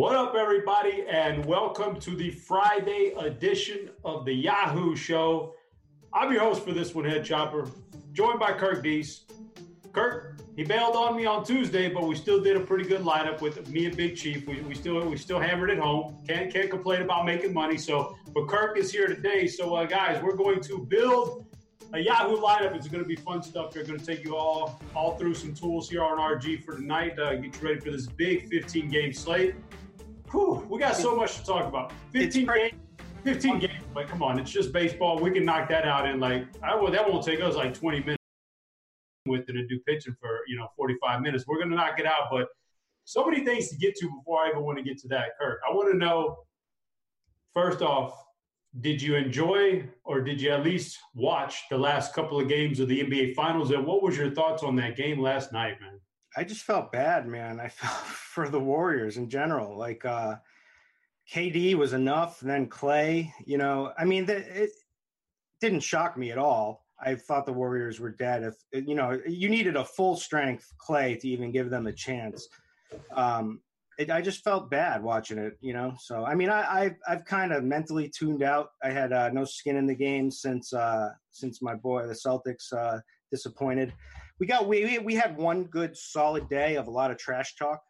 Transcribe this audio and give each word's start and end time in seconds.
What 0.00 0.16
up, 0.16 0.34
everybody, 0.34 1.04
and 1.10 1.44
welcome 1.44 2.00
to 2.00 2.16
the 2.16 2.30
Friday 2.30 3.12
edition 3.18 3.90
of 4.02 4.24
the 4.24 4.32
Yahoo 4.32 4.96
Show. 4.96 5.54
I'm 6.14 6.32
your 6.32 6.40
host 6.40 6.64
for 6.64 6.72
this 6.72 6.94
one, 6.94 7.04
Head 7.04 7.22
Chopper, 7.22 7.68
joined 8.14 8.40
by 8.40 8.54
Kirk 8.54 8.82
Dees. 8.82 9.26
Kirk, 9.92 10.40
he 10.56 10.64
bailed 10.64 10.96
on 10.96 11.16
me 11.16 11.26
on 11.26 11.44
Tuesday, 11.44 11.90
but 11.90 12.04
we 12.04 12.14
still 12.14 12.40
did 12.40 12.56
a 12.56 12.60
pretty 12.60 12.88
good 12.88 13.02
lineup 13.02 13.42
with 13.42 13.68
me 13.68 13.84
and 13.84 13.94
Big 13.94 14.16
Chief. 14.16 14.48
We, 14.48 14.62
we 14.62 14.74
still 14.74 15.06
we 15.06 15.18
still 15.18 15.38
hammered 15.38 15.68
it 15.68 15.78
home. 15.78 16.16
Can't 16.26 16.50
can't 16.50 16.70
complain 16.70 17.02
about 17.02 17.26
making 17.26 17.52
money. 17.52 17.76
So, 17.76 18.16
but 18.32 18.48
Kirk 18.48 18.78
is 18.78 18.90
here 18.90 19.06
today. 19.06 19.46
So, 19.46 19.74
uh, 19.74 19.84
guys, 19.84 20.22
we're 20.22 20.34
going 20.34 20.62
to 20.62 20.78
build 20.78 21.44
a 21.92 21.98
Yahoo 21.98 22.38
lineup. 22.38 22.74
It's 22.74 22.88
going 22.88 23.04
to 23.04 23.08
be 23.08 23.16
fun 23.16 23.42
stuff. 23.42 23.76
We're 23.76 23.84
going 23.84 24.00
to 24.00 24.06
take 24.06 24.24
you 24.24 24.34
all 24.34 24.80
all 24.94 25.18
through 25.18 25.34
some 25.34 25.52
tools 25.52 25.90
here 25.90 26.02
on 26.02 26.16
RG 26.16 26.64
for 26.64 26.76
tonight. 26.76 27.18
Uh, 27.18 27.34
get 27.34 27.60
you 27.60 27.68
ready 27.68 27.80
for 27.80 27.90
this 27.90 28.06
big 28.06 28.48
15 28.48 28.88
game 28.88 29.12
slate. 29.12 29.56
Whew, 30.30 30.66
we 30.68 30.78
got 30.78 30.96
so 30.96 31.16
much 31.16 31.36
to 31.36 31.44
talk 31.44 31.66
about. 31.66 31.92
15 32.12 32.46
games. 32.46 32.74
15 33.24 33.58
games, 33.58 33.84
but 33.92 34.08
come 34.08 34.22
on, 34.22 34.38
it's 34.38 34.50
just 34.50 34.72
baseball. 34.72 35.18
We 35.18 35.30
can 35.30 35.44
knock 35.44 35.68
that 35.68 35.84
out 35.84 36.08
in 36.08 36.20
like 36.20 36.46
I 36.62 36.74
will. 36.74 36.90
That 36.90 37.06
won't 37.08 37.24
take 37.24 37.40
us 37.40 37.54
like 37.54 37.74
20 37.74 38.00
minutes 38.00 38.16
with 39.26 39.48
it 39.48 39.56
and 39.56 39.68
do 39.68 39.78
pitching 39.80 40.14
for 40.20 40.40
you 40.46 40.56
know 40.56 40.68
45 40.76 41.20
minutes. 41.20 41.44
We're 41.46 41.58
gonna 41.58 41.76
knock 41.76 41.98
it 41.98 42.06
out, 42.06 42.28
but 42.30 42.48
so 43.04 43.24
many 43.26 43.44
things 43.44 43.68
to 43.70 43.76
get 43.76 43.94
to 43.96 44.08
before 44.08 44.40
I 44.40 44.50
even 44.50 44.62
want 44.62 44.78
to 44.78 44.84
get 44.84 44.98
to 44.98 45.08
that, 45.08 45.30
Kirk. 45.38 45.60
I 45.68 45.72
want 45.74 45.90
to 45.90 45.98
know 45.98 46.36
first 47.52 47.82
off, 47.82 48.14
did 48.80 49.02
you 49.02 49.16
enjoy 49.16 49.84
or 50.04 50.20
did 50.20 50.40
you 50.40 50.50
at 50.50 50.64
least 50.64 50.98
watch 51.14 51.64
the 51.70 51.76
last 51.76 52.14
couple 52.14 52.40
of 52.40 52.48
games 52.48 52.80
of 52.80 52.88
the 52.88 53.00
NBA 53.00 53.34
Finals? 53.34 53.70
And 53.72 53.84
what 53.84 54.02
was 54.02 54.16
your 54.16 54.30
thoughts 54.30 54.62
on 54.62 54.76
that 54.76 54.96
game 54.96 55.20
last 55.20 55.52
night, 55.52 55.80
man? 55.80 55.99
I 56.36 56.44
just 56.44 56.62
felt 56.62 56.92
bad, 56.92 57.26
man. 57.26 57.60
I 57.60 57.68
felt 57.68 57.94
for 57.94 58.48
the 58.48 58.60
Warriors 58.60 59.16
in 59.16 59.28
general. 59.28 59.76
Like 59.76 60.04
uh, 60.04 60.36
KD 61.32 61.74
was 61.74 61.92
enough, 61.92 62.40
then 62.40 62.66
Clay. 62.66 63.32
You 63.44 63.58
know, 63.58 63.92
I 63.98 64.04
mean, 64.04 64.26
the, 64.26 64.36
it 64.36 64.70
didn't 65.60 65.80
shock 65.80 66.16
me 66.16 66.30
at 66.30 66.38
all. 66.38 66.84
I 67.02 67.14
thought 67.14 67.46
the 67.46 67.52
Warriors 67.52 67.98
were 67.98 68.10
dead. 68.10 68.42
If 68.42 68.86
you 68.86 68.94
know, 68.94 69.18
you 69.26 69.48
needed 69.48 69.76
a 69.76 69.84
full 69.84 70.16
strength 70.16 70.72
Clay 70.78 71.16
to 71.16 71.28
even 71.28 71.50
give 71.50 71.70
them 71.70 71.86
a 71.86 71.92
chance. 71.92 72.48
Um, 73.12 73.60
it, 73.98 74.10
I 74.10 74.20
just 74.20 74.42
felt 74.42 74.70
bad 74.70 75.02
watching 75.02 75.38
it, 75.38 75.56
you 75.60 75.72
know. 75.72 75.94
So 75.98 76.24
I 76.24 76.34
mean, 76.34 76.50
I, 76.50 76.82
I've 76.82 76.96
I've 77.08 77.24
kind 77.24 77.52
of 77.52 77.64
mentally 77.64 78.08
tuned 78.08 78.42
out. 78.42 78.70
I 78.82 78.90
had 78.90 79.12
uh, 79.12 79.30
no 79.30 79.44
skin 79.44 79.76
in 79.76 79.86
the 79.86 79.94
game 79.94 80.30
since 80.30 80.72
uh, 80.72 81.10
since 81.30 81.62
my 81.62 81.74
boy 81.74 82.06
the 82.06 82.14
Celtics 82.14 82.72
uh, 82.72 82.98
disappointed. 83.30 83.92
We 84.40 84.46
got 84.46 84.66
we 84.66 84.98
we 84.98 85.14
had 85.14 85.36
one 85.36 85.64
good 85.64 85.96
solid 85.96 86.48
day 86.48 86.76
of 86.76 86.86
a 86.86 86.90
lot 86.90 87.10
of 87.10 87.18
trash 87.18 87.54
talk 87.56 87.80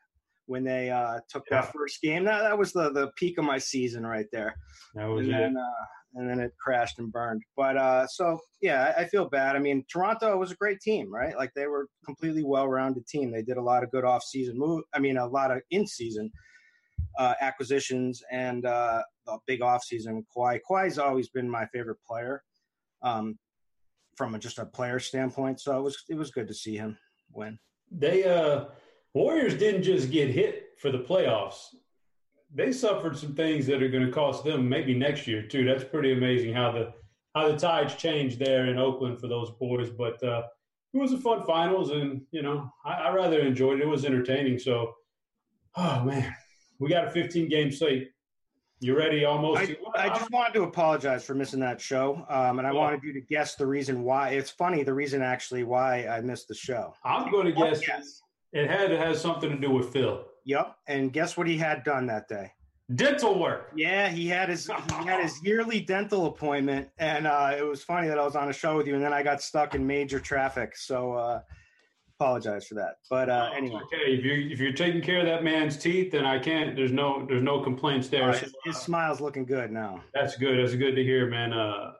when 0.47 0.65
they 0.65 0.91
uh, 0.91 1.21
took 1.29 1.45
yeah. 1.51 1.61
that 1.61 1.73
first 1.73 2.03
game. 2.03 2.25
That 2.25 2.41
that 2.41 2.59
was 2.59 2.73
the 2.73 2.91
the 2.93 3.11
peak 3.17 3.39
of 3.39 3.45
my 3.45 3.59
season 3.59 4.05
right 4.05 4.27
there. 4.33 4.57
That 4.95 5.07
was 5.07 5.27
and 5.27 5.37
it. 5.37 5.39
Then, 5.39 5.57
uh, 5.57 5.85
and 6.15 6.29
then 6.29 6.41
it 6.41 6.53
crashed 6.61 6.99
and 6.99 7.13
burned. 7.13 7.43
But 7.57 7.77
uh, 7.77 8.07
so 8.09 8.41
yeah, 8.61 8.93
I, 8.97 9.03
I, 9.03 9.05
feel 9.07 9.29
bad. 9.29 9.55
I 9.55 9.61
mean, 9.61 9.85
Toronto 9.89 10.37
was 10.37 10.51
a 10.51 10.57
great 10.57 10.81
team, 10.81 11.09
right? 11.09 11.37
Like 11.37 11.53
they 11.55 11.69
were 11.69 11.87
completely 12.05 12.43
well-rounded 12.43 13.07
team. 13.07 13.31
They 13.31 13.43
did 13.43 13.59
a 13.59 13.63
lot 13.63 13.85
of 13.85 13.93
good 13.93 14.05
off-season 14.05 14.59
move. 14.59 14.83
I 14.93 14.99
mean, 14.99 15.19
a 15.19 15.27
lot 15.27 15.53
of 15.53 15.63
in-season 15.71 16.33
uh, 17.17 17.35
acquisitions 17.41 18.23
and 18.33 18.67
uh, 18.67 19.03
a 19.29 19.39
big 19.47 19.63
off-season. 19.63 20.27
Kawhi, 20.37 20.59
Kawhi's 20.69 20.99
always 20.99 21.29
been 21.29 21.49
my 21.49 21.67
favorite 21.67 21.99
player 22.05 22.43
um, 23.03 23.39
from 24.21 24.39
just 24.39 24.59
a 24.59 24.67
player 24.67 25.01
standpoint. 25.01 25.61
So 25.61 25.79
it 25.79 25.83
was 25.83 26.05
it 26.09 26.17
was 26.17 26.31
good 26.31 26.49
to 26.49 26.55
see 26.55 26.77
him 26.77 26.99
win. 27.33 27.59
They 27.91 28.25
uh, 28.25 28.67
Warriors 29.15 29.55
didn't 29.55 29.83
just 29.83 30.11
get 30.11 30.29
hit 30.29 30.79
for 30.79 30.91
the 30.93 30.99
playoffs 30.99 31.69
they 32.55 32.73
suffered 32.73 33.17
some 33.17 33.35
things 33.35 33.67
that 33.67 33.83
are 33.83 33.89
going 33.89 34.05
to 34.05 34.13
cost 34.13 34.45
them 34.45 34.69
maybe 34.69 34.95
next 34.95 35.27
year 35.27 35.43
too. 35.43 35.65
That's 35.65 35.85
pretty 35.85 36.13
amazing 36.13 36.55
how 36.55 36.73
the 36.73 36.93
how 37.35 37.49
the 37.49 37.57
tides 37.57 37.95
changed 37.95 38.41
there 38.41 38.67
in 38.67 38.79
Oakland 38.79 39.21
for 39.21 39.29
those 39.29 39.51
boys. 39.53 39.91
But 39.91 40.23
uh, 40.23 40.43
it 40.93 40.99
was 40.99 41.13
a 41.13 41.19
fun 41.19 41.45
finals, 41.45 41.91
and 41.91 42.23
you 42.33 42.43
know 42.43 42.71
I, 42.85 42.95
I 42.95 43.15
rather 43.15 43.41
enjoyed 43.41 43.81
it. 43.81 43.85
It 43.85 43.89
was 43.89 44.05
entertaining. 44.05 44.59
So, 44.59 44.95
oh 45.77 46.05
man, 46.05 46.35
we 46.81 46.89
got 46.89 47.07
a 47.07 47.11
15 47.11 47.49
game 47.49 47.71
slate. 47.71 48.11
You 48.83 48.97
ready? 48.97 49.27
Almost. 49.27 49.61
I, 49.61 50.07
I, 50.07 50.09
just 50.09 50.31
wanted 50.31 50.55
to 50.55 50.63
apologize 50.63 51.23
for 51.23 51.35
missing 51.35 51.61
that 51.61 51.83
show, 51.83 52.25
um, 52.31 52.59
and 52.59 52.67
I 52.67 52.73
wanted 52.73 53.03
you 53.03 53.13
to 53.13 53.21
guess 53.21 53.55
the 53.55 53.67
reason 53.67 54.03
why. 54.05 54.31
It's 54.31 54.49
funny 54.49 54.83
the 54.83 54.95
reason 54.95 55.21
actually 55.21 55.65
why 55.65 56.07
I 56.07 56.23
missed 56.23 56.49
the 56.49 56.55
show. 56.55 56.95
I'm 57.05 57.31
going 57.31 57.47
to 57.47 57.53
guess. 57.53 58.23
It 58.53 58.69
had 58.71 58.91
it 58.91 58.99
has 58.99 59.21
something 59.21 59.51
to 59.51 59.59
do 59.59 59.71
with 59.71 59.93
Phil. 59.93 60.25
Yep. 60.45 60.77
And 60.87 61.13
guess 61.13 61.37
what 61.37 61.47
he 61.47 61.59
had 61.59 61.85
done 61.85 62.07
that 62.07 62.27
day? 62.27 62.53
Dental 62.95 63.39
work. 63.39 63.71
Yeah, 63.77 64.09
he 64.09 64.27
had 64.27 64.49
his 64.49 64.67
he 64.67 64.73
had 65.07 65.23
his 65.23 65.39
yearly 65.45 65.81
dental 65.81 66.27
appointment, 66.27 66.89
and 66.99 67.27
uh, 67.27 67.55
it 67.57 67.63
was 67.63 67.85
funny 67.85 68.09
that 68.09 68.19
I 68.19 68.25
was 68.25 68.35
on 68.35 68.49
a 68.49 68.53
show 68.53 68.79
with 68.79 68.87
you, 68.87 68.95
and 68.95 69.05
then 69.05 69.13
I 69.13 69.23
got 69.23 69.43
stuck 69.43 69.75
in 69.75 69.87
major 69.87 70.19
traffic. 70.19 70.75
So 70.77 71.13
uh, 71.13 71.41
apologize 72.21 72.67
for 72.67 72.75
that. 72.75 72.97
But 73.09 73.31
uh, 73.31 73.51
anyway, 73.57 73.81
okay. 73.85 74.13
If 74.13 74.25
you 74.25 74.51
if 74.51 74.61
you're 74.61 74.73
taking 74.73 75.01
care 75.01 75.21
of 75.21 75.27
that 75.27 75.43
man's 75.43 75.77
teeth, 75.77 76.13
then 76.13 76.27
I 76.27 76.39
can't. 76.39 76.77
There's 76.77 76.93
no 76.93 77.27
there's 77.27 77.43
no 77.43 77.63
complaints 77.63 78.09
there. 78.09 78.29
Right, 78.29 78.39
his, 78.39 78.55
his 78.65 78.77
smile's 78.77 79.21
looking 79.21 79.47
good 79.47 79.71
now. 79.71 80.03
That's 80.13 80.37
good. 80.37 80.63
That's 80.63 80.77
good 80.77 80.95
to 80.95 81.03
hear, 81.03 81.27
man. 81.27 81.53
Uh, 81.53 81.93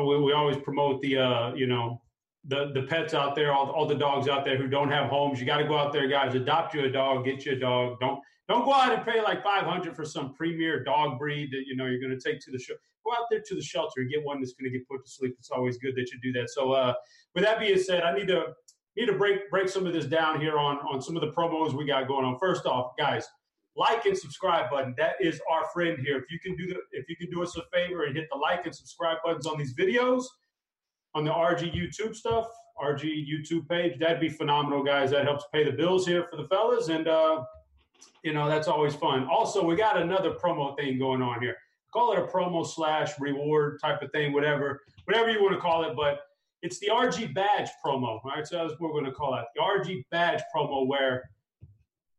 we, 0.00 0.20
we 0.20 0.32
always 0.32 0.58
promote 0.58 1.00
the 1.00 1.18
uh, 1.18 1.54
you 1.54 1.66
know 1.66 2.02
the 2.44 2.72
the 2.74 2.82
pets 2.82 3.14
out 3.14 3.34
there, 3.34 3.52
all, 3.52 3.70
all 3.70 3.86
the 3.86 3.94
dogs 3.94 4.28
out 4.28 4.44
there 4.44 4.58
who 4.58 4.68
don't 4.68 4.90
have 4.90 5.08
homes. 5.08 5.40
You 5.40 5.46
got 5.46 5.58
to 5.58 5.66
go 5.66 5.78
out 5.78 5.92
there, 5.92 6.08
guys. 6.08 6.34
Adopt 6.34 6.74
you 6.74 6.84
a 6.84 6.90
dog, 6.90 7.24
get 7.24 7.46
you 7.46 7.52
a 7.52 7.58
dog. 7.58 7.98
Don't 8.00 8.20
don't 8.48 8.66
go 8.66 8.74
out 8.74 8.92
and 8.92 9.04
pay 9.04 9.22
like 9.22 9.42
five 9.42 9.64
hundred 9.64 9.96
for 9.96 10.04
some 10.04 10.34
premier 10.34 10.84
dog 10.84 11.18
breed 11.18 11.50
that 11.52 11.62
you 11.66 11.74
know 11.74 11.86
you're 11.86 12.00
going 12.00 12.16
to 12.16 12.20
take 12.20 12.40
to 12.40 12.50
the 12.50 12.58
show. 12.58 12.74
Go 13.06 13.12
out 13.12 13.26
there 13.30 13.42
to 13.46 13.54
the 13.54 13.62
shelter 13.62 14.00
and 14.00 14.10
get 14.10 14.24
one 14.24 14.40
that's 14.40 14.54
going 14.54 14.70
to 14.70 14.78
get 14.78 14.88
put 14.88 15.04
to 15.04 15.10
sleep. 15.10 15.34
It's 15.38 15.50
always 15.50 15.76
good 15.76 15.94
that 15.94 16.10
you 16.10 16.18
do 16.22 16.32
that. 16.40 16.48
So, 16.48 16.72
uh, 16.72 16.94
with 17.34 17.44
that 17.44 17.60
being 17.60 17.78
said, 17.78 18.02
I 18.02 18.14
need 18.14 18.28
to 18.28 18.44
need 18.96 19.06
to 19.06 19.14
break 19.14 19.50
break 19.50 19.68
some 19.68 19.86
of 19.86 19.92
this 19.92 20.06
down 20.06 20.40
here 20.40 20.58
on 20.58 20.78
on 20.78 21.00
some 21.02 21.16
of 21.16 21.22
the 21.22 21.32
promos 21.32 21.72
we 21.72 21.86
got 21.86 22.08
going 22.08 22.24
on. 22.24 22.38
First 22.38 22.66
off, 22.66 22.92
guys, 22.98 23.26
like 23.76 24.06
and 24.06 24.16
subscribe 24.16 24.70
button. 24.70 24.94
That 24.96 25.14
is 25.20 25.40
our 25.50 25.66
friend 25.72 25.98
here. 25.98 26.16
If 26.16 26.30
you 26.30 26.38
can 26.38 26.56
do 26.56 26.66
the 26.66 26.76
if 26.92 27.08
you 27.08 27.16
can 27.16 27.30
do 27.30 27.42
us 27.42 27.56
a 27.56 27.62
favor 27.72 28.04
and 28.04 28.16
hit 28.16 28.28
the 28.30 28.38
like 28.38 28.66
and 28.66 28.74
subscribe 28.74 29.18
buttons 29.24 29.46
on 29.46 29.58
these 29.58 29.74
videos 29.74 30.24
on 31.14 31.24
the 31.24 31.30
RG 31.30 31.72
YouTube 31.74 32.14
stuff, 32.14 32.46
RG 32.82 33.26
YouTube 33.28 33.68
page. 33.68 33.98
That'd 33.98 34.20
be 34.20 34.28
phenomenal, 34.28 34.82
guys. 34.82 35.10
That 35.10 35.24
helps 35.24 35.44
pay 35.52 35.64
the 35.64 35.72
bills 35.72 36.06
here 36.06 36.26
for 36.30 36.36
the 36.36 36.44
fellas, 36.44 36.88
and 36.88 37.08
uh, 37.08 37.44
you 38.22 38.32
know 38.32 38.48
that's 38.48 38.68
always 38.68 38.94
fun. 38.94 39.26
Also, 39.28 39.64
we 39.64 39.76
got 39.76 40.00
another 40.00 40.32
promo 40.32 40.76
thing 40.76 40.98
going 40.98 41.22
on 41.22 41.40
here. 41.40 41.56
Call 41.92 42.12
it 42.12 42.18
a 42.18 42.22
promo 42.22 42.66
slash 42.66 43.12
reward 43.20 43.78
type 43.80 44.02
of 44.02 44.10
thing, 44.10 44.32
whatever, 44.32 44.82
whatever 45.04 45.30
you 45.30 45.40
want 45.40 45.54
to 45.54 45.60
call 45.60 45.84
it. 45.84 45.94
But 45.96 46.20
it's 46.64 46.78
the 46.80 46.88
RG 46.88 47.34
badge 47.34 47.68
promo, 47.84 48.22
right? 48.24 48.46
So 48.46 48.56
that's 48.56 48.80
what 48.80 48.92
we're 48.92 49.00
going 49.00 49.12
to 49.12 49.12
call 49.12 49.32
that 49.32 49.46
the 49.54 49.60
RG 49.60 50.04
badge 50.10 50.42
promo, 50.54 50.86
where 50.86 51.30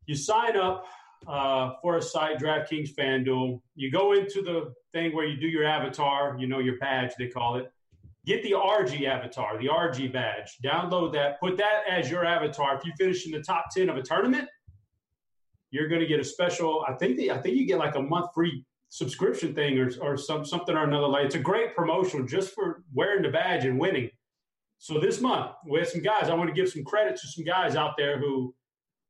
you 0.06 0.14
sign 0.14 0.56
up 0.56 0.86
uh, 1.26 1.72
for 1.82 1.96
a 1.96 2.02
site, 2.02 2.38
DraftKings 2.38 2.94
FanDuel. 2.94 3.60
You 3.74 3.90
go 3.90 4.12
into 4.12 4.42
the 4.42 4.72
thing 4.92 5.14
where 5.14 5.26
you 5.26 5.36
do 5.36 5.48
your 5.48 5.64
avatar, 5.64 6.36
you 6.38 6.46
know, 6.46 6.60
your 6.60 6.78
badge, 6.78 7.12
they 7.18 7.28
call 7.28 7.56
it 7.56 7.70
Get 8.26 8.42
the 8.42 8.52
RG 8.52 9.06
avatar, 9.06 9.56
the 9.56 9.68
RG 9.68 10.12
badge. 10.12 10.58
Download 10.62 11.12
that. 11.12 11.38
Put 11.38 11.56
that 11.58 11.82
as 11.88 12.10
your 12.10 12.24
avatar. 12.24 12.76
If 12.76 12.84
you 12.84 12.92
finish 12.98 13.24
in 13.24 13.30
the 13.30 13.40
top 13.40 13.66
ten 13.72 13.88
of 13.88 13.96
a 13.96 14.02
tournament, 14.02 14.48
you're 15.70 15.86
going 15.86 16.00
to 16.00 16.08
get 16.08 16.18
a 16.18 16.24
special. 16.24 16.84
I 16.88 16.94
think 16.94 17.16
the, 17.16 17.30
I 17.30 17.38
think 17.38 17.56
you 17.56 17.68
get 17.68 17.78
like 17.78 17.94
a 17.94 18.02
month 18.02 18.30
free 18.34 18.64
subscription 18.88 19.54
thing 19.54 19.78
or 19.78 19.92
or 20.02 20.16
some 20.16 20.44
something 20.44 20.74
or 20.74 20.82
another. 20.82 21.06
Like 21.06 21.26
it's 21.26 21.36
a 21.36 21.40
great 21.40 21.76
promotion 21.76 22.26
just 22.26 22.52
for 22.52 22.82
wearing 22.92 23.22
the 23.22 23.28
badge 23.28 23.64
and 23.64 23.78
winning. 23.78 24.10
So 24.78 25.00
this 25.00 25.20
month 25.20 25.52
we 25.68 25.78
have 25.78 25.88
some 25.88 26.02
guys. 26.02 26.28
I 26.28 26.34
want 26.34 26.48
to 26.48 26.54
give 26.54 26.70
some 26.70 26.84
credit 26.84 27.16
to 27.16 27.26
some 27.28 27.44
guys 27.44 27.76
out 27.76 27.94
there 27.96 28.18
who 28.18 28.54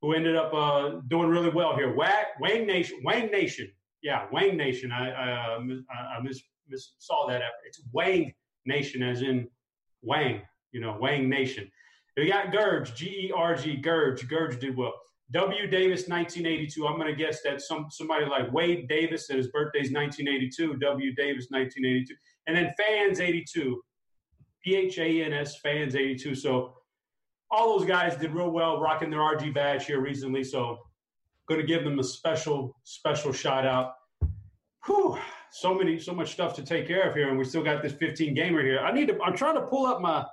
who 0.02 0.12
ended 0.12 0.36
up 0.36 0.52
uh, 0.54 1.00
doing 1.08 1.28
really 1.28 1.50
well 1.50 1.74
here. 1.74 1.94
Wang 1.94 2.66
Nation, 2.66 3.00
Wang 3.02 3.30
Nation, 3.30 3.70
yeah, 4.02 4.26
Wang 4.32 4.56
Nation. 4.56 4.92
I 4.92 5.10
I, 5.10 5.56
uh, 5.56 5.60
I 5.90 6.76
saw 6.98 7.26
that. 7.28 7.36
Effort. 7.36 7.66
It's 7.66 7.80
Wang 7.92 8.32
Nation, 8.64 9.02
as 9.02 9.22
in 9.22 9.48
Wang, 10.02 10.42
you 10.72 10.80
know, 10.80 10.96
Wang 11.00 11.28
Nation. 11.28 11.70
We 12.16 12.28
got 12.28 12.52
Gurge, 12.52 12.94
G 12.94 13.28
E 13.28 13.32
R 13.34 13.54
G, 13.54 13.76
Gurge. 13.76 14.26
Gurge 14.28 14.58
did 14.58 14.76
well. 14.76 14.94
W. 15.32 15.66
Davis, 15.66 16.08
1982. 16.08 16.86
I'm 16.86 16.96
going 16.96 17.08
to 17.08 17.16
guess 17.16 17.42
that 17.42 17.60
some 17.60 17.86
somebody 17.90 18.26
like 18.26 18.52
Wade 18.52 18.88
Davis, 18.88 19.26
that 19.26 19.36
his 19.36 19.48
birthday's 19.48 19.92
1982. 19.92 20.76
W. 20.76 21.14
Davis, 21.14 21.48
1982. 21.50 22.14
And 22.46 22.56
then 22.56 22.72
Fans, 22.78 23.20
82. 23.20 23.82
P 24.66 24.74
H 24.74 24.98
A 24.98 25.22
N 25.22 25.32
S, 25.32 25.58
Fans, 25.60 25.94
82. 25.94 26.34
So 26.34 26.74
all 27.50 27.78
those 27.78 27.86
guys 27.86 28.16
did 28.16 28.34
real 28.34 28.50
well 28.50 28.80
rocking 28.80 29.10
their 29.10 29.20
RG 29.20 29.54
badge 29.54 29.86
here 29.86 30.00
recently. 30.00 30.42
So 30.42 30.78
going 31.48 31.60
to 31.60 31.66
give 31.66 31.84
them 31.84 32.00
a 32.00 32.04
special, 32.04 32.76
special 32.82 33.32
shout 33.32 33.64
out. 33.64 33.92
Whew 34.86 35.18
so 35.56 35.74
many, 35.74 35.98
so 35.98 36.12
much 36.12 36.32
stuff 36.32 36.54
to 36.54 36.62
take 36.62 36.86
care 36.86 37.08
of 37.08 37.14
here, 37.14 37.30
and 37.30 37.38
we 37.38 37.44
still 37.44 37.62
got 37.62 37.82
this 37.82 37.92
15 37.92 38.34
gamer 38.34 38.62
here. 38.62 38.80
I 38.80 38.92
need 38.92 39.08
to. 39.08 39.18
I'm 39.22 39.34
trying 39.34 39.54
to 39.54 39.62
pull 39.62 39.86
up 39.86 40.00
my. 40.00 40.24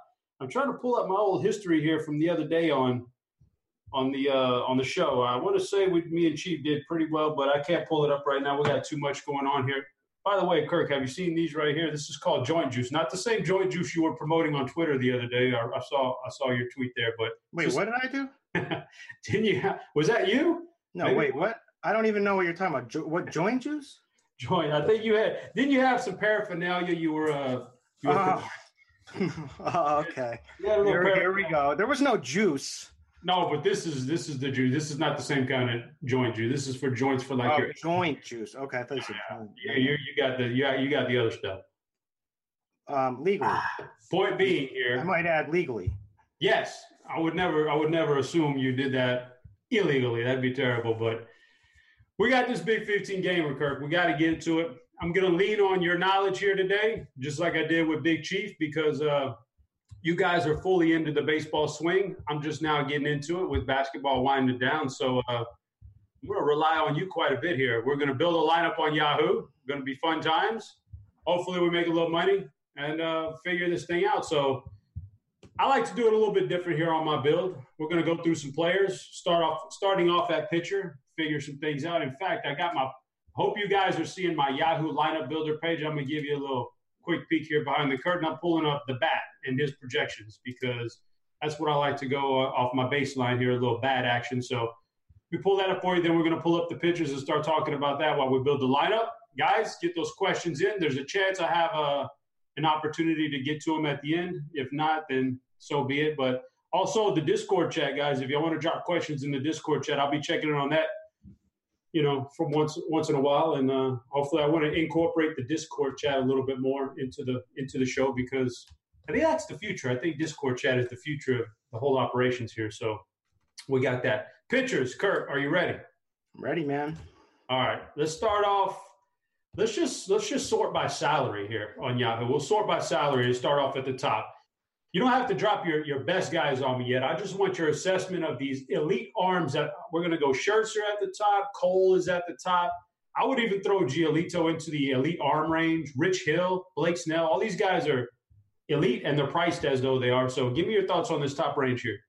I'm 0.42 0.50
trying 0.50 0.68
to 0.68 0.78
pull 0.78 0.96
up 0.96 1.08
my 1.08 1.16
old 1.16 1.44
history 1.44 1.82
here 1.82 2.00
from 2.00 2.20
the 2.20 2.30
other 2.30 2.46
day 2.46 2.70
on 2.70 3.06
on 3.94 4.12
the 4.12 4.30
uh, 4.30 4.62
on 4.68 4.78
the 4.78 4.84
show. 4.84 5.22
I 5.22 5.38
want 5.38 5.58
to 5.58 5.64
say 5.64 5.88
we, 5.88 6.02
me 6.04 6.28
and 6.28 6.38
Chief 6.38 6.64
did 6.64 6.84
pretty 6.90 7.08
well, 7.10 7.36
but 7.36 7.48
I 7.48 7.62
can't 7.62 7.88
pull 7.88 8.04
it 8.04 8.12
up 8.12 8.26
right 8.28 8.42
now. 8.42 8.58
We 8.58 8.66
got 8.66 8.84
too 8.84 8.98
much 8.98 9.26
going 9.26 9.48
on 9.48 9.68
here. 9.68 9.86
By 10.26 10.40
the 10.40 10.46
way, 10.46 10.66
Kirk, 10.66 10.90
have 10.90 11.02
you 11.02 11.08
seen 11.08 11.36
these 11.36 11.54
right 11.54 11.76
here? 11.76 11.92
This 11.92 12.10
is 12.10 12.16
called 12.16 12.46
joint 12.46 12.72
juice, 12.72 12.92
not 12.92 13.10
the 13.10 13.18
same 13.18 13.44
joint 13.44 13.72
juice 13.72 13.94
you 13.94 14.04
were 14.04 14.16
promoting 14.16 14.56
on 14.56 14.68
Twitter 14.68 14.98
the 14.98 15.12
other 15.12 15.28
day. 15.28 15.54
I, 15.54 15.66
I 15.66 15.82
saw 15.82 16.16
I 16.26 16.30
saw 16.30 16.52
your 16.52 16.70
tweet 16.70 16.94
there, 16.96 17.14
but 17.18 17.32
wait, 17.52 17.66
just, 17.66 17.76
what 17.76 17.86
did 17.86 17.96
I 18.02 18.08
do? 18.08 18.30
didn't 19.26 19.46
you? 19.46 19.60
Have, 19.60 19.80
was 19.96 20.08
that 20.08 20.30
you? 20.30 20.68
No, 20.94 21.06
Maybe? 21.06 21.18
wait, 21.18 21.36
what? 21.36 21.60
I 21.84 21.92
don't 21.92 22.06
even 22.06 22.24
know 22.24 22.36
what 22.36 22.46
you're 22.46 22.54
talking 22.54 22.76
about. 22.76 22.88
Jo- 22.88 23.06
what 23.06 23.30
joint 23.32 23.64
juice? 23.64 24.00
Joint. 24.40 24.72
I 24.72 24.86
think 24.86 25.04
you 25.04 25.16
had. 25.16 25.52
Didn't 25.56 25.72
you 25.72 25.82
have 25.82 26.02
some 26.02 26.18
paraphernalia? 26.18 26.96
You 26.96 27.12
were. 27.12 27.32
Uh, 27.32 27.66
you 28.02 28.10
were 28.10 28.16
oh. 28.16 28.50
oh, 29.60 29.98
okay. 29.98 30.40
Here, 30.60 31.16
here 31.16 31.34
we 31.34 31.44
go. 31.50 31.76
There 31.76 31.88
was 31.88 32.02
no 32.02 32.16
juice. 32.16 32.93
No, 33.26 33.48
but 33.50 33.64
this 33.64 33.86
is 33.86 34.06
this 34.06 34.28
is 34.28 34.38
the 34.40 34.52
juice. 34.52 34.74
This 34.74 34.92
is 34.92 35.00
not 35.00 35.18
the 35.18 35.24
same 35.24 35.48
kind 35.48 35.70
of 35.70 35.82
joint 36.04 36.36
juice. 36.36 36.52
This 36.52 36.68
is 36.68 36.76
for 36.76 36.90
joints 36.90 37.24
for 37.24 37.36
like 37.36 37.52
oh, 37.54 37.58
your 37.58 37.74
joint 37.74 38.22
juice. 38.22 38.56
Okay, 38.56 38.80
I 38.80 38.84
thought 38.84 38.98
you 38.98 39.04
said 39.04 39.16
yeah, 39.66 39.76
you 39.76 39.92
you 39.92 40.22
got 40.22 40.38
the 40.38 40.48
you 40.48 40.64
got, 40.64 40.80
you 40.80 40.90
got 40.90 41.08
the 41.08 41.18
other 41.18 41.32
stuff. 41.32 41.60
Um, 42.90 43.24
legally. 43.24 43.50
Point 44.12 44.38
being 44.38 44.68
here, 44.68 45.00
I 45.00 45.04
might 45.04 45.26
add 45.26 45.50
legally. 45.50 45.94
Yes, 46.40 46.84
I 47.10 47.20
would 47.20 47.36
never 47.36 47.70
I 47.70 47.76
would 47.76 47.92
never 47.92 48.18
assume 48.18 48.58
you 48.58 48.74
did 48.74 48.94
that 48.94 49.40
illegally. 49.72 50.24
That'd 50.24 50.42
be 50.42 50.54
terrible. 50.54 50.94
But 50.94 51.28
we 52.20 52.30
got 52.30 52.48
this 52.48 52.60
big 52.60 52.86
15 52.86 53.22
gamer, 53.22 53.56
Kirk. 53.56 53.82
We 53.82 53.90
got 53.90 54.08
to 54.08 54.18
get 54.18 54.34
into 54.34 54.60
it. 54.60 54.78
I'm 55.02 55.12
going 55.12 55.30
to 55.30 55.36
lean 55.36 55.60
on 55.60 55.82
your 55.82 55.98
knowledge 55.98 56.40
here 56.40 56.56
today, 56.56 57.06
just 57.20 57.40
like 57.40 57.56
I 57.56 57.64
did 57.64 57.88
with 57.88 58.04
Big 58.04 58.24
Chief, 58.24 58.56
because 58.60 59.02
uh, 59.02 59.34
you 60.04 60.18
guys 60.18 60.46
are 60.46 60.58
fully 60.58 60.94
into 60.94 61.14
the 61.14 61.22
baseball 61.22 61.68
swing. 61.68 62.16
I'm 62.30 62.42
just 62.42 62.62
now 62.62 62.84
getting 62.84 63.08
into 63.08 63.42
it 63.42 63.50
with 63.50 63.66
basketball 63.66 64.22
winding 64.22 64.60
down. 64.60 64.90
So 64.90 65.20
uh, 65.30 65.46
I'm 66.24 66.28
going 66.28 66.40
to 66.40 66.46
rely 66.46 66.78
on 66.78 66.96
you 66.96 67.08
quite 67.08 67.32
a 67.32 67.40
bit 67.40 67.56
here. 67.56 67.84
We're 67.86 67.96
going 67.96 68.10
to 68.10 68.14
build 68.14 68.36
a 68.36 68.52
lineup 68.52 68.78
on 68.80 68.94
Yahoo. 68.94 69.48
Going 69.66 69.80
to 69.80 69.86
be 69.86 69.96
fun 70.04 70.20
times. 70.20 70.76
Hopefully, 71.26 71.62
we 71.62 71.70
make 71.70 71.88
a 71.88 71.90
little 71.90 72.10
money 72.10 72.46
and 72.76 73.00
uh, 73.00 73.32
figure 73.46 73.70
this 73.70 73.86
thing 73.86 74.04
out. 74.06 74.26
So 74.26 74.70
I 75.58 75.70
like 75.70 75.88
to 75.88 75.96
do 75.96 76.08
it 76.08 76.14
a 76.14 76.18
little 76.18 76.34
bit 76.34 76.50
different 76.50 76.78
here 76.78 76.92
on 76.92 77.06
my 77.06 77.22
build. 77.22 77.56
We're 77.80 77.88
going 77.88 78.04
to 78.04 78.16
go 78.16 78.22
through 78.22 78.36
some 78.36 78.52
players. 78.52 79.08
Start 79.12 79.42
off 79.42 79.72
starting 79.72 80.10
off 80.10 80.30
at 80.32 80.52
pitcher. 80.52 81.00
Figure 81.16 81.40
some 81.40 81.60
things 81.60 81.86
out. 81.86 82.02
In 82.02 82.14
fact, 82.18 82.46
I 82.46 82.54
got 82.56 82.76
my. 82.76 82.90
Hope 83.36 83.58
you 83.58 83.70
guys 83.70 83.98
are 83.98 84.06
seeing 84.06 84.36
my 84.36 84.50
Yahoo 84.50 84.92
lineup 84.92 85.30
builder 85.30 85.58
page. 85.60 85.80
I'm 85.80 85.94
going 85.94 86.06
to 86.06 86.12
give 86.12 86.26
you 86.26 86.38
a 86.38 86.42
little 86.42 86.74
quick 87.04 87.22
peek 87.30 87.48
here 87.48 87.64
behind 87.64 87.90
the 87.92 87.98
curtain. 87.98 88.28
I'm 88.28 88.38
pulling 88.38 88.66
up 88.66 88.84
the 88.88 88.96
bat 88.96 89.22
and 89.46 89.60
his 89.60 89.72
projections 89.74 90.40
because 90.44 91.00
that's 91.42 91.60
what 91.60 91.72
I 91.72 91.76
like 91.76 91.98
to 91.98 92.08
go 92.08 92.40
off 92.40 92.74
my 92.74 92.86
baseline 92.86 93.40
here, 93.40 93.52
a 93.52 93.54
little 93.54 93.80
bad 93.80 94.06
action. 94.06 94.42
So 94.42 94.70
we 95.32 95.38
pull 95.40 95.58
that 95.58 95.70
up 95.70 95.82
for 95.82 95.96
you. 95.96 96.02
Then 96.02 96.16
we're 96.16 96.24
going 96.24 96.36
to 96.36 96.42
pull 96.42 96.62
up 96.62 96.70
the 96.70 96.76
pictures 96.76 97.12
and 97.12 97.20
start 97.20 97.44
talking 97.44 97.74
about 97.74 98.00
that 98.00 98.18
while 98.18 98.30
we 98.30 98.42
build 98.44 98.62
the 98.62 98.68
lineup. 98.68 99.08
Guys, 99.38 99.78
get 99.82 99.96
those 99.96 100.12
questions 100.12 100.62
in. 100.62 100.74
There's 100.80 100.98
a 100.98 101.04
chance 101.04 101.40
I 101.40 101.48
have 101.48 101.72
a, 101.74 101.78
uh, 101.78 102.08
an 102.56 102.66
opportunity 102.66 103.30
to 103.30 103.40
get 103.40 103.62
to 103.64 103.76
them 103.76 103.88
at 103.88 104.00
the 104.04 104.16
end. 104.16 104.40
If 104.54 104.68
not, 104.72 105.04
then 105.10 105.40
so 105.58 105.84
be 105.84 106.02
it. 106.02 106.16
But 106.16 106.44
also 106.72 107.14
the 107.14 107.22
Discord 107.22 107.72
chat, 107.72 107.98
guys. 107.98 108.22
If 108.22 108.30
you 108.30 108.40
want 108.40 108.54
to 108.54 108.60
drop 108.60 108.84
questions 108.84 109.24
in 109.24 109.32
the 109.32 109.40
Discord 109.40 109.84
chat, 109.84 110.00
I'll 110.00 110.12
be 110.12 110.22
checking 110.22 110.50
in 110.50 110.56
on 110.56 110.70
that 110.70 110.86
you 111.94 112.02
know, 112.02 112.28
from 112.36 112.52
once 112.52 112.78
once 112.90 113.10
in 113.10 113.16
a 113.16 113.20
while, 113.20 113.54
and 113.56 113.70
uh, 113.70 113.96
hopefully, 114.10 114.42
I 114.42 114.48
want 114.48 114.66
to 114.66 114.74
incorporate 114.74 115.36
the 115.36 115.44
Discord 115.44 115.98
chat 115.98 116.18
a 116.18 116.22
little 116.22 116.44
bit 116.44 116.60
more 116.60 116.96
into 116.98 117.24
the 117.24 117.44
into 117.56 117.78
the 117.78 117.86
show 117.86 118.12
because 118.12 118.66
I 119.08 119.12
think 119.12 119.24
that's 119.24 119.46
the 119.46 119.58
future. 119.58 119.90
I 119.90 119.96
think 119.96 120.18
Discord 120.18 120.58
chat 120.58 120.80
is 120.80 120.90
the 120.90 120.96
future 120.96 121.40
of 121.40 121.46
the 121.72 121.80
whole 121.80 121.98
operations 121.98 122.54
here. 122.54 122.72
So 122.72 123.00
we 123.68 123.82
got 123.82 124.04
that. 124.04 124.28
Pitchers, 124.50 124.96
Kurt, 124.96 125.30
are 125.30 125.40
you 125.40 125.50
ready? 125.50 125.78
I'm 126.36 126.44
ready, 126.44 126.64
man. 126.64 126.98
All 127.50 127.60
right, 127.60 127.82
let's 127.96 128.14
start 128.14 128.46
off. 128.46 128.80
Let's 129.56 129.76
just 129.76 130.10
let's 130.10 130.28
just 130.28 130.50
sort 130.50 130.74
by 130.74 130.88
salary 130.88 131.48
here 131.48 131.76
on 131.82 131.98
Yahoo. 131.98 132.28
We'll 132.28 132.40
sort 132.40 132.66
by 132.66 132.80
salary 132.80 133.26
and 133.26 133.36
start 133.36 133.60
off 133.60 133.76
at 133.76 133.86
the 133.86 133.94
top 133.94 134.34
you 134.94 135.02
don't 135.02 135.12
have 135.12 135.28
to 135.28 135.34
drop 135.34 135.66
your, 135.66 135.84
your 135.84 136.02
best 136.02 136.32
guys 136.32 136.62
on 136.62 136.78
me 136.78 136.86
yet. 136.86 137.04
I 137.04 137.16
just 137.16 137.38
want 137.38 137.58
your 137.58 137.70
assessment 137.70 138.24
of 138.24 138.38
these 138.38 138.64
elite 138.70 139.12
arms 139.18 139.54
that 139.54 139.72
we're 139.92 140.02
going 140.02 140.12
to 140.12 140.20
go 140.20 140.30
Scherzer 140.30 140.84
at 140.94 141.00
the 141.02 141.12
top, 141.18 141.52
Cole 141.56 141.96
is 141.96 142.08
at 142.08 142.24
the 142.28 142.38
top. 142.42 142.72
I 143.18 143.26
would 143.26 143.40
even 143.40 143.62
throw 143.62 143.82
Giolito 143.82 144.54
into 144.54 144.70
the 144.70 144.92
elite 144.92 145.20
arm 145.20 145.52
range, 145.52 145.92
Rich 145.98 146.24
Hill, 146.26 146.66
Blake 146.76 146.98
Snell. 146.98 147.26
All 147.26 147.40
these 147.40 147.56
guys 147.56 147.88
are 147.88 148.08
elite 148.70 149.04
and 149.06 149.18
they're 149.18 149.28
priced 149.28 149.66
as 149.66 149.82
though 149.82 150.00
they 150.00 150.10
are. 150.10 150.30
So 150.30 150.50
give 150.50 150.68
me 150.68 150.74
your 150.74 150.88
thoughts 150.88 151.12
on 151.12 151.22
this 151.22 151.34
top 151.34 151.58
range 151.58 151.82
here. 151.82 152.00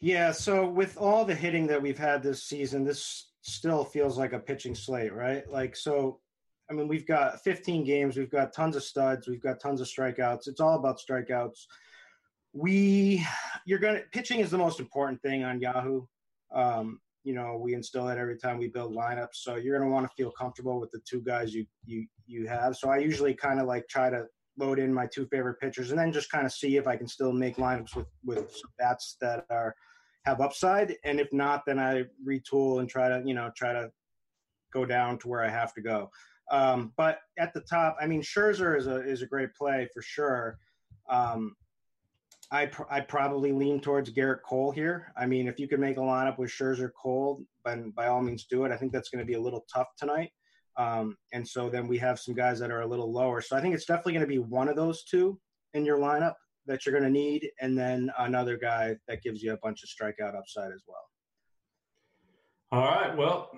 Yeah, 0.00 0.30
so 0.30 0.68
with 0.68 0.98
all 0.98 1.24
the 1.24 1.34
hitting 1.34 1.66
that 1.68 1.80
we've 1.80 1.98
had 1.98 2.22
this 2.22 2.44
season, 2.44 2.84
this 2.84 3.30
still 3.40 3.84
feels 3.84 4.18
like 4.18 4.34
a 4.34 4.38
pitching 4.38 4.74
slate, 4.74 5.14
right? 5.14 5.48
Like, 5.50 5.74
so, 5.74 6.20
I 6.70 6.74
mean, 6.74 6.86
we've 6.86 7.06
got 7.06 7.42
15 7.42 7.84
games, 7.84 8.16
we've 8.16 8.30
got 8.30 8.52
tons 8.52 8.76
of 8.76 8.82
studs, 8.82 9.26
we've 9.26 9.42
got 9.42 9.58
tons 9.58 9.80
of 9.80 9.86
strikeouts. 9.86 10.48
It's 10.48 10.60
all 10.60 10.76
about 10.76 11.00
strikeouts 11.00 11.64
we 12.56 13.24
you're 13.66 13.78
gonna 13.78 14.00
pitching 14.12 14.40
is 14.40 14.50
the 14.50 14.58
most 14.58 14.80
important 14.80 15.20
thing 15.20 15.44
on 15.44 15.60
Yahoo. 15.60 16.06
Um, 16.54 17.00
you 17.22 17.34
know, 17.34 17.58
we 17.60 17.74
instill 17.74 18.06
that 18.06 18.18
every 18.18 18.38
time 18.38 18.56
we 18.56 18.68
build 18.68 18.94
lineups. 18.94 19.34
So 19.34 19.56
you're 19.56 19.78
gonna 19.78 19.90
want 19.90 20.08
to 20.08 20.14
feel 20.16 20.30
comfortable 20.30 20.80
with 20.80 20.90
the 20.90 21.00
two 21.08 21.20
guys 21.20 21.54
you 21.54 21.66
you 21.84 22.06
you 22.26 22.48
have. 22.48 22.76
So 22.76 22.88
I 22.88 22.98
usually 22.98 23.34
kind 23.34 23.60
of 23.60 23.66
like 23.66 23.86
try 23.88 24.10
to 24.10 24.26
load 24.58 24.78
in 24.78 24.92
my 24.92 25.06
two 25.06 25.26
favorite 25.26 25.60
pitchers 25.60 25.90
and 25.90 25.98
then 25.98 26.12
just 26.12 26.30
kind 26.30 26.46
of 26.46 26.52
see 26.52 26.76
if 26.76 26.86
I 26.86 26.96
can 26.96 27.08
still 27.08 27.32
make 27.32 27.56
lineups 27.56 27.94
with 27.94 28.06
with 28.24 28.60
bats 28.78 29.16
that 29.20 29.44
are 29.50 29.74
have 30.24 30.40
upside. 30.40 30.96
And 31.04 31.20
if 31.20 31.32
not, 31.32 31.64
then 31.66 31.78
I 31.78 32.04
retool 32.26 32.80
and 32.80 32.88
try 32.88 33.08
to 33.08 33.22
you 33.24 33.34
know 33.34 33.50
try 33.56 33.72
to 33.72 33.90
go 34.72 34.84
down 34.84 35.18
to 35.18 35.28
where 35.28 35.44
I 35.44 35.48
have 35.48 35.72
to 35.74 35.80
go. 35.80 36.10
Um, 36.50 36.92
but 36.96 37.20
at 37.38 37.52
the 37.54 37.60
top, 37.60 37.96
I 38.00 38.06
mean, 38.06 38.22
Scherzer 38.22 38.76
is 38.76 38.86
a 38.86 38.96
is 38.96 39.22
a 39.22 39.26
great 39.26 39.54
play 39.54 39.88
for 39.92 40.02
sure. 40.02 40.58
Um, 41.08 41.56
I 42.50 42.66
pr- 42.66 42.90
I 42.90 43.00
probably 43.00 43.52
lean 43.52 43.80
towards 43.80 44.12
Gerrit 44.12 44.42
Cole 44.42 44.70
here. 44.70 45.12
I 45.16 45.26
mean, 45.26 45.48
if 45.48 45.58
you 45.58 45.66
can 45.66 45.80
make 45.80 45.96
a 45.96 46.00
lineup 46.00 46.38
with 46.38 46.50
Scherzer, 46.50 46.90
Cole, 47.00 47.42
then 47.64 47.90
by 47.90 48.06
all 48.06 48.22
means 48.22 48.44
do 48.44 48.64
it. 48.64 48.72
I 48.72 48.76
think 48.76 48.92
that's 48.92 49.08
going 49.08 49.24
to 49.24 49.26
be 49.26 49.34
a 49.34 49.40
little 49.40 49.66
tough 49.72 49.88
tonight. 49.98 50.30
Um, 50.78 51.16
and 51.32 51.46
so 51.46 51.68
then 51.68 51.86
we 51.86 51.98
have 51.98 52.18
some 52.18 52.34
guys 52.34 52.58
that 52.58 52.70
are 52.70 52.82
a 52.82 52.86
little 52.86 53.10
lower. 53.10 53.40
So 53.40 53.56
I 53.56 53.60
think 53.60 53.74
it's 53.74 53.86
definitely 53.86 54.12
going 54.12 54.24
to 54.24 54.28
be 54.28 54.38
one 54.38 54.68
of 54.68 54.76
those 54.76 55.04
two 55.04 55.38
in 55.74 55.84
your 55.84 55.98
lineup 55.98 56.34
that 56.66 56.84
you're 56.84 56.92
going 56.92 57.04
to 57.04 57.18
need, 57.18 57.48
and 57.60 57.78
then 57.78 58.10
another 58.18 58.56
guy 58.56 58.96
that 59.06 59.22
gives 59.22 59.42
you 59.42 59.52
a 59.52 59.56
bunch 59.58 59.82
of 59.82 59.88
strikeout 59.88 60.36
upside 60.36 60.72
as 60.72 60.82
well. 60.86 61.04
All 62.72 62.80
right. 62.80 63.16
Well, 63.16 63.50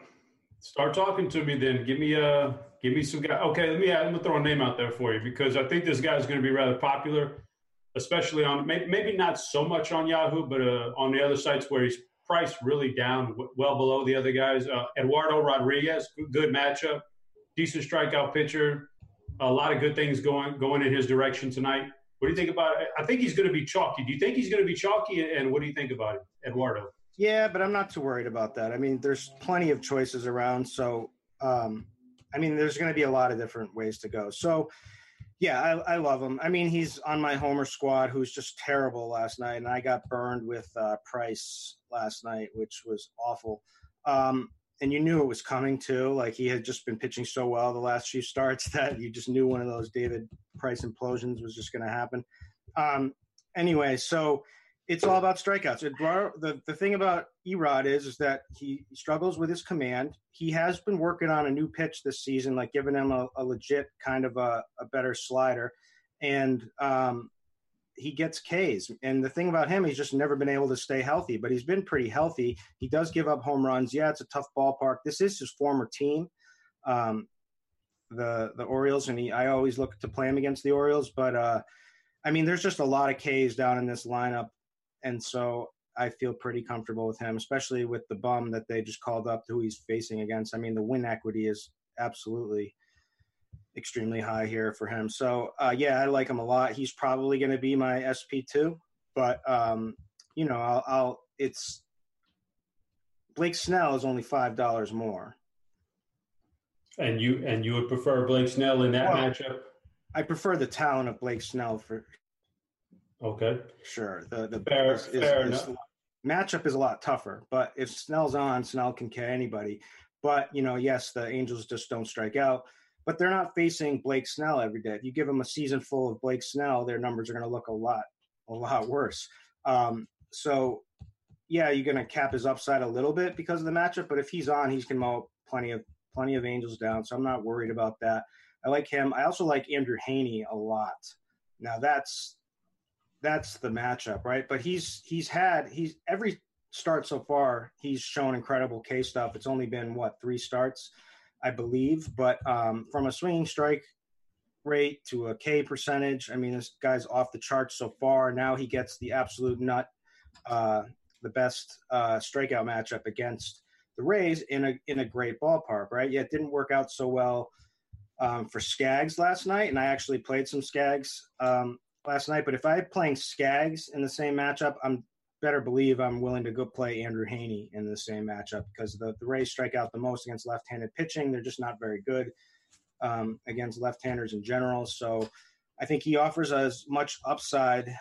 start 0.61 0.93
talking 0.93 1.29
to 1.31 1.43
me 1.43 1.57
then. 1.57 1.87
Give 1.87 1.99
me 1.99 2.13
a 2.13 2.49
uh, 2.49 2.53
give 2.83 2.93
me 2.93 3.03
some 3.03 3.21
guy. 3.21 3.39
Okay, 3.39 3.71
let 3.71 3.81
me. 3.81 3.91
I'm 3.91 4.13
gonna 4.13 4.23
throw 4.23 4.37
a 4.37 4.41
name 4.41 4.61
out 4.61 4.77
there 4.77 4.91
for 4.91 5.15
you 5.15 5.21
because 5.21 5.57
I 5.57 5.67
think 5.67 5.87
this 5.87 6.01
guy 6.01 6.17
is 6.17 6.27
going 6.27 6.41
to 6.41 6.47
be 6.47 6.51
rather 6.51 6.75
popular 6.75 7.43
especially 7.99 8.45
on 8.45 8.67
maybe 8.67 9.17
not 9.17 9.39
so 9.39 9.65
much 9.65 9.93
on 9.93 10.07
Yahoo, 10.07 10.47
but 10.47 10.61
uh, 10.61 10.93
on 10.97 11.13
the 11.13 11.23
other 11.23 11.37
sites 11.37 11.67
where 11.69 11.83
he's 11.85 11.99
priced 12.29 12.57
really 12.63 12.93
down, 12.93 13.35
well 13.57 13.77
below 13.77 14.05
the 14.05 14.15
other 14.15 14.33
guys. 14.33 14.67
Uh, 14.67 14.85
Eduardo 14.99 15.41
Rodriguez, 15.41 16.09
good 16.31 16.55
matchup, 16.55 17.01
decent 17.57 17.85
strikeout 17.85 18.35
pitcher, 18.35 18.91
a 19.41 19.51
lot 19.51 19.73
of 19.73 19.81
good 19.81 19.95
things 19.95 20.21
going 20.21 20.59
going 20.59 20.83
in 20.83 20.93
his 20.93 21.07
direction 21.07 21.51
tonight. 21.51 21.85
What 22.19 22.29
do 22.29 22.33
you 22.33 22.37
think 22.37 22.51
about 22.51 22.81
it? 22.83 22.89
I 22.99 23.05
think 23.05 23.21
he's 23.21 23.35
going 23.35 23.47
to 23.47 23.53
be 23.53 23.65
chalky. 23.65 24.05
Do 24.05 24.13
you 24.13 24.19
think 24.19 24.37
he's 24.37 24.51
going 24.51 24.63
to 24.63 24.67
be 24.67 24.75
chalky? 24.75 25.21
And 25.31 25.53
what 25.53 25.61
do 25.63 25.69
you 25.69 25.73
think 25.73 25.93
about 25.93 26.17
it, 26.17 26.23
Eduardo? 26.47 26.89
Yeah, 27.17 27.49
but 27.49 27.63
I'm 27.63 27.73
not 27.73 27.91
too 27.91 28.01
worried 28.01 28.27
about 28.27 28.55
that. 28.57 28.73
I 28.73 28.77
mean, 28.77 29.01
there's 29.01 29.31
plenty 29.41 29.71
of 29.71 29.81
choices 29.81 30.27
around. 30.27 30.69
So, 30.69 31.11
um, 31.41 31.87
I 32.35 32.39
mean, 32.39 32.57
there's 32.57 32.77
going 32.77 32.89
to 32.89 32.95
be 32.95 33.03
a 33.03 33.11
lot 33.11 33.31
of 33.33 33.39
different 33.39 33.75
ways 33.75 33.99
to 33.99 34.09
go. 34.09 34.31
So, 34.31 34.69
yeah, 35.41 35.61
I, 35.61 35.95
I, 35.95 35.97
love 35.99 36.21
him. 36.21 36.41
I 36.43 36.49
mean, 36.49 36.69
he's 36.69 36.99
on 37.01 37.21
my 37.21 37.37
homer 37.37 37.65
squad, 37.65 38.11
who's 38.11 38.33
just 38.33 38.59
terrible 38.59 39.09
last 39.09 39.39
night, 39.39 39.57
and 39.57 39.69
I 39.69 39.81
got 39.81 40.09
burned 40.09 40.47
with 40.47 40.69
uh, 40.77 40.97
Price 41.05 41.77
last 41.93 42.25
night, 42.25 42.49
which 42.55 42.83
was 42.85 43.11
awful. 43.25 43.63
Um, 44.05 44.49
and 44.81 44.93
you 44.93 45.01
knew 45.01 45.21
it 45.21 45.29
was 45.29 45.43
coming 45.43 45.79
too. 45.79 46.13
Like 46.13 46.35
he 46.35 46.49
had 46.49 46.65
just 46.65 46.85
been 46.87 46.99
pitching 46.99 47.25
so 47.25 47.49
well 47.49 47.73
the 47.73 47.79
last 47.79 48.09
few 48.09 48.23
starts 48.23 48.65
that 48.73 49.01
you 49.01 49.11
just 49.11 49.29
knew 49.29 49.47
one 49.47 49.61
of 49.61 49.69
those 49.69 49.91
David 49.91 50.29
Price 50.57 50.83
implosions 50.83 51.43
was 51.43 51.55
just 51.55 51.73
going 51.73 51.85
to 51.85 51.93
happen. 51.93 52.25
Um, 52.77 53.13
anyway, 53.57 53.97
so 53.97 54.45
it's 54.89 55.05
all 55.05 55.19
about 55.19 55.37
strikeouts. 55.37 55.81
the, 55.81 56.61
the 56.67 56.75
thing 56.75 56.95
about 56.95 57.27
Erod 57.47 57.85
is, 57.85 58.07
is 58.07 58.17
that 58.17 58.43
he 58.57 58.85
struggles 58.95 59.39
with 59.39 59.51
his 59.51 59.63
command. 59.63 60.17
He 60.33 60.51
has 60.53 60.81
been 60.81 60.99
working 60.99 61.29
on 61.29 61.47
a 61.47 61.51
new 61.51 61.69
pitch 61.69 62.03
this 62.03 62.25
season, 62.25 62.57
like 62.57 62.73
giving 62.73 62.95
him 62.95 63.13
a, 63.13 63.29
a 63.37 63.45
legit 63.45 63.89
kind 64.03 64.25
of 64.25 64.39
a, 64.39 64.65
a 64.81 64.87
better 64.87 65.15
slider. 65.15 65.73
And 66.23 66.65
um, 66.81 67.31
he 67.97 68.13
gets 68.13 68.41
Ks. 68.41 68.91
And 69.03 69.23
the 69.23 69.29
thing 69.29 69.51
about 69.51 69.69
him, 69.69 69.85
he's 69.85 69.97
just 69.97 70.15
never 70.15 70.37
been 70.37 70.49
able 70.49 70.71
to 70.71 70.77
stay 70.77 71.03
healthy, 71.03 71.37
but 71.37 71.51
he's 71.51 71.65
been 71.65 71.83
pretty 71.83 72.09
healthy. 72.09 72.57
He 72.79 72.89
does 72.89 73.11
give 73.11 73.29
up 73.29 73.43
home 73.43 73.67
runs. 73.67 73.93
Yeah, 73.93 74.09
it's 74.09 74.23
a 74.23 74.27
tough 74.27 74.47
ballpark. 74.57 74.99
This 75.05 75.21
is 75.21 75.39
his 75.39 75.51
former 75.51 75.89
team, 75.93 76.29
um, 76.87 77.29
the 78.11 78.53
the 78.57 78.65
Orioles, 78.65 79.11
and 79.11 79.19
he, 79.19 79.33
I 79.33 79.49
always 79.49 79.79
look 79.79 79.99
to 80.01 80.09
play 80.09 80.29
him 80.29 80.39
against 80.39 80.63
the 80.63 80.71
Orioles. 80.71 81.11
But 81.11 81.37
uh, 81.37 81.61
I 82.25 82.31
mean, 82.31 82.47
there's 82.47 82.63
just 82.63 82.79
a 82.79 82.85
lot 82.85 83.11
of 83.11 83.19
Ks 83.19 83.55
down 83.55 83.77
in 83.77 83.87
this 83.87 84.07
lineup 84.07 84.49
and 85.05 85.23
so 85.23 85.69
I 85.97 86.11
feel 86.11 86.33
pretty 86.33 86.63
comfortable 86.63 87.07
with 87.07 87.19
him, 87.19 87.37
especially 87.37 87.85
with 87.85 88.07
the 88.09 88.15
bum 88.15 88.51
that 88.53 88.69
they 88.69 88.83
just 88.83 89.01
called 89.01 89.27
up 89.27 89.45
to 89.47 89.55
who 89.55 89.61
he's 89.61 89.83
facing 89.87 90.21
against. 90.21 90.55
I 90.55 90.59
mean, 90.59 90.75
the 90.75 90.83
win 90.83 91.05
equity 91.05 91.49
is 91.49 91.71
absolutely 91.99 92.75
extremely 93.77 94.21
high 94.21 94.47
here 94.47 94.73
for 94.73 94.87
him. 94.87 95.09
So 95.09 95.51
uh, 95.59 95.75
yeah, 95.77 96.01
I 96.01 96.07
like 96.07 96.29
him 96.29 96.39
a 96.39 96.45
lot. 96.45 96.73
He's 96.73 96.93
probably 96.93 97.39
going 97.39 97.51
to 97.51 97.59
be 97.59 97.75
my 97.75 98.13
SP 98.13 98.47
two, 98.51 98.79
but 99.15 99.41
um, 99.49 99.95
you 100.37 100.45
know, 100.45 100.57
I'll, 100.57 100.85
I'll 100.87 101.21
it's 101.39 101.83
Blake 103.35 103.55
Snell 103.55 103.95
is 103.95 104.05
only 104.05 104.23
five 104.23 104.57
dollars 104.57 104.93
more. 104.93 105.37
And 106.99 107.21
you 107.21 107.45
and 107.47 107.65
you 107.65 107.75
would 107.75 107.89
prefer 107.89 108.27
Blake 108.27 108.49
Snell 108.49 108.83
in 108.83 108.93
that 108.93 109.13
well, 109.13 109.31
matchup? 109.31 109.61
I 110.15 110.23
prefer 110.23 110.57
the 110.57 110.67
talent 110.67 111.09
of 111.09 111.21
Blake 111.21 111.43
Snell 111.43 111.79
for 111.79 112.05
Okay. 113.23 113.61
Sure. 113.83 114.27
The 114.31 114.49
the 114.49 114.61
fair, 114.61 114.95
is, 114.95 115.07
fair 115.07 115.51
is, 115.51 115.63
is, 115.63 115.77
matchup 116.27 116.67
is 116.67 116.75
a 116.75 116.79
lot 116.79 117.03
tougher, 117.03 117.45
but 117.51 117.73
if 117.77 117.91
Snell's 117.91 118.35
on, 118.35 118.63
Snell 118.63 118.93
can 118.93 119.11
carry 119.11 119.33
anybody. 119.33 119.81
But 120.23 120.49
you 120.53 120.63
know, 120.63 120.77
yes, 120.77 121.13
the 121.13 121.27
Angels 121.27 121.67
just 121.67 121.89
don't 121.91 122.07
strike 122.07 122.37
out, 122.37 122.63
but 123.07 123.19
they're 123.19 123.31
not 123.31 123.55
facing 123.55 124.01
Blake 124.01 124.27
Snell 124.27 124.61
every 124.61 124.83
day. 124.83 124.95
If 124.95 125.05
you 125.05 125.13
give 125.13 125.27
them 125.27 125.41
a 125.41 125.45
season 125.45 125.81
full 125.81 126.13
of 126.13 126.21
Blake 126.21 126.43
Snell, 126.43 126.85
their 126.85 126.99
numbers 126.99 127.29
are 127.29 127.33
going 127.33 127.45
to 127.45 127.51
look 127.51 127.69
a 127.69 127.73
lot 127.73 128.05
a 128.49 128.55
lot 128.55 128.89
worse. 128.89 129.29
Um, 129.65 130.07
so, 130.33 130.83
yeah, 131.49 131.71
you're 131.71 131.85
going 131.85 131.97
to 131.97 132.05
cap 132.05 132.33
his 132.33 132.47
upside 132.47 132.83
a 132.83 132.87
little 132.87 133.13
bit 133.13 133.37
because 133.37 133.61
of 133.61 133.67
the 133.67 133.73
matchup. 133.73 134.09
But 134.09 134.19
if 134.19 134.29
he's 134.29 134.49
on, 134.49 134.71
he's 134.71 134.85
going 134.85 135.01
to 135.01 135.07
mow 135.07 135.31
plenty 135.49 135.73
of 135.73 135.83
plenty 136.15 136.37
of 136.37 136.45
Angels 136.45 136.79
down. 136.79 137.05
So 137.05 137.17
I'm 137.17 137.25
not 137.25 137.45
worried 137.45 137.71
about 137.71 137.97
that. 138.01 138.25
I 138.65 138.71
like 138.71 138.89
him. 138.89 139.13
I 139.15 139.25
also 139.25 139.45
like 139.45 139.71
Andrew 139.71 139.97
Heaney 140.07 140.45
a 140.51 140.57
lot. 140.57 140.97
Now 141.61 141.79
that's 141.79 142.38
that's 143.23 143.59
the 143.59 143.69
matchup, 143.69 144.25
right? 144.25 144.47
But 144.49 144.61
he's 144.61 145.03
he's 145.05 145.29
had 145.29 145.69
he's 145.69 145.97
every 146.09 146.41
start 146.71 147.07
so 147.07 147.21
far 147.21 147.73
he's 147.81 148.01
shown 148.01 148.35
incredible 148.35 148.81
K 148.81 149.03
stuff. 149.03 149.35
It's 149.35 149.47
only 149.47 149.67
been 149.67 149.95
what 149.95 150.21
three 150.21 150.39
starts, 150.39 150.93
I 151.43 151.51
believe, 151.51 152.09
but 152.17 152.39
um, 152.47 152.87
from 152.93 153.07
a 153.07 153.13
swinging 153.13 153.47
strike 153.47 153.85
rate 154.65 155.05
to 155.07 155.29
a 155.29 155.35
K 155.35 155.63
percentage, 155.63 156.31
I 156.31 156.37
mean 156.37 156.53
this 156.53 156.77
guy's 156.83 157.07
off 157.07 157.33
the 157.33 157.39
charts 157.39 157.77
so 157.77 157.95
far. 158.01 158.33
Now 158.33 158.55
he 158.55 158.67
gets 158.67 158.99
the 158.99 159.13
absolute 159.13 159.61
nut, 159.61 159.89
uh, 160.47 160.83
the 161.23 161.31
best 161.31 161.79
uh, 161.91 162.17
strikeout 162.17 162.65
matchup 162.65 163.07
against 163.07 163.63
the 163.97 164.05
Rays 164.05 164.43
in 164.43 164.65
a 164.65 164.79
in 164.87 165.01
a 165.01 165.05
great 165.05 165.41
ballpark, 165.41 165.89
right? 165.91 166.11
Yeah, 166.11 166.21
it 166.21 166.31
didn't 166.31 166.53
work 166.53 166.71
out 166.71 166.91
so 166.91 167.09
well. 167.09 167.51
Um, 168.21 168.49
for 168.49 168.59
Skaggs 168.59 169.17
last 169.17 169.47
night, 169.47 169.69
and 169.69 169.79
I 169.79 169.85
actually 169.85 170.19
played 170.19 170.49
some 170.49 170.61
Skaggs 170.61 171.29
um, 171.39 171.79
last 172.07 172.29
night. 172.29 172.45
But 172.45 172.55
if 172.55 172.65
I'm 172.65 172.87
playing 172.93 173.17
Skaggs 173.17 173.91
in 173.93 174.03
the 174.03 174.09
same 174.09 174.35
matchup, 174.35 174.75
I'm 174.83 175.05
better 175.41 175.61
believe 175.61 176.01
I'm 176.01 176.21
willing 176.21 176.45
to 176.45 176.51
go 176.51 176.65
play 176.65 177.03
Andrew 177.03 177.25
Heaney 177.25 177.69
in 177.73 177.89
the 177.89 177.97
same 177.97 178.27
matchup 178.27 178.65
because 178.75 178.95
the, 178.95 179.15
the 179.21 179.27
Rays 179.27 179.51
strike 179.51 179.75
out 179.75 179.93
the 179.93 179.99
most 179.99 180.27
against 180.27 180.47
left-handed 180.47 180.95
pitching. 180.95 181.31
They're 181.31 181.41
just 181.41 181.61
not 181.61 181.77
very 181.81 182.03
good 182.03 182.31
um, 183.03 183.39
against 183.47 183.81
left-handers 183.81 184.33
in 184.33 184.43
general. 184.43 184.85
So 184.87 185.29
I 185.81 185.87
think 185.87 186.03
he 186.03 186.17
offers 186.17 186.53
as 186.53 186.85
much 186.89 187.19
upside, 187.25 187.95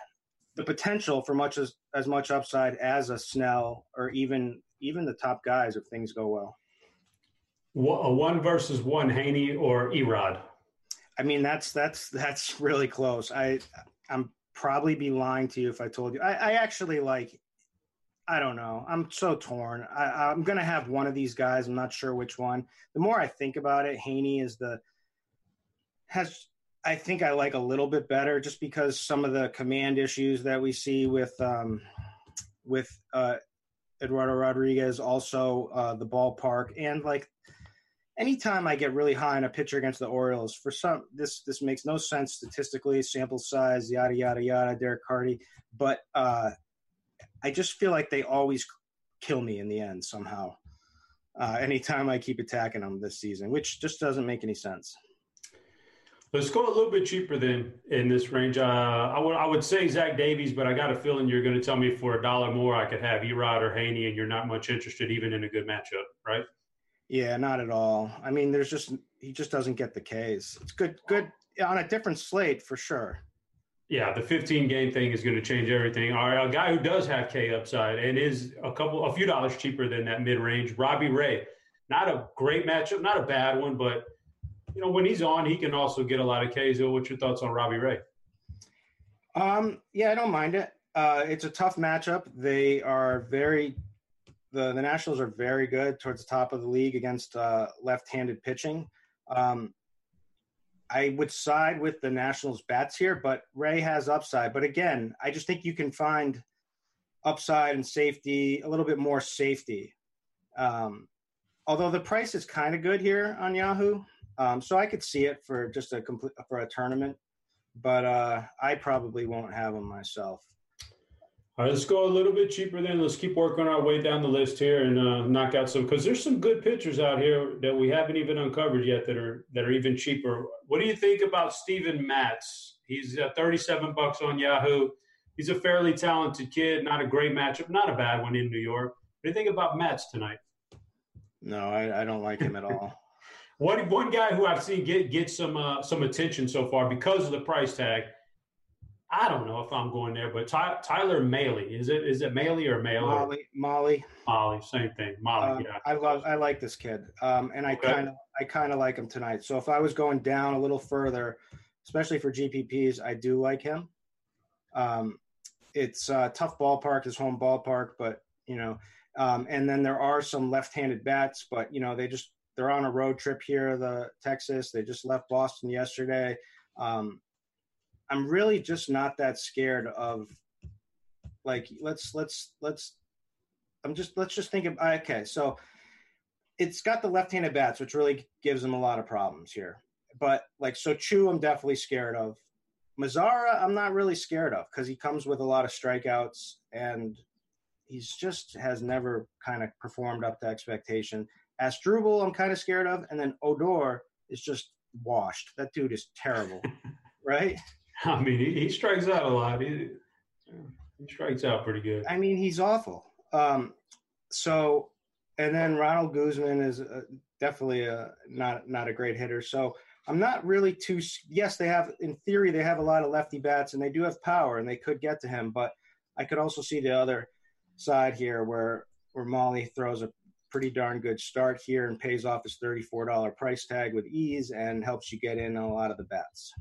the 0.56 0.64
potential 0.64 1.24
for 1.24 1.36
much 1.36 1.58
as 1.58 1.74
as 1.94 2.08
much 2.08 2.32
upside 2.32 2.76
as 2.78 3.10
a 3.10 3.20
Snell 3.20 3.86
or 3.96 4.10
even 4.10 4.62
even 4.82 5.06
the 5.06 5.14
top 5.14 5.44
guys 5.44 5.76
if 5.76 5.84
things 5.88 6.14
go 6.14 6.28
well. 6.28 6.58
A 7.76 8.12
one 8.12 8.42
versus 8.42 8.82
one, 8.82 9.10
Heaney 9.10 9.60
or 9.60 9.92
Erod. 9.92 10.42
I 11.18 11.24
mean, 11.24 11.42
that's 11.42 11.72
that's 11.72 12.10
that's 12.10 12.60
really 12.62 12.88
close. 12.88 13.32
I 13.32 13.60
I'm 14.10 14.32
probably 14.54 14.96
be 14.96 15.10
lying 15.10 15.48
to 15.50 15.62
you 15.62 15.70
if 15.70 15.82
I 15.82 15.88
told 15.88 16.14
you. 16.14 16.22
I, 16.22 16.34
I 16.34 16.52
actually 16.54 17.00
like. 17.00 17.40
I 18.30 18.40
don't 18.40 18.58
know. 18.58 18.84
I'm 18.90 19.10
so 19.10 19.36
torn. 19.36 19.88
I, 19.96 20.30
I'm 20.30 20.44
gonna 20.44 20.64
have 20.64 20.90
one 20.90 21.08
of 21.08 21.16
these 21.16 21.34
guys. 21.34 21.68
I'm 21.68 21.76
not 21.76 21.94
sure 21.94 22.14
which 22.14 22.38
one. 22.38 22.66
The 22.94 23.00
more 23.00 23.22
I 23.22 23.28
think 23.28 23.56
about 23.56 23.86
it, 23.86 23.98
Heaney 23.98 24.44
is 24.44 24.58
the 24.58 24.82
has. 26.08 26.48
I 26.84 26.96
think 26.96 27.22
I 27.22 27.32
like 27.32 27.54
a 27.54 27.60
little 27.60 27.88
bit 27.88 28.08
better 28.08 28.40
just 28.40 28.60
because 28.60 29.00
some 29.00 29.26
of 29.26 29.34
the 29.34 29.50
command 29.50 29.98
issues 29.98 30.44
that 30.44 30.62
we 30.62 30.72
see 30.72 31.06
with 31.06 31.34
um, 31.40 31.82
with 32.66 32.90
uh, 33.14 33.36
Eduardo 34.02 34.34
Rodriguez, 34.34 35.00
also 35.00 35.70
uh, 35.74 35.96
the 35.96 36.06
ballpark, 36.06 36.72
and 36.78 37.04
like 37.04 37.30
anytime 38.18 38.68
I 38.68 38.76
get 38.76 38.94
really 38.94 39.14
high 39.14 39.38
on 39.38 39.44
a 39.44 39.50
pitcher 39.50 39.78
against 39.78 40.00
the 40.00 40.08
Orioles, 40.08 40.56
for 40.56 40.72
some 40.72 41.04
this 41.14 41.42
this 41.46 41.62
makes 41.62 41.86
no 41.86 41.98
sense 41.98 42.36
statistically, 42.36 43.02
sample 43.02 43.38
size, 43.38 43.92
yada 43.92 44.16
yada 44.16 44.42
yada, 44.42 44.76
Derek 44.76 45.02
Carty, 45.08 45.40
but 45.78 46.00
uh, 46.16 46.52
I 47.44 47.52
just 47.52 47.74
feel 47.74 47.92
like 47.92 48.10
they 48.10 48.24
always 48.24 48.66
kill 49.22 49.42
me 49.42 49.60
in 49.60 49.68
the 49.68 49.80
end 49.80 50.04
somehow. 50.04 50.56
Uh, 51.40 51.58
anytime 51.60 52.10
I 52.10 52.18
keep 52.18 52.40
attacking 52.40 52.82
them 52.82 53.00
this 53.00 53.20
season, 53.20 53.52
which 53.52 53.80
just 53.80 54.00
doesn't 54.00 54.26
make 54.26 54.44
any 54.44 54.56
sense. 54.56 54.96
Let's 56.34 56.50
go 56.50 56.68
a 56.68 56.74
little 56.74 56.92
bit 56.92 57.06
cheaper 57.06 57.38
then 57.38 57.74
in 57.90 58.10
this 58.10 58.32
range. 58.32 58.58
Uh, 58.58 58.64
I 58.64 59.20
would 59.20 59.36
I 59.36 59.46
would 59.46 59.64
say 59.64 59.88
Zach 59.88 60.18
Davies, 60.18 60.52
but 60.52 60.68
I 60.68 60.74
got 60.74 60.92
a 60.92 60.96
feeling 60.96 61.28
you're 61.28 61.44
going 61.44 61.56
to 61.56 61.62
tell 61.62 61.78
me 61.78 61.96
for 61.96 62.18
a 62.18 62.22
dollar 62.22 62.52
more 62.52 62.76
I 62.76 62.86
could 62.86 63.02
have 63.02 63.22
Erod 63.22 63.62
or 63.62 63.70
Heaney, 63.70 64.08
and 64.08 64.16
you're 64.16 64.28
not 64.28 64.48
much 64.48 64.70
interested 64.70 65.10
even 65.12 65.32
in 65.32 65.44
a 65.46 65.50
good 65.50 65.68
matchup, 65.68 66.04
right? 66.26 66.44
Yeah, 67.10 67.38
not 67.38 67.60
at 67.60 67.70
all. 67.70 68.12
I 68.24 68.32
mean, 68.32 68.52
there's 68.52 68.70
just 68.70 68.94
he 69.20 69.32
just 69.32 69.52
doesn't 69.52 69.76
get 69.76 69.94
the 69.94 70.02
Ks. 70.02 70.58
It's 70.62 70.72
good, 70.72 71.00
good 71.08 71.32
on 71.64 71.78
a 71.80 71.88
different 71.88 72.20
slate 72.20 72.62
for 72.62 72.78
sure. 72.78 73.20
Yeah, 73.90 74.14
the 74.14 74.22
15 74.22 74.68
game 74.68 74.92
thing 74.92 75.12
is 75.12 75.24
going 75.24 75.38
to 75.38 75.42
change 75.42 75.70
everything. 75.70 76.12
All 76.12 76.28
right, 76.28 76.46
a 76.46 76.50
guy 76.50 76.76
who 76.76 76.80
does 76.80 77.08
have 77.08 77.30
K 77.30 77.54
upside 77.54 78.00
and 78.00 78.18
is 78.18 78.54
a 78.62 78.72
couple, 78.72 79.06
a 79.06 79.14
few 79.14 79.26
dollars 79.26 79.56
cheaper 79.56 79.88
than 79.88 80.04
that 80.06 80.24
mid 80.24 80.40
range, 80.40 80.74
Robbie 80.78 81.08
Ray. 81.08 81.48
Not 81.90 82.10
a 82.10 82.28
great 82.36 82.68
matchup, 82.68 83.02
not 83.02 83.18
a 83.18 83.24
bad 83.24 83.60
one, 83.62 83.78
but 83.78 84.04
you 84.76 84.82
know 84.82 84.90
when 84.90 85.06
he's 85.06 85.22
on, 85.22 85.46
he 85.46 85.56
can 85.56 85.74
also 85.74 86.04
get 86.04 86.20
a 86.20 86.24
lot 86.24 86.44
of 86.44 86.50
Ks. 86.52 86.80
What's 86.82 87.10
your 87.10 87.18
thoughts 87.18 87.42
on 87.42 87.52
Robbie 87.52 87.78
Ray? 87.78 88.00
Um, 89.36 89.80
yeah, 89.94 90.12
I 90.12 90.16
don't 90.16 90.32
mind 90.32 90.56
it. 90.56 90.74
Uh, 90.94 91.24
it's 91.26 91.46
a 91.46 91.50
tough 91.50 91.78
matchup. 91.78 92.24
They 92.36 92.82
are 92.82 93.22
very 93.30 93.78
the 94.52 94.74
the 94.74 94.82
Nationals 94.82 95.20
are 95.20 95.34
very 95.38 95.68
good 95.68 96.00
towards 96.00 96.24
the 96.24 96.30
top 96.30 96.54
of 96.54 96.62
the 96.62 96.68
league 96.68 96.96
against 96.96 97.36
uh, 97.36 97.68
left-handed 97.82 98.42
pitching. 98.44 98.88
Um, 99.30 99.74
I 100.90 101.16
would 101.18 101.32
side 101.32 101.80
with 101.82 102.00
the 102.02 102.10
Nationals 102.10 102.64
bats 102.70 102.96
here, 102.96 103.20
but 103.22 103.42
Ray 103.54 103.82
has 103.82 104.08
upside. 104.08 104.54
But 104.54 104.64
again, 104.64 105.14
I 105.22 105.32
just 105.32 105.46
think 105.46 105.66
you 105.66 105.74
can 105.74 105.92
find 105.92 106.42
upside 107.26 107.76
and 107.76 107.86
safety, 107.86 108.62
a 108.62 108.70
little 108.70 108.86
bit 108.86 108.98
more 108.98 109.20
safety. 109.20 109.94
Um, 110.58 111.08
although 111.66 111.92
the 111.92 112.00
price 112.00 112.36
is 112.36 112.46
kind 112.46 112.74
of 112.74 112.82
good 112.82 113.02
here 113.02 113.38
on 113.40 113.54
Yahoo, 113.54 114.02
um, 114.38 114.62
so 114.62 114.78
I 114.78 114.86
could 114.86 115.04
see 115.04 115.26
it 115.26 115.44
for 115.46 115.70
just 115.70 115.92
a 115.92 116.02
complete 116.02 116.34
for 116.48 116.60
a 116.60 116.70
tournament. 116.70 117.18
But 117.82 118.06
uh, 118.06 118.44
I 118.62 118.76
probably 118.76 119.26
won't 119.26 119.54
have 119.54 119.74
them 119.74 119.88
myself. 119.88 120.42
All 121.58 121.66
right, 121.66 121.74
let's 121.74 121.86
go 121.86 122.06
a 122.06 122.08
little 122.08 122.34
bit 122.34 122.52
cheaper 122.52 122.84
then. 122.84 123.02
Let's 123.02 123.16
keep 123.16 123.36
working 123.36 123.68
our 123.68 123.82
way 123.82 124.00
down 124.00 124.22
the 124.22 124.28
list 124.28 124.60
here 124.60 124.84
and 124.84 125.00
uh, 125.00 125.26
knock 125.26 125.56
out 125.56 125.68
some 125.68 125.88
because 125.88 126.06
there's 126.06 126.24
some 126.24 126.40
good 126.40 126.64
pitchers 126.64 127.00
out 127.00 127.18
here 127.20 127.54
that 127.64 127.76
we 127.76 127.90
haven't 127.90 128.16
even 128.16 128.38
uncovered 128.38 128.86
yet 128.86 129.08
that 129.08 129.18
are 129.18 129.44
that 129.54 129.64
are 129.64 129.72
even 129.72 129.98
cheaper. 129.98 130.46
What 130.68 130.80
do 130.80 130.86
you 130.86 130.96
think 130.96 131.24
about 131.24 131.56
Steven 131.56 132.06
Matz? 132.06 132.78
He's 132.86 133.18
uh, 133.18 133.30
37 133.36 133.96
bucks 133.96 134.22
on 134.22 134.38
Yahoo. 134.38 134.90
He's 135.36 135.50
a 135.50 135.56
fairly 135.56 135.94
talented 135.94 136.52
kid, 136.52 136.84
not 136.84 137.02
a 137.02 137.08
great 137.08 137.34
matchup, 137.34 137.72
not 137.72 137.90
a 137.90 137.96
bad 137.96 138.22
one 138.22 138.36
in 138.36 138.52
New 138.52 138.60
York. 138.60 138.90
What 138.90 139.24
do 139.24 139.30
you 139.30 139.34
think 139.34 139.50
about 139.50 139.80
Matz 139.80 140.12
tonight? 140.12 140.38
No, 141.42 141.70
I, 141.70 142.02
I 142.02 142.06
don't 142.06 142.22
like 142.22 142.40
him 142.40 142.56
at 142.56 142.66
all. 142.66 142.94
one 143.58 143.90
one 143.90 144.12
guy 144.12 144.36
who 144.36 144.46
I've 144.46 144.62
seen 144.62 144.86
get 144.86 145.10
get 145.10 145.32
some 145.32 145.58
uh, 145.58 145.82
some 145.82 146.04
attention 146.04 146.48
so 146.48 146.68
far 146.68 146.88
because 146.88 147.26
of 147.26 147.32
the 147.32 147.42
price 147.42 147.76
tag 147.76 148.04
I 149.10 149.30
don't 149.30 149.48
know 149.48 149.62
if 149.62 149.72
I'm 149.72 149.90
going 149.90 150.14
there, 150.14 150.32
but 150.34 150.48
Ty, 150.48 150.78
Tyler 150.84 151.22
Mahle 151.22 151.60
is 151.60 151.88
it 151.88 152.06
is 152.06 152.22
it 152.22 152.34
Mahle 152.34 152.68
or 152.68 152.82
Mahle? 152.84 153.08
Molly, 153.08 153.48
Molly, 153.56 154.06
Molly, 154.28 154.60
same 154.62 154.92
thing. 154.98 155.16
Molly, 155.22 155.66
uh, 155.66 155.70
yeah. 155.70 155.80
I 155.86 155.94
love 155.94 156.24
I 156.26 156.36
like 156.36 156.60
this 156.60 156.76
kid, 156.76 157.06
um, 157.22 157.52
and 157.56 157.66
I 157.66 157.74
okay. 157.74 157.94
kind 157.94 158.08
of 158.10 158.16
I 158.40 158.44
kind 158.44 158.74
of 158.74 158.80
like 158.80 158.98
him 158.98 159.08
tonight. 159.08 159.44
So 159.44 159.58
if 159.58 159.70
I 159.70 159.80
was 159.80 159.94
going 159.94 160.20
down 160.20 160.56
a 160.56 160.60
little 160.60 160.80
further, 160.80 161.38
especially 161.86 162.20
for 162.20 162.32
GPPs, 162.32 163.02
I 163.02 163.14
do 163.14 163.40
like 163.40 163.62
him. 163.62 163.88
Um, 164.76 165.20
it's 165.74 166.10
a 166.10 166.32
tough 166.36 166.60
ballpark, 166.60 167.06
his 167.06 167.18
home 167.18 167.40
ballpark, 167.40 167.92
but 167.98 168.24
you 168.46 168.58
know, 168.58 168.78
um, 169.18 169.48
and 169.50 169.70
then 169.70 169.84
there 169.84 170.00
are 170.00 170.22
some 170.22 170.52
left-handed 170.52 171.06
bats, 171.06 171.48
but 171.50 171.74
you 171.74 171.80
know 171.80 171.96
they 171.96 172.10
just 172.10 172.32
they're 172.58 172.72
on 172.72 172.84
a 172.84 172.92
road 172.92 173.20
trip 173.20 173.42
here, 173.46 173.78
the 173.78 174.10
Texas. 174.22 174.72
They 174.72 174.84
just 174.84 175.06
left 175.06 175.30
Boston 175.30 175.70
yesterday. 175.70 176.36
Um, 176.78 177.22
I'm 178.10 178.28
really 178.28 178.60
just 178.60 178.90
not 178.90 179.18
that 179.18 179.40
scared 179.40 179.88
of 179.88 180.28
like 181.46 181.70
let's 181.82 182.14
let's 182.14 182.54
let's 182.62 182.96
I'm 183.84 183.96
just 183.96 184.18
let's 184.18 184.36
just 184.36 184.52
think 184.52 184.66
of 184.66 184.78
okay, 184.78 185.24
so 185.24 185.58
it's 186.60 186.82
got 186.82 187.02
the 187.02 187.08
left-handed 187.08 187.54
bats, 187.54 187.80
which 187.80 187.94
really 187.94 188.28
gives 188.44 188.62
them 188.62 188.74
a 188.74 188.80
lot 188.80 189.00
of 189.00 189.06
problems 189.06 189.52
here. 189.52 189.82
But 190.20 190.44
like 190.60 190.76
so 190.76 190.94
Choo, 190.94 191.30
I'm 191.30 191.40
definitely 191.40 191.76
scared 191.76 192.16
of. 192.16 192.38
Mazara, 193.00 193.62
I'm 193.62 193.76
not 193.76 193.94
really 193.94 194.16
scared 194.16 194.56
of 194.56 194.66
because 194.72 194.88
he 194.88 194.96
comes 194.96 195.28
with 195.28 195.40
a 195.40 195.44
lot 195.44 195.66
of 195.66 195.72
strikeouts 195.72 196.56
and 196.74 197.16
he's 197.86 198.12
just 198.16 198.58
has 198.58 198.82
never 198.82 199.28
kind 199.44 199.64
of 199.64 199.70
performed 199.80 200.24
up 200.24 200.40
to 200.40 200.48
expectation. 200.48 201.28
Asdrubal, 201.62 202.24
I'm 202.24 202.34
kind 202.34 202.52
of 202.52 202.60
scared 202.60 202.88
of, 202.88 203.06
and 203.10 203.20
then 203.20 203.36
Odor 203.42 204.04
is 204.30 204.42
just 204.42 204.72
washed. 205.04 205.52
That 205.58 205.74
dude 205.74 205.94
is 205.94 206.10
terrible, 206.16 206.62
right? 207.26 207.58
I 208.06 208.22
mean, 208.22 208.38
he, 208.38 208.54
he, 208.54 208.70
strikes 208.70 209.08
out 209.08 209.24
a 209.24 209.28
lot. 209.28 209.62
He, 209.62 209.90
he 210.98 211.14
strikes 211.14 211.44
out 211.44 211.64
pretty 211.64 211.82
good. 211.82 212.06
I 212.08 212.18
mean, 212.18 212.38
he's 212.38 212.60
awful. 212.60 213.06
Um, 213.34 213.74
so, 214.30 214.90
and 215.38 215.54
then 215.54 215.76
Ronald 215.76 216.14
Guzman 216.14 216.62
is 216.62 216.82
uh, 216.82 217.02
definitely 217.40 217.86
a 217.86 218.12
not 218.30 218.70
not 218.70 218.88
a 218.88 218.94
great 218.94 219.18
hitter. 219.18 219.42
So 219.42 219.76
I'm 220.08 220.20
not 220.20 220.46
really 220.46 220.74
too. 220.74 221.00
Yes, 221.30 221.58
they 221.58 221.68
have 221.68 221.94
in 222.00 222.16
theory 222.26 222.52
they 222.52 222.64
have 222.64 222.80
a 222.80 222.84
lot 222.84 223.04
of 223.04 223.12
lefty 223.12 223.40
bats 223.40 223.74
and 223.74 223.82
they 223.82 223.90
do 223.90 224.04
have 224.04 224.22
power 224.22 224.58
and 224.58 224.68
they 224.68 224.78
could 224.78 225.02
get 225.02 225.20
to 225.22 225.28
him, 225.28 225.52
but 225.52 225.72
I 226.18 226.26
could 226.26 226.40
also 226.40 226.62
see 226.62 226.80
the 226.80 226.96
other 226.96 227.28
side 227.76 228.16
here 228.16 228.44
where 228.44 228.86
where 229.14 229.26
Molly 229.26 229.66
throws 229.76 230.02
a 230.02 230.10
pretty 230.50 230.70
darn 230.70 231.00
good 231.00 231.20
start 231.20 231.60
here 231.64 231.90
and 231.90 232.00
pays 232.00 232.26
off 232.26 232.44
his 232.44 232.58
$34 232.64 233.36
price 233.36 233.66
tag 233.66 233.94
with 233.94 234.06
ease 234.06 234.52
and 234.52 234.84
helps 234.84 235.12
you 235.12 235.20
get 235.20 235.38
in 235.38 235.58
on 235.58 235.64
a 235.64 235.74
lot 235.74 235.92
of 235.92 235.98
the 235.98 236.06
bets. 236.06 236.54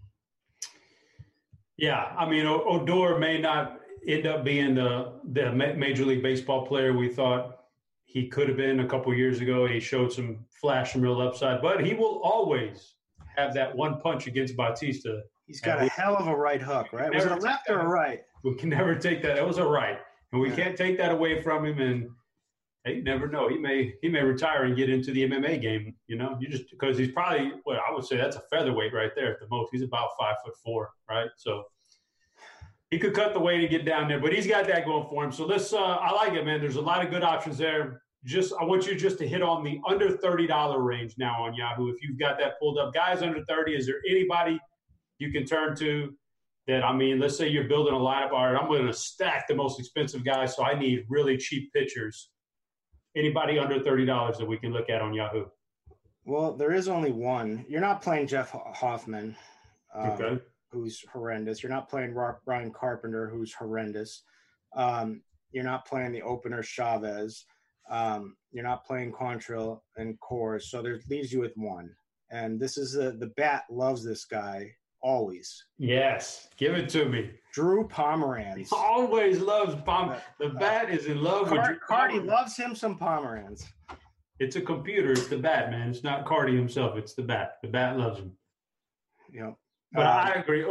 Yeah, 1.78 2.12
I 2.16 2.28
mean 2.28 2.46
Odor 2.46 3.18
may 3.18 3.38
not 3.38 3.80
end 4.06 4.26
up 4.26 4.44
being 4.44 4.74
the 4.74 5.12
the 5.32 5.52
major 5.52 6.04
league 6.04 6.22
baseball 6.22 6.66
player 6.66 6.92
we 6.92 7.08
thought 7.08 7.56
he 8.04 8.28
could 8.28 8.48
have 8.48 8.56
been 8.56 8.80
a 8.80 8.86
couple 8.86 9.12
years 9.14 9.40
ago. 9.40 9.66
He 9.66 9.80
showed 9.80 10.12
some 10.12 10.38
flash 10.50 10.94
and 10.94 11.02
real 11.02 11.20
upside, 11.20 11.60
but 11.60 11.84
he 11.84 11.92
will 11.92 12.20
always 12.22 12.94
have 13.36 13.52
that 13.54 13.76
one 13.76 14.00
punch 14.00 14.26
against 14.26 14.56
Bautista. 14.56 15.22
He's 15.46 15.60
got 15.60 15.82
a 15.82 15.88
hell 15.88 16.16
of 16.16 16.26
a 16.26 16.34
right 16.34 16.62
hook, 16.62 16.92
right? 16.92 17.12
Was 17.14 17.24
it 17.24 17.32
a 17.32 17.36
left 17.36 17.68
or 17.68 17.80
a 17.80 17.86
right? 17.86 18.22
We 18.42 18.54
can 18.54 18.70
never 18.70 18.94
take 18.94 19.22
that. 19.22 19.36
It 19.36 19.46
was 19.46 19.58
a 19.58 19.64
right, 19.64 19.98
and 20.32 20.40
we 20.40 20.48
yeah. 20.48 20.56
can't 20.56 20.76
take 20.76 20.96
that 20.98 21.12
away 21.12 21.42
from 21.42 21.66
him. 21.66 21.78
And 21.80 22.10
hey, 22.86 22.94
you 22.94 23.02
never 23.02 23.28
know. 23.28 23.48
He 23.48 23.58
may 23.58 23.94
he 24.00 24.08
may 24.08 24.22
retire 24.22 24.64
and 24.64 24.76
get 24.76 24.88
into 24.88 25.10
the 25.10 25.28
MMA 25.28 25.60
game. 25.60 25.94
You 26.06 26.16
know, 26.16 26.38
you 26.40 26.48
just 26.48 26.70
because 26.70 26.96
he's 26.96 27.10
probably 27.10 27.52
well, 27.66 27.80
I 27.86 27.92
would 27.92 28.04
say 28.04 28.16
that's 28.16 28.36
a 28.36 28.42
featherweight 28.50 28.94
right 28.94 29.10
there 29.14 29.32
at 29.32 29.40
the 29.40 29.46
most. 29.50 29.70
He's 29.72 29.82
about 29.82 30.10
five 30.18 30.36
foot 30.44 30.54
four, 30.64 30.90
right? 31.10 31.28
So 31.36 31.64
he 32.90 32.98
could 32.98 33.14
cut 33.14 33.34
the 33.34 33.40
weight 33.40 33.60
and 33.60 33.68
get 33.68 33.84
down 33.84 34.08
there, 34.08 34.20
but 34.20 34.32
he's 34.32 34.46
got 34.46 34.66
that 34.68 34.86
going 34.86 35.08
for 35.10 35.24
him. 35.24 35.32
So 35.32 35.46
this, 35.46 35.72
uh, 35.72 35.78
I 35.78 36.12
like 36.12 36.34
it, 36.34 36.44
man. 36.44 36.60
There's 36.60 36.76
a 36.76 36.80
lot 36.80 37.04
of 37.04 37.10
good 37.10 37.24
options 37.24 37.58
there. 37.58 38.02
Just, 38.24 38.54
I 38.60 38.64
want 38.64 38.86
you 38.86 38.94
just 38.94 39.18
to 39.18 39.28
hit 39.28 39.42
on 39.42 39.64
the 39.64 39.80
under 39.86 40.16
thirty 40.16 40.46
dollar 40.46 40.80
range 40.80 41.14
now 41.18 41.44
on 41.44 41.54
Yahoo. 41.54 41.88
If 41.88 42.02
you've 42.02 42.18
got 42.18 42.38
that 42.38 42.58
pulled 42.60 42.78
up, 42.78 42.94
guys 42.94 43.22
under 43.22 43.44
thirty, 43.44 43.74
is 43.74 43.86
there 43.86 44.00
anybody 44.08 44.58
you 45.18 45.32
can 45.32 45.44
turn 45.44 45.76
to? 45.76 46.14
That 46.66 46.84
I 46.84 46.92
mean, 46.92 47.20
let's 47.20 47.36
say 47.36 47.48
you're 47.48 47.68
building 47.68 47.94
a 47.94 47.98
lineup. 47.98 48.32
All 48.32 48.52
right, 48.52 48.60
I'm 48.60 48.68
going 48.68 48.86
to 48.86 48.92
stack 48.92 49.46
the 49.46 49.54
most 49.54 49.78
expensive 49.78 50.24
guys, 50.24 50.56
so 50.56 50.64
I 50.64 50.76
need 50.76 51.04
really 51.08 51.36
cheap 51.36 51.72
pitchers. 51.72 52.30
Anybody 53.16 53.58
under 53.58 53.80
thirty 53.80 54.04
dollars 54.04 54.38
that 54.38 54.46
we 54.46 54.58
can 54.58 54.72
look 54.72 54.90
at 54.90 55.00
on 55.00 55.14
Yahoo? 55.14 55.46
Well, 56.24 56.52
there 56.54 56.72
is 56.72 56.88
only 56.88 57.12
one. 57.12 57.64
You're 57.68 57.80
not 57.80 58.02
playing 58.02 58.26
Jeff 58.26 58.50
Hoffman. 58.50 59.36
Um, 59.94 60.10
okay 60.10 60.40
who's 60.76 61.04
horrendous. 61.12 61.62
You're 61.62 61.72
not 61.72 61.88
playing 61.88 62.14
Ryan 62.14 62.72
Carpenter, 62.72 63.28
who's 63.28 63.52
horrendous. 63.52 64.22
Um, 64.74 65.22
you're 65.52 65.64
not 65.64 65.86
playing 65.86 66.12
the 66.12 66.22
opener 66.22 66.62
Chavez. 66.62 67.46
Um, 67.90 68.36
you're 68.52 68.64
not 68.64 68.84
playing 68.84 69.12
Quantrill 69.12 69.80
and 69.96 70.18
Coors. 70.20 70.62
So 70.64 70.82
there 70.82 71.00
leaves 71.08 71.32
you 71.32 71.40
with 71.40 71.56
one. 71.56 71.94
And 72.30 72.58
this 72.58 72.76
is 72.76 72.92
the, 72.92 73.12
the 73.12 73.32
bat 73.36 73.64
loves 73.70 74.04
this 74.04 74.24
guy 74.24 74.72
always. 75.06 75.64
Yes, 75.78 76.48
give 76.56 76.74
it 76.74 76.88
to 76.90 77.06
me. 77.08 77.30
Drew 77.52 77.86
Pomeranz 77.88 78.72
always 78.72 79.40
loves 79.40 79.74
Pom. 79.86 80.14
The 80.40 80.46
uh, 80.46 80.58
bat 80.58 80.90
is 80.90 81.06
in 81.06 81.22
love 81.22 81.46
Car- 81.46 81.56
with 81.58 81.66
Drew 81.66 81.78
Carty. 81.78 82.18
Loves 82.18 82.56
him 82.56 82.74
some 82.74 82.98
Pomeranz. 82.98 83.64
It's 84.40 84.56
a 84.56 84.60
computer. 84.60 85.12
It's 85.12 85.28
the 85.28 85.38
bat, 85.38 85.70
man. 85.70 85.88
It's 85.88 86.04
not 86.04 86.26
Carty 86.26 86.54
himself. 86.54 86.98
It's 86.98 87.14
the 87.14 87.22
bat. 87.22 87.52
The 87.62 87.68
bat 87.68 87.96
loves 87.96 88.18
him. 88.18 88.32
Yep. 89.32 89.54
But 89.92 90.06
um, 90.06 90.26
I 90.26 90.32
agree. 90.34 90.66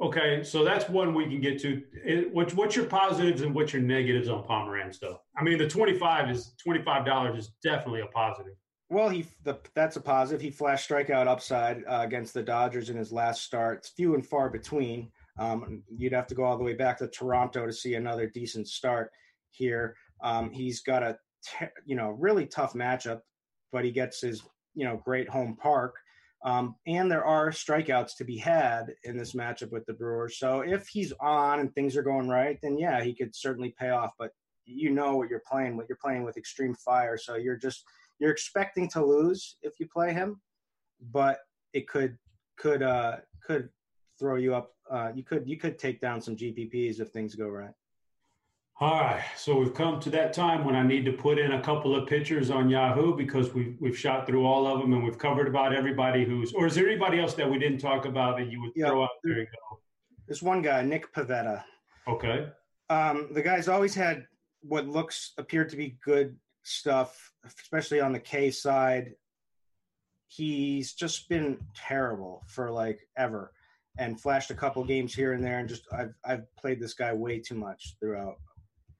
Okay, 0.00 0.42
so 0.42 0.64
that's 0.64 0.88
one 0.88 1.14
we 1.14 1.24
can 1.24 1.40
get 1.40 1.60
to. 1.62 1.82
What's 2.32 2.54
what's 2.54 2.74
your 2.76 2.86
positives 2.86 3.42
and 3.42 3.54
what's 3.54 3.72
your 3.72 3.82
negatives 3.82 4.28
on 4.28 4.44
Pomeranz, 4.44 4.98
though? 5.00 5.20
I 5.36 5.42
mean, 5.42 5.58
the 5.58 5.68
twenty 5.68 5.98
five 5.98 6.30
is 6.30 6.54
twenty 6.62 6.82
five 6.82 7.04
dollars 7.04 7.36
is 7.38 7.52
definitely 7.62 8.00
a 8.00 8.06
positive. 8.06 8.54
Well, 8.90 9.08
he 9.08 9.26
the, 9.44 9.58
that's 9.74 9.96
a 9.96 10.00
positive. 10.00 10.42
He 10.42 10.50
flashed 10.50 10.88
strikeout 10.88 11.26
upside 11.26 11.84
uh, 11.84 12.00
against 12.02 12.34
the 12.34 12.42
Dodgers 12.42 12.90
in 12.90 12.96
his 12.96 13.12
last 13.12 13.42
start. 13.42 13.78
It's 13.78 13.88
few 13.88 14.14
and 14.14 14.26
far 14.26 14.50
between. 14.50 15.10
Um, 15.38 15.82
you'd 15.88 16.12
have 16.12 16.26
to 16.28 16.34
go 16.34 16.44
all 16.44 16.58
the 16.58 16.64
way 16.64 16.74
back 16.74 16.98
to 16.98 17.08
Toronto 17.08 17.66
to 17.66 17.72
see 17.72 17.94
another 17.94 18.28
decent 18.28 18.68
start 18.68 19.10
here. 19.50 19.96
Um, 20.22 20.50
he's 20.50 20.80
got 20.80 21.02
a 21.02 21.18
you 21.84 21.96
know 21.96 22.10
really 22.10 22.46
tough 22.46 22.74
matchup, 22.74 23.20
but 23.72 23.84
he 23.84 23.90
gets 23.90 24.20
his 24.20 24.42
you 24.74 24.84
know 24.84 25.00
great 25.04 25.28
home 25.28 25.56
park. 25.56 25.96
Um, 26.44 26.76
and 26.86 27.10
there 27.10 27.24
are 27.24 27.50
strikeouts 27.50 28.16
to 28.18 28.24
be 28.24 28.36
had 28.36 28.94
in 29.04 29.16
this 29.16 29.32
matchup 29.32 29.72
with 29.72 29.86
the 29.86 29.94
Brewers. 29.94 30.38
So 30.38 30.60
if 30.60 30.86
he's 30.88 31.12
on 31.18 31.60
and 31.60 31.74
things 31.74 31.96
are 31.96 32.02
going 32.02 32.28
right, 32.28 32.58
then 32.62 32.76
yeah, 32.76 33.02
he 33.02 33.14
could 33.14 33.34
certainly 33.34 33.74
pay 33.78 33.88
off. 33.88 34.12
But 34.18 34.30
you 34.66 34.90
know 34.90 35.16
what 35.16 35.30
you're 35.30 35.42
playing 35.50 35.76
with. 35.76 35.88
You're 35.88 35.98
playing 36.02 36.22
with 36.22 36.36
extreme 36.36 36.74
fire. 36.74 37.16
So 37.16 37.36
you're 37.36 37.56
just 37.56 37.84
you're 38.24 38.32
expecting 38.32 38.88
to 38.88 39.04
lose 39.04 39.56
if 39.60 39.78
you 39.78 39.86
play 39.86 40.14
him, 40.14 40.40
but 41.12 41.40
it 41.74 41.86
could 41.86 42.16
could 42.56 42.82
uh 42.82 43.16
could 43.46 43.68
throw 44.18 44.36
you 44.36 44.54
up. 44.54 44.72
Uh, 44.90 45.10
you 45.14 45.22
could 45.22 45.46
you 45.46 45.58
could 45.58 45.78
take 45.78 46.00
down 46.00 46.22
some 46.22 46.34
GPPs 46.34 47.00
if 47.00 47.10
things 47.10 47.34
go 47.34 47.48
right. 47.48 47.74
All 48.80 49.00
right, 49.02 49.22
so 49.36 49.56
we've 49.56 49.74
come 49.74 50.00
to 50.00 50.10
that 50.10 50.32
time 50.32 50.64
when 50.64 50.74
I 50.74 50.82
need 50.82 51.04
to 51.04 51.12
put 51.12 51.38
in 51.38 51.52
a 51.52 51.60
couple 51.60 51.94
of 51.94 52.08
pictures 52.08 52.50
on 52.50 52.70
Yahoo 52.70 53.14
because 53.14 53.52
we've 53.52 53.76
we've 53.78 53.96
shot 53.96 54.26
through 54.26 54.46
all 54.46 54.66
of 54.66 54.80
them 54.80 54.94
and 54.94 55.04
we've 55.04 55.18
covered 55.18 55.46
about 55.46 55.74
everybody 55.74 56.24
who's. 56.24 56.54
Or 56.54 56.66
is 56.66 56.74
there 56.74 56.88
anybody 56.88 57.20
else 57.20 57.34
that 57.34 57.48
we 57.48 57.58
didn't 57.58 57.78
talk 57.78 58.06
about 58.06 58.38
that 58.38 58.50
you 58.50 58.62
would 58.62 58.72
yeah, 58.74 58.86
throw 58.86 59.02
out? 59.02 59.10
There 59.22 59.38
you 59.38 59.44
go. 59.44 59.80
There's 60.26 60.42
one 60.42 60.62
guy, 60.62 60.80
Nick 60.80 61.12
Pivetta. 61.12 61.62
Okay. 62.08 62.48
Um, 62.88 63.28
the 63.32 63.42
guy's 63.42 63.68
always 63.68 63.94
had 63.94 64.26
what 64.62 64.88
looks 64.88 65.34
appeared 65.36 65.68
to 65.68 65.76
be 65.76 65.98
good 66.02 66.34
stuff, 66.64 67.32
especially 67.44 68.00
on 68.00 68.12
the 68.12 68.20
K 68.20 68.50
side. 68.50 69.12
He's 70.26 70.94
just 70.94 71.28
been 71.28 71.58
terrible 71.76 72.42
for 72.48 72.70
like 72.70 73.00
ever, 73.16 73.52
and 73.98 74.20
flashed 74.20 74.50
a 74.50 74.54
couple 74.54 74.82
games 74.84 75.14
here 75.14 75.32
and 75.32 75.44
there, 75.44 75.60
and 75.60 75.68
just 75.68 75.86
I've 75.92 76.14
I've 76.24 76.56
played 76.56 76.80
this 76.80 76.94
guy 76.94 77.12
way 77.12 77.38
too 77.38 77.54
much 77.54 77.96
throughout 78.00 78.36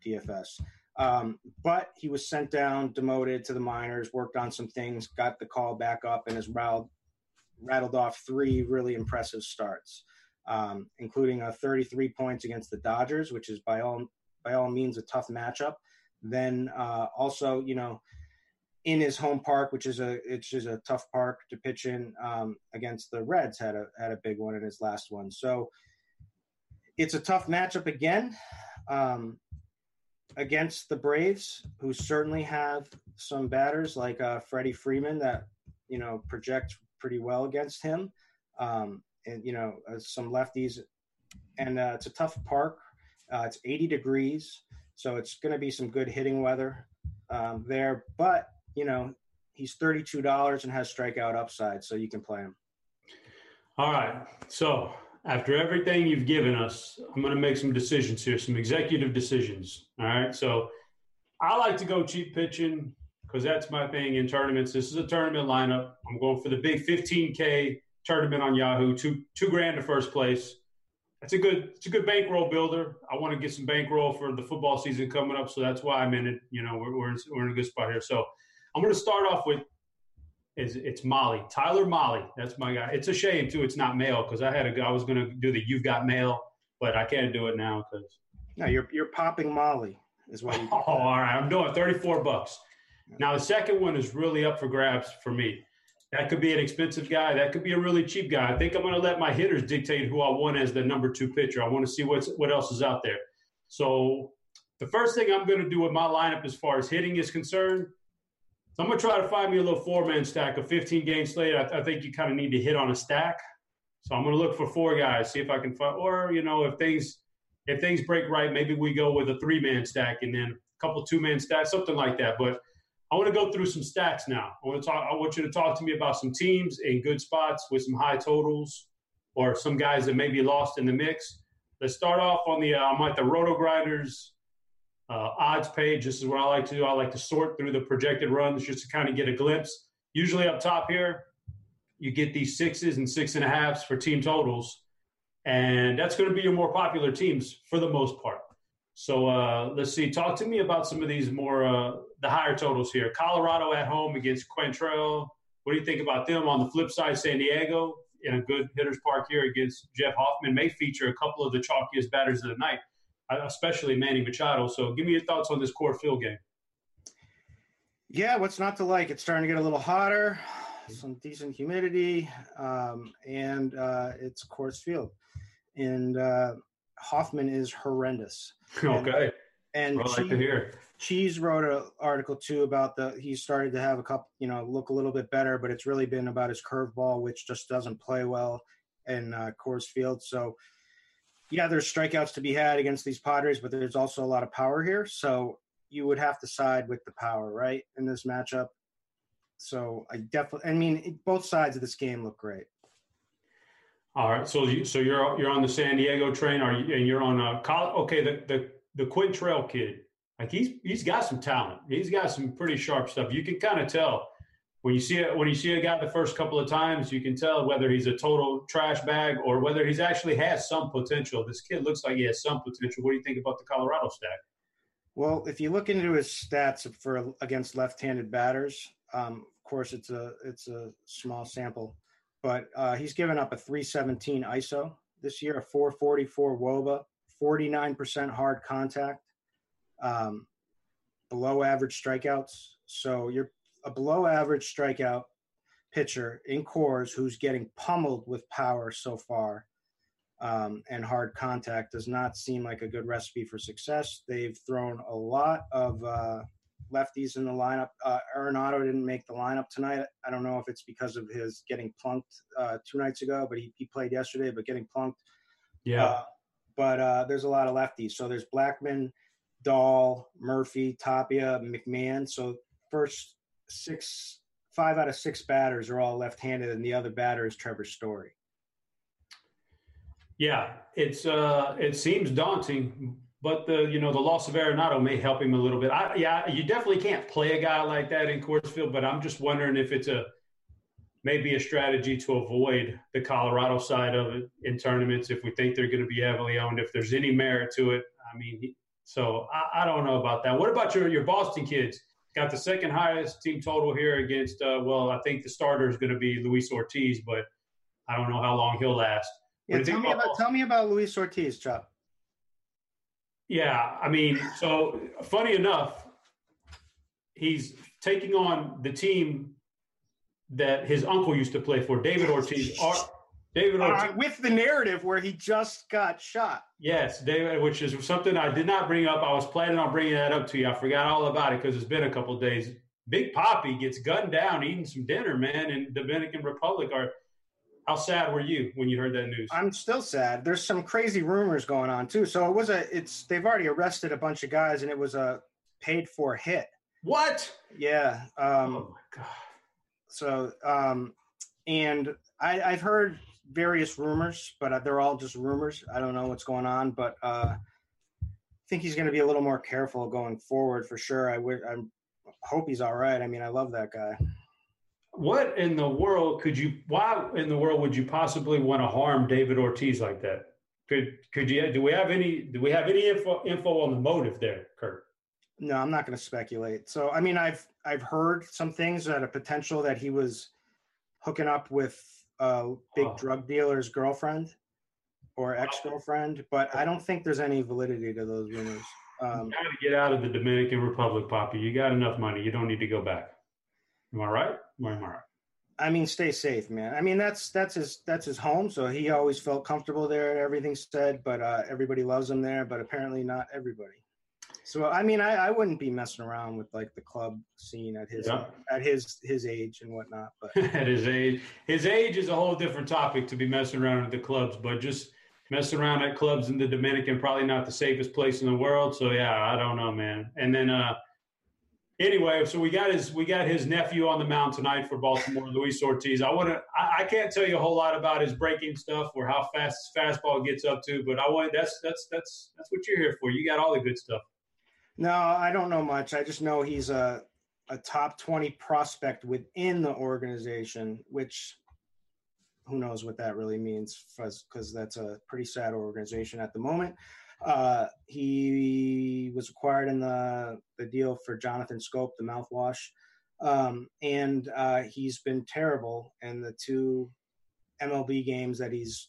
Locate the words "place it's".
70.12-71.32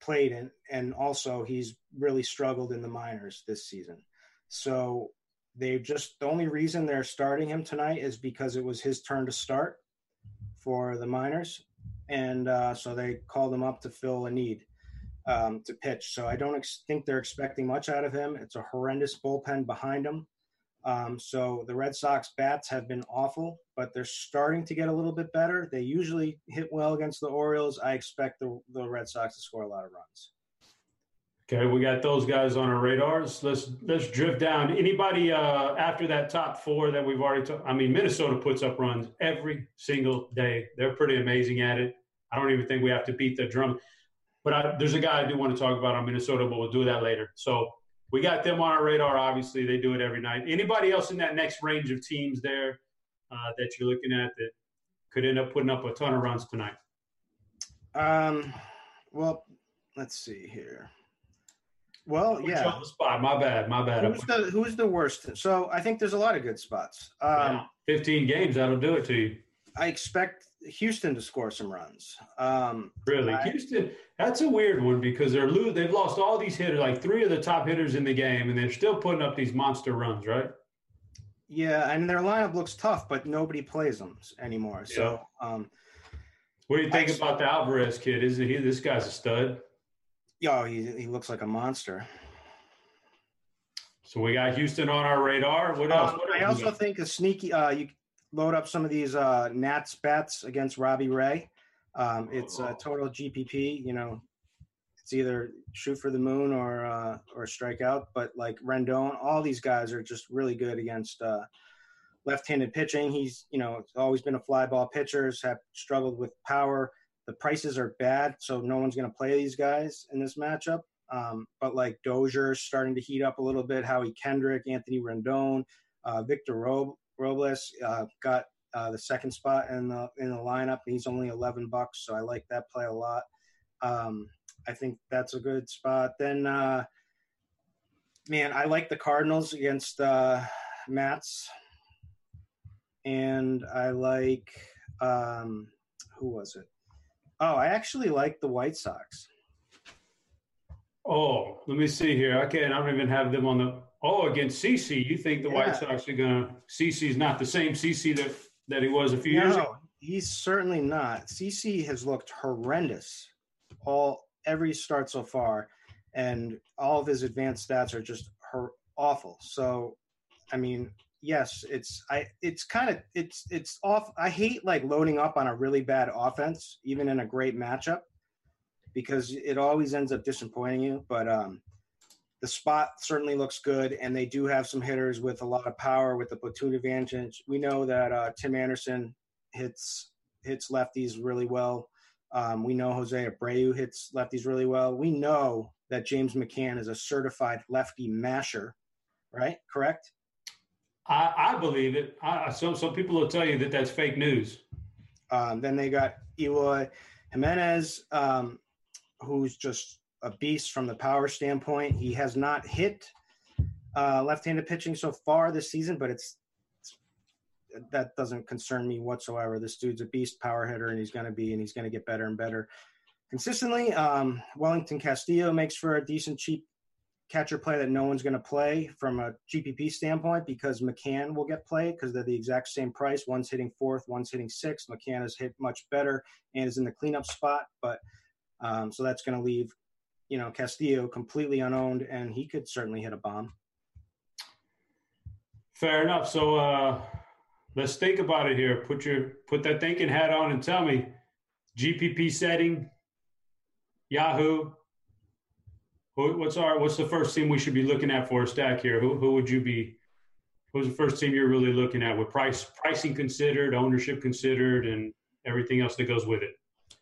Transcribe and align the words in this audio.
played 0.00 0.32
in, 0.32 0.50
and 0.70 0.94
also 0.94 1.44
he's 1.44 1.76
really 1.98 2.22
struggled 2.22 2.72
in 2.72 2.82
the 2.82 2.88
minors 2.88 3.44
this 3.46 3.68
season. 3.68 3.98
So 4.48 5.10
they 5.56 5.78
just 5.78 6.18
the 6.20 6.26
only 6.26 6.48
reason 6.48 6.86
they're 6.86 7.04
starting 7.04 7.48
him 7.48 7.64
tonight 7.64 7.98
is 7.98 8.16
because 8.16 8.56
it 8.56 8.64
was 8.64 8.80
his 8.80 9.02
turn 9.02 9.26
to 9.26 9.32
start 9.32 9.76
for 10.58 10.96
the 10.96 11.06
minors, 11.06 11.64
and 12.08 12.48
uh, 12.48 12.74
so 12.74 12.94
they 12.94 13.20
called 13.28 13.54
him 13.54 13.62
up 13.62 13.80
to 13.82 13.90
fill 13.90 14.26
a 14.26 14.30
need 14.30 14.64
um, 15.26 15.62
to 15.66 15.74
pitch. 15.74 16.14
So 16.14 16.26
I 16.26 16.36
don't 16.36 16.56
ex- 16.56 16.84
think 16.86 17.04
they're 17.04 17.18
expecting 17.18 17.66
much 17.66 17.88
out 17.88 18.04
of 18.04 18.12
him. 18.12 18.36
It's 18.36 18.56
a 18.56 18.66
horrendous 18.70 19.18
bullpen 19.18 19.66
behind 19.66 20.06
him. 20.06 20.26
Um, 20.84 21.18
so 21.18 21.64
the 21.66 21.74
Red 21.74 21.96
Sox 21.96 22.32
bats 22.36 22.68
have 22.68 22.86
been 22.86 23.02
awful, 23.08 23.58
but 23.74 23.94
they're 23.94 24.04
starting 24.04 24.66
to 24.66 24.74
get 24.74 24.88
a 24.88 24.92
little 24.92 25.12
bit 25.12 25.32
better. 25.32 25.68
They 25.72 25.80
usually 25.80 26.38
hit 26.46 26.68
well 26.70 26.92
against 26.92 27.20
the 27.20 27.28
Orioles. 27.28 27.78
I 27.78 27.94
expect 27.94 28.40
the, 28.40 28.60
the 28.72 28.86
Red 28.86 29.08
Sox 29.08 29.36
to 29.36 29.42
score 29.42 29.62
a 29.62 29.68
lot 29.68 29.86
of 29.86 29.92
runs. 29.92 30.32
Okay, 31.52 31.66
we 31.66 31.80
got 31.80 32.00
those 32.00 32.24
guys 32.24 32.56
on 32.56 32.70
our 32.70 32.80
radars. 32.80 33.42
Let's 33.42 33.70
let's 33.82 34.10
drift 34.10 34.40
down. 34.40 34.74
Anybody 34.74 35.30
uh, 35.30 35.74
after 35.74 36.06
that 36.06 36.30
top 36.30 36.58
four 36.64 36.90
that 36.90 37.04
we've 37.04 37.20
already 37.20 37.44
talked? 37.44 37.68
I 37.68 37.74
mean, 37.74 37.92
Minnesota 37.92 38.38
puts 38.38 38.62
up 38.62 38.78
runs 38.78 39.08
every 39.20 39.68
single 39.76 40.30
day. 40.34 40.68
They're 40.78 40.96
pretty 40.96 41.20
amazing 41.20 41.60
at 41.60 41.78
it. 41.78 41.96
I 42.32 42.36
don't 42.36 42.50
even 42.50 42.66
think 42.66 42.82
we 42.82 42.88
have 42.90 43.04
to 43.04 43.12
beat 43.12 43.36
the 43.36 43.46
drum. 43.46 43.78
But 44.44 44.52
I, 44.52 44.76
there's 44.78 44.92
a 44.94 45.00
guy 45.00 45.22
I 45.22 45.26
do 45.26 45.38
want 45.38 45.56
to 45.56 45.58
talk 45.58 45.76
about 45.78 45.94
on 45.94 46.04
Minnesota, 46.04 46.46
but 46.46 46.58
we'll 46.58 46.70
do 46.70 46.84
that 46.84 47.02
later. 47.02 47.30
So 47.34 47.68
we 48.12 48.20
got 48.20 48.44
them 48.44 48.60
on 48.60 48.72
our 48.72 48.84
radar. 48.84 49.16
Obviously, 49.16 49.66
they 49.66 49.78
do 49.78 49.94
it 49.94 50.00
every 50.02 50.20
night. 50.20 50.44
Anybody 50.46 50.92
else 50.92 51.10
in 51.10 51.16
that 51.16 51.34
next 51.34 51.62
range 51.62 51.90
of 51.90 52.06
teams 52.06 52.42
there 52.42 52.78
uh, 53.32 53.36
that 53.56 53.70
you're 53.80 53.88
looking 53.88 54.12
at 54.12 54.30
that 54.36 54.50
could 55.12 55.24
end 55.24 55.38
up 55.38 55.52
putting 55.52 55.70
up 55.70 55.84
a 55.84 55.92
ton 55.94 56.12
of 56.12 56.22
runs 56.22 56.46
tonight? 56.46 56.74
Um, 57.94 58.52
well, 59.12 59.44
let's 59.96 60.18
see 60.18 60.46
here. 60.46 60.90
Well, 62.06 62.36
Put 62.36 62.48
yeah. 62.50 62.82
spot. 62.82 63.22
My 63.22 63.40
bad. 63.40 63.70
My 63.70 63.82
bad. 63.84 64.04
Who's 64.04 64.20
the 64.22 64.34
who's 64.50 64.76
the 64.76 64.86
worst? 64.86 65.38
So 65.38 65.70
I 65.72 65.80
think 65.80 65.98
there's 65.98 66.12
a 66.12 66.18
lot 66.18 66.36
of 66.36 66.42
good 66.42 66.58
spots. 66.58 67.10
Um, 67.22 67.30
Yeah. 67.88 67.96
15 67.96 68.26
games, 68.26 68.54
that'll 68.56 68.78
do 68.78 68.94
it 68.94 69.04
to 69.06 69.14
you. 69.14 69.36
I 69.78 69.86
expect 69.88 70.46
Houston 70.66 71.14
to 71.14 71.20
score 71.20 71.50
some 71.50 71.70
runs. 71.72 72.16
Um, 72.38 72.90
Really, 73.06 73.32
I- 73.34 73.42
Houston. 73.50 73.90
That's 74.18 74.40
a 74.42 74.48
weird 74.48 74.82
one 74.82 75.00
because 75.00 75.32
they're 75.32 75.50
lo- 75.50 75.72
they've 75.72 75.90
lost 75.90 76.18
all 76.18 76.38
these 76.38 76.56
hitters, 76.56 76.78
like 76.80 77.02
three 77.02 77.22
of 77.24 77.30
the 77.30 77.40
top 77.40 77.66
hitters 77.66 77.94
in 77.96 78.04
the 78.04 78.14
game, 78.14 78.48
and 78.48 78.58
they're 78.58 78.70
still 78.70 78.96
putting 78.96 79.22
up 79.22 79.34
these 79.36 79.52
monster 79.52 79.92
runs, 79.92 80.26
right? 80.26 80.50
yeah, 81.48 81.90
and 81.92 82.08
their 82.10 82.18
lineup 82.20 82.52
looks 82.54 82.74
tough, 82.74 83.08
but 83.08 83.26
nobody 83.26 83.60
plays 83.62 83.98
them 83.98 84.18
anymore. 84.40 84.84
So 84.86 85.20
um, 85.40 85.70
What 86.68 86.78
do 86.78 86.82
you 86.84 86.90
think 86.90 87.10
I- 87.10 87.14
about 87.14 87.38
the 87.38 87.44
Alvarez 87.44 87.98
kid? 87.98 88.24
Isn't 88.24 88.48
he? 88.48 88.56
This 88.56 88.80
guy's 88.80 89.06
a 89.06 89.10
stud. 89.10 89.60
yeah, 90.40 90.66
he 90.66 90.86
he 91.02 91.06
looks 91.06 91.28
like 91.28 91.42
a 91.42 91.46
monster. 91.46 92.06
So 94.02 94.20
we 94.20 94.32
got 94.34 94.54
Houston 94.54 94.88
on 94.88 95.04
our 95.04 95.22
radar. 95.22 95.74
What 95.74 95.90
else? 95.90 96.12
Um, 96.12 96.18
What 96.18 96.32
I 96.36 96.40
else 96.40 96.58
we 96.58 96.64
also 96.64 96.76
think 96.76 96.98
a 96.98 97.06
sneaky. 97.06 97.52
Uh, 97.52 97.70
you 97.70 97.88
load 98.34 98.54
up 98.54 98.66
some 98.66 98.84
of 98.84 98.90
these 98.90 99.14
uh, 99.14 99.48
Nats 99.52 99.94
bets 99.94 100.44
against 100.44 100.76
Robbie 100.78 101.08
Ray. 101.08 101.48
Um, 101.94 102.28
it's 102.32 102.58
Oh. 102.58 102.66
a 102.66 102.74
total 102.74 103.08
GPP. 103.08 103.84
You 103.84 103.92
know, 103.92 104.20
it's 105.00 105.12
either 105.12 105.52
shoot 105.72 105.96
for 105.98 106.10
the 106.10 106.18
moon 106.18 106.52
or 106.52 106.84
uh, 106.84 107.18
or 107.36 107.46
strike 107.46 107.80
out. 107.80 108.08
But 108.14 108.32
like 108.36 108.56
Rendon, 108.60 109.16
all 109.22 109.42
these 109.42 109.60
guys 109.60 109.92
are 109.92 110.02
just 110.02 110.28
really 110.30 110.54
good 110.54 110.78
against 110.78 111.22
uh, 111.22 111.40
left-handed 112.26 112.72
pitching. 112.72 113.12
He's 113.12 113.46
you 113.50 113.58
know 113.58 113.82
always 113.96 114.22
been 114.22 114.34
a 114.34 114.40
fly 114.40 114.66
ball 114.66 114.88
pitchers 114.88 115.40
have 115.42 115.58
struggled 115.72 116.18
with 116.18 116.30
power. 116.46 116.90
The 117.26 117.34
prices 117.34 117.78
are 117.78 117.94
bad, 117.98 118.36
so 118.38 118.60
no 118.60 118.76
one's 118.78 118.96
going 118.96 119.08
to 119.10 119.16
play 119.16 119.36
these 119.38 119.56
guys 119.56 120.06
in 120.12 120.20
this 120.20 120.36
matchup. 120.36 120.80
Um, 121.12 121.46
but 121.60 121.74
like 121.74 121.98
Dozier 122.04 122.54
starting 122.54 122.94
to 122.96 123.00
heat 123.00 123.22
up 123.22 123.38
a 123.38 123.42
little 123.42 123.62
bit. 123.62 123.84
Howie 123.84 124.12
Kendrick, 124.20 124.62
Anthony 124.66 125.00
Rendon, 125.00 125.64
uh, 126.04 126.22
Victor 126.22 126.54
Rob- 126.54 126.94
Robles 127.18 127.72
uh, 127.84 128.06
got 128.22 128.44
uh, 128.74 128.90
the 128.90 128.98
second 128.98 129.30
spot 129.30 129.70
in 129.70 129.88
the 129.88 130.08
in 130.18 130.30
the 130.30 130.36
lineup. 130.36 130.80
He's 130.86 131.06
only 131.06 131.28
eleven 131.28 131.68
bucks, 131.68 132.04
so 132.04 132.14
I 132.14 132.20
like 132.20 132.44
that 132.50 132.70
play 132.72 132.86
a 132.86 132.92
lot. 132.92 133.22
Um, 133.82 134.28
I 134.66 134.72
think 134.72 134.98
that's 135.10 135.34
a 135.34 135.40
good 135.40 135.68
spot. 135.68 136.12
Then, 136.18 136.46
uh, 136.46 136.84
man, 138.28 138.52
I 138.52 138.64
like 138.64 138.88
the 138.88 138.96
Cardinals 138.96 139.52
against 139.52 140.00
uh, 140.00 140.40
Matz, 140.88 141.48
and 143.04 143.64
I 143.72 143.90
like 143.90 144.48
um, 145.00 145.68
who 146.18 146.28
was 146.28 146.56
it? 146.56 146.66
Oh, 147.40 147.54
I 147.54 147.66
actually 147.66 148.08
like 148.08 148.40
the 148.40 148.48
White 148.48 148.76
Sox. 148.76 149.28
Oh, 151.06 151.60
let 151.66 151.76
me 151.76 151.86
see 151.86 152.16
here. 152.16 152.38
I 152.38 152.46
can't. 152.46 152.72
I 152.72 152.78
don't 152.78 152.94
even 152.94 153.08
have 153.08 153.30
them 153.32 153.46
on 153.46 153.58
the. 153.58 153.82
Oh, 154.02 154.28
against 154.28 154.62
CC. 154.62 155.04
You 155.04 155.16
think 155.16 155.42
the 155.42 155.50
White 155.50 155.68
Yeah. 155.68 155.72
Sox 155.74 156.08
are 156.08 156.12
gonna? 156.12 156.56
CC's 156.68 157.16
not 157.16 157.38
the 157.38 157.46
same 157.46 157.72
CC 157.72 158.16
that 158.16 158.34
that 158.68 158.82
he 158.82 158.88
was 158.88 159.12
a 159.12 159.16
few 159.18 159.32
years 159.32 159.54
ago. 159.54 159.62
No, 159.64 159.76
he's 159.98 160.30
certainly 160.30 160.80
not. 160.80 161.26
CC 161.26 161.84
has 161.86 162.06
looked 162.06 162.30
horrendous 162.30 163.28
all 163.84 164.24
every 164.46 164.72
start 164.72 165.10
so 165.10 165.22
far, 165.22 165.68
and 166.14 166.58
all 166.78 167.00
of 167.00 167.06
his 167.06 167.22
advanced 167.22 167.68
stats 167.68 167.94
are 167.94 168.02
just 168.02 168.30
her, 168.52 168.70
awful. 168.96 169.36
So, 169.40 169.96
I 170.52 170.56
mean, 170.56 170.90
yes, 171.22 171.64
it's 171.70 172.02
I 172.10 172.26
it's 172.42 172.64
kind 172.64 172.90
of 172.90 173.02
it's 173.14 173.44
it's 173.50 173.78
off. 173.82 174.10
I 174.16 174.30
hate 174.30 174.64
like 174.64 174.84
loading 174.84 175.18
up 175.18 175.36
on 175.36 175.46
a 175.46 175.54
really 175.54 175.82
bad 175.82 176.10
offense, 176.14 176.78
even 176.84 177.08
in 177.08 177.20
a 177.20 177.26
great 177.26 177.58
matchup, 177.58 178.00
because 178.94 179.34
it 179.34 179.58
always 179.58 179.94
ends 179.94 180.12
up 180.12 180.24
disappointing 180.24 180.80
you. 180.80 181.04
But 181.08 181.28
um, 181.28 181.60
the 182.40 182.48
spot 182.48 182.90
certainly 183.00 183.34
looks 183.34 183.58
good, 183.58 183.94
and 183.94 184.14
they 184.14 184.26
do 184.26 184.46
have 184.46 184.66
some 184.66 184.80
hitters 184.80 185.20
with 185.20 185.42
a 185.42 185.46
lot 185.46 185.66
of 185.66 185.76
power 185.76 186.16
with 186.16 186.30
the 186.30 186.36
platoon 186.36 186.74
advantage. 186.74 187.42
We 187.46 187.58
know 187.58 187.84
that 187.84 188.12
uh, 188.12 188.30
Tim 188.36 188.54
Anderson 188.54 189.14
hits 189.52 190.12
hits 190.42 190.70
lefties 190.70 191.16
really 191.20 191.46
well. 191.46 191.88
Um, 192.32 192.64
we 192.64 192.74
know 192.74 192.92
Jose 192.92 193.28
Abreu 193.28 193.74
hits 193.74 194.10
lefties 194.14 194.46
really 194.46 194.66
well. 194.66 194.94
We 194.94 195.10
know 195.10 195.72
that 195.90 196.06
James 196.06 196.34
McCann 196.34 196.78
is 196.78 196.88
a 196.88 196.94
certified 196.94 197.60
lefty 197.68 198.08
masher, 198.08 198.74
right? 199.32 199.56
Correct. 199.72 200.10
I, 201.06 201.32
I 201.36 201.58
believe 201.58 201.96
it. 201.96 202.16
I, 202.22 202.50
some 202.50 202.76
some 202.76 202.94
people 202.94 203.14
will 203.20 203.28
tell 203.28 203.44
you 203.44 203.58
that 203.58 203.70
that's 203.70 203.90
fake 203.90 204.16
news. 204.16 204.64
Um, 205.30 205.60
then 205.60 205.76
they 205.76 205.90
got 205.90 206.14
Eloy 206.38 206.88
Jimenez, 207.32 208.04
um, 208.12 208.58
who's 209.24 209.56
just 209.56 209.98
a 210.22 210.30
beast 210.38 210.72
from 210.72 210.86
the 210.86 210.94
power 210.94 211.28
standpoint. 211.28 211.96
He 211.96 212.12
has 212.14 212.36
not 212.36 212.66
hit 212.66 213.10
uh, 213.96 214.22
left-handed 214.24 214.66
pitching 214.66 214.94
so 214.94 215.12
far 215.12 215.52
this 215.52 215.70
season, 215.70 215.96
but 215.96 216.10
it's, 216.10 216.36
it's 216.80 216.96
that 217.92 218.16
doesn't 218.16 218.48
concern 218.48 218.88
me 218.88 218.98
whatsoever. 218.98 219.58
This 219.58 219.76
dude's 219.76 220.00
a 220.00 220.06
beast 220.06 220.40
power 220.40 220.66
hitter, 220.66 220.88
and 220.88 220.98
he's 220.98 221.10
going 221.10 221.26
to 221.26 221.32
be, 221.32 221.52
and 221.52 221.60
he's 221.60 221.72
going 221.72 221.84
to 221.84 221.90
get 221.90 222.06
better 222.06 222.26
and 222.26 222.36
better 222.36 222.68
consistently. 223.30 223.92
Um, 223.92 224.42
Wellington 224.56 224.98
Castillo 224.98 225.52
makes 225.52 225.76
for 225.76 225.96
a 225.96 226.04
decent 226.04 226.38
cheap 226.38 226.64
catcher 227.30 227.58
play 227.58 227.78
that 227.78 227.88
no 227.88 228.04
one's 228.04 228.22
going 228.22 228.34
to 228.34 228.38
play 228.38 228.90
from 228.98 229.18
a 229.18 229.32
GPP 229.52 229.90
standpoint 229.90 230.46
because 230.46 230.80
McCann 230.80 231.34
will 231.34 231.44
get 231.44 231.66
played 231.66 231.96
because 231.96 232.12
they're 232.12 232.22
the 232.22 232.34
exact 232.34 232.68
same 232.68 232.92
price. 232.92 233.24
One's 233.26 233.50
hitting 233.50 233.72
fourth, 233.78 234.04
one's 234.08 234.30
hitting 234.30 234.48
sixth. 234.48 234.88
McCann 234.88 235.22
has 235.22 235.36
hit 235.36 235.54
much 235.58 235.86
better 235.90 236.22
and 236.54 236.66
is 236.66 236.78
in 236.78 236.84
the 236.84 236.92
cleanup 236.92 237.26
spot, 237.26 237.62
but 237.80 237.98
um, 238.64 238.90
so 238.90 239.02
that's 239.02 239.22
going 239.22 239.36
to 239.36 239.44
leave, 239.44 239.72
you 240.28 240.38
know, 240.38 240.50
Castillo 240.50 241.06
completely 241.06 241.60
unowned, 241.60 242.02
and 242.02 242.32
he 242.32 242.46
could 242.46 242.66
certainly 242.66 243.02
hit 243.02 243.12
a 243.12 243.18
bomb. 243.18 243.52
Fair 245.74 246.02
enough. 246.02 246.28
So 246.28 246.56
uh, 246.56 247.00
let's 247.76 247.96
think 247.96 248.18
about 248.18 248.50
it 248.50 248.56
here. 248.56 248.84
Put 248.86 249.04
your 249.04 249.32
put 249.48 249.62
that 249.64 249.80
thinking 249.80 250.08
hat 250.08 250.30
on 250.30 250.50
and 250.50 250.62
tell 250.62 250.84
me 250.84 251.06
GPP 251.78 252.32
setting, 252.32 252.88
Yahoo. 254.08 254.70
What's 256.14 256.56
our 256.56 256.78
what's 256.78 256.96
the 256.96 257.06
first 257.06 257.34
team 257.34 257.48
we 257.48 257.58
should 257.58 257.74
be 257.74 257.82
looking 257.82 258.10
at 258.10 258.28
for 258.28 258.44
a 258.44 258.48
stack 258.48 258.80
here? 258.80 258.98
Who 258.98 259.18
who 259.18 259.32
would 259.32 259.50
you 259.50 259.60
be? 259.60 259.98
Who's 260.72 260.88
the 260.88 260.94
first 260.94 261.20
team 261.20 261.34
you're 261.34 261.48
really 261.48 261.72
looking 261.72 262.02
at 262.02 262.16
with 262.16 262.30
price 262.30 262.66
pricing 262.82 263.14
considered, 263.14 263.74
ownership 263.74 264.22
considered, 264.22 264.86
and 264.86 265.12
everything 265.44 265.80
else 265.82 265.96
that 265.96 266.04
goes 266.04 266.24
with 266.24 266.42
it? 266.42 266.54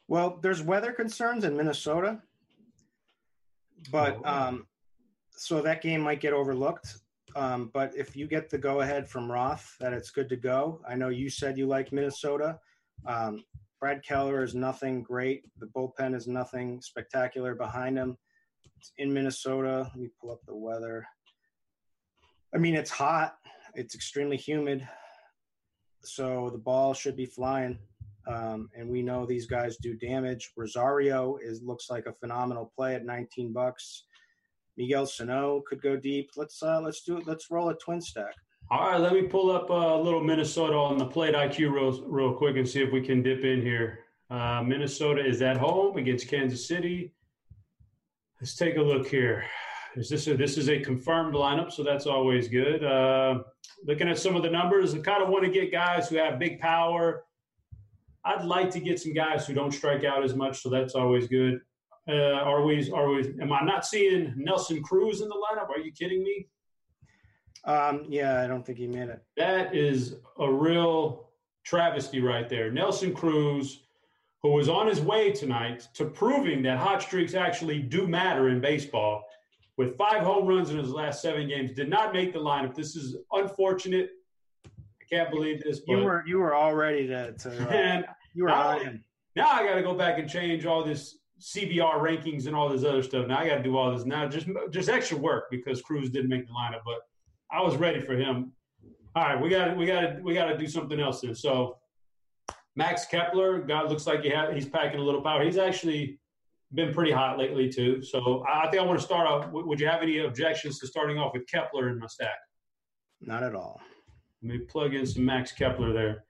Well, 0.08 0.38
there's 0.42 0.62
weather 0.62 0.92
concerns 0.92 1.44
in 1.44 1.56
Minnesota, 1.56 2.20
but 3.90 4.18
oh. 4.24 4.30
um, 4.30 4.66
so 5.30 5.62
that 5.62 5.82
game 5.82 6.00
might 6.00 6.20
get 6.20 6.32
overlooked. 6.32 6.98
Um, 7.34 7.70
but 7.72 7.96
if 7.96 8.14
you 8.14 8.26
get 8.26 8.50
the 8.50 8.58
go 8.58 8.80
ahead 8.80 9.08
from 9.08 9.30
Roth 9.30 9.74
that 9.80 9.92
it's 9.92 10.10
good 10.10 10.28
to 10.28 10.36
go, 10.36 10.82
I 10.86 10.94
know 10.94 11.08
you 11.08 11.30
said 11.30 11.56
you 11.56 11.66
like 11.66 11.92
Minnesota. 11.92 12.58
Um, 13.06 13.42
Brad 13.80 14.04
Keller 14.04 14.44
is 14.44 14.54
nothing 14.54 15.02
great. 15.02 15.42
The 15.58 15.66
bullpen 15.66 16.14
is 16.14 16.28
nothing 16.28 16.80
spectacular 16.82 17.54
behind 17.54 17.96
him. 17.96 18.16
It's 18.76 18.92
in 18.98 19.12
Minnesota. 19.12 19.88
Let 19.92 19.96
me 19.96 20.10
pull 20.20 20.30
up 20.30 20.40
the 20.46 20.54
weather. 20.54 21.06
I 22.54 22.58
mean, 22.58 22.74
it's 22.74 22.90
hot. 22.90 23.36
It's 23.74 23.94
extremely 23.94 24.36
humid. 24.36 24.86
So 26.04 26.50
the 26.50 26.58
ball 26.58 26.94
should 26.94 27.16
be 27.16 27.26
flying. 27.26 27.78
Um, 28.26 28.68
and 28.76 28.88
we 28.88 29.02
know 29.02 29.26
these 29.26 29.46
guys 29.46 29.76
do 29.78 29.94
damage. 29.96 30.52
Rosario 30.56 31.38
is 31.42 31.62
looks 31.62 31.90
like 31.90 32.06
a 32.06 32.12
phenomenal 32.12 32.72
play 32.76 32.94
at 32.94 33.04
19 33.04 33.52
bucks. 33.52 34.04
Miguel 34.76 35.06
Sano 35.06 35.62
could 35.66 35.82
go 35.82 35.96
deep. 35.96 36.30
Let's 36.36 36.62
uh, 36.62 36.80
let's 36.80 37.02
do 37.02 37.18
it. 37.18 37.26
Let's 37.26 37.50
roll 37.50 37.68
a 37.70 37.76
twin 37.76 38.00
stack. 38.00 38.34
All 38.70 38.90
right, 38.90 39.00
let 39.00 39.12
me 39.12 39.22
pull 39.22 39.50
up 39.50 39.68
a 39.68 40.02
little 40.02 40.22
Minnesota 40.22 40.74
on 40.74 40.96
the 40.96 41.04
plate 41.04 41.34
IQ 41.34 41.72
real, 41.72 42.02
real 42.06 42.32
quick 42.32 42.56
and 42.56 42.66
see 42.66 42.80
if 42.80 42.90
we 42.90 43.02
can 43.02 43.22
dip 43.22 43.44
in 43.44 43.60
here. 43.60 43.98
Uh, 44.30 44.62
Minnesota 44.62 45.22
is 45.22 45.42
at 45.42 45.58
home 45.58 45.98
against 45.98 46.28
Kansas 46.28 46.66
City. 46.66 47.12
Let's 48.40 48.56
take 48.56 48.76
a 48.76 48.80
look 48.80 49.06
here. 49.06 49.44
Is 49.94 50.08
this 50.08 50.26
a, 50.26 50.34
this 50.34 50.56
is 50.56 50.70
a 50.70 50.80
confirmed 50.80 51.34
lineup, 51.34 51.70
so 51.70 51.82
that's 51.82 52.06
always 52.06 52.48
good. 52.48 52.82
Uh, 52.82 53.42
looking 53.84 54.08
at 54.08 54.18
some 54.18 54.36
of 54.36 54.42
the 54.42 54.48
numbers, 54.48 54.94
I 54.94 55.00
kind 55.00 55.22
of 55.22 55.28
want 55.28 55.44
to 55.44 55.50
get 55.50 55.70
guys 55.70 56.08
who 56.08 56.16
have 56.16 56.38
big 56.38 56.58
power. 56.58 57.24
I'd 58.24 58.44
like 58.44 58.70
to 58.70 58.80
get 58.80 59.00
some 59.00 59.12
guys 59.12 59.46
who 59.46 59.54
don't 59.54 59.72
strike 59.72 60.04
out 60.04 60.22
as 60.22 60.34
much, 60.34 60.62
so 60.62 60.70
that's 60.70 60.94
always 60.94 61.26
good. 61.26 61.60
Uh, 62.08 62.12
are 62.12 62.64
we? 62.64 62.90
Are 62.90 63.08
we? 63.10 63.34
Am 63.40 63.52
I 63.52 63.62
not 63.62 63.84
seeing 63.86 64.32
Nelson 64.36 64.82
Cruz 64.82 65.20
in 65.20 65.28
the 65.28 65.34
lineup? 65.34 65.68
Are 65.68 65.78
you 65.78 65.92
kidding 65.92 66.22
me? 66.22 66.46
Um, 67.64 68.06
yeah, 68.08 68.42
I 68.42 68.46
don't 68.46 68.66
think 68.66 68.78
he 68.78 68.88
made 68.88 69.08
it. 69.08 69.22
That 69.36 69.74
is 69.74 70.16
a 70.38 70.52
real 70.52 71.28
travesty 71.64 72.20
right 72.20 72.48
there. 72.48 72.72
Nelson 72.72 73.14
Cruz, 73.14 73.84
who 74.42 74.50
was 74.50 74.68
on 74.68 74.88
his 74.88 75.00
way 75.00 75.30
tonight 75.30 75.86
to 75.94 76.06
proving 76.06 76.62
that 76.64 76.78
hot 76.78 77.02
streaks 77.02 77.34
actually 77.34 77.80
do 77.80 78.08
matter 78.08 78.48
in 78.48 78.60
baseball, 78.60 79.24
with 79.76 79.96
five 79.96 80.22
home 80.22 80.46
runs 80.46 80.70
in 80.70 80.78
his 80.78 80.90
last 80.90 81.22
seven 81.22 81.48
games, 81.48 81.72
did 81.72 81.88
not 81.88 82.12
make 82.12 82.32
the 82.32 82.38
lineup. 82.38 82.74
This 82.74 82.96
is 82.96 83.16
unfortunate. 83.32 84.10
I 85.12 85.16
can't 85.16 85.30
believe 85.30 85.62
this. 85.62 85.80
you 85.86 85.98
were 85.98 86.24
you 86.26 86.38
were 86.38 86.54
all 86.54 86.74
ready 86.74 87.06
to. 87.06 87.32
to 87.32 87.68
uh, 87.68 87.70
and 87.70 88.04
you 88.34 88.44
were 88.44 88.50
now, 88.50 88.80
Now 89.36 89.50
I 89.50 89.64
got 89.64 89.74
to 89.74 89.82
go 89.82 89.94
back 89.94 90.18
and 90.18 90.28
change 90.28 90.64
all 90.64 90.84
this 90.84 91.18
CBR 91.40 92.00
rankings 92.00 92.46
and 92.46 92.54
all 92.54 92.68
this 92.68 92.84
other 92.84 93.02
stuff. 93.02 93.26
Now 93.26 93.38
I 93.38 93.46
got 93.46 93.56
to 93.56 93.62
do 93.62 93.76
all 93.76 93.94
this 93.94 94.06
now, 94.06 94.28
just 94.28 94.46
just 94.70 94.88
extra 94.88 95.18
work 95.18 95.44
because 95.50 95.82
Cruz 95.82 96.10
didn't 96.10 96.30
make 96.30 96.46
the 96.46 96.52
lineup, 96.52 96.80
but 96.84 96.98
I 97.50 97.60
was 97.60 97.76
ready 97.76 98.00
for 98.00 98.14
him. 98.14 98.52
All 99.14 99.24
right, 99.24 99.40
we 99.40 99.48
got 99.48 99.76
we 99.76 99.86
got 99.86 100.22
we 100.22 100.34
got 100.34 100.46
to 100.46 100.56
do 100.56 100.66
something 100.66 100.98
else 100.98 101.20
then. 101.20 101.34
So 101.34 101.76
Max 102.76 103.04
Kepler, 103.06 103.60
God 103.60 103.90
looks 103.90 104.06
like 104.06 104.22
he 104.22 104.30
had, 104.30 104.54
he's 104.54 104.68
packing 104.68 104.98
a 104.98 105.02
little 105.02 105.20
power. 105.20 105.44
He's 105.44 105.58
actually 105.58 106.18
been 106.72 106.94
pretty 106.94 107.12
hot 107.12 107.38
lately 107.38 107.68
too. 107.68 108.02
So 108.02 108.44
I 108.48 108.70
think 108.70 108.82
I 108.82 108.86
want 108.86 108.98
to 108.98 109.04
start 109.04 109.26
off. 109.26 109.50
Would 109.52 109.78
you 109.78 109.86
have 109.86 110.02
any 110.02 110.18
objections 110.20 110.78
to 110.78 110.86
starting 110.86 111.18
off 111.18 111.34
with 111.34 111.46
Kepler 111.46 111.90
in 111.90 111.98
my 111.98 112.06
stack? 112.06 112.38
Not 113.20 113.42
at 113.42 113.54
all. 113.54 113.80
Let 114.42 114.52
me 114.52 114.58
plug 114.58 114.94
in 114.94 115.06
some 115.06 115.24
Max 115.24 115.52
Kepler 115.52 115.92
there. 115.92 116.24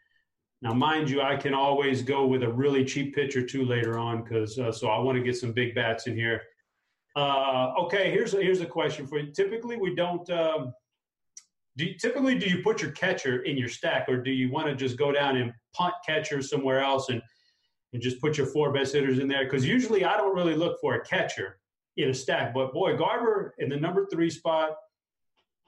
Now, 0.61 0.75
mind 0.75 1.09
you, 1.09 1.23
I 1.23 1.35
can 1.37 1.55
always 1.55 2.03
go 2.03 2.27
with 2.27 2.43
a 2.43 2.49
really 2.49 2.85
cheap 2.85 3.15
pitcher 3.15 3.45
too 3.45 3.65
later 3.65 3.99
on 3.99 4.23
because 4.23 4.59
uh, 4.59 4.71
so 4.71 4.89
I 4.89 4.99
want 4.99 5.17
to 5.17 5.25
get 5.25 5.37
some 5.37 5.53
big 5.53 5.75
bats 5.75 6.07
in 6.07 6.15
here. 6.15 6.43
Uh, 7.17 7.73
okay, 7.79 8.11
here's 8.11 8.35
a, 8.35 8.43
here's 8.43 8.61
a 8.61 8.67
question 8.67 9.07
for 9.07 9.19
you. 9.19 9.33
Typically, 9.33 9.77
we 9.77 9.95
don't. 9.95 10.29
Um, 10.31 10.73
do 11.77 11.87
you, 11.87 11.95
typically 11.95 12.39
do 12.39 12.49
you 12.49 12.63
put 12.63 12.83
your 12.83 12.91
catcher 12.93 13.43
in 13.43 13.57
your 13.57 13.69
stack, 13.69 14.09
or 14.09 14.19
do 14.19 14.31
you 14.31 14.53
want 14.53 14.67
to 14.69 14.75
just 14.75 14.99
go 14.99 15.11
down 15.11 15.37
and 15.37 15.53
punt 15.75 15.95
catcher 16.07 16.43
somewhere 16.43 16.81
else 16.81 17.09
and 17.09 17.23
and 17.93 18.01
just 18.01 18.21
put 18.21 18.39
your 18.39 18.47
four 18.47 18.73
best 18.73 18.95
hitters 18.95 19.19
in 19.19 19.29
there? 19.29 19.45
Because 19.45 19.67
usually 19.67 20.05
I 20.05 20.17
don't 20.17 20.37
really 20.37 20.55
look 20.55 20.79
for 20.81 20.95
a 20.95 21.05
catcher 21.05 21.59
in 21.97 22.11
a 22.11 22.15
stack, 22.15 22.55
but 22.55 22.73
boy, 22.73 22.97
Garver 22.97 23.55
in 23.59 23.69
the 23.69 23.77
number 23.77 24.07
three 24.07 24.31
spot 24.31 24.77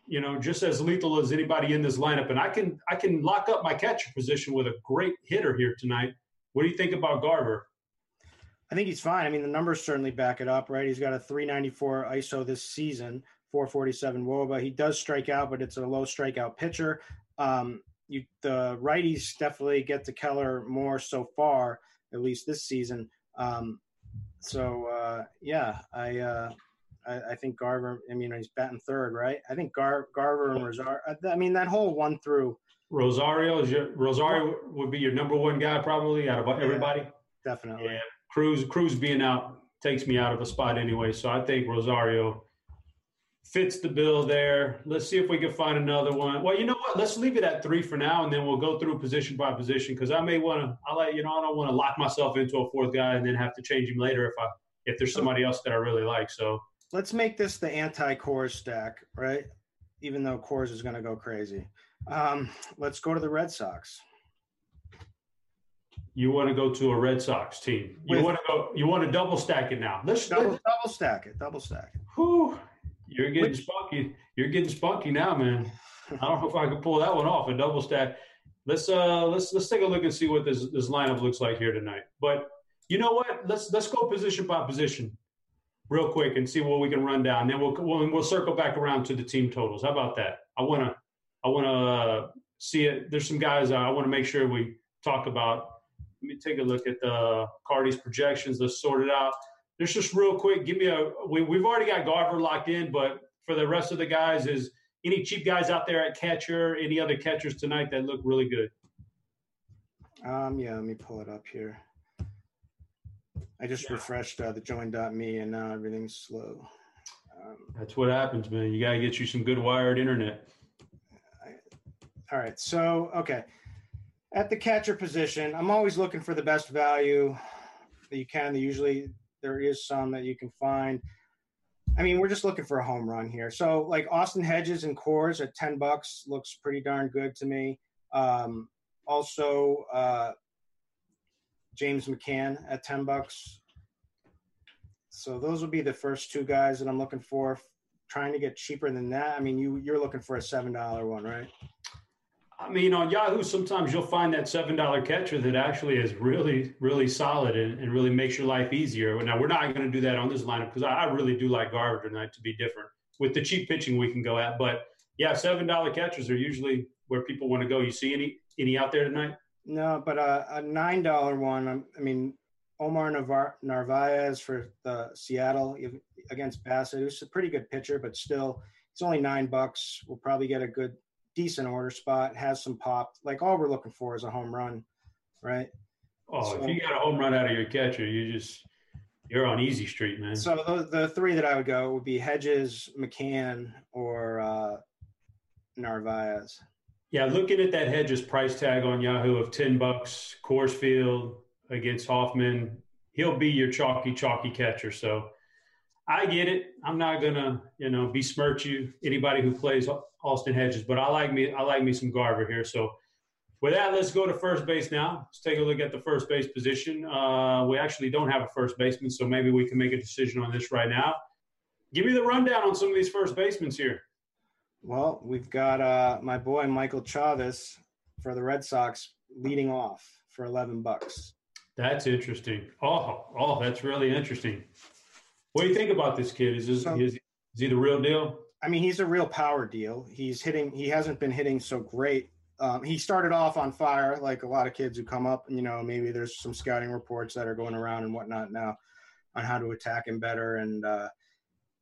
you 0.06 0.20
know, 0.20 0.38
just 0.38 0.62
as 0.62 0.80
lethal 0.80 1.18
as 1.18 1.32
anybody 1.32 1.72
in 1.72 1.82
this 1.82 1.98
lineup. 1.98 2.30
And 2.30 2.38
I 2.38 2.48
can 2.48 2.78
I 2.88 2.94
can 2.94 3.22
lock 3.22 3.48
up 3.48 3.62
my 3.62 3.74
catcher 3.74 4.10
position 4.14 4.54
with 4.54 4.66
a 4.66 4.74
great 4.82 5.14
hitter 5.22 5.56
here 5.56 5.74
tonight. 5.78 6.14
What 6.52 6.62
do 6.62 6.68
you 6.68 6.76
think 6.76 6.92
about 6.92 7.22
Garver? 7.22 7.68
I 8.70 8.74
think 8.74 8.88
he's 8.88 9.00
fine. 9.00 9.26
I 9.26 9.30
mean, 9.30 9.42
the 9.42 9.48
numbers 9.48 9.82
certainly 9.82 10.10
back 10.10 10.40
it 10.40 10.48
up, 10.48 10.70
right? 10.70 10.86
He's 10.86 10.98
got 10.98 11.12
a 11.12 11.18
394 11.18 12.08
ISO 12.12 12.44
this 12.44 12.62
season, 12.62 13.22
447 13.52 14.24
WOBA. 14.24 14.60
He 14.60 14.70
does 14.70 14.98
strike 14.98 15.28
out, 15.28 15.50
but 15.50 15.62
it's 15.62 15.76
a 15.76 15.86
low 15.86 16.04
strikeout 16.04 16.56
pitcher. 16.56 17.00
Um, 17.38 17.82
you, 18.08 18.24
the 18.42 18.78
righties 18.82 19.36
definitely 19.38 19.82
get 19.82 20.04
to 20.04 20.12
Keller 20.12 20.64
more 20.66 20.98
so 20.98 21.28
far, 21.36 21.80
at 22.12 22.20
least 22.20 22.46
this 22.46 22.64
season. 22.64 23.08
Um, 23.36 23.80
so 24.40 24.86
uh, 24.86 25.24
yeah, 25.40 25.78
I 25.92 26.18
uh, 26.18 26.50
I, 27.06 27.20
I, 27.32 27.34
think 27.34 27.58
Garver. 27.58 28.02
I 28.10 28.14
mean, 28.14 28.32
he's 28.32 28.48
batting 28.48 28.80
third, 28.80 29.14
right? 29.14 29.38
I 29.50 29.54
think 29.54 29.74
Gar, 29.74 30.08
Garver 30.14 30.52
and 30.52 30.64
Rosario. 30.64 30.98
I 31.28 31.36
mean, 31.36 31.52
that 31.52 31.68
whole 31.68 31.94
one 31.94 32.18
through. 32.18 32.56
Rosario 32.90 33.60
is 33.60 33.70
your 33.70 33.94
Rosario 33.96 34.56
would 34.72 34.90
be 34.90 34.98
your 34.98 35.12
number 35.12 35.34
one 35.34 35.58
guy 35.58 35.78
probably 35.78 36.28
out 36.28 36.38
of 36.38 36.48
everybody. 36.60 37.00
Yeah, 37.00 37.10
definitely. 37.44 37.94
Yeah, 37.94 37.98
Cruz 38.30 38.64
Cruz 38.68 38.94
being 38.94 39.22
out 39.22 39.62
takes 39.82 40.06
me 40.06 40.18
out 40.18 40.32
of 40.32 40.40
a 40.40 40.46
spot 40.46 40.78
anyway, 40.78 41.12
so 41.12 41.28
I 41.28 41.40
think 41.40 41.66
Rosario 41.66 42.44
fits 43.44 43.80
the 43.80 43.88
bill 43.88 44.24
there. 44.24 44.80
Let's 44.86 45.08
see 45.08 45.18
if 45.18 45.28
we 45.28 45.38
can 45.38 45.52
find 45.52 45.76
another 45.76 46.12
one. 46.12 46.42
Well, 46.42 46.58
you 46.58 46.64
know 46.64 46.74
what? 46.74 46.98
Let's 46.98 47.16
leave 47.16 47.36
it 47.36 47.44
at 47.44 47.62
three 47.62 47.82
for 47.82 47.96
now, 47.96 48.24
and 48.24 48.32
then 48.32 48.46
we'll 48.46 48.56
go 48.56 48.78
through 48.78 48.98
position 48.98 49.36
by 49.36 49.52
position 49.52 49.94
because 49.94 50.10
I 50.10 50.20
may 50.20 50.38
want 50.38 50.62
to. 50.62 50.78
I 50.88 50.94
like 50.94 51.14
you 51.14 51.22
know 51.22 51.32
I 51.38 51.40
don't 51.42 51.56
want 51.56 51.70
to 51.70 51.76
lock 51.76 51.98
myself 51.98 52.36
into 52.36 52.58
a 52.58 52.70
fourth 52.70 52.92
guy 52.92 53.14
and 53.14 53.26
then 53.26 53.34
have 53.34 53.54
to 53.54 53.62
change 53.62 53.88
him 53.88 53.98
later 53.98 54.26
if 54.26 54.34
I 54.38 54.46
if 54.86 54.98
there's 54.98 55.12
somebody 55.12 55.44
else 55.44 55.60
that 55.62 55.72
I 55.72 55.76
really 55.76 56.02
like. 56.02 56.30
So 56.30 56.60
let's 56.94 57.12
make 57.12 57.36
this 57.36 57.58
the 57.58 57.68
anti-Cruz 57.68 58.54
stack, 58.54 58.98
right? 59.16 59.44
Even 60.00 60.22
though 60.22 60.38
Cruz 60.38 60.70
is 60.70 60.80
going 60.80 60.94
to 60.94 61.02
go 61.02 61.16
crazy. 61.16 61.66
Um, 62.10 62.48
let's 62.78 63.00
go 63.00 63.12
to 63.12 63.20
the 63.20 63.28
Red 63.28 63.50
Sox. 63.50 64.00
You 66.14 66.30
want 66.30 66.48
to 66.48 66.54
go 66.54 66.72
to 66.72 66.92
a 66.92 66.96
Red 66.96 67.20
Sox 67.20 67.58
team. 67.58 67.96
You 68.04 68.16
With, 68.16 68.24
want 68.24 68.36
to 68.36 68.42
go. 68.46 68.70
You 68.76 68.86
want 68.86 69.02
to 69.04 69.10
double 69.10 69.36
stack 69.36 69.72
it 69.72 69.80
now. 69.80 70.02
Let's 70.04 70.28
double, 70.28 70.52
let, 70.52 70.60
double 70.62 70.94
stack 70.94 71.26
it. 71.26 71.36
Double 71.40 71.58
stack 71.58 71.90
it. 71.94 72.00
Whew, 72.14 72.56
you're 73.08 73.30
getting 73.30 73.50
Which, 73.50 73.62
spunky. 73.62 74.14
You're 74.36 74.48
getting 74.48 74.68
spunky 74.68 75.10
now, 75.10 75.36
man. 75.36 75.70
I 76.12 76.16
don't 76.26 76.40
know 76.40 76.48
if 76.48 76.54
I 76.54 76.66
can 76.66 76.80
pull 76.80 77.00
that 77.00 77.12
one 77.12 77.26
off. 77.26 77.48
A 77.48 77.56
double 77.56 77.82
stack. 77.82 78.16
Let's 78.66 78.88
uh 78.88 79.26
let's 79.26 79.52
let's 79.52 79.68
take 79.68 79.82
a 79.82 79.86
look 79.86 80.04
and 80.04 80.14
see 80.14 80.28
what 80.28 80.44
this 80.44 80.70
this 80.70 80.88
lineup 80.88 81.20
looks 81.20 81.40
like 81.40 81.58
here 81.58 81.72
tonight. 81.72 82.02
But 82.20 82.48
you 82.88 82.98
know 82.98 83.10
what? 83.10 83.48
Let's 83.48 83.72
let's 83.72 83.88
go 83.88 84.06
position 84.06 84.46
by 84.46 84.64
position 84.64 85.16
real 85.88 86.08
quick 86.08 86.36
and 86.36 86.48
see 86.48 86.60
what 86.60 86.80
we 86.80 86.88
can 86.88 87.04
run 87.04 87.22
down. 87.22 87.48
Then 87.48 87.60
we'll, 87.60 87.74
we'll 87.78 88.10
we'll 88.10 88.22
circle 88.22 88.54
back 88.54 88.76
around 88.76 89.04
to 89.04 89.14
the 89.14 89.22
team 89.22 89.50
totals. 89.50 89.82
How 89.82 89.90
about 89.90 90.16
that? 90.16 90.40
I 90.56 90.62
want 90.62 90.82
to 90.82 90.96
I 91.44 91.48
want 91.48 91.66
to 91.66 91.72
uh, 91.72 92.28
see 92.58 92.86
it. 92.86 93.10
There's 93.10 93.28
some 93.28 93.38
guys 93.38 93.70
I 93.70 93.88
want 93.90 94.04
to 94.04 94.10
make 94.10 94.26
sure 94.26 94.48
we 94.48 94.76
talk 95.02 95.26
about. 95.26 95.68
Let 96.22 96.28
me 96.28 96.36
take 96.36 96.58
a 96.58 96.62
look 96.62 96.86
at 96.86 97.00
the 97.00 97.46
Carty's 97.66 97.96
projections. 97.96 98.60
Let's 98.60 98.80
sort 98.80 99.02
it 99.02 99.10
out. 99.10 99.32
There's 99.78 99.92
just 99.92 100.14
real 100.14 100.38
quick. 100.38 100.64
Give 100.64 100.78
me 100.78 100.86
a. 100.86 101.10
We, 101.28 101.42
we've 101.42 101.64
already 101.64 101.86
got 101.86 102.06
Garver 102.06 102.40
locked 102.40 102.68
in, 102.68 102.90
but 102.90 103.20
for 103.46 103.54
the 103.54 103.66
rest 103.66 103.92
of 103.92 103.98
the 103.98 104.06
guys, 104.06 104.46
is 104.46 104.70
any 105.04 105.22
cheap 105.22 105.44
guys 105.44 105.68
out 105.68 105.86
there 105.86 106.04
at 106.04 106.18
catcher? 106.18 106.76
Any 106.76 106.98
other 106.98 107.16
catchers 107.16 107.56
tonight 107.56 107.90
that 107.90 108.04
look 108.06 108.20
really 108.24 108.48
good? 108.48 108.70
Um, 110.24 110.58
yeah, 110.58 110.74
let 110.74 110.84
me 110.84 110.94
pull 110.94 111.20
it 111.20 111.28
up 111.28 111.44
here. 111.46 111.78
I 113.64 113.66
just 113.66 113.84
yeah. 113.84 113.94
refreshed 113.94 114.42
uh, 114.42 114.52
the 114.52 114.60
join.me 114.60 115.38
and 115.38 115.50
now 115.50 115.72
everything's 115.72 116.14
slow. 116.14 116.68
Um, 117.42 117.56
That's 117.78 117.96
what 117.96 118.10
happens, 118.10 118.50
man. 118.50 118.70
You 118.74 118.78
gotta 118.78 119.00
get 119.00 119.18
you 119.18 119.24
some 119.24 119.42
good 119.42 119.58
wired 119.58 119.98
internet. 119.98 120.46
all 122.30 122.38
right. 122.38 122.60
So, 122.60 123.10
okay. 123.16 123.44
At 124.34 124.50
the 124.50 124.56
catcher 124.56 124.94
position, 124.94 125.54
I'm 125.54 125.70
always 125.70 125.96
looking 125.96 126.20
for 126.20 126.34
the 126.34 126.42
best 126.42 126.68
value 126.68 127.34
that 128.10 128.18
you 128.18 128.26
can. 128.26 128.54
Usually, 128.54 129.08
there 129.40 129.58
is 129.60 129.86
some 129.86 130.10
that 130.10 130.24
you 130.24 130.36
can 130.36 130.52
find. 130.60 131.00
I 131.96 132.02
mean, 132.02 132.20
we're 132.20 132.28
just 132.28 132.44
looking 132.44 132.66
for 132.66 132.80
a 132.80 132.84
home 132.84 133.08
run 133.08 133.30
here. 133.30 133.50
So, 133.50 133.86
like 133.88 134.06
Austin 134.10 134.44
Hedges 134.44 134.84
and 134.84 134.94
Coors 134.94 135.40
at 135.40 135.54
ten 135.54 135.78
bucks 135.78 136.24
looks 136.26 136.58
pretty 136.62 136.82
darn 136.82 137.08
good 137.08 137.34
to 137.36 137.46
me. 137.46 137.78
Um, 138.12 138.68
also, 139.06 139.86
uh, 139.90 140.32
James 141.74 142.06
McCann 142.06 142.58
at 142.68 142.84
ten 142.84 143.04
bucks. 143.04 143.60
So 145.10 145.38
those 145.38 145.60
would 145.60 145.70
be 145.70 145.80
the 145.80 145.92
first 145.92 146.32
two 146.32 146.42
guys 146.42 146.78
that 146.80 146.88
I'm 146.88 146.98
looking 146.98 147.20
for. 147.20 147.58
Trying 148.08 148.32
to 148.32 148.38
get 148.38 148.56
cheaper 148.56 148.90
than 148.90 149.10
that. 149.10 149.36
I 149.36 149.40
mean, 149.40 149.58
you 149.58 149.76
you're 149.76 149.98
looking 149.98 150.20
for 150.20 150.36
a 150.36 150.42
seven 150.42 150.72
dollar 150.72 151.06
one, 151.06 151.24
right? 151.24 151.48
I 152.58 152.70
mean, 152.70 152.94
on 152.94 153.10
Yahoo, 153.10 153.42
sometimes 153.42 153.92
you'll 153.92 154.02
find 154.02 154.32
that 154.34 154.48
seven 154.48 154.76
dollar 154.76 155.02
catcher 155.02 155.40
that 155.40 155.56
actually 155.56 155.96
is 155.96 156.14
really, 156.14 156.74
really 156.80 157.08
solid 157.08 157.56
and, 157.56 157.80
and 157.80 157.92
really 157.92 158.10
makes 158.10 158.38
your 158.38 158.46
life 158.46 158.72
easier. 158.72 159.20
Now 159.22 159.38
we're 159.38 159.48
not 159.48 159.74
going 159.74 159.86
to 159.86 159.90
do 159.90 160.00
that 160.02 160.16
on 160.16 160.28
this 160.28 160.42
lineup 160.42 160.72
because 160.72 160.82
I, 160.82 160.90
I, 160.90 161.04
really 161.06 161.36
do 161.36 161.48
like 161.48 161.72
Garver 161.72 162.08
tonight 162.08 162.32
to 162.32 162.40
be 162.40 162.54
different. 162.56 162.88
With 163.18 163.34
the 163.34 163.42
cheap 163.42 163.68
pitching, 163.68 163.98
we 163.98 164.12
can 164.12 164.22
go 164.22 164.38
at, 164.38 164.58
but 164.58 164.84
yeah, 165.18 165.34
seven 165.34 165.66
dollar 165.66 165.92
catchers 165.92 166.30
are 166.30 166.36
usually 166.36 166.86
where 167.08 167.22
people 167.22 167.48
want 167.48 167.62
to 167.62 167.68
go. 167.68 167.80
You 167.80 167.90
see 167.90 168.14
any 168.14 168.38
any 168.58 168.78
out 168.78 168.92
there 168.92 169.04
tonight? 169.04 169.34
No, 169.66 170.02
but 170.04 170.18
uh, 170.18 170.44
a 170.50 170.62
nine 170.62 171.02
dollar 171.02 171.36
one. 171.36 171.84
I 171.96 172.00
mean, 172.00 172.34
Omar 172.80 173.10
Navar- 173.12 173.54
Narvaez 173.62 174.40
for 174.40 174.70
the 174.82 175.10
Seattle 175.14 175.76
against 176.30 176.64
Bassitt. 176.64 177.00
It 177.00 177.04
was 177.04 177.22
a 177.22 177.26
pretty 177.26 177.48
good 177.48 177.70
pitcher, 177.70 177.98
but 177.98 178.16
still, 178.16 178.62
it's 178.92 179.02
only 179.02 179.20
nine 179.20 179.46
bucks. 179.46 180.00
We'll 180.06 180.18
probably 180.18 180.46
get 180.46 180.62
a 180.62 180.66
good, 180.66 180.94
decent 181.34 181.66
order 181.66 181.90
spot. 181.90 182.36
Has 182.36 182.62
some 182.62 182.76
pop. 182.76 183.14
Like 183.24 183.42
all 183.42 183.56
we're 183.58 183.70
looking 183.70 183.92
for 183.92 184.14
is 184.14 184.24
a 184.24 184.30
home 184.30 184.54
run, 184.54 184.84
right? 185.42 185.68
Oh, 186.28 186.62
if 186.62 186.68
you 186.68 186.80
got 186.80 186.92
a 186.92 187.00
home 187.00 187.18
run 187.18 187.34
out 187.34 187.46
of 187.46 187.52
your 187.52 187.66
catcher, 187.66 188.06
you 188.06 188.32
just 188.32 188.66
you're 189.28 189.46
on 189.46 189.60
easy 189.60 189.86
street, 189.86 190.20
man. 190.20 190.36
So 190.36 190.62
the, 190.66 190.98
the 190.98 191.08
three 191.08 191.34
that 191.34 191.44
I 191.44 191.56
would 191.56 191.66
go 191.66 191.94
would 191.94 192.04
be 192.04 192.18
Hedges, 192.18 192.90
McCann, 192.98 193.72
or 193.92 194.40
uh, 194.40 194.76
Narvaez. 195.76 196.60
Yeah, 197.14 197.26
looking 197.26 197.60
at 197.60 197.70
that 197.70 197.86
Hedges 197.86 198.20
price 198.20 198.58
tag 198.58 198.82
on 198.82 199.00
Yahoo 199.00 199.36
of 199.36 199.52
ten 199.52 199.78
bucks, 199.78 200.34
Coors 200.44 200.72
Field, 200.72 201.36
against 201.70 202.08
Hoffman. 202.08 202.76
He'll 203.12 203.38
be 203.38 203.48
your 203.48 203.70
chalky, 203.70 204.12
chalky 204.12 204.50
catcher. 204.50 204.90
So 204.90 205.28
I 206.08 206.26
get 206.26 206.48
it. 206.48 206.72
I'm 206.84 206.98
not 206.98 207.22
gonna, 207.22 207.62
you 207.78 207.88
know, 207.88 208.08
besmirch 208.08 208.66
you 208.66 208.92
anybody 209.04 209.42
who 209.42 209.54
plays 209.54 209.88
Austin 210.24 210.54
Hedges, 210.54 210.82
but 210.82 210.98
I 210.98 211.08
like 211.08 211.32
me, 211.32 211.52
I 211.52 211.62
like 211.62 211.84
me 211.84 211.92
some 211.92 212.10
Garver 212.10 212.48
here. 212.48 212.64
So 212.64 212.90
with 213.60 213.74
that, 213.74 213.92
let's 213.92 214.10
go 214.10 214.26
to 214.26 214.34
first 214.34 214.66
base 214.66 214.90
now. 214.90 215.28
Let's 215.28 215.38
take 215.38 215.60
a 215.60 215.62
look 215.62 215.78
at 215.78 215.92
the 215.92 216.00
first 216.00 216.28
base 216.28 216.48
position. 216.48 217.04
Uh, 217.04 217.64
we 217.64 217.78
actually 217.78 218.10
don't 218.10 218.28
have 218.28 218.42
a 218.42 218.48
first 218.48 218.76
baseman, 218.76 219.08
so 219.08 219.24
maybe 219.24 219.52
we 219.52 219.68
can 219.68 219.78
make 219.78 219.92
a 219.92 219.98
decision 219.98 220.42
on 220.42 220.50
this 220.50 220.72
right 220.72 220.88
now. 220.88 221.14
Give 221.92 222.06
me 222.06 222.12
the 222.12 222.24
rundown 222.24 222.64
on 222.64 222.74
some 222.74 222.88
of 222.88 222.96
these 222.96 223.08
first 223.08 223.36
basemen 223.36 223.70
here. 223.70 224.00
Well, 224.86 225.22
we've 225.24 225.48
got 225.48 225.80
uh, 225.80 226.18
my 226.22 226.36
boy 226.36 226.66
Michael 226.66 227.00
Chavis 227.00 227.78
for 228.22 228.34
the 228.34 228.42
Red 228.42 228.62
Sox 228.62 229.14
leading 229.34 229.70
off 229.70 230.06
for 230.30 230.44
11 230.44 230.82
bucks. 230.82 231.32
That's 231.78 232.06
interesting. 232.06 232.66
Oh, 232.82 233.24
oh, 233.38 233.60
that's 233.62 233.82
really 233.82 234.14
interesting. 234.14 234.62
What 235.54 235.62
do 235.62 235.68
you 235.68 235.74
think 235.74 235.90
about 235.90 236.16
this 236.16 236.32
kid? 236.32 236.54
Is, 236.54 236.66
this, 236.66 236.82
so, 236.82 237.00
is, 237.00 237.14
is 237.14 237.20
he 237.56 237.68
the 237.68 237.76
real 237.76 238.00
deal? 238.00 238.38
I 238.62 238.68
mean, 238.68 238.82
he's 238.82 239.00
a 239.00 239.06
real 239.06 239.26
power 239.26 239.66
deal. 239.66 240.06
He's 240.12 240.42
hitting. 240.42 240.70
He 240.70 240.88
hasn't 240.88 241.18
been 241.18 241.30
hitting 241.30 241.60
so 241.60 241.80
great. 241.80 242.30
Um, 242.60 242.82
he 242.82 242.98
started 242.98 243.32
off 243.32 243.56
on 243.56 243.72
fire, 243.72 244.18
like 244.20 244.42
a 244.42 244.48
lot 244.48 244.66
of 244.66 244.74
kids 244.74 244.98
who 244.98 245.04
come 245.04 245.26
up. 245.26 245.46
You 245.48 245.62
know, 245.62 245.82
maybe 245.82 246.12
there's 246.12 246.38
some 246.38 246.52
scouting 246.52 246.90
reports 246.90 247.34
that 247.34 247.46
are 247.46 247.54
going 247.54 247.74
around 247.74 248.04
and 248.04 248.12
whatnot 248.12 248.52
now 248.52 248.76
on 249.34 249.44
how 249.44 249.58
to 249.58 249.70
attack 249.70 250.08
him 250.08 250.18
better. 250.18 250.56
And 250.56 250.84
uh, 250.84 251.08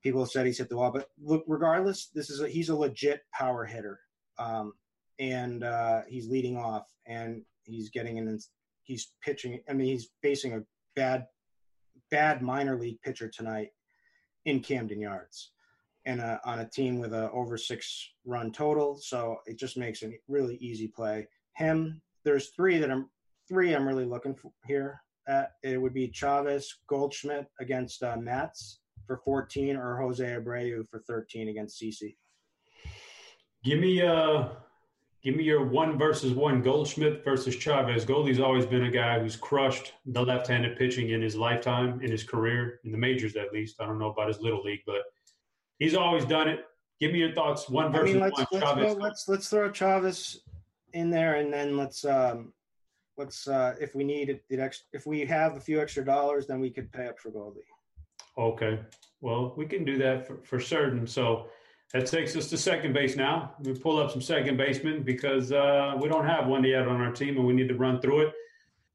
people 0.03 0.21
have 0.21 0.31
said 0.31 0.47
he's 0.47 0.59
hit 0.59 0.69
the 0.69 0.77
wall. 0.77 0.91
But 0.91 1.09
look, 1.21 1.45
regardless, 1.47 2.09
this 2.15 2.31
is 2.31 2.41
a, 2.41 2.49
he's 2.49 2.69
a 2.69 2.77
legit 2.77 3.23
power 3.33 3.65
hitter, 3.65 4.01
um, 4.39 4.73
and 5.19 5.65
uh, 5.65 6.03
he's 6.09 6.29
leading 6.29 6.57
off, 6.57 6.87
and 7.07 7.43
he's 7.65 7.91
getting 7.91 8.19
an 8.19 8.39
he's 8.83 9.13
pitching. 9.23 9.61
I 9.69 9.73
mean, 9.73 9.87
he's 9.87 10.11
facing 10.23 10.55
a 10.55 10.63
bad, 10.97 11.27
bad 12.11 12.43
minor 12.43 12.79
league 12.79 13.01
pitcher 13.03 13.29
tonight 13.29 13.71
in 14.45 14.61
Camden 14.61 15.01
Yards, 15.01 15.53
and 16.05 16.21
uh, 16.21 16.39
on 16.45 16.61
a 16.61 16.69
team 16.69 16.99
with 16.99 17.15
a 17.15 17.31
over 17.31 17.57
six 17.57 18.11
run 18.25 18.53
total. 18.53 18.97
So 18.97 19.39
it 19.47 19.59
just 19.59 19.77
makes 19.77 20.03
a 20.03 20.13
really 20.29 20.57
easy 20.57 20.89
play. 20.89 21.29
Him. 21.55 22.01
There's 22.25 22.51
three 22.51 22.79
that 22.79 22.91
I'm 22.91 23.09
three 23.49 23.75
I'm 23.75 23.87
really 23.87 24.05
looking 24.05 24.35
for 24.35 24.53
here. 24.67 25.01
At 25.29 25.53
it 25.63 25.81
would 25.81 25.95
be 25.95 26.09
Chavis 26.09 26.65
Goldschmidt 26.89 27.47
against 27.61 28.03
uh, 28.03 28.17
Matz 28.17 28.81
for 29.07 29.19
14, 29.25 29.77
or 29.77 29.97
Jose 29.97 30.25
Abreu 30.25 30.89
for 30.89 31.01
13 31.01 31.49
against 31.49 31.81
CC. 31.81 32.17
Give 33.65 33.79
me 33.79 34.03
uh 34.03 34.49
Give 35.23 35.37
me 35.37 35.45
your 35.45 35.65
one 35.65 35.97
versus 35.97 36.33
one 36.33 36.63
Goldschmidt 36.63 37.25
versus 37.25 37.57
Chavis. 37.57 38.05
Goldie's 38.05 38.41
always 38.41 38.67
been 38.67 38.85
a 38.85 38.91
guy 38.91 39.21
who's 39.21 39.37
crushed 39.37 39.93
the 40.05 40.21
left-handed 40.21 40.77
pitching 40.77 41.11
in 41.11 41.23
his 41.23 41.37
lifetime, 41.37 42.01
in 42.03 42.11
his 42.11 42.25
career, 42.25 42.81
in 42.85 42.91
the 42.91 42.99
majors 42.99 43.37
at 43.37 43.53
least. 43.53 43.81
I 43.81 43.87
don't 43.87 44.01
know 44.01 44.11
about 44.11 44.27
his 44.27 44.41
little 44.41 44.63
league, 44.63 44.81
but 44.85 45.03
he's 45.79 45.95
always 45.95 46.25
done 46.25 46.49
it. 46.49 46.65
Give 46.99 47.13
me 47.13 47.21
your 47.21 47.33
thoughts. 47.35 47.69
One 47.69 47.93
versus 47.93 48.11
I 48.11 48.13
mean, 48.13 48.21
let's, 48.21 48.39
one. 48.39 48.47
Let's, 48.51 48.65
Chavis. 48.65 48.83
Go, 48.83 49.01
let's 49.01 49.29
let's 49.29 49.49
throw 49.49 49.71
Chavis 49.71 50.39
in 50.93 51.09
there, 51.09 51.37
and 51.37 51.53
then 51.53 51.77
let's 51.77 52.05
um, 52.05 52.53
let's 53.17 53.47
uh, 53.47 53.77
if 53.81 53.95
we 53.95 54.03
need 54.03 54.29
it, 54.29 54.43
extra, 54.51 54.87
if 54.93 55.07
we 55.07 55.25
have 55.25 55.57
a 55.57 55.61
few 55.61 55.81
extra 55.81 56.05
dollars, 56.05 56.49
then 56.49 56.59
we 56.59 56.71
could 56.71 56.91
pay 56.91 57.07
up 57.07 57.21
for 57.21 57.31
Goldie. 57.31 57.61
Okay, 58.39 58.81
well 59.21 59.55
we 59.57 59.67
can 59.67 59.85
do 59.85 59.99
that 59.99 60.27
for, 60.27 60.39
for 60.43 60.61
certain. 60.61 61.07
So 61.07 61.49
that 61.93 62.07
takes 62.07 62.35
us 62.37 62.49
to 62.49 62.57
second 62.57 62.95
base 62.95 63.17
now. 63.17 63.55
We 63.61 63.75
pull 63.75 63.99
up 63.99 64.11
some 64.11 64.23
second 64.23 64.57
basemen 64.57 65.03
because 65.03 65.53
uh, 65.53 65.95
we 66.01 66.09
don't 66.09 66.27
have 66.27 66.47
one 66.47 66.65
yet 66.65 66.89
on 66.89 67.01
our 67.01 67.13
team, 67.13 67.37
and 67.37 67.47
we 67.47 67.53
need 67.53 67.69
to 67.69 67.75
run 67.75 68.01
through 68.01 68.29
it. 68.29 68.35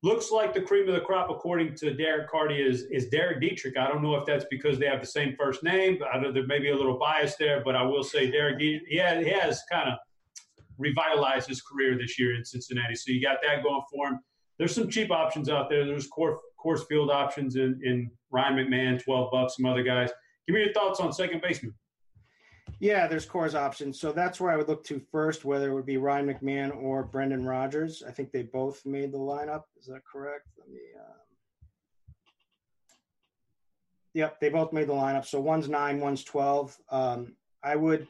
Looks 0.03 0.31
like 0.31 0.53
the 0.53 0.61
cream 0.61 0.88
of 0.88 0.95
the 0.95 1.01
crop, 1.01 1.29
according 1.29 1.75
to 1.75 1.93
Derek 1.93 2.29
Carty, 2.29 2.61
is 2.61 2.83
is 2.91 3.09
Derek 3.09 3.41
Dietrich. 3.41 3.77
I 3.77 3.88
don't 3.88 4.01
know 4.01 4.15
if 4.15 4.25
that's 4.25 4.45
because 4.49 4.79
they 4.79 4.88
have 4.88 5.01
the 5.01 5.07
same 5.07 5.35
first 5.35 5.63
name. 5.63 5.99
I 6.11 6.19
know 6.19 6.31
there 6.31 6.47
may 6.47 6.59
be 6.59 6.69
a 6.69 6.75
little 6.75 6.97
bias 6.97 7.35
there, 7.35 7.61
but 7.63 7.75
I 7.75 7.83
will 7.83 8.03
say 8.03 8.31
Derek 8.31 8.59
Dietrich, 8.59 8.89
he 8.89 8.97
has, 8.97 9.61
kind 9.71 9.89
of 9.89 9.97
revitalized 10.77 11.49
his 11.49 11.61
career 11.61 11.97
this 11.97 12.19
year 12.19 12.35
in 12.35 12.45
Cincinnati. 12.45 12.95
So 12.95 13.11
you 13.11 13.21
got 13.21 13.38
that 13.43 13.63
going 13.63 13.81
for 13.91 14.07
him. 14.07 14.19
There's 14.57 14.73
some 14.73 14.89
cheap 14.89 15.11
options 15.11 15.49
out 15.49 15.69
there. 15.69 15.85
There's 15.85 16.09
Coors, 16.09 16.38
Coors 16.64 16.88
field 16.88 17.12
options 17.12 17.55
in, 17.55 17.80
in 17.84 18.12
Ryan 18.32 18.55
McMahon, 18.55 19.03
12 19.03 19.32
bucks, 19.32 19.58
some 19.58 19.66
other 19.66 19.84
guys. 19.84 20.10
Give 20.47 20.55
me 20.55 20.64
your 20.64 20.74
thoughts 20.74 20.99
on 20.99 21.12
second 21.14 21.41
baseman. 21.41 21.74
Yeah, 22.80 23.08
there's 23.08 23.26
Coors 23.26 23.55
options. 23.55 23.99
So 23.99 24.12
that's 24.12 24.39
where 24.39 24.51
I 24.51 24.58
would 24.58 24.68
look 24.68 24.84
to 24.86 24.99
first, 25.12 25.45
whether 25.45 25.72
it 25.72 25.74
would 25.74 25.86
be 25.86 25.97
Ryan 25.97 26.28
McMahon 26.28 26.76
or 26.76 27.03
Brendan 27.03 27.45
Rodgers. 27.45 28.03
I 28.08 28.12
think 28.12 28.32
they 28.32 28.43
both 28.43 28.86
made 28.86 29.12
the 29.12 29.18
lineup. 29.18 29.64
Is 29.80 29.88
that 29.88 30.01
correct? 30.10 30.47
Let 30.58 30.70
me. 30.70 30.80
Um... 30.97 31.14
Yep, 34.14 34.39
they 34.39 34.49
both 34.49 34.74
made 34.74 34.88
the 34.88 34.93
lineup. 34.93 35.26
So 35.26 35.39
one's 35.39 35.70
nine, 35.70 35.99
one's 35.99 36.24
12. 36.24 36.78
Um, 36.91 37.36
I 37.64 37.76
would 37.76 38.08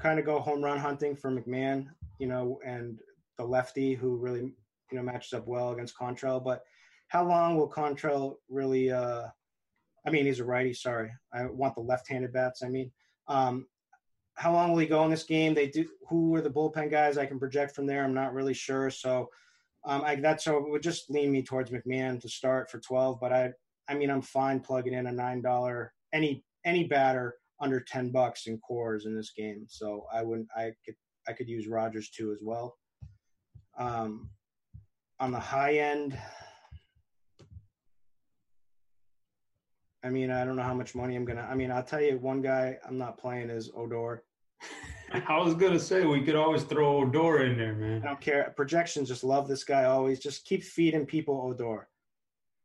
kind 0.00 0.18
of 0.18 0.24
go 0.24 0.38
home 0.38 0.62
run 0.62 0.78
hunting 0.78 1.14
for 1.14 1.30
McMahon, 1.30 1.86
you 2.18 2.26
know, 2.26 2.58
and 2.64 2.98
the 3.36 3.44
lefty 3.44 3.94
who 3.94 4.16
really, 4.16 4.52
you 4.90 4.96
know, 4.96 5.02
matches 5.02 5.34
up 5.34 5.46
well 5.46 5.72
against 5.72 5.96
Quantrill. 5.98 6.42
But 6.42 6.62
how 7.08 7.26
long 7.26 7.56
will 7.56 7.70
Quantrill 7.70 8.36
really? 8.48 8.90
Uh, 8.90 9.24
I 10.06 10.10
mean, 10.10 10.26
he's 10.26 10.40
a 10.40 10.44
righty. 10.44 10.72
Sorry, 10.72 11.10
I 11.32 11.46
want 11.46 11.74
the 11.74 11.80
left-handed 11.80 12.32
bats. 12.32 12.62
I 12.62 12.68
mean, 12.68 12.90
um, 13.28 13.66
how 14.34 14.52
long 14.52 14.70
will 14.70 14.78
he 14.78 14.86
go 14.86 15.04
in 15.04 15.10
this 15.10 15.24
game? 15.24 15.54
They 15.54 15.68
do. 15.68 15.88
Who 16.08 16.34
are 16.34 16.40
the 16.40 16.50
bullpen 16.50 16.90
guys 16.90 17.18
I 17.18 17.26
can 17.26 17.38
project 17.38 17.74
from 17.74 17.86
there? 17.86 18.04
I'm 18.04 18.14
not 18.14 18.34
really 18.34 18.54
sure. 18.54 18.90
So 18.90 19.30
um, 19.84 20.02
I, 20.04 20.16
that's 20.16 20.44
so 20.44 20.58
it 20.58 20.68
would 20.68 20.82
just 20.82 21.10
lean 21.10 21.32
me 21.32 21.42
towards 21.42 21.70
McMahon 21.70 22.20
to 22.20 22.28
start 22.28 22.70
for 22.70 22.78
12. 22.78 23.18
But 23.20 23.32
I, 23.32 23.52
I 23.88 23.94
mean, 23.94 24.10
I'm 24.10 24.22
fine 24.22 24.60
plugging 24.60 24.94
in 24.94 25.06
a 25.06 25.12
nine 25.12 25.42
dollar 25.42 25.92
any 26.12 26.44
any 26.64 26.84
batter 26.84 27.36
under 27.60 27.80
10 27.80 28.10
bucks 28.10 28.46
in 28.46 28.60
Coors 28.68 29.06
in 29.06 29.16
this 29.16 29.30
game. 29.30 29.64
So 29.68 30.06
I 30.12 30.22
wouldn't. 30.22 30.48
I 30.56 30.72
could 30.84 30.96
I 31.28 31.32
could 31.32 31.48
use 31.48 31.66
Rodgers 31.66 32.10
too 32.10 32.32
as 32.32 32.38
well. 32.42 32.76
Um, 33.78 34.30
on 35.18 35.32
the 35.32 35.40
high 35.40 35.78
end, 35.78 36.18
I 40.06 40.08
mean, 40.08 40.30
I 40.30 40.44
don't 40.44 40.54
know 40.54 40.62
how 40.62 40.74
much 40.74 40.94
money 40.94 41.16
I'm 41.16 41.24
gonna. 41.24 41.48
I 41.50 41.56
mean, 41.56 41.72
I'll 41.72 41.82
tell 41.82 42.00
you, 42.00 42.16
one 42.18 42.40
guy 42.40 42.78
I'm 42.86 42.96
not 42.96 43.18
playing 43.18 43.50
is 43.50 43.72
Odor. 43.76 44.22
I 45.12 45.38
was 45.38 45.54
gonna 45.54 45.80
say 45.80 46.04
we 46.04 46.22
could 46.22 46.36
always 46.36 46.62
throw 46.62 46.98
Odor 46.98 47.44
in 47.44 47.58
there, 47.58 47.74
man. 47.74 48.02
I 48.04 48.06
don't 48.06 48.20
care. 48.20 48.54
Projections 48.56 49.08
just 49.08 49.24
love 49.24 49.48
this 49.48 49.64
guy 49.64 49.84
always. 49.84 50.20
Just 50.20 50.44
keep 50.44 50.62
feeding 50.62 51.06
people 51.06 51.42
Odor. 51.44 51.88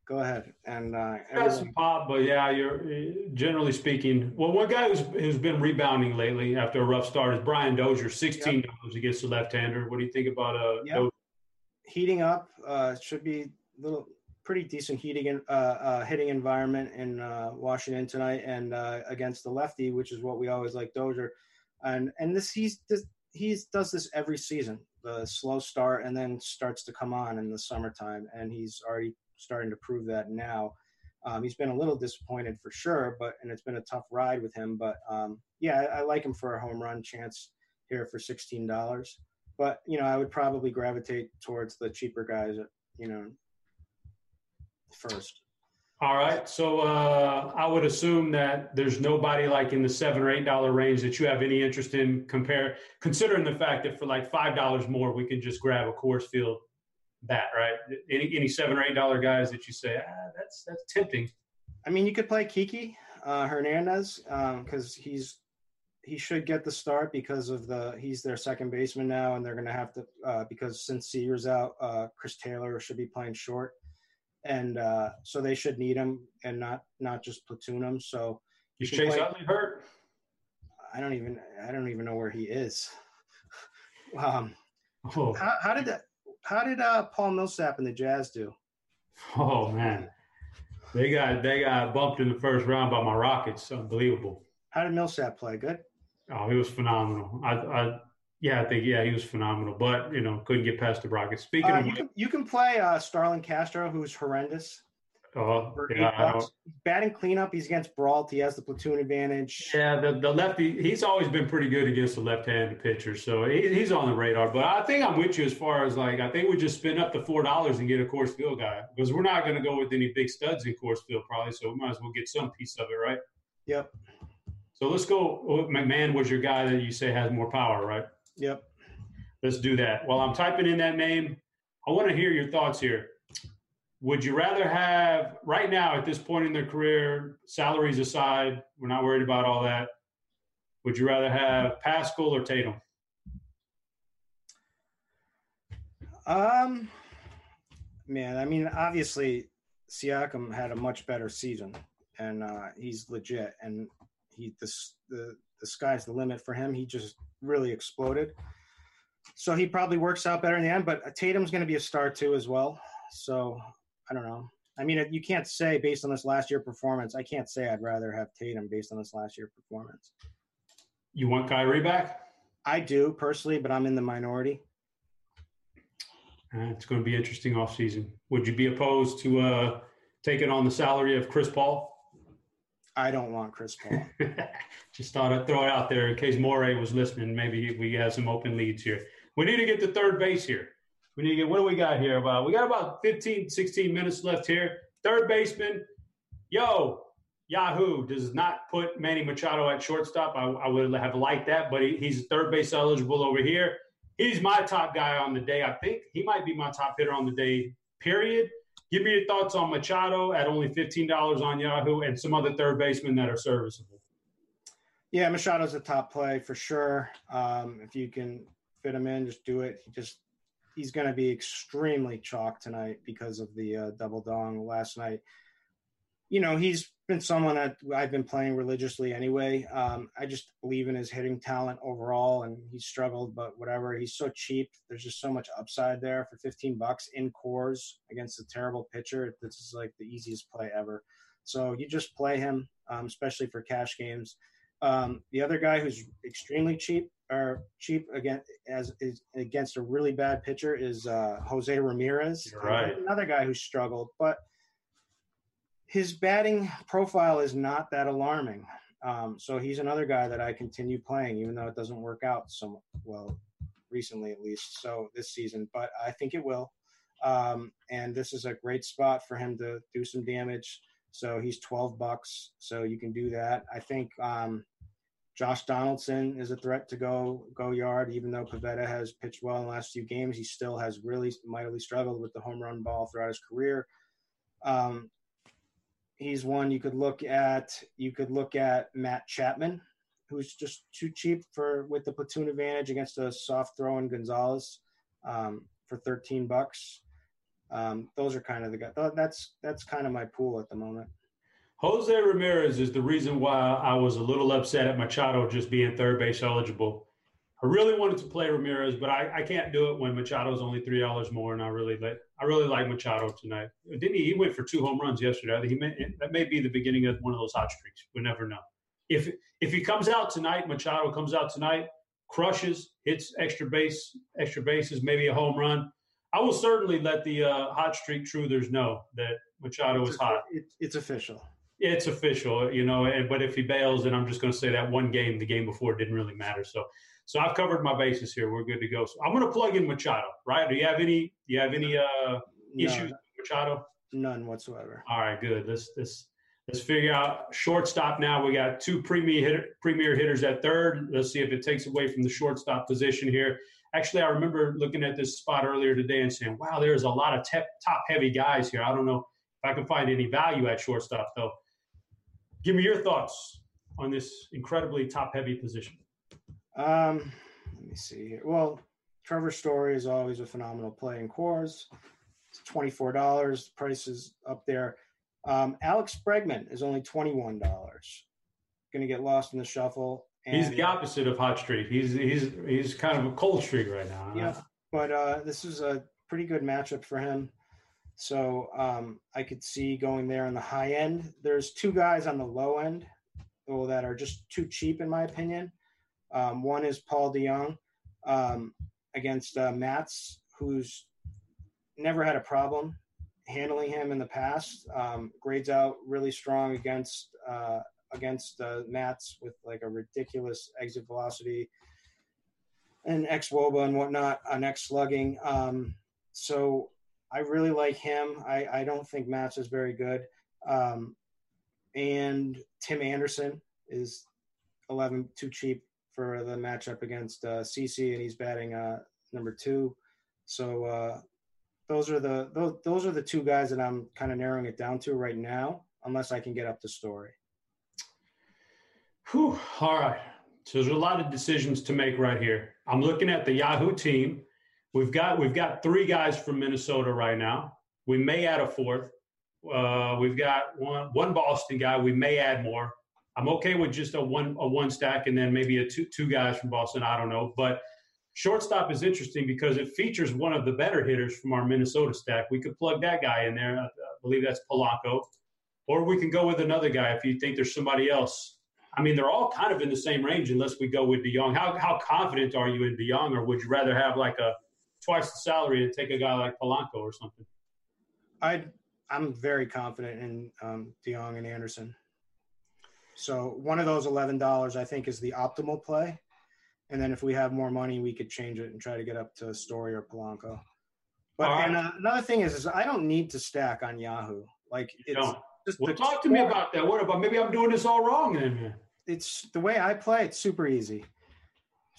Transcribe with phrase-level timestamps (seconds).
[0.07, 0.53] Go ahead.
[0.65, 2.85] And uh, got some pop, but yeah, you're
[3.33, 4.31] generally speaking.
[4.35, 8.09] Well, one guy who's who's been rebounding lately after a rough start is Brian Dozier,
[8.09, 8.97] sixteen dollars yep.
[8.97, 9.89] against the left-hander.
[9.89, 10.83] What do you think about uh?
[10.85, 11.09] Yep.
[11.87, 13.47] Heating up uh, should be a
[13.81, 14.07] little
[14.51, 19.49] pretty decent heating uh, uh, hitting environment in uh, Washington tonight, and uh, against the
[19.49, 21.31] lefty, which is what we always like Dozier,
[21.85, 26.37] and and this he's this, he's does this every season, the slow start, and then
[26.37, 30.73] starts to come on in the summertime, and he's already starting to prove that now.
[31.25, 34.41] Um, he's been a little disappointed for sure, but and it's been a tough ride
[34.41, 34.75] with him.
[34.75, 37.51] But um, yeah, I, I, like him for a home run chance
[37.87, 39.17] here for sixteen dollars.
[39.57, 42.57] But you know, I would probably gravitate towards the cheaper guys.
[42.97, 43.27] You know,
[44.95, 45.41] first.
[46.01, 46.49] All right.
[46.49, 50.71] So uh, I would assume that there's nobody like in the seven or eight dollar
[50.71, 52.25] range that you have any interest in.
[52.27, 55.93] Compare considering the fact that for like five dollars more, we can just grab a
[55.93, 56.57] Coors Field
[57.23, 57.75] bat, right?
[58.09, 61.29] Any any seven or eight dollar guys that you say ah, that's that's tempting.
[61.85, 65.37] I mean, you could play Kiki uh, Hernandez because um, he's
[66.03, 69.53] he should get the start because of the he's their second baseman now, and they're
[69.53, 73.33] going to have to uh, because since Seager's out, uh, Chris Taylor should be playing
[73.33, 73.73] short,
[74.43, 77.99] and uh, so they should need him and not not just platoon him.
[77.99, 78.41] So
[78.79, 79.85] is Chase Utley hurt?
[80.93, 82.89] I don't even I don't even know where he is.
[84.17, 84.53] um,
[85.15, 85.33] oh.
[85.33, 86.01] how, how did that?
[86.43, 88.53] how did uh, Paul Millsap and the Jazz do?
[89.37, 90.09] Oh man,
[90.93, 93.71] they got they got bumped in the first round by my Rockets.
[93.71, 94.43] Unbelievable.
[94.69, 95.57] How did Millsap play?
[95.57, 95.79] Good.
[96.31, 97.41] Oh, he was phenomenal.
[97.43, 97.99] I, I
[98.41, 99.75] yeah, I think yeah, he was phenomenal.
[99.77, 101.43] But you know, couldn't get past the Rockets.
[101.43, 104.81] Speaking uh, of, you can, you can play uh, Starlin Castro, who's horrendous.
[105.33, 106.41] Oh, yeah,
[106.83, 107.53] batting cleanup.
[107.53, 108.29] He's against Brault.
[108.29, 109.71] He has the platoon advantage.
[109.73, 110.81] Yeah, the, the lefty.
[110.81, 114.49] He's always been pretty good against the left-handed pitcher, so he, he's on the radar.
[114.49, 116.99] But I think I'm with you as far as like I think we just spend
[116.99, 119.61] up to four dollars and get a Coors Field guy because we're not going to
[119.61, 121.53] go with any big studs in Coors Field probably.
[121.53, 123.19] So we might as well get some piece of it, right?
[123.67, 123.89] Yep.
[124.73, 125.45] So let's go.
[125.71, 128.03] McMahon was your guy that you say has more power, right?
[128.37, 128.63] Yep.
[129.43, 130.07] Let's do that.
[130.07, 131.37] While I'm typing in that name,
[131.87, 133.11] I want to hear your thoughts here
[134.01, 138.87] would you rather have right now at this point in their career, salaries aside, we're
[138.87, 139.89] not worried about all that.
[140.83, 142.73] Would you rather have Pascal or Tatum?
[146.25, 146.89] Um,
[148.07, 149.49] man, I mean, obviously,
[149.89, 151.75] Siakam had a much better season,
[152.17, 153.53] and uh, he's legit.
[153.61, 153.87] And
[154.35, 154.71] he, the,
[155.09, 156.73] the the sky's the limit for him.
[156.73, 158.31] He just really exploded.
[159.35, 160.85] So he probably works out better in the end.
[160.85, 162.79] But Tatum's going to be a star too, as well.
[163.11, 163.59] So
[164.09, 164.49] I don't know.
[164.79, 167.15] I mean, you can't say based on this last year performance.
[167.15, 170.11] I can't say I'd rather have Tatum based on this last year performance.
[171.13, 172.21] You want Kyrie back?
[172.65, 174.61] I do personally, but I'm in the minority.
[176.53, 178.11] Uh, it's going to be interesting off season.
[178.29, 179.79] Would you be opposed to uh,
[180.23, 181.90] taking on the salary of Chris Paul?
[182.95, 184.05] I don't want Chris Paul.
[184.93, 187.35] Just thought I'd throw it out there in case Morey was listening.
[187.35, 189.05] Maybe we have some open leads here.
[189.37, 190.69] We need to get to third base here.
[191.15, 192.17] We need to get, what do we got here?
[192.17, 194.77] About we got about 15, 16 minutes left here.
[195.03, 195.85] Third baseman,
[196.49, 197.05] yo,
[197.47, 200.35] Yahoo does not put Manny Machado at shortstop.
[200.35, 203.77] I, I would have liked that, but he, he's third base eligible over here.
[204.17, 205.63] He's my top guy on the day.
[205.63, 208.49] I think he might be my top hitter on the day, period.
[208.91, 212.77] Give me your thoughts on Machado at only $15 on Yahoo and some other third
[212.77, 214.01] basemen that are serviceable.
[215.11, 217.09] Yeah, Machado's a top play for sure.
[217.31, 218.45] Um, if you can
[218.83, 219.81] fit him in, just do it.
[219.85, 220.17] He just
[220.75, 225.19] he's going to be extremely chalked tonight because of the uh, double dong last night.
[226.29, 229.65] You know, he's been someone that I've been playing religiously anyway.
[229.65, 233.93] Um, I just believe in his hitting talent overall, and he's struggled, but whatever.
[233.97, 234.69] He's so cheap.
[234.87, 239.35] There's just so much upside there for 15 bucks in Coors against a terrible pitcher.
[239.41, 241.03] This is like the easiest play ever.
[241.43, 244.37] So you just play him, um, especially for cash games.
[244.81, 250.13] Um, the other guy who's extremely cheap or cheap again as is against a really
[250.13, 252.53] bad pitcher is uh, Jose Ramirez.
[252.63, 252.97] Right.
[252.97, 254.37] Another guy who struggled, but
[255.91, 258.65] his batting profile is not that alarming.
[259.03, 262.49] Um, so he's another guy that I continue playing, even though it doesn't work out
[262.49, 263.37] so well
[263.91, 264.81] recently, at least.
[264.81, 266.71] So this season, but I think it will.
[267.25, 270.79] Um, and this is a great spot for him to do some damage.
[271.11, 272.51] So he's 12 bucks.
[272.57, 273.65] So you can do that.
[273.73, 274.63] I think um,
[275.37, 279.57] Josh Donaldson is a threat to go go yard, even though Pivetta has pitched well
[279.57, 280.37] in the last few games.
[280.37, 283.87] He still has really mightily struggled with the home run ball throughout his career.
[284.63, 285.09] Um,
[286.21, 287.73] he's one you could look at.
[287.97, 289.81] You could look at Matt Chapman,
[290.29, 294.79] who's just too cheap for with the platoon advantage against a soft throwing Gonzalez
[295.27, 297.01] um, for 13 bucks.
[297.71, 298.93] Um, those are kind of the guys.
[299.15, 301.09] That's that's kind of my pool at the moment.
[301.77, 305.97] Jose Ramirez is the reason why I was a little upset at Machado just being
[305.97, 307.07] third base eligible.
[307.63, 310.81] I really wanted to play Ramirez, but I, I can't do it when Machado's only
[310.81, 313.69] three dollars more, and I really like I really like Machado tonight.
[313.89, 314.25] Didn't he?
[314.25, 315.67] He went for two home runs yesterday.
[315.67, 318.07] He may, that may be the beginning of one of those hot streaks.
[318.15, 318.57] We never know.
[319.09, 321.87] If if he comes out tonight, Machado comes out tonight,
[322.29, 325.91] crushes, hits extra base, extra bases, maybe a home run.
[326.33, 330.43] I will certainly let the uh, hot streak truthers know that Machado it's is hot.
[330.79, 331.45] it's official.
[331.79, 333.05] It's official, you know.
[333.05, 335.45] And but if he bails, then I'm just going to say that one game, the
[335.45, 336.63] game before, didn't really matter.
[336.63, 336.85] So
[337.25, 338.51] so I've covered my bases here.
[338.51, 339.05] We're good to go.
[339.05, 340.27] So I'm going to plug in Machado.
[340.45, 340.67] Right?
[340.67, 341.33] Do you have any?
[341.47, 342.39] Do you have any uh,
[342.77, 343.85] issues with Machado?
[344.13, 345.03] None whatsoever.
[345.09, 345.67] All right, good.
[345.67, 346.27] Let's let's
[346.67, 348.45] let's figure out shortstop now.
[348.45, 351.09] We got two premier hitter, premier hitters at third.
[351.11, 353.57] Let's see if it takes away from the shortstop position here.
[353.93, 357.37] Actually, I remember looking at this spot earlier today and saying, "Wow, there's a lot
[357.37, 359.25] of te- top heavy guys here." I don't know
[359.63, 361.51] if I can find any value at shortstop though.
[362.63, 363.61] Give me your thoughts
[363.97, 365.97] on this incredibly top heavy position.
[366.75, 367.31] Um,
[367.75, 368.41] let me see here.
[368.45, 368.79] Well,
[369.23, 371.85] Trevor Story is always a phenomenal play in Coors.
[372.49, 373.71] It's twenty four dollars.
[373.77, 374.95] Price is up there.
[375.45, 378.25] Um, Alex Bregman is only twenty one dollars.
[378.93, 380.25] Going to get lost in the shuffle.
[380.45, 381.87] And, he's the opposite of hot streak.
[381.87, 384.33] He's he's he's kind of a cold streak right now.
[384.35, 384.55] Yeah,
[384.91, 387.49] but uh, this is a pretty good matchup for him.
[388.15, 391.33] So um, I could see going there on the high end.
[391.43, 393.05] There's two guys on the low end,
[393.67, 395.71] well, that are just too cheap in my opinion.
[396.33, 397.77] Um, one is Paul DeJong
[398.25, 398.73] um,
[399.15, 401.05] against uh, Matz, who's
[401.97, 402.95] never had a problem
[403.47, 404.87] handling him in the past.
[404.95, 407.79] Um, grades out really strong against uh,
[408.13, 411.69] against uh, Matz with like a ridiculous exit velocity
[413.05, 415.37] and X Woba and whatnot on X slugging.
[415.43, 415.95] Um,
[416.33, 416.89] so
[417.31, 418.43] I really like him.
[418.45, 420.25] I, I don't think Matz is very good.
[420.67, 421.15] Um,
[421.95, 424.25] and Tim Anderson is
[424.89, 428.99] 11 too cheap for the matchup against uh, CC, and he's batting uh,
[429.33, 429.95] number two.
[430.45, 431.21] So uh,
[431.87, 434.77] those are the those, those are the two guys that I'm kind of narrowing it
[434.77, 437.31] down to right now, unless I can get up the story.
[439.31, 439.57] Whew.
[439.79, 440.19] All right.
[440.65, 442.75] So there's a lot of decisions to make right here.
[442.87, 444.41] I'm looking at the Yahoo team.
[444.93, 447.77] We've got we've got three guys from Minnesota right now.
[448.07, 449.11] We may add a fourth.
[449.71, 451.97] Uh, we've got one one Boston guy.
[451.97, 452.93] We may add more.
[453.37, 456.27] I'm okay with just a one a one stack and then maybe a two two
[456.27, 457.03] guys from Boston.
[457.03, 457.81] I don't know, but
[458.33, 462.51] shortstop is interesting because it features one of the better hitters from our Minnesota stack.
[462.51, 463.79] We could plug that guy in there.
[463.79, 463.87] I
[464.21, 465.21] believe that's Polanco,
[465.87, 468.57] or we can go with another guy if you think there's somebody else.
[468.95, 471.55] I mean, they're all kind of in the same range unless we go with DeJong.
[471.55, 474.53] How how confident are you in DeJong, or would you rather have like a
[475.03, 477.45] twice the salary and take a guy like Polanco or something?
[478.41, 478.65] I
[479.09, 481.95] I'm very confident in um, DeJong and Anderson.
[483.21, 486.19] So one of those eleven dollars, I think, is the optimal play.
[486.89, 489.15] And then if we have more money, we could change it and try to get
[489.15, 490.59] up to Story or Polanco.
[491.37, 491.67] But right.
[491.67, 494.43] and uh, another thing is, is I don't need to stack on Yahoo.
[494.71, 495.33] Like it's
[495.67, 496.85] just well, talk to me about that.
[496.85, 498.73] What about maybe I'm doing this all wrong?
[499.05, 500.25] It's the way I play.
[500.25, 501.05] It's super easy.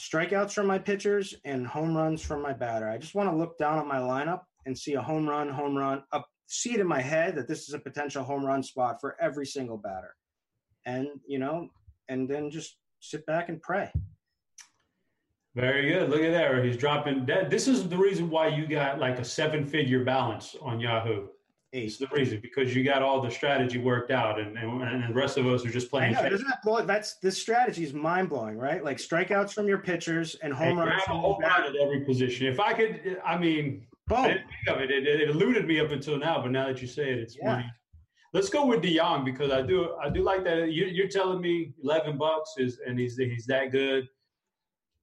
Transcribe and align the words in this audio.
Strikeouts 0.01 0.53
from 0.53 0.67
my 0.67 0.79
pitchers 0.79 1.37
and 1.45 1.65
home 1.65 1.97
runs 1.97 2.21
from 2.21 2.43
my 2.43 2.53
batter. 2.53 2.89
I 2.89 2.99
just 2.99 3.15
want 3.15 3.31
to 3.31 3.37
look 3.37 3.59
down 3.59 3.79
at 3.79 3.87
my 3.87 3.99
lineup 3.99 4.41
and 4.67 4.77
see 4.77 4.95
a 4.95 5.03
home 5.03 5.29
run, 5.29 5.49
home 5.49 5.79
run, 5.79 6.03
up, 6.11 6.27
see 6.49 6.75
it 6.75 6.81
in 6.81 6.89
my 6.89 7.01
head 7.01 7.37
that 7.37 7.47
this 7.47 7.69
is 7.69 7.75
a 7.75 7.79
potential 7.79 8.25
home 8.25 8.45
run 8.45 8.65
spot 8.65 9.01
for 9.01 9.17
every 9.21 9.47
single 9.47 9.77
batter 9.77 10.17
and 10.87 11.09
you 11.27 11.39
know, 11.39 11.69
and 12.09 12.29
then 12.29 12.51
just 12.51 12.77
sit 13.01 13.25
back 13.27 13.49
and 13.49 13.61
pray. 13.61 13.91
Very 15.55 15.91
good. 15.91 16.09
Look 16.09 16.23
at 16.23 16.33
that. 16.33 16.65
He's 16.65 16.79
dropping 16.79 17.27
that. 17.27 17.51
This 17.51 17.69
is 17.69 17.89
the 17.89 17.97
reason 17.97 18.31
why 18.31 18.49
you 18.49 18.67
got 18.67 18.99
like 18.99 19.19
a 19.19 19.25
seven 19.25 19.67
figure 19.67 20.05
balance 20.05 20.57
on 20.63 20.81
Yahoo. 20.81 21.29
It's 21.73 21.97
the 21.97 22.07
reason 22.13 22.39
because 22.43 22.77
you 22.77 22.85
got 22.85 23.03
all 23.03 23.23
the 23.23 23.31
strategy 23.31 23.79
worked 23.79 24.11
out, 24.11 24.39
and 24.39 24.59
and, 24.59 24.83
and 24.83 25.09
the 25.09 25.15
rest 25.15 25.39
of 25.39 25.47
us 25.47 25.65
are 25.65 25.71
just 25.71 25.91
playing. 25.91 26.13
Know, 26.13 26.29
doesn't 26.29 26.47
that 26.47 26.63
blow? 26.63 26.85
That's 26.85 27.17
this 27.17 27.41
strategy 27.41 27.83
is 27.83 27.95
mind 27.95 28.29
blowing, 28.29 28.59
right? 28.59 28.85
Like 28.85 28.99
strikeouts 28.99 29.55
from 29.55 29.69
your 29.69 29.79
pitchers 29.79 30.37
and 30.43 30.53
home 30.53 30.79
and 30.79 30.91
runs. 30.91 31.03
Have 31.07 31.17
a 31.17 31.21
home 31.21 31.41
run 31.41 31.65
at 31.65 31.77
every 31.77 32.01
position. 32.01 32.47
If 32.47 32.61
I 32.61 32.75
could, 32.75 33.19
I 33.25 33.39
mean, 33.39 33.87
Boom. 34.07 34.19
I 34.19 34.29
didn't 34.29 34.49
think 34.49 34.77
of 34.77 34.83
it. 34.83 34.91
It, 34.91 35.07
it. 35.07 35.31
eluded 35.31 35.67
me 35.67 35.81
up 35.81 35.91
until 35.91 36.19
now, 36.19 36.43
but 36.43 36.51
now 36.51 36.67
that 36.67 36.83
you 36.83 36.89
say 36.89 37.11
it, 37.11 37.19
it's 37.19 37.37
yeah. 37.41 37.63
Let's 38.33 38.49
go 38.49 38.65
with 38.65 38.83
DeJong 38.83 39.25
because 39.27 39.51
I 39.51 39.61
do 39.61 39.95
I 40.03 40.09
do 40.09 40.23
like 40.23 40.43
that. 40.45 40.73
You, 40.73 40.87
you're 40.87 41.09
telling 41.09 41.41
me 41.41 41.75
eleven 41.83 42.17
bucks 42.17 42.55
is 42.57 42.81
and 42.87 42.99
he's 42.99 43.17
he's 43.17 43.47
that 43.47 43.71
good. 43.71 44.09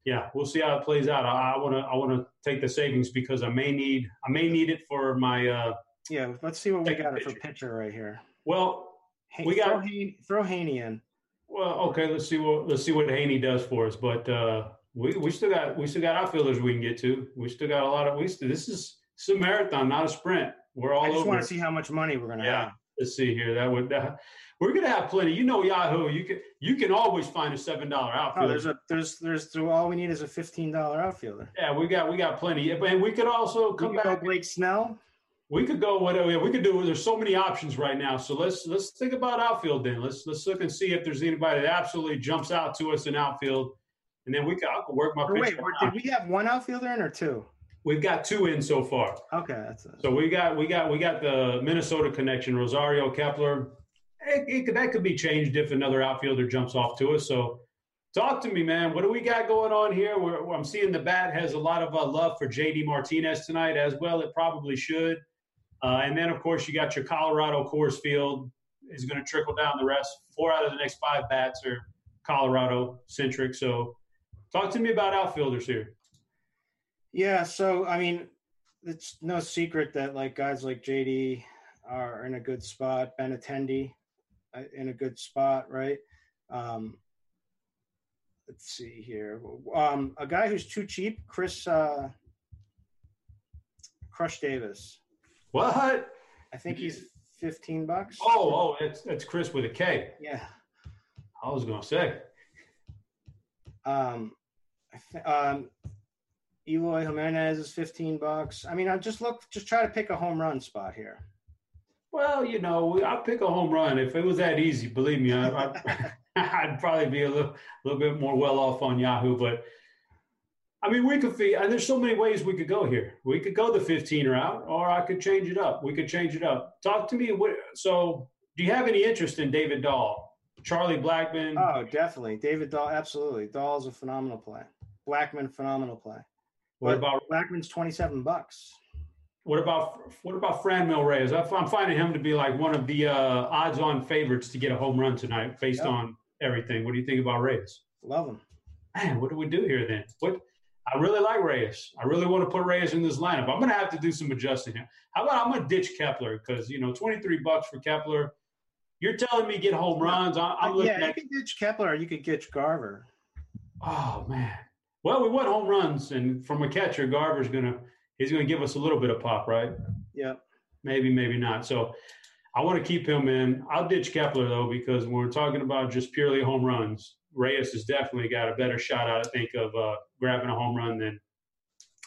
Yeah, 0.05 0.29
we'll 0.33 0.45
see 0.45 0.61
how 0.61 0.77
it 0.77 0.83
plays 0.83 1.07
out. 1.07 1.25
I 1.25 1.55
want 1.57 1.75
to 1.75 1.81
I 1.81 1.95
want 1.95 2.11
to 2.11 2.25
take 2.43 2.61
the 2.61 2.69
savings 2.69 3.09
because 3.09 3.43
I 3.43 3.49
may 3.49 3.71
need 3.71 4.07
I 4.27 4.31
may 4.31 4.49
need 4.49 4.69
it 4.71 4.81
for 4.87 5.15
my. 5.15 5.47
uh 5.47 5.73
Yeah, 6.09 6.33
let's 6.41 6.59
see 6.59 6.71
what 6.71 6.85
we 6.85 6.95
got 6.95 7.13
pitcher. 7.13 7.29
for 7.29 7.35
pitcher 7.39 7.75
right 7.75 7.93
here. 7.93 8.19
Well, 8.45 8.95
we 9.45 9.55
got 9.55 9.67
throw 9.67 9.79
Heaney, 9.81 10.15
throw 10.25 10.43
Heaney 10.43 10.81
in. 10.83 11.01
Well, 11.47 11.73
okay, 11.89 12.11
let's 12.11 12.27
see 12.27 12.39
what 12.39 12.67
let's 12.67 12.83
see 12.83 12.93
what 12.93 13.07
Heaney 13.07 13.39
does 13.39 13.63
for 13.63 13.85
us. 13.85 13.95
But 13.95 14.27
uh 14.27 14.69
we 14.95 15.15
we 15.17 15.29
still 15.29 15.51
got 15.51 15.77
we 15.77 15.85
still 15.85 16.01
got 16.01 16.15
outfielders 16.15 16.59
we 16.59 16.73
can 16.73 16.81
get 16.81 16.97
to. 16.99 17.27
We 17.35 17.47
still 17.47 17.67
got 17.67 17.83
a 17.83 17.87
lot 17.89 18.07
of 18.07 18.17
we 18.17 18.27
still, 18.27 18.49
this 18.49 18.67
is 18.69 18.97
it's 19.15 19.29
a 19.29 19.35
marathon, 19.35 19.89
not 19.89 20.05
a 20.05 20.09
sprint. 20.09 20.51
We're 20.73 20.93
all. 20.93 21.03
I 21.03 21.09
just 21.09 21.19
over. 21.19 21.29
want 21.29 21.41
to 21.41 21.47
see 21.47 21.59
how 21.59 21.69
much 21.69 21.91
money 21.91 22.17
we're 22.17 22.29
gonna 22.29 22.45
yeah. 22.45 22.61
have 22.61 22.71
let's 22.99 23.15
see 23.15 23.33
here. 23.33 23.53
That 23.53 23.71
would 23.71 23.89
that, 23.89 24.19
we're 24.59 24.73
gonna 24.73 24.89
have 24.89 25.09
plenty. 25.09 25.33
You 25.33 25.43
know, 25.43 25.63
Yahoo. 25.63 26.09
You 26.09 26.25
can 26.25 26.39
you 26.59 26.75
can 26.75 26.91
always 26.91 27.27
find 27.27 27.53
a 27.53 27.57
seven 27.57 27.89
dollar 27.89 28.11
oh, 28.13 28.19
outfielder. 28.19 28.45
Oh, 28.45 28.49
there's 28.49 28.65
a 28.65 28.79
there's 28.89 29.19
there's 29.19 29.55
all 29.55 29.87
we 29.87 29.95
need 29.95 30.09
is 30.09 30.21
a 30.21 30.27
fifteen 30.27 30.71
dollar 30.71 30.99
outfielder. 30.99 31.49
Yeah, 31.57 31.73
we 31.73 31.87
got 31.87 32.09
we 32.09 32.17
got 32.17 32.37
plenty. 32.37 32.71
And 32.71 33.01
we 33.01 33.11
could 33.11 33.27
also 33.27 33.73
come 33.73 33.95
back. 33.95 34.21
Blake 34.21 34.43
Snell. 34.43 34.97
We 35.51 35.65
could 35.65 35.81
go 35.81 35.97
whatever 35.97 36.37
we 36.39 36.51
could 36.51 36.63
do. 36.63 36.83
There's 36.83 37.03
so 37.03 37.17
many 37.17 37.33
options 37.35 37.77
right 37.77 37.97
now. 37.97 38.17
So 38.17 38.35
let's 38.35 38.67
let's 38.67 38.91
think 38.91 39.13
about 39.13 39.39
outfield 39.39 39.85
then. 39.85 40.01
Let's 40.01 40.27
let's 40.27 40.45
look 40.45 40.61
and 40.61 40.71
see 40.71 40.93
if 40.93 41.03
there's 41.03 41.23
anybody 41.23 41.61
that 41.61 41.73
absolutely 41.73 42.19
jumps 42.19 42.51
out 42.51 42.77
to 42.79 42.91
us 42.91 43.07
in 43.07 43.15
outfield, 43.15 43.71
and 44.25 44.35
then 44.35 44.45
we 44.45 44.55
can 44.55 44.69
I 44.69 44.81
could 44.85 44.95
work 44.95 45.15
my. 45.15 45.23
Or 45.23 45.33
wait, 45.39 45.57
did 45.81 45.93
we 45.93 46.01
have 46.11 46.27
one 46.27 46.47
outfielder 46.47 46.87
in 46.89 47.01
or 47.01 47.09
two? 47.09 47.45
We've 47.85 48.01
got 48.01 48.23
two 48.23 48.47
in 48.47 48.61
so 48.61 48.83
far. 48.83 49.17
Okay, 49.33 49.53
that's. 49.53 49.87
So 49.99 50.11
we 50.11 50.29
got 50.29 50.57
we 50.57 50.67
got 50.67 50.91
we 50.91 50.99
got 50.99 51.21
the 51.21 51.61
Minnesota 51.63 52.11
connection, 52.11 52.57
Rosario 52.57 53.09
Kepler. 53.09 53.69
It, 54.21 54.67
it 54.67 54.73
that 54.73 54.91
could 54.91 55.03
be 55.03 55.15
changed 55.15 55.55
if 55.55 55.71
another 55.71 56.01
outfielder 56.01 56.47
jumps 56.47 56.75
off 56.75 56.97
to 56.99 57.11
us. 57.11 57.27
So 57.27 57.61
talk 58.13 58.41
to 58.41 58.51
me, 58.51 58.63
man. 58.63 58.93
What 58.93 59.03
do 59.03 59.11
we 59.11 59.21
got 59.21 59.47
going 59.47 59.71
on 59.71 59.93
here? 59.93 60.19
We're, 60.19 60.51
I'm 60.53 60.65
seeing 60.65 60.91
the 60.91 60.99
bat 60.99 61.33
has 61.33 61.53
a 61.53 61.59
lot 61.59 61.81
of 61.81 61.95
uh, 61.95 62.05
love 62.05 62.37
for 62.37 62.47
JD 62.47 62.85
Martinez 62.85 63.45
tonight 63.45 63.77
as 63.77 63.95
well. 64.01 64.21
It 64.21 64.33
probably 64.33 64.75
should. 64.75 65.17
Uh, 65.81 66.01
and 66.03 66.17
then, 66.17 66.29
of 66.29 66.41
course, 66.41 66.67
you 66.67 66.73
got 66.73 66.95
your 66.95 67.05
Colorado 67.05 67.63
Coors 67.63 67.99
Field 68.01 68.51
is 68.89 69.05
going 69.05 69.23
to 69.23 69.29
trickle 69.29 69.55
down 69.55 69.77
the 69.77 69.85
rest. 69.85 70.09
Four 70.35 70.51
out 70.51 70.65
of 70.65 70.71
the 70.71 70.77
next 70.77 70.97
five 70.97 71.29
bats 71.29 71.61
are 71.65 71.77
Colorado 72.25 72.99
centric. 73.07 73.55
So 73.55 73.95
talk 74.51 74.71
to 74.71 74.79
me 74.79 74.91
about 74.91 75.13
outfielders 75.13 75.65
here. 75.65 75.93
Yeah, 77.11 77.43
so 77.43 77.85
I 77.85 77.99
mean, 77.99 78.27
it's 78.83 79.17
no 79.21 79.39
secret 79.39 79.93
that 79.93 80.15
like 80.15 80.35
guys 80.35 80.63
like 80.63 80.83
JD 80.83 81.43
are 81.87 82.25
in 82.25 82.35
a 82.35 82.39
good 82.39 82.63
spot. 82.63 83.11
Benintendi 83.19 83.93
in 84.75 84.89
a 84.89 84.93
good 84.93 85.17
spot, 85.17 85.69
right? 85.71 85.97
Um, 86.49 86.97
let's 88.47 88.71
see 88.71 89.01
here. 89.05 89.41
Um, 89.75 90.15
a 90.17 90.27
guy 90.27 90.47
who's 90.47 90.67
too 90.67 90.85
cheap, 90.85 91.19
Chris 91.27 91.67
uh, 91.67 92.09
Crush 94.11 94.39
Davis. 94.39 94.99
What? 95.51 96.09
I 96.53 96.57
think 96.57 96.77
he's 96.77 97.05
fifteen 97.39 97.85
bucks. 97.85 98.17
Oh, 98.21 98.53
oh, 98.53 98.85
it's 98.85 99.05
it's 99.05 99.23
Chris 99.23 99.53
with 99.53 99.65
a 99.65 99.69
K. 99.69 100.11
Yeah. 100.19 100.45
I 101.43 101.49
was 101.49 101.65
gonna 101.65 101.83
say. 101.83 102.17
Um, 103.85 104.33
um, 105.25 105.69
Eloy 106.69 107.01
Jimenez 107.01 107.57
is 107.57 107.71
fifteen 107.71 108.17
bucks. 108.17 108.65
I 108.65 108.75
mean, 108.75 108.87
I 108.87 108.97
just 108.97 109.21
look, 109.21 109.43
just 109.49 109.67
try 109.67 109.81
to 109.81 109.89
pick 109.89 110.09
a 110.09 110.15
home 110.15 110.39
run 110.39 110.59
spot 110.59 110.93
here. 110.93 111.25
Well, 112.11 112.43
you 112.43 112.59
know, 112.59 113.01
I'll 113.03 113.21
pick 113.21 113.41
a 113.41 113.47
home 113.47 113.71
run 113.71 113.99
if 113.99 114.15
it 114.15 114.23
was 114.23 114.37
that 114.37 114.59
easy. 114.59 114.87
Believe 114.87 115.21
me, 115.21 115.31
I, 115.31 115.49
I, 115.49 116.11
I'd 116.35 116.79
probably 116.79 117.07
be 117.07 117.23
a 117.23 117.29
little, 117.29 117.55
little 117.83 117.99
bit 117.99 118.19
more 118.19 118.35
well 118.35 118.59
off 118.59 118.81
on 118.81 118.99
Yahoo. 118.99 119.37
But 119.37 119.63
I 120.81 120.89
mean, 120.89 121.05
we 121.05 121.17
could 121.17 121.35
fee, 121.35 121.55
and 121.55 121.71
there's 121.71 121.85
so 121.85 121.99
many 121.99 122.15
ways 122.15 122.43
we 122.43 122.53
could 122.53 122.67
go 122.67 122.85
here. 122.85 123.15
We 123.23 123.39
could 123.39 123.55
go 123.55 123.71
the 123.71 123.79
15 123.79 124.27
route, 124.27 124.63
or 124.67 124.89
I 124.89 125.01
could 125.01 125.19
change 125.19 125.49
it 125.49 125.57
up. 125.57 125.83
We 125.83 125.93
could 125.93 126.07
change 126.07 126.35
it 126.35 126.43
up. 126.43 126.81
Talk 126.81 127.07
to 127.09 127.15
me. 127.15 127.31
What, 127.31 127.51
so, 127.75 128.29
do 128.55 128.63
you 128.63 128.71
have 128.71 128.87
any 128.87 129.03
interest 129.03 129.39
in 129.39 129.51
David 129.51 129.81
Dahl, 129.81 130.37
Charlie 130.63 130.97
Blackmon? 130.97 131.55
Oh, 131.57 131.83
definitely, 131.83 132.37
David 132.37 132.69
Dahl. 132.69 132.89
Absolutely, 132.89 133.47
Dahl's 133.47 133.87
a 133.87 133.91
phenomenal 133.91 134.37
play. 134.37 134.61
Blackmon, 135.07 135.51
phenomenal 135.53 135.95
play. 135.95 136.17
What 136.79 136.95
about 136.95 137.23
Blackmon's 137.29 137.67
27 137.67 138.23
bucks? 138.23 138.73
what 139.43 139.57
about 139.59 140.01
what 140.23 140.35
about 140.35 140.61
Franmil 140.61 141.03
Reyes? 141.05 141.31
I- 141.33 141.41
I'm 141.41 141.67
finding 141.67 141.97
him 141.97 142.13
to 142.13 142.19
be 142.19 142.33
like 142.33 142.57
one 142.59 142.75
of 142.75 142.85
the 142.85 143.07
uh, 143.07 143.13
odds-on 143.49 144.03
favorites 144.05 144.49
to 144.49 144.57
get 144.59 144.71
a 144.71 144.75
home 144.75 144.99
run 144.99 145.15
tonight, 145.15 145.59
based 145.59 145.81
Yeah. 145.83 145.89
on 145.89 146.15
everything. 146.41 146.83
What 146.83 146.91
do 146.93 146.99
you 146.99 147.05
think 147.05 147.19
about 147.19 147.39
Reyes? 147.41 147.81
Love 148.03 148.27
him. 148.27 148.41
man, 148.95 149.19
what 149.19 149.29
do 149.29 149.35
we 149.37 149.47
do 149.47 149.61
here 149.61 149.87
then? 149.87 150.03
What 150.19 150.39
I 150.93 150.97
really 150.99 151.19
like 151.19 151.41
Reyes. 151.43 151.91
I 152.01 152.05
really 152.05 152.25
want 152.27 152.43
to 152.43 152.49
put 152.49 152.63
Reyes 152.65 152.93
in 152.93 153.01
this 153.01 153.17
lineup. 153.17 153.43
I'm 153.49 153.59
going 153.59 153.69
to 153.69 153.75
have 153.75 153.89
to 153.91 153.97
do 153.97 154.11
some 154.11 154.29
adjusting 154.31 154.73
here. 154.75 154.87
How 155.15 155.23
about 155.25 155.45
I'm 155.45 155.51
going 155.53 155.67
to 155.67 155.75
ditch 155.75 155.97
Kepler 155.97 156.39
because 156.45 156.69
you 156.69 156.79
know 156.79 156.93
23 156.93 157.37
bucks 157.39 157.67
for 157.69 157.79
Kepler. 157.79 158.33
You're 158.99 159.15
telling 159.17 159.47
me 159.47 159.57
get 159.57 159.73
home 159.73 159.99
runs. 160.01 160.37
I- 160.37 160.55
I'm 160.61 160.73
looking 160.73 160.91
yeah, 160.91 160.99
you 160.99 161.05
at. 161.05 161.15
could 161.15 161.29
ditch 161.31 161.55
Kepler 161.59 161.89
or 161.89 161.95
you 161.95 162.07
could 162.07 162.23
ditch 162.23 162.51
Garver. 162.51 163.05
Oh 163.81 164.25
man. 164.29 164.53
Well, 165.03 165.23
we 165.23 165.29
want 165.29 165.47
home 165.47 165.67
runs, 165.67 166.11
and 166.11 166.45
from 166.45 166.61
a 166.63 166.69
catcher, 166.69 167.07
Garver's 167.07 167.47
gonna 167.47 167.77
he's 168.17 168.31
gonna 168.31 168.43
give 168.43 168.61
us 168.61 168.75
a 168.75 168.79
little 168.79 168.99
bit 168.99 169.09
of 169.09 169.19
pop, 169.21 169.47
right? 169.47 169.71
Yeah. 170.13 170.33
Maybe, 170.83 171.13
maybe 171.13 171.37
not. 171.37 171.65
So 171.65 171.93
I 172.55 172.61
want 172.61 172.77
to 172.77 172.83
keep 172.87 173.07
him 173.07 173.27
in. 173.27 173.63
I'll 173.71 173.87
ditch 173.87 174.11
Kepler 174.13 174.47
though 174.47 174.69
because 174.69 175.05
when 175.05 175.13
we're 175.13 175.31
talking 175.31 175.61
about 175.61 175.91
just 175.91 176.11
purely 176.13 176.41
home 176.41 176.63
runs, 176.63 177.15
Reyes 177.33 177.71
has 177.73 177.83
definitely 177.85 178.29
got 178.29 178.49
a 178.49 178.55
better 178.55 178.79
shot. 178.79 179.09
I 179.09 179.21
think 179.29 179.51
of 179.55 179.73
uh, 179.75 179.95
grabbing 180.19 180.49
a 180.49 180.55
home 180.55 180.75
run 180.75 180.97
than 180.97 181.19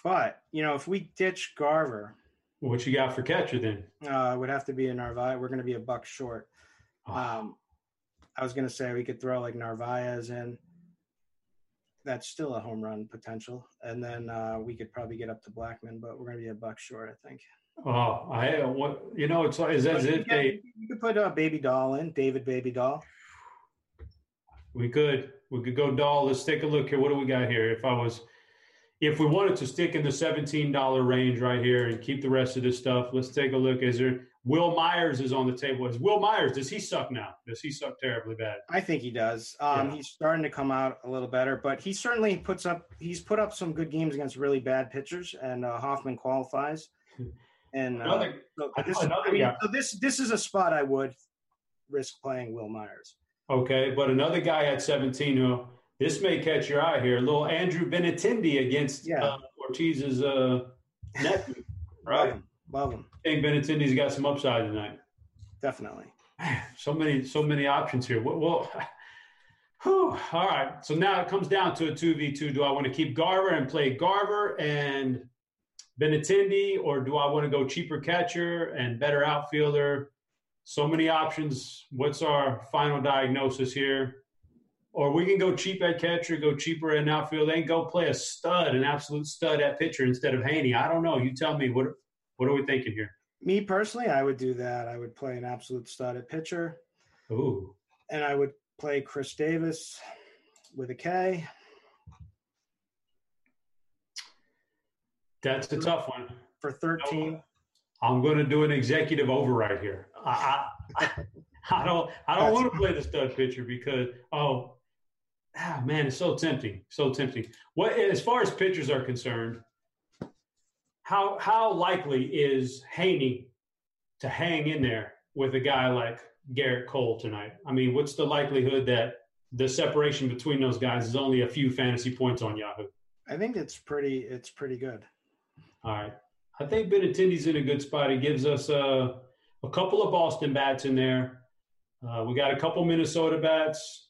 But, 0.02 0.40
you 0.52 0.62
know, 0.62 0.74
if 0.74 0.88
we 0.88 1.12
ditch 1.16 1.52
Garver, 1.56 2.14
what 2.60 2.86
you 2.86 2.92
got 2.92 3.14
for 3.14 3.22
catcher 3.22 3.58
then. 3.58 3.84
uh, 4.10 4.32
it 4.34 4.38
would 4.38 4.48
have 4.48 4.64
to 4.66 4.72
be 4.72 4.88
a 4.88 4.94
Narvaez. 4.94 5.38
We're 5.38 5.48
going 5.48 5.58
to 5.58 5.64
be 5.64 5.74
a 5.74 5.80
buck 5.80 6.04
short. 6.04 6.48
Ah. 7.06 7.38
Um, 7.38 7.56
I 8.36 8.42
was 8.42 8.52
going 8.52 8.66
to 8.66 8.72
say 8.72 8.92
we 8.92 9.04
could 9.04 9.20
throw 9.20 9.40
like 9.40 9.54
Narvaez 9.54 10.30
in. 10.30 10.56
That's 12.04 12.28
still 12.28 12.56
a 12.56 12.60
home 12.60 12.80
run 12.80 13.06
potential. 13.10 13.66
And 13.82 14.02
then 14.02 14.28
uh, 14.28 14.58
we 14.58 14.74
could 14.74 14.92
probably 14.92 15.16
get 15.16 15.30
up 15.30 15.42
to 15.44 15.50
Blackmon, 15.50 16.00
but 16.00 16.18
we're 16.18 16.26
going 16.26 16.38
to 16.38 16.42
be 16.42 16.48
a 16.48 16.54
buck 16.54 16.78
short, 16.78 17.10
I 17.10 17.28
think. 17.28 17.40
Oh, 17.86 18.28
I 18.30 18.64
what 18.64 19.02
you 19.16 19.28
know 19.28 19.44
it's 19.44 19.58
it's 19.58 19.86
as 19.86 20.04
if 20.04 20.26
they 20.26 20.60
you 20.76 20.88
could 20.88 21.00
put 21.00 21.16
uh, 21.16 21.30
Baby 21.30 21.58
Doll 21.58 21.94
in, 21.94 22.12
David 22.12 22.44
Baby 22.44 22.70
Doll. 22.70 23.02
we 24.74 24.88
could 24.88 25.32
we 25.50 25.62
could 25.62 25.76
go 25.76 25.90
doll. 25.90 26.26
Let's 26.26 26.44
take 26.44 26.62
a 26.64 26.66
look 26.66 26.90
here. 26.90 27.00
What 27.00 27.08
do 27.08 27.14
we 27.16 27.24
got 27.24 27.48
here? 27.48 27.70
If 27.70 27.84
I 27.84 27.92
was 27.94 28.20
if 29.00 29.18
we 29.18 29.26
wanted 29.26 29.56
to 29.56 29.66
stick 29.66 29.94
in 29.94 30.02
the 30.02 30.12
seventeen 30.12 30.70
dollar 30.70 31.02
range 31.02 31.40
right 31.40 31.64
here 31.64 31.88
and 31.88 32.00
keep 32.00 32.20
the 32.20 32.30
rest 32.30 32.56
of 32.56 32.62
this 32.62 32.78
stuff, 32.78 33.08
let's 33.12 33.28
take 33.30 33.52
a 33.52 33.56
look. 33.56 33.82
Is 33.82 33.98
there 33.98 34.28
Wil 34.44 34.74
Myers 34.74 35.20
is 35.20 35.32
on 35.32 35.46
the 35.46 35.56
table? 35.56 35.86
Is 35.86 35.98
Wil 36.00 36.18
Myers? 36.18 36.52
Does 36.52 36.68
he 36.68 36.80
suck 36.80 37.12
now? 37.12 37.34
Does 37.46 37.60
he 37.60 37.70
suck 37.70 37.98
terribly 38.00 38.34
bad? 38.34 38.56
I 38.68 38.80
think 38.80 39.00
he 39.02 39.10
does. 39.12 39.54
Um, 39.60 39.88
Yeah. 39.90 39.94
He's 39.96 40.08
starting 40.08 40.42
to 40.42 40.50
come 40.50 40.70
out 40.72 40.98
a 41.04 41.10
little 41.10 41.28
better, 41.28 41.60
but 41.62 41.80
he 41.80 41.92
certainly 41.92 42.36
puts 42.38 42.66
up. 42.66 42.86
He's 42.98 43.20
put 43.20 43.38
up 43.38 43.52
some 43.54 43.72
good 43.72 43.90
games 43.90 44.14
against 44.14 44.36
really 44.36 44.58
bad 44.60 44.90
pitchers, 44.90 45.34
and 45.40 45.64
uh, 45.64 45.78
Hoffman 45.78 46.16
qualifies. 46.16 46.88
And 47.74 48.02
uh, 48.02 48.04
Another 48.04 48.34
so 48.58 48.70
I- 48.76 48.82
this, 48.82 49.00
another 49.00 49.28
I 49.28 49.32
mean, 49.32 49.40
guy. 49.40 49.56
so 49.62 49.68
this 49.72 49.92
this 49.92 50.20
is 50.20 50.30
a 50.30 50.36
spot 50.36 50.74
I 50.74 50.82
would 50.82 51.14
risk 51.90 52.20
playing 52.20 52.52
Wil 52.54 52.68
Myers. 52.68 53.16
okay, 53.48 53.92
but 53.96 54.10
another 54.10 54.42
guy 54.42 54.66
at 54.66 54.82
seventeen 54.82 55.38
who 55.38 55.64
this 55.98 56.20
may 56.20 56.38
catch 56.38 56.68
your 56.68 56.82
eye 56.82 57.00
here. 57.00 57.20
Little 57.20 57.46
Andrew 57.46 57.88
Benintendi 57.88 58.66
against 58.66 59.08
Yeah. 59.08 59.24
uh, 59.24 59.38
Ortiz's 59.56 60.22
uh, 60.22 60.64
nephew, 61.22 61.54
Love 61.64 62.04
right? 62.04 62.32
him. 62.34 62.42
Love 62.70 62.92
him. 62.92 63.06
Think 63.24 63.44
Benintendi's 63.44 63.94
got 63.94 64.12
some 64.12 64.26
upside 64.26 64.64
tonight. 64.64 64.98
Definitely. 65.60 66.06
So 66.76 66.92
many, 66.92 67.24
so 67.24 67.40
many 67.42 67.68
options 67.68 68.08
here. 68.08 68.20
Well, 68.20 68.38
well 68.40 68.72
whew, 69.82 70.16
all 70.32 70.48
right. 70.48 70.84
So 70.84 70.94
now 70.94 71.20
it 71.20 71.28
comes 71.28 71.46
down 71.46 71.76
to 71.76 71.92
a 71.92 71.94
two 71.94 72.14
v 72.14 72.32
two. 72.32 72.50
Do 72.50 72.64
I 72.64 72.72
want 72.72 72.84
to 72.86 72.92
keep 72.92 73.14
Garver 73.14 73.50
and 73.50 73.68
play 73.68 73.94
Garver 73.94 74.60
and 74.60 75.22
Benintendi, 76.00 76.78
or 76.82 77.00
do 77.00 77.16
I 77.16 77.30
want 77.30 77.44
to 77.44 77.50
go 77.50 77.64
cheaper 77.64 78.00
catcher 78.00 78.70
and 78.70 78.98
better 78.98 79.24
outfielder? 79.24 80.10
So 80.64 80.88
many 80.88 81.08
options. 81.08 81.86
What's 81.90 82.22
our 82.22 82.62
final 82.72 83.00
diagnosis 83.00 83.72
here? 83.72 84.16
Or 84.92 85.12
we 85.12 85.24
can 85.24 85.38
go 85.38 85.54
cheap 85.54 85.82
at 85.82 86.00
catcher, 86.00 86.36
go 86.36 86.56
cheaper 86.56 86.90
at 86.90 87.08
outfield, 87.08 87.50
and 87.50 87.66
go 87.66 87.84
play 87.84 88.08
a 88.08 88.14
stud, 88.14 88.74
an 88.74 88.84
absolute 88.84 89.26
stud 89.26 89.60
at 89.60 89.78
pitcher 89.78 90.04
instead 90.04 90.34
of 90.34 90.42
Heaney. 90.42 90.76
I 90.76 90.88
don't 90.88 91.02
know. 91.02 91.18
You 91.18 91.34
tell 91.34 91.56
me. 91.56 91.70
What 91.70 91.86
What 92.42 92.50
are 92.50 92.54
we 92.54 92.66
thinking 92.66 92.92
here? 92.92 93.12
Me 93.40 93.60
personally, 93.60 94.08
I 94.08 94.24
would 94.24 94.36
do 94.36 94.52
that. 94.54 94.88
I 94.88 94.98
would 94.98 95.14
play 95.14 95.36
an 95.36 95.44
absolute 95.44 95.88
stud 95.88 96.16
at 96.16 96.28
pitcher, 96.28 96.78
Ooh. 97.30 97.72
and 98.10 98.24
I 98.24 98.34
would 98.34 98.50
play 98.80 99.00
Chris 99.00 99.36
Davis 99.36 100.00
with 100.74 100.90
a 100.90 100.94
K. 100.96 101.46
That's 105.44 105.72
a 105.72 105.76
tough 105.76 106.08
one. 106.08 106.30
for 106.58 106.72
13. 106.72 107.40
I'm 108.02 108.22
going 108.22 108.38
to 108.38 108.44
do 108.44 108.64
an 108.64 108.72
executive 108.72 109.30
override 109.30 109.80
here. 109.80 110.08
I, 110.26 110.64
I, 110.96 111.10
I 111.70 111.84
don't, 111.84 112.10
I 112.26 112.40
don't 112.40 112.52
want 112.52 112.72
to 112.72 112.76
play 112.76 112.92
the 112.92 113.02
stud 113.02 113.36
pitcher 113.36 113.62
because, 113.62 114.08
oh, 114.32 114.78
ah, 115.56 115.80
man, 115.86 116.08
it's 116.08 116.16
so 116.16 116.34
tempting, 116.34 116.80
so 116.88 117.14
tempting. 117.14 117.46
What, 117.74 117.92
as 117.92 118.20
far 118.20 118.42
as 118.42 118.50
pitchers 118.50 118.90
are 118.90 119.04
concerned, 119.04 119.60
how 121.02 121.38
how 121.40 121.72
likely 121.72 122.24
is 122.26 122.84
Heaney 122.94 123.46
to 124.20 124.28
hang 124.28 124.68
in 124.68 124.82
there 124.82 125.14
with 125.34 125.54
a 125.54 125.60
guy 125.60 125.88
like 125.88 126.20
Gerrit 126.54 126.86
Cole 126.86 127.18
tonight? 127.18 127.54
I 127.66 127.72
mean, 127.72 127.94
what's 127.94 128.14
the 128.14 128.24
likelihood 128.24 128.86
that 128.86 129.14
the 129.52 129.68
separation 129.68 130.28
between 130.28 130.60
those 130.60 130.78
guys 130.78 131.06
is 131.06 131.16
only 131.16 131.42
a 131.42 131.48
few 131.48 131.70
fantasy 131.70 132.14
points 132.14 132.40
on 132.42 132.56
Yahoo? 132.56 132.86
I 133.28 133.36
think 133.36 133.56
it's 133.56 133.76
pretty 133.78 134.18
it's 134.18 134.50
pretty 134.50 134.76
good. 134.76 135.04
All 135.84 135.92
right. 135.92 136.14
I 136.60 136.66
think 136.66 136.92
Benintendi's 136.92 137.46
in 137.46 137.56
a 137.56 137.62
good 137.62 137.82
spot. 137.82 138.10
He 138.10 138.18
gives 138.18 138.46
us 138.46 138.70
uh, 138.70 139.14
a 139.64 139.68
couple 139.70 140.02
of 140.02 140.12
Boston 140.12 140.52
bats 140.52 140.84
in 140.84 140.94
there. 140.94 141.40
Uh, 142.06 142.24
we 142.26 142.34
got 142.34 142.52
a 142.52 142.56
couple 142.56 142.84
Minnesota 142.84 143.38
bats, 143.38 144.08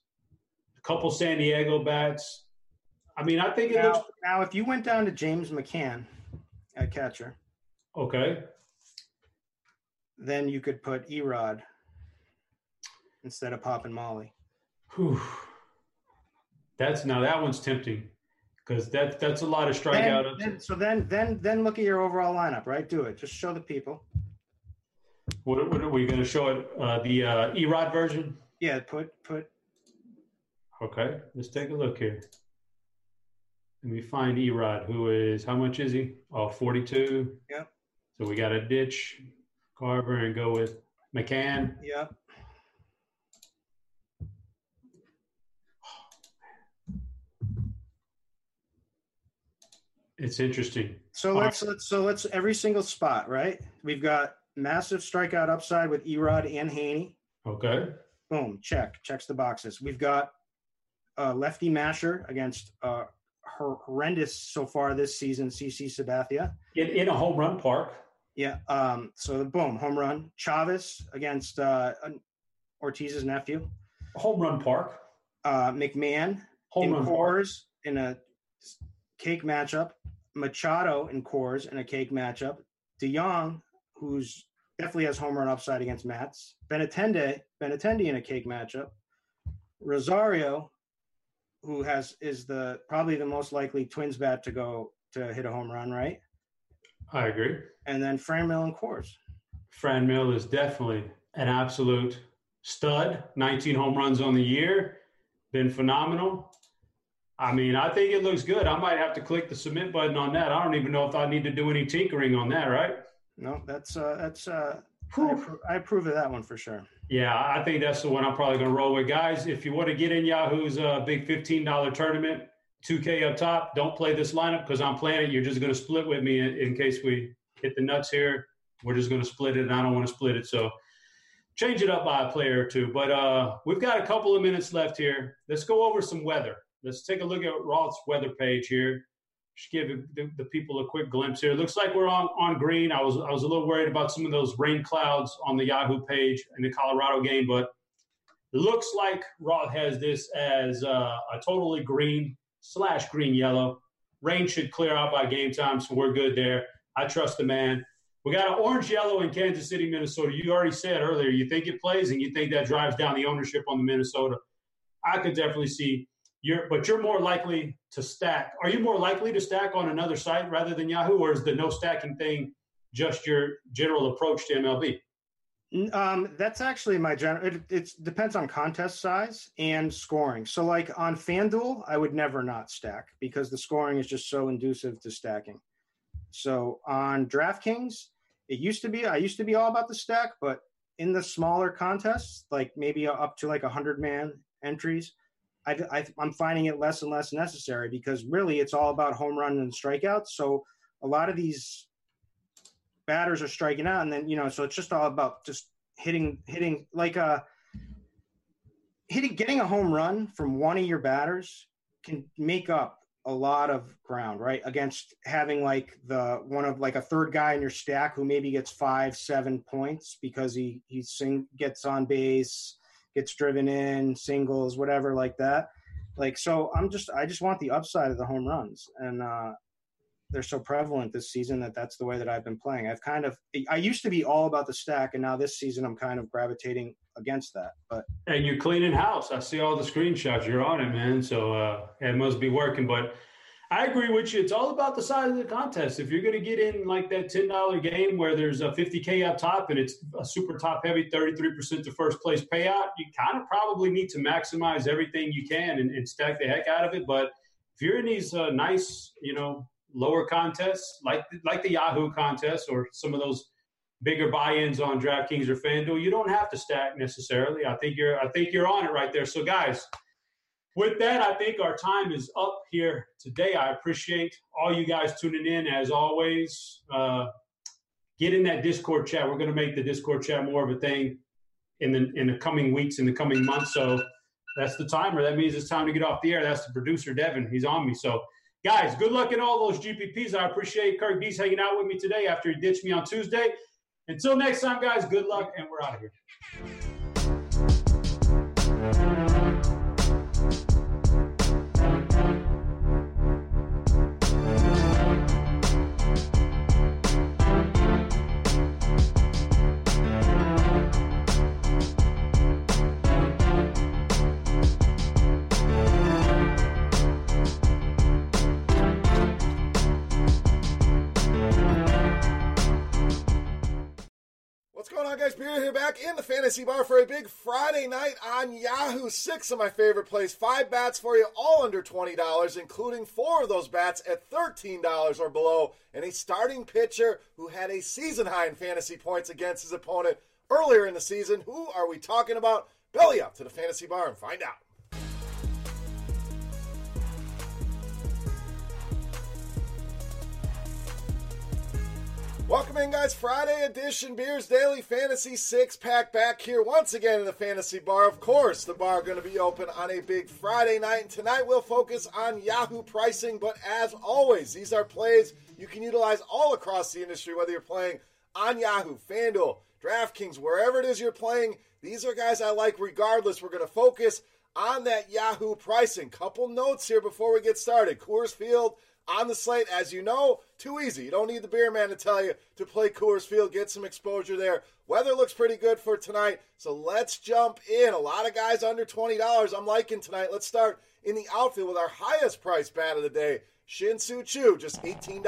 a 0.76 0.80
couple 0.82 1.10
San 1.10 1.38
Diego 1.38 1.82
bats. 1.82 2.44
I 3.16 3.22
mean, 3.22 3.38
I 3.38 3.50
think 3.50 3.72
it 3.72 3.76
Now, 3.76 3.92
looks 3.92 4.10
now 4.22 4.42
if 4.42 4.54
you 4.54 4.64
went 4.64 4.84
down 4.84 5.04
to 5.04 5.12
James 5.12 5.50
McCann 5.50 6.04
at 6.76 6.90
catcher, 6.90 7.36
okay. 7.96 8.44
then 10.18 10.48
you 10.48 10.60
could 10.60 10.82
put 10.82 11.08
Erod 11.08 11.60
instead 13.24 13.52
of 13.52 13.62
Pop 13.62 13.84
and 13.84 13.94
Molly. 13.94 14.32
Whew. 14.94 15.20
That's 16.78 17.04
now 17.04 17.20
that 17.20 17.40
one's 17.40 17.60
tempting 17.60 18.08
because 18.66 18.90
that 18.90 19.20
that's 19.20 19.42
a 19.42 19.46
lot 19.46 19.68
of 19.68 19.76
strikeout. 19.80 20.38
Then, 20.38 20.50
then, 20.50 20.60
so 20.60 20.74
then 20.74 21.06
then 21.08 21.38
then 21.40 21.64
look 21.64 21.78
at 21.78 21.84
your 21.84 22.00
overall 22.00 22.34
lineup, 22.34 22.66
right? 22.66 22.88
Do 22.88 23.02
it. 23.02 23.16
Just 23.18 23.34
show 23.34 23.52
the 23.52 23.60
people. 23.60 24.04
What, 25.44 25.70
what 25.70 25.80
are 25.80 25.88
we 25.88 26.06
going 26.06 26.18
to 26.18 26.24
show 26.24 26.48
it? 26.48 26.68
Uh, 26.78 26.98
the 27.02 27.24
uh, 27.24 27.54
Erod 27.54 27.92
version. 27.92 28.36
Yeah, 28.60 28.80
put 28.80 29.12
put. 29.22 29.48
Okay, 30.80 31.20
let's 31.34 31.48
take 31.48 31.70
a 31.70 31.74
look 31.74 31.98
here. 31.98 32.22
Let 33.84 33.92
me 33.92 34.00
find 34.00 34.38
Erod, 34.38 34.86
who 34.86 35.10
is 35.10 35.44
how 35.44 35.56
much 35.56 35.80
is 35.80 35.90
he? 35.90 36.12
Oh, 36.32 36.48
42. 36.48 37.36
Yep. 37.50 37.68
So 38.20 38.28
we 38.28 38.36
got 38.36 38.50
to 38.50 38.60
ditch 38.60 39.20
Garver 39.76 40.18
and 40.18 40.34
go 40.34 40.52
with 40.52 40.78
McCann. 41.16 41.74
Yeah. 41.82 42.06
It's 50.18 50.38
interesting. 50.38 50.94
So 51.10 51.34
let's 51.36 51.60
let's 51.64 51.88
so 51.88 52.02
let's 52.02 52.26
every 52.26 52.54
single 52.54 52.84
spot, 52.84 53.28
right? 53.28 53.60
We've 53.82 54.00
got 54.00 54.36
massive 54.54 55.00
strikeout 55.00 55.48
upside 55.48 55.90
with 55.90 56.06
Erod 56.06 56.44
and 56.54 56.70
Heaney. 56.70 57.14
Okay. 57.44 57.88
Boom, 58.30 58.60
check, 58.62 59.02
checks 59.02 59.26
the 59.26 59.34
boxes. 59.34 59.82
We've 59.82 59.98
got 59.98 60.30
uh, 61.18 61.34
lefty 61.34 61.68
masher 61.68 62.24
against 62.28 62.70
uh, 62.82 63.04
horrendous 63.58 64.36
so 64.36 64.66
far 64.66 64.94
this 64.94 65.18
season, 65.18 65.48
CC 65.48 65.86
Sabathia. 65.86 66.52
In, 66.76 66.88
in 66.88 67.08
a 67.08 67.14
home 67.14 67.36
run 67.36 67.58
park. 67.58 67.94
Yeah. 68.34 68.58
Um, 68.68 69.12
so 69.14 69.38
the 69.38 69.44
boom, 69.44 69.76
home 69.76 69.98
run. 69.98 70.30
Chavis 70.38 71.02
against 71.12 71.58
uh, 71.58 71.92
Ortiz's 72.82 73.24
nephew. 73.24 73.68
Home 74.16 74.40
run 74.40 74.60
park. 74.60 74.98
Uh, 75.44 75.72
McMahon 75.72 76.40
home 76.70 76.84
in 76.84 76.92
run 76.94 77.06
Coors 77.06 77.62
in 77.84 77.98
a 77.98 78.16
cake 79.18 79.42
matchup. 79.42 79.90
Machado 80.34 81.08
in 81.08 81.22
Coors 81.22 81.70
in 81.70 81.78
a 81.78 81.84
cake 81.84 82.10
matchup. 82.10 82.58
DeJong, 83.02 83.60
who's 83.94 84.46
definitely 84.78 85.04
has 85.04 85.18
home 85.18 85.36
run 85.36 85.48
upside 85.48 85.82
against 85.82 86.06
Matz. 86.06 86.56
Benintendi, 86.70 87.40
Benintendi 87.62 88.06
in 88.06 88.16
a 88.16 88.20
cake 88.20 88.46
matchup. 88.46 88.88
Rosario, 89.80 90.70
who 91.62 91.82
has 91.82 92.16
is 92.20 92.44
the 92.44 92.80
probably 92.88 93.16
the 93.16 93.26
most 93.26 93.52
likely 93.52 93.84
Twins 93.84 94.16
bat 94.16 94.42
to 94.44 94.52
go 94.52 94.92
to 95.12 95.32
hit 95.32 95.46
a 95.46 95.52
home 95.52 95.70
run, 95.70 95.90
right? 95.90 96.20
I 97.12 97.26
agree. 97.28 97.58
And 97.86 98.02
then 98.02 98.18
Franmil 98.18 98.64
and 98.64 98.74
Coors. 98.74 99.08
Franmil 99.80 100.34
is 100.34 100.46
definitely 100.46 101.04
an 101.34 101.48
absolute 101.48 102.18
stud. 102.62 103.22
19 103.36 103.74
home 103.74 103.96
runs 103.96 104.20
on 104.20 104.34
the 104.34 104.42
year, 104.42 104.98
been 105.52 105.68
phenomenal. 105.68 106.52
I 107.38 107.52
mean, 107.52 107.74
I 107.74 107.88
think 107.88 108.12
it 108.12 108.22
looks 108.22 108.42
good. 108.42 108.66
I 108.66 108.78
might 108.78 108.98
have 108.98 109.14
to 109.14 109.20
click 109.20 109.48
the 109.48 109.54
submit 109.56 109.92
button 109.92 110.16
on 110.16 110.32
that. 110.34 110.52
I 110.52 110.62
don't 110.62 110.74
even 110.74 110.92
know 110.92 111.08
if 111.08 111.14
I 111.14 111.26
need 111.26 111.42
to 111.44 111.50
do 111.50 111.70
any 111.70 111.84
tinkering 111.84 112.34
on 112.34 112.48
that, 112.50 112.66
right? 112.66 112.96
No, 113.36 113.62
that's 113.66 113.96
uh, 113.96 114.16
that's 114.18 114.46
uh, 114.46 114.80
I, 114.80 115.06
approve, 115.06 115.58
I 115.68 115.74
approve 115.76 116.06
of 116.06 116.14
that 116.14 116.30
one 116.30 116.42
for 116.42 116.56
sure. 116.56 116.86
Yeah, 117.12 117.36
I 117.36 117.62
think 117.62 117.82
that's 117.82 118.00
the 118.00 118.08
one 118.08 118.24
I'm 118.24 118.34
probably 118.34 118.56
going 118.56 118.70
to 118.70 118.74
roll 118.74 118.94
with, 118.94 119.06
guys. 119.06 119.46
If 119.46 119.66
you 119.66 119.74
want 119.74 119.88
to 119.88 119.94
get 119.94 120.12
in 120.12 120.24
Yahoo's 120.24 120.78
uh, 120.78 121.00
big 121.00 121.28
$15 121.28 121.92
tournament, 121.92 122.44
2K 122.88 123.30
up 123.30 123.36
top, 123.36 123.74
don't 123.76 123.94
play 123.94 124.14
this 124.14 124.32
lineup 124.32 124.66
because 124.66 124.80
I'm 124.80 124.96
playing 124.96 125.26
it. 125.26 125.30
You're 125.30 125.44
just 125.44 125.60
going 125.60 125.70
to 125.70 125.78
split 125.78 126.08
with 126.08 126.22
me 126.22 126.38
in, 126.38 126.56
in 126.56 126.74
case 126.74 127.00
we 127.04 127.34
hit 127.60 127.76
the 127.76 127.82
nuts 127.82 128.08
here. 128.08 128.46
We're 128.82 128.94
just 128.94 129.10
going 129.10 129.20
to 129.20 129.26
split 129.26 129.58
it, 129.58 129.64
and 129.64 129.74
I 129.74 129.82
don't 129.82 129.94
want 129.94 130.06
to 130.06 130.14
split 130.14 130.36
it. 130.36 130.46
So 130.46 130.70
change 131.54 131.82
it 131.82 131.90
up 131.90 132.06
by 132.06 132.26
a 132.26 132.32
player 132.32 132.62
or 132.62 132.64
two. 132.64 132.86
But 132.86 133.10
uh, 133.10 133.58
we've 133.66 133.78
got 133.78 134.00
a 134.00 134.06
couple 134.06 134.34
of 134.34 134.40
minutes 134.40 134.72
left 134.72 134.96
here. 134.96 135.36
Let's 135.50 135.64
go 135.64 135.84
over 135.84 136.00
some 136.00 136.24
weather. 136.24 136.56
Let's 136.82 137.02
take 137.02 137.20
a 137.20 137.26
look 137.26 137.44
at 137.44 137.62
Roth's 137.62 138.00
weather 138.06 138.30
page 138.30 138.68
here. 138.68 139.04
Just 139.56 139.70
give 139.70 139.88
the, 140.14 140.30
the, 140.38 140.44
people 140.46 140.80
a 140.80 140.86
quick 140.86 141.10
glimpse 141.10 141.40
here. 141.40 141.52
It 141.52 141.58
looks 141.58 141.76
like 141.76 141.94
we're 141.94 142.08
on, 142.08 142.28
on 142.38 142.58
green. 142.58 142.90
I 142.90 143.02
was 143.02 143.18
I 143.18 143.30
was 143.30 143.42
a 143.42 143.48
little 143.48 143.68
worried 143.68 143.88
about 143.88 144.10
some 144.10 144.24
of 144.24 144.32
those 144.32 144.58
rain 144.58 144.82
clouds 144.82 145.36
on 145.44 145.58
the 145.58 145.66
Yahoo 145.66 146.00
page 146.06 146.42
in 146.56 146.62
the 146.62 146.70
Colorado 146.70 147.20
game, 147.20 147.46
but 147.46 147.68
it 148.52 148.60
looks 148.60 148.88
like 148.96 149.22
Roth 149.40 149.72
has 149.72 149.98
this 149.98 150.30
as 150.34 150.82
uh, 150.84 151.16
a 151.34 151.40
totally 151.44 151.82
green 151.82 152.36
slash 152.60 153.08
green 153.10 153.34
yellow. 153.34 153.82
Rain 154.22 154.46
should 154.46 154.70
clear 154.70 154.94
out 154.94 155.12
by 155.12 155.26
game 155.26 155.52
time, 155.52 155.80
so 155.80 155.94
we're 155.94 156.12
good 156.12 156.36
there. 156.36 156.66
I 156.96 157.06
trust 157.06 157.38
the 157.38 157.44
man. 157.44 157.84
We 158.24 158.32
got 158.32 158.48
an 158.48 158.54
orange 158.54 158.90
yellow 158.90 159.22
in 159.22 159.30
Kansas 159.30 159.68
City, 159.68 159.90
Minnesota. 159.90 160.32
You 160.32 160.52
already 160.52 160.70
said 160.70 161.00
earlier 161.00 161.28
you 161.28 161.48
think 161.48 161.66
it 161.66 161.80
plays 161.80 162.10
and 162.10 162.20
you 162.20 162.30
think 162.30 162.52
that 162.52 162.66
drives 162.66 162.94
down 162.94 163.16
the 163.16 163.26
ownership 163.26 163.64
on 163.66 163.78
the 163.78 163.84
Minnesota. 163.84 164.36
I 165.04 165.18
could 165.18 165.34
definitely 165.34 165.66
see 165.66 166.08
you're, 166.42 166.68
but 166.68 166.86
you're 166.86 167.00
more 167.00 167.20
likely 167.20 167.78
to 167.92 168.02
stack. 168.02 168.54
Are 168.62 168.68
you 168.68 168.80
more 168.80 168.98
likely 168.98 169.32
to 169.32 169.40
stack 169.40 169.74
on 169.74 169.88
another 169.88 170.16
site 170.16 170.50
rather 170.50 170.74
than 170.74 170.88
Yahoo, 170.88 171.18
or 171.18 171.32
is 171.32 171.44
the 171.44 171.54
no 171.54 171.70
stacking 171.70 172.16
thing 172.16 172.52
just 172.92 173.26
your 173.26 173.54
general 173.72 174.12
approach 174.12 174.46
to 174.48 174.54
MLB? 174.54 175.00
Um, 175.94 176.34
that's 176.36 176.60
actually 176.60 176.98
my 176.98 177.14
general. 177.14 177.46
It 177.46 177.62
it's, 177.70 177.94
depends 177.94 178.36
on 178.36 178.46
contest 178.46 179.00
size 179.00 179.50
and 179.58 179.92
scoring. 179.92 180.44
So, 180.44 180.64
like 180.64 180.90
on 180.98 181.16
FanDuel, 181.16 181.84
I 181.88 181.96
would 181.96 182.12
never 182.12 182.42
not 182.42 182.70
stack 182.70 183.06
because 183.20 183.48
the 183.48 183.56
scoring 183.56 183.98
is 183.98 184.06
just 184.06 184.28
so 184.28 184.48
inducive 184.48 185.00
to 185.00 185.10
stacking. 185.10 185.58
So 186.32 186.80
on 186.86 187.26
DraftKings, 187.26 188.06
it 188.48 188.58
used 188.58 188.82
to 188.82 188.88
be 188.88 189.06
I 189.06 189.16
used 189.16 189.36
to 189.36 189.44
be 189.44 189.54
all 189.54 189.70
about 189.70 189.88
the 189.88 189.94
stack, 189.94 190.32
but 190.40 190.60
in 190.98 191.12
the 191.12 191.22
smaller 191.22 191.70
contests, 191.70 192.44
like 192.50 192.72
maybe 192.76 193.06
up 193.06 193.36
to 193.38 193.46
like 193.46 193.62
hundred 193.62 194.00
man 194.00 194.32
entries, 194.64 195.12
I, 195.66 196.04
I'm 196.18 196.32
finding 196.32 196.66
it 196.66 196.78
less 196.78 197.02
and 197.02 197.10
less 197.10 197.32
necessary 197.32 197.88
because 197.88 198.24
really 198.24 198.60
it's 198.60 198.74
all 198.74 198.90
about 198.90 199.14
home 199.14 199.38
run 199.38 199.58
and 199.58 199.72
strikeouts. 199.72 200.28
So 200.28 200.64
a 201.02 201.06
lot 201.06 201.28
of 201.28 201.36
these 201.36 201.86
batters 203.06 203.42
are 203.42 203.48
striking 203.48 203.86
out, 203.86 204.02
and 204.02 204.12
then 204.12 204.28
you 204.28 204.36
know, 204.36 204.48
so 204.48 204.64
it's 204.64 204.76
just 204.76 204.92
all 204.92 205.06
about 205.06 205.44
just 205.44 205.68
hitting, 205.96 206.38
hitting 206.46 206.86
like 206.92 207.16
a 207.16 207.24
uh, 207.24 207.40
hitting, 209.08 209.34
getting 209.34 209.60
a 209.60 209.66
home 209.66 209.92
run 209.92 210.26
from 210.26 210.58
one 210.58 210.78
of 210.78 210.84
your 210.84 210.98
batters 210.98 211.68
can 212.04 212.24
make 212.38 212.70
up 212.70 212.98
a 213.24 213.32
lot 213.32 213.70
of 213.70 213.94
ground, 214.02 214.40
right? 214.40 214.60
Against 214.64 215.14
having 215.24 215.62
like 215.62 215.98
the 216.06 216.40
one 216.46 216.64
of 216.64 216.80
like 216.80 216.96
a 216.96 217.00
third 217.00 217.32
guy 217.32 217.54
in 217.54 217.60
your 217.60 217.70
stack 217.70 218.16
who 218.16 218.24
maybe 218.24 218.50
gets 218.50 218.70
five, 218.70 219.16
seven 219.16 219.60
points 219.60 220.18
because 220.20 220.54
he 220.54 220.82
he 220.86 221.02
sing, 221.02 221.46
gets 221.56 221.84
on 221.84 222.04
base, 222.04 222.78
gets 223.14 223.34
driven 223.34 223.68
in, 223.68 224.16
singles, 224.16 224.76
whatever 224.76 225.14
like 225.14 225.36
that. 225.38 225.68
Like 226.16 226.36
so, 226.36 226.70
I'm 226.74 226.90
just 226.90 227.10
I 227.10 227.26
just 227.26 227.40
want 227.40 227.58
the 227.60 227.70
upside 227.70 228.10
of 228.10 228.18
the 228.18 228.26
home 228.26 228.46
runs, 228.46 228.88
and 228.98 229.22
uh, 229.22 229.52
they're 230.30 230.42
so 230.42 230.58
prevalent 230.58 231.12
this 231.12 231.30
season 231.30 231.60
that 231.60 231.74
that's 231.74 231.96
the 231.96 232.04
way 232.04 232.18
that 232.18 232.28
I've 232.28 232.44
been 232.44 232.58
playing. 232.58 232.88
I've 232.88 233.00
kind 233.00 233.24
of 233.24 233.36
I 233.70 233.76
used 233.76 234.02
to 234.02 234.10
be 234.10 234.24
all 234.24 234.46
about 234.46 234.66
the 234.66 234.74
stack, 234.74 235.14
and 235.14 235.22
now 235.22 235.36
this 235.36 235.58
season 235.58 235.84
I'm 235.84 235.96
kind 235.96 236.18
of 236.18 236.30
gravitating 236.30 236.94
against 237.16 237.54
that. 237.54 237.72
But 237.88 238.04
and 238.26 238.44
you're 238.44 238.56
cleaning 238.56 238.92
house. 238.92 239.30
I 239.30 239.38
see 239.38 239.60
all 239.60 239.76
the 239.76 239.82
screenshots. 239.82 240.46
You're 240.46 240.64
on 240.64 240.80
it, 240.80 240.90
man. 240.90 241.22
So 241.22 241.54
uh, 241.54 241.86
it 242.00 242.16
must 242.16 242.40
be 242.40 242.48
working. 242.48 242.86
But 242.86 243.14
I 243.72 243.86
agree 243.86 244.10
with 244.10 244.34
you. 244.34 244.40
It's 244.40 244.52
all 244.52 244.68
about 244.68 244.96
the 244.96 245.02
size 245.02 245.30
of 245.30 245.38
the 245.38 245.46
contest. 245.46 245.98
If 245.98 246.10
you're 246.10 246.20
going 246.20 246.34
to 246.34 246.40
get 246.40 246.58
in 246.58 246.86
like 246.86 247.08
that 247.08 247.30
ten 247.30 247.48
dollar 247.48 247.80
game 247.80 248.18
where 248.18 248.36
there's 248.36 248.60
a 248.60 248.68
50k 248.68 249.26
up 249.26 249.38
top 249.38 249.70
and 249.70 249.78
it's 249.78 249.94
a 250.18 250.26
super 250.26 250.58
top 250.58 250.84
heavy, 250.84 251.08
33% 251.08 251.82
to 251.82 251.92
first 251.92 252.20
place 252.20 252.44
payout, 252.52 252.88
you 252.98 253.06
kind 253.18 253.40
of 253.40 253.48
probably 253.48 253.88
need 253.88 254.10
to 254.10 254.18
maximize 254.18 254.86
everything 254.86 255.32
you 255.32 255.48
can 255.48 255.78
and, 255.78 255.90
and 255.90 256.06
stack 256.06 256.38
the 256.38 256.46
heck 256.46 256.68
out 256.68 256.84
of 256.84 256.92
it. 256.92 257.06
But 257.06 257.30
if 257.74 257.80
you're 257.80 257.98
in 257.98 258.04
these 258.04 258.34
uh, 258.34 258.50
nice, 258.50 259.14
you 259.22 259.32
know, 259.32 259.66
lower 259.94 260.26
contests 260.26 261.00
like 261.02 261.24
like 261.42 261.62
the 261.62 261.70
Yahoo 261.70 262.12
contest 262.12 262.68
or 262.70 262.88
some 262.92 263.14
of 263.14 263.20
those 263.20 263.52
bigger 264.02 264.30
buy-ins 264.30 264.80
on 264.80 265.00
DraftKings 265.00 265.48
or 265.48 265.56
FanDuel, 265.56 266.02
you 266.02 266.10
don't 266.10 266.28
have 266.28 266.50
to 266.50 266.58
stack 266.58 266.98
necessarily. 266.98 267.64
I 267.64 267.76
think 267.76 267.96
you're 267.96 268.20
I 268.20 268.28
think 268.32 268.52
you're 268.52 268.68
on 268.68 268.84
it 268.84 268.92
right 268.92 269.14
there. 269.14 269.24
So 269.24 269.42
guys 269.42 269.86
with 270.74 270.98
that, 270.98 271.20
I 271.20 271.34
think 271.34 271.60
our 271.60 271.76
time 271.76 272.12
is 272.12 272.30
up 272.36 272.62
here 272.70 273.08
today. 273.18 273.54
I 273.54 273.72
appreciate 273.72 274.34
all 274.58 274.74
you 274.74 274.86
guys 274.86 275.20
tuning 275.20 275.46
in 275.46 275.66
as 275.66 275.90
always. 275.90 276.80
Uh, 276.92 277.26
get 278.18 278.32
in 278.32 278.42
that 278.44 278.62
Discord 278.62 279.06
chat. 279.06 279.28
We're 279.28 279.38
going 279.38 279.50
to 279.50 279.56
make 279.56 279.74
the 279.74 279.82
Discord 279.82 280.22
chat 280.22 280.44
more 280.44 280.68
of 280.68 280.74
a 280.74 280.80
thing 280.80 281.18
in 281.80 281.92
the 281.92 282.12
in 282.14 282.26
the 282.26 282.38
coming 282.38 282.72
weeks, 282.72 282.98
in 282.98 283.06
the 283.06 283.12
coming 283.12 283.44
months. 283.44 283.74
So 283.74 284.02
that's 284.56 284.76
the 284.76 284.86
timer. 284.86 285.22
That 285.22 285.36
means 285.36 285.54
it's 285.54 285.68
time 285.68 285.86
to 285.86 285.92
get 285.92 286.02
off 286.02 286.20
the 286.22 286.32
air. 286.32 286.42
That's 286.42 286.66
the 286.66 286.72
producer, 286.72 287.12
Devin. 287.12 287.48
He's 287.50 287.64
on 287.64 287.86
me. 287.86 287.94
So, 287.94 288.22
guys, 288.64 288.94
good 288.94 289.12
luck 289.12 289.32
in 289.32 289.40
all 289.40 289.68
those 289.68 289.78
GPPs. 289.78 290.34
I 290.34 290.46
appreciate 290.46 291.00
Kirk 291.00 291.20
Dees 291.20 291.38
hanging 291.38 291.60
out 291.60 291.76
with 291.76 291.86
me 291.86 291.98
today 291.98 292.26
after 292.26 292.52
he 292.52 292.60
ditched 292.60 292.84
me 292.84 292.92
on 292.92 293.04
Tuesday. 293.04 293.48
Until 294.08 294.36
next 294.36 294.60
time, 294.60 294.82
guys, 294.82 295.04
good 295.04 295.26
luck, 295.26 295.52
and 295.56 295.68
we're 295.70 295.82
out 295.82 295.94
of 295.94 296.00
here. 296.00 296.12
On, 325.06 325.18
guys? 325.18 325.34
Beer 325.34 325.60
here 325.60 325.72
back 325.72 326.00
in 326.00 326.16
the 326.16 326.22
fantasy 326.22 326.64
bar 326.64 326.84
for 326.84 326.98
a 326.98 327.06
big 327.06 327.28
Friday 327.28 327.86
night 327.86 328.14
on 328.24 328.52
Yahoo. 328.52 329.10
Six 329.10 329.50
of 329.50 329.58
my 329.58 329.68
favorite 329.68 330.06
plays, 330.06 330.32
five 330.32 330.70
bats 330.70 330.98
for 330.98 331.16
you, 331.16 331.26
all 331.36 331.62
under 331.62 331.82
$20, 331.82 332.58
including 332.58 333.04
four 333.04 333.42
of 333.42 333.48
those 333.48 333.68
bats 333.68 334.02
at 334.08 334.30
$13 334.30 335.20
or 335.20 335.28
below, 335.28 335.74
and 335.92 336.04
a 336.04 336.12
starting 336.12 336.64
pitcher 336.64 337.20
who 337.36 337.48
had 337.48 337.70
a 337.70 337.82
season 337.82 338.26
high 338.26 338.46
in 338.46 338.54
fantasy 338.54 338.96
points 338.96 339.30
against 339.30 339.62
his 339.62 339.72
opponent 339.72 340.18
earlier 340.50 340.86
in 340.86 340.94
the 340.94 341.00
season. 341.00 341.42
Who 341.46 341.68
are 341.68 341.88
we 341.88 341.98
talking 341.98 342.36
about? 342.36 342.68
Belly 342.92 343.20
up 343.20 343.34
to 343.36 343.44
the 343.44 343.50
fantasy 343.50 343.86
bar 343.86 344.08
and 344.08 344.16
find 344.16 344.42
out. 344.42 344.61
Welcome 352.52 352.76
in, 352.76 352.90
guys. 352.90 353.14
Friday 353.14 353.64
edition 353.64 354.14
Beers 354.14 354.46
Daily 354.46 354.82
Fantasy 354.82 355.36
Six 355.36 355.74
Pack 355.74 356.12
back 356.12 356.38
here 356.38 356.62
once 356.62 356.92
again 356.92 357.18
in 357.20 357.24
the 357.24 357.32
Fantasy 357.32 357.78
Bar. 357.78 358.06
Of 358.06 358.20
course, 358.20 358.64
the 358.64 358.74
bar 358.74 359.00
going 359.00 359.16
to 359.16 359.26
be 359.26 359.38
open 359.38 359.68
on 359.74 359.90
a 359.90 360.02
big 360.02 360.28
Friday 360.28 360.78
night, 360.78 361.00
and 361.00 361.08
tonight 361.10 361.46
we'll 361.46 361.62
focus 361.62 362.06
on 362.14 362.42
Yahoo 362.42 362.82
pricing. 362.82 363.38
But 363.38 363.56
as 363.66 363.94
always, 363.94 364.52
these 364.52 364.74
are 364.74 364.84
plays 364.84 365.32
you 365.56 365.66
can 365.66 365.82
utilize 365.82 366.20
all 366.30 366.52
across 366.52 366.92
the 366.92 367.00
industry, 367.00 367.34
whether 367.34 367.52
you're 367.52 367.62
playing 367.62 368.00
on 368.36 368.60
Yahoo, 368.60 368.98
FanDuel, 368.98 369.56
DraftKings, 369.82 370.36
wherever 370.36 370.78
it 370.78 370.84
is 370.84 371.00
you're 371.00 371.10
playing. 371.10 371.56
These 371.80 372.04
are 372.04 372.14
guys 372.14 372.42
I 372.42 372.50
like 372.50 372.78
regardless. 372.78 373.40
We're 373.40 373.48
going 373.48 373.66
to 373.66 373.72
focus 373.72 374.20
on 374.54 374.84
that 374.84 375.10
Yahoo 375.10 375.56
pricing. 375.56 376.10
Couple 376.10 376.48
notes 376.48 376.86
here 376.86 377.00
before 377.00 377.32
we 377.32 377.40
get 377.40 377.56
started. 377.56 377.98
Coors 377.98 378.34
Field 378.34 378.74
on 379.08 379.28
the 379.28 379.34
slate, 379.34 379.66
as 379.72 379.92
you 379.92 380.02
know, 380.02 380.40
too 380.58 380.80
easy. 380.80 381.04
You 381.04 381.10
don't 381.10 381.28
need 381.28 381.42
the 381.42 381.48
beer 381.48 381.70
man 381.70 381.88
to 381.88 381.96
tell 381.96 382.24
you 382.24 382.34
to 382.56 382.66
play 382.66 382.88
Coors 382.88 383.26
Field, 383.26 383.52
get 383.52 383.70
some 383.70 383.84
exposure 383.84 384.36
there. 384.36 384.62
Weather 384.86 385.12
looks 385.12 385.32
pretty 385.32 385.56
good 385.56 385.78
for 385.78 385.96
tonight, 385.96 386.40
so 386.56 386.74
let's 386.74 387.18
jump 387.18 387.58
in. 387.70 387.94
A 387.94 387.98
lot 387.98 388.28
of 388.28 388.34
guys 388.34 388.62
under 388.62 388.84
$20 388.84 389.54
I'm 389.56 389.66
liking 389.66 390.00
tonight. 390.00 390.28
Let's 390.30 390.46
start 390.46 390.80
in 391.04 391.14
the 391.14 391.26
outfield 391.34 391.68
with 391.68 391.78
our 391.78 391.88
highest 391.88 392.42
price 392.42 392.70
bat 392.70 392.96
of 392.96 393.02
the 393.02 393.10
day, 393.10 393.40
Shin-Soo 393.66 394.22
Choo, 394.22 394.56
just 394.58 394.82
$18. 394.82 395.24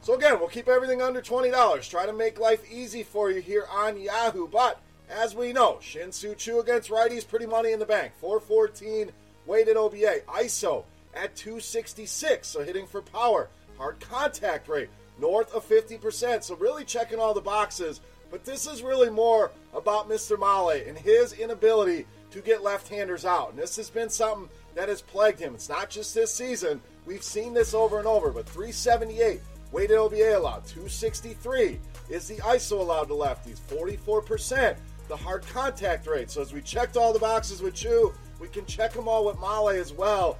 So 0.00 0.14
again, 0.14 0.38
we'll 0.38 0.48
keep 0.48 0.68
everything 0.68 1.02
under 1.02 1.20
$20. 1.20 1.88
Try 1.88 2.06
to 2.06 2.12
make 2.12 2.40
life 2.40 2.62
easy 2.70 3.02
for 3.02 3.30
you 3.30 3.40
here 3.40 3.66
on 3.70 4.00
Yahoo, 4.00 4.48
but 4.48 4.80
as 5.10 5.34
we 5.34 5.52
know, 5.52 5.78
Shin-Soo 5.80 6.34
Choo 6.36 6.60
against 6.60 6.90
righties, 6.90 7.26
pretty 7.26 7.46
money 7.46 7.72
in 7.72 7.78
the 7.78 7.86
bank. 7.86 8.12
414 8.20 9.10
weighted 9.46 9.76
OBA. 9.76 10.20
ISO 10.28 10.84
at 11.14 11.36
266, 11.36 12.46
so 12.46 12.62
hitting 12.62 12.86
for 12.86 13.02
power. 13.02 13.48
Hard 13.78 14.00
contact 14.00 14.68
rate 14.68 14.88
north 15.18 15.52
of 15.54 15.68
50%, 15.68 16.42
so 16.42 16.54
really 16.56 16.84
checking 16.84 17.18
all 17.18 17.34
the 17.34 17.40
boxes. 17.40 18.00
But 18.30 18.44
this 18.44 18.66
is 18.66 18.82
really 18.82 19.10
more 19.10 19.50
about 19.74 20.08
Mr. 20.08 20.38
Mahle 20.38 20.88
and 20.88 20.96
his 20.96 21.32
inability 21.32 22.06
to 22.30 22.40
get 22.40 22.62
left-handers 22.62 23.24
out. 23.24 23.50
And 23.50 23.58
this 23.58 23.76
has 23.76 23.90
been 23.90 24.08
something 24.08 24.48
that 24.74 24.88
has 24.88 25.02
plagued 25.02 25.40
him. 25.40 25.54
It's 25.54 25.68
not 25.68 25.90
just 25.90 26.14
this 26.14 26.32
season. 26.32 26.80
We've 27.06 27.24
seen 27.24 27.54
this 27.54 27.74
over 27.74 27.98
and 27.98 28.06
over. 28.06 28.30
But 28.30 28.48
378 28.48 29.40
weighted 29.72 29.96
OBA 29.96 30.38
allowed, 30.38 30.66
263 30.66 31.80
is 32.08 32.28
the 32.28 32.36
ISO 32.36 32.80
allowed 32.80 33.08
to 33.08 33.14
lefties, 33.14 33.60
44% 33.68 34.76
the 35.08 35.16
hard 35.16 35.44
contact 35.48 36.06
rate. 36.06 36.30
So 36.30 36.40
as 36.40 36.52
we 36.52 36.60
checked 36.60 36.96
all 36.96 37.12
the 37.12 37.18
boxes 37.18 37.60
with 37.60 37.74
Choo, 37.74 38.14
we 38.40 38.48
can 38.48 38.64
check 38.66 38.92
them 38.92 39.08
all 39.08 39.26
with 39.26 39.36
Mahle 39.36 39.74
as 39.74 39.92
well. 39.92 40.38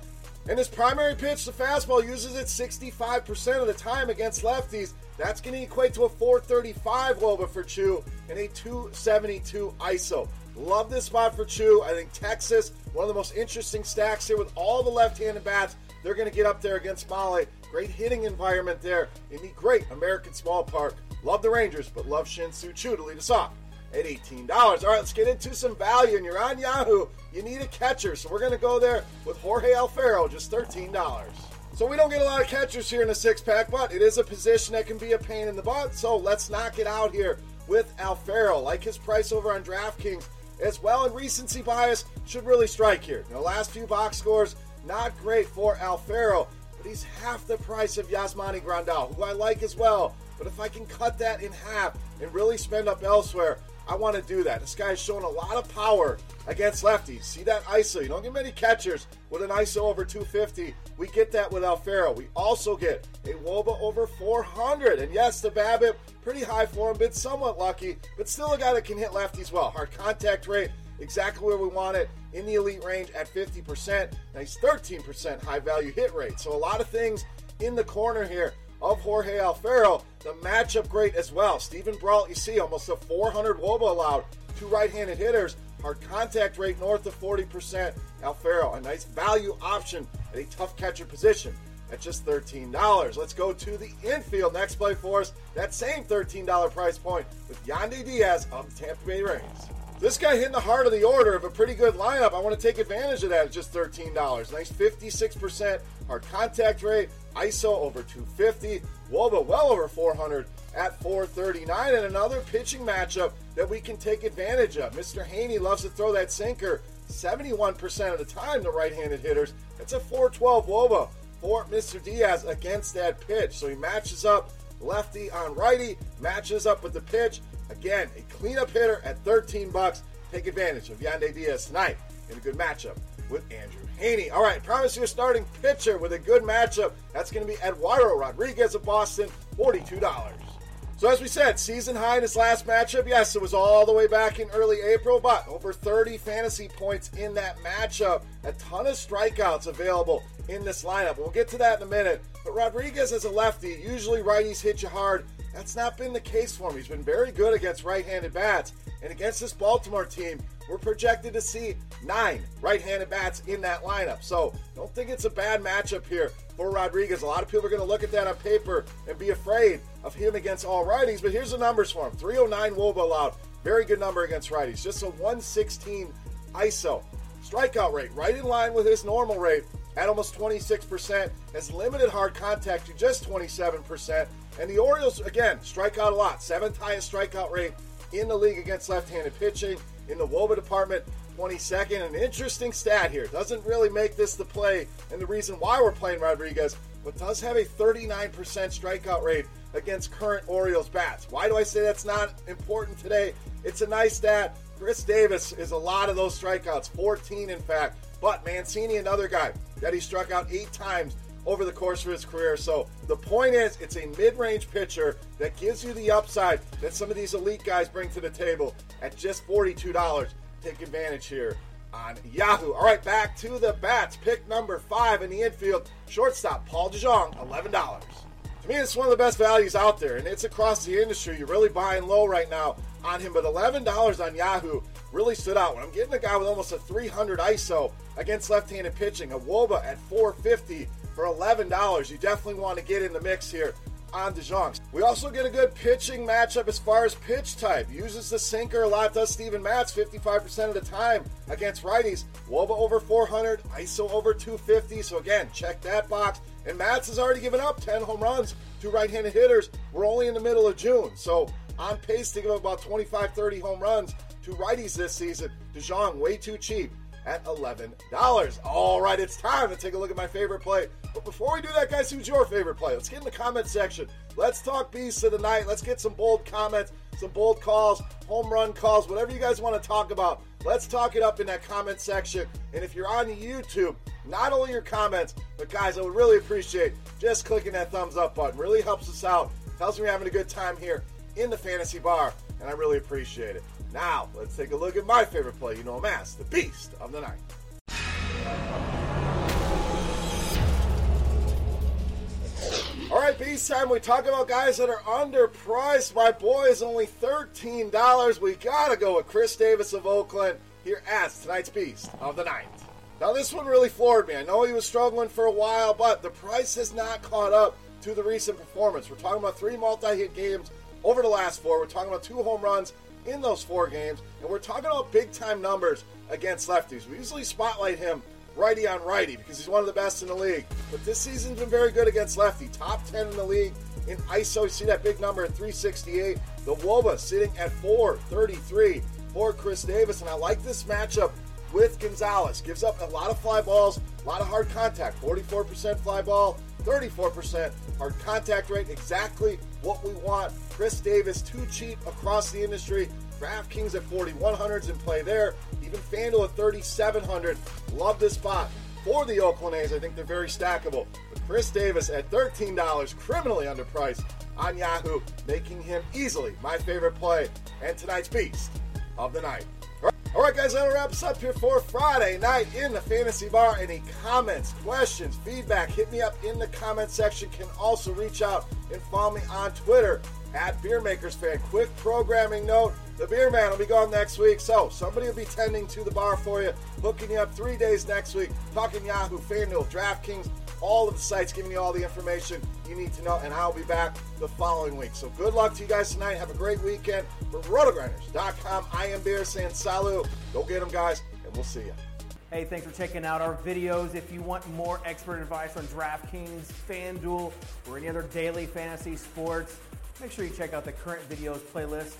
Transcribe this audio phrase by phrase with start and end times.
[0.49, 4.93] And his primary pitch, the fastball, uses it 65% of the time against lefties.
[5.17, 10.29] That's going to equate to a 435 Woba for Choo and a 272 ISO.
[10.57, 11.83] Love this spot for Choo.
[11.85, 15.45] I think Texas, one of the most interesting stacks here with all the left handed
[15.45, 15.77] bats.
[16.03, 17.47] They're going to get up there against Mahle.
[17.71, 20.97] Great hitting environment there in the great American Small Park.
[21.23, 23.53] Love the Rangers, but love Shin-Soo Choo to lead us off
[23.93, 24.51] at $18.
[24.51, 26.17] All right, let's get into some value.
[26.17, 27.07] And you're on Yahoo.
[27.33, 28.17] You need a catcher.
[28.17, 30.93] So we're going to go there with Jorge Alfaro, just $13.
[31.75, 34.03] So we don't get a lot of catchers here in a six pack, but it
[34.03, 35.95] is a position that can be a pain in the butt.
[35.95, 37.39] So let's knock it out here
[37.69, 38.63] with Alfaro.
[38.63, 40.27] Like his price over on DraftKings
[40.63, 43.25] as well, and recency bias should really strike here.
[43.31, 48.09] The last few box scores, not great for Alfaro, but he's half the price of
[48.09, 50.15] Yasmani Grandal, who I like as well.
[50.37, 53.59] But if I can cut that in half and really spend up elsewhere,
[53.89, 54.61] I want to do that.
[54.61, 57.25] This guy's showing a lot of power against lefties.
[57.25, 58.03] See that ISO?
[58.03, 60.75] You don't get many catchers with an ISO over 250.
[60.97, 62.15] We get that with Alfaro.
[62.15, 65.01] We also get a Woba over 400.
[65.01, 68.73] And yes, the BABIP, pretty high for him, been somewhat lucky, but still a guy
[68.73, 69.71] that can hit lefties well.
[69.71, 70.71] Hard contact rate,
[71.01, 74.13] exactly where we want it in the elite range at 50%.
[74.35, 76.39] Nice 13% high value hit rate.
[76.39, 77.25] So a lot of things
[77.61, 80.03] in the corner here of Jorge Alfaro.
[80.21, 81.59] The matchup great as well.
[81.59, 84.25] Steven Brault, you see, almost a 400 Woba allowed.
[84.59, 85.57] Two right-handed hitters.
[85.83, 87.95] Hard contact rate north of 40%.
[88.23, 91.55] Alfaro, a nice value option at a tough catcher position
[91.93, 93.17] at just $13.
[93.17, 94.55] Let's go to the infield.
[94.55, 99.07] Next play for us, that same $13 price point with Yandy Diaz of the Tampa
[99.07, 99.41] Bay Rays.
[100.01, 102.33] This guy hitting the heart of the order of a pretty good lineup.
[102.33, 104.15] I want to take advantage of that at just $13.
[104.51, 108.81] Nice 56% hard contact rate, ISO over 250,
[109.13, 114.79] Woba well over 400 at 439, and another pitching matchup that we can take advantage
[114.79, 114.95] of.
[114.95, 115.23] Mr.
[115.23, 116.81] Heaney loves to throw that sinker
[117.11, 119.53] 71% of the time to right handed hitters.
[119.79, 121.09] It's a 412 Woba
[121.43, 122.03] for Mr.
[122.03, 123.53] Diaz against that pitch.
[123.53, 124.51] So he matches up
[124.81, 127.43] lefty on righty, matches up with the pitch.
[127.71, 130.03] Again, a cleanup hitter at 13 bucks.
[130.33, 131.97] Take advantage of Yandy Diaz tonight
[132.31, 132.97] in a good matchup
[133.29, 134.33] with Andrew Heaney.
[134.33, 136.93] All right, promise you a starting pitcher with a good matchup.
[137.13, 140.33] That's going to be Eduardo Rodriguez of Boston, $42.
[140.97, 143.09] So, as we said, season high in his last matchup.
[143.09, 147.11] Yes, it was all the way back in early April, but over 30 fantasy points
[147.17, 148.23] in that matchup.
[148.45, 151.17] A ton of strikeouts available in this lineup.
[151.17, 152.23] We'll get to that in a minute.
[152.45, 155.25] But Rodriguez, is a lefty, usually righties hit you hard.
[155.55, 156.77] That's not been the case for him.
[156.77, 158.73] He's been very good against right handed bats.
[159.03, 161.75] And against this Baltimore team, we're projected to see
[162.05, 164.23] nine right handed bats in that lineup.
[164.23, 167.23] So don't think it's a bad matchup here for Rodriguez.
[167.23, 169.81] A lot of people are going to look at that on paper and be afraid
[170.05, 171.23] of him against all righties.
[171.23, 173.35] But here's the numbers for him 309 Woba allowed.
[173.65, 174.83] Very good number against righties.
[174.83, 176.13] Just a 116
[176.55, 177.03] ISO.
[177.43, 179.65] Strikeout rate right in line with his normal rate
[179.97, 181.31] at almost 26%.
[181.53, 184.27] Has limited hard contact to just 27%.
[184.59, 186.43] And the Orioles, again, strike out a lot.
[186.43, 187.73] Seventh highest strikeout rate
[188.13, 189.79] in the league against left-handed pitching.
[190.09, 191.05] In the WOBA department,
[191.41, 192.07] 22nd.
[192.07, 193.27] An interesting stat here.
[193.29, 197.41] Doesn't really make this the play and the reason why we're playing Rodriguez, but does
[197.41, 201.31] have a 39% strikeout rate against current Orioles bats.
[201.31, 203.33] Why do I say that's not important today?
[203.65, 204.57] It's a nice stat.
[204.79, 208.05] Chris Davis is a lot of those strikeouts, 14 in fact.
[208.21, 212.25] But Mancini, another guy that he struck out eight times over the course of his
[212.25, 212.57] career.
[212.57, 216.95] So the point is, it's a mid range pitcher that gives you the upside that
[216.95, 220.29] some of these elite guys bring to the table at just $42.
[220.63, 221.57] Take advantage here
[221.93, 222.73] on Yahoo.
[222.73, 224.17] All right, back to the bats.
[224.17, 228.03] Pick number five in the infield, shortstop Paul DeJong, $11.
[228.63, 231.39] To me, it's one of the best values out there, and it's across the industry.
[231.39, 234.81] You're really buying low right now on him, but $11 on Yahoo
[235.13, 235.75] really stood out.
[235.75, 239.83] When I'm getting a guy with almost a 300 ISO against left-handed pitching, a Woba
[239.85, 243.75] at 450 for $11, you definitely want to get in the mix here
[244.13, 244.81] on DeJong.
[244.93, 247.91] We also get a good pitching matchup as far as pitch type.
[247.91, 252.25] Uses the sinker a lot, does Steven Matz 55% of the time against righties.
[252.49, 255.03] Woba over 400, ISO over 250.
[255.03, 256.41] So again, check that box.
[256.67, 259.71] And Matz has already given up 10 home runs to right-handed hitters.
[259.93, 261.11] We're only in the middle of June.
[261.15, 265.51] So on pace to give up about 25, 30 home runs to righties this season.
[265.75, 266.93] DeJong, way too cheap
[267.27, 268.59] at $11.
[268.65, 270.89] All right, it's time to take a look at my favorite play.
[271.15, 272.95] But before we do that, guys, who's your favorite play?
[272.95, 274.09] Let's get in the comment section.
[274.37, 275.67] Let's talk beasts of the night.
[275.67, 279.81] Let's get some bold comments, some bold calls, home run calls, whatever you guys want
[279.81, 280.43] to talk about.
[280.65, 282.47] Let's talk it up in that comment section.
[282.73, 283.97] And if you're on YouTube,
[284.27, 288.35] not only your comments, but guys, I would really appreciate just clicking that thumbs up
[288.35, 288.59] button.
[288.59, 289.51] Really helps us out.
[289.79, 291.03] Tells me you're having a good time here
[291.37, 293.63] in the fantasy bar, and I really appreciate it.
[293.93, 295.77] Now, let's take a look at my favorite play.
[295.77, 297.41] You know Mass, the Beast of the Night.
[303.11, 303.91] All right, Beast time.
[303.91, 306.15] We talk about guys that are underpriced.
[306.15, 308.41] My boy is only $13.
[308.41, 312.45] We got to go with Khris Davis of Oakland here as tonight's Beast of the
[312.45, 312.69] Night.
[313.21, 314.37] Now, this one really floored me.
[314.37, 317.77] I know he was struggling for a while, but the price has not caught up
[318.03, 319.11] to the recent performance.
[319.11, 320.71] We're talking about three multi hit games
[321.03, 321.81] over the last four.
[321.81, 322.93] We're talking about two home runs
[323.27, 327.09] in those four games, and we're talking about big time numbers against lefties.
[327.09, 328.23] We usually spotlight him
[328.57, 330.67] righty on righty because he's one of the best in the league.
[330.91, 332.69] But this season's been very good against lefty.
[332.69, 333.75] Top 10 in the league
[334.09, 334.65] in ISO.
[334.65, 336.39] You see that big number at 368.
[336.65, 339.03] The Woba sitting at 433
[339.33, 340.21] for Khris Davis.
[340.21, 341.33] And I like this matchup
[341.73, 342.61] with Gonzalez.
[342.61, 345.21] Gives up a lot of fly balls, a lot of hard contact.
[345.21, 348.89] 44% fly ball, 34% hard contact rate.
[348.89, 350.53] Exactly what we want.
[350.71, 353.09] Khris Davis, too cheap across the industry.
[353.41, 355.55] DraftKings at 4100s in play there.
[355.83, 357.57] Even FanDuel at 3700.
[357.95, 358.71] Love this spot
[359.05, 359.93] for the Oakland A's.
[359.93, 361.07] I think they're very stackable.
[361.33, 364.25] But Khris Davis at $13, criminally underpriced
[364.57, 367.49] on Yahoo, making him easily my favorite play
[367.83, 368.71] and tonight's beast
[369.17, 369.65] of the night.
[370.33, 373.79] All right, guys, that wraps up here for Friday night in the Fantasy Bar.
[373.81, 377.51] Any comments, questions, feedback, hit me up in the comment section.
[377.51, 380.23] Can also reach out and follow me on Twitter
[380.55, 381.59] at Beer Makers Fan.
[381.59, 385.45] Quick programming note the Beer Man will be gone next week, so somebody will be
[385.45, 386.73] tending to the bar for you,
[387.03, 390.49] hooking you up three days next week, talking Yahoo, FanDuel, DraftKings,
[390.81, 393.75] all of the sites, giving you all the information you need to know, and I'll
[393.75, 395.11] be back the following week.
[395.13, 396.39] So good luck to you guys tonight.
[396.39, 397.27] Have a great weekend.
[397.51, 400.27] For RotoGrinders.com, I am Beer saying salut.
[400.55, 401.93] Go get them, guys, and we'll see you.
[402.51, 404.15] Hey, thanks for checking out our videos.
[404.15, 407.53] If you want more expert advice on DraftKings, FanDuel,
[407.87, 409.77] or any other daily fantasy sports,
[410.23, 412.15] make sure you check out the current videos playlist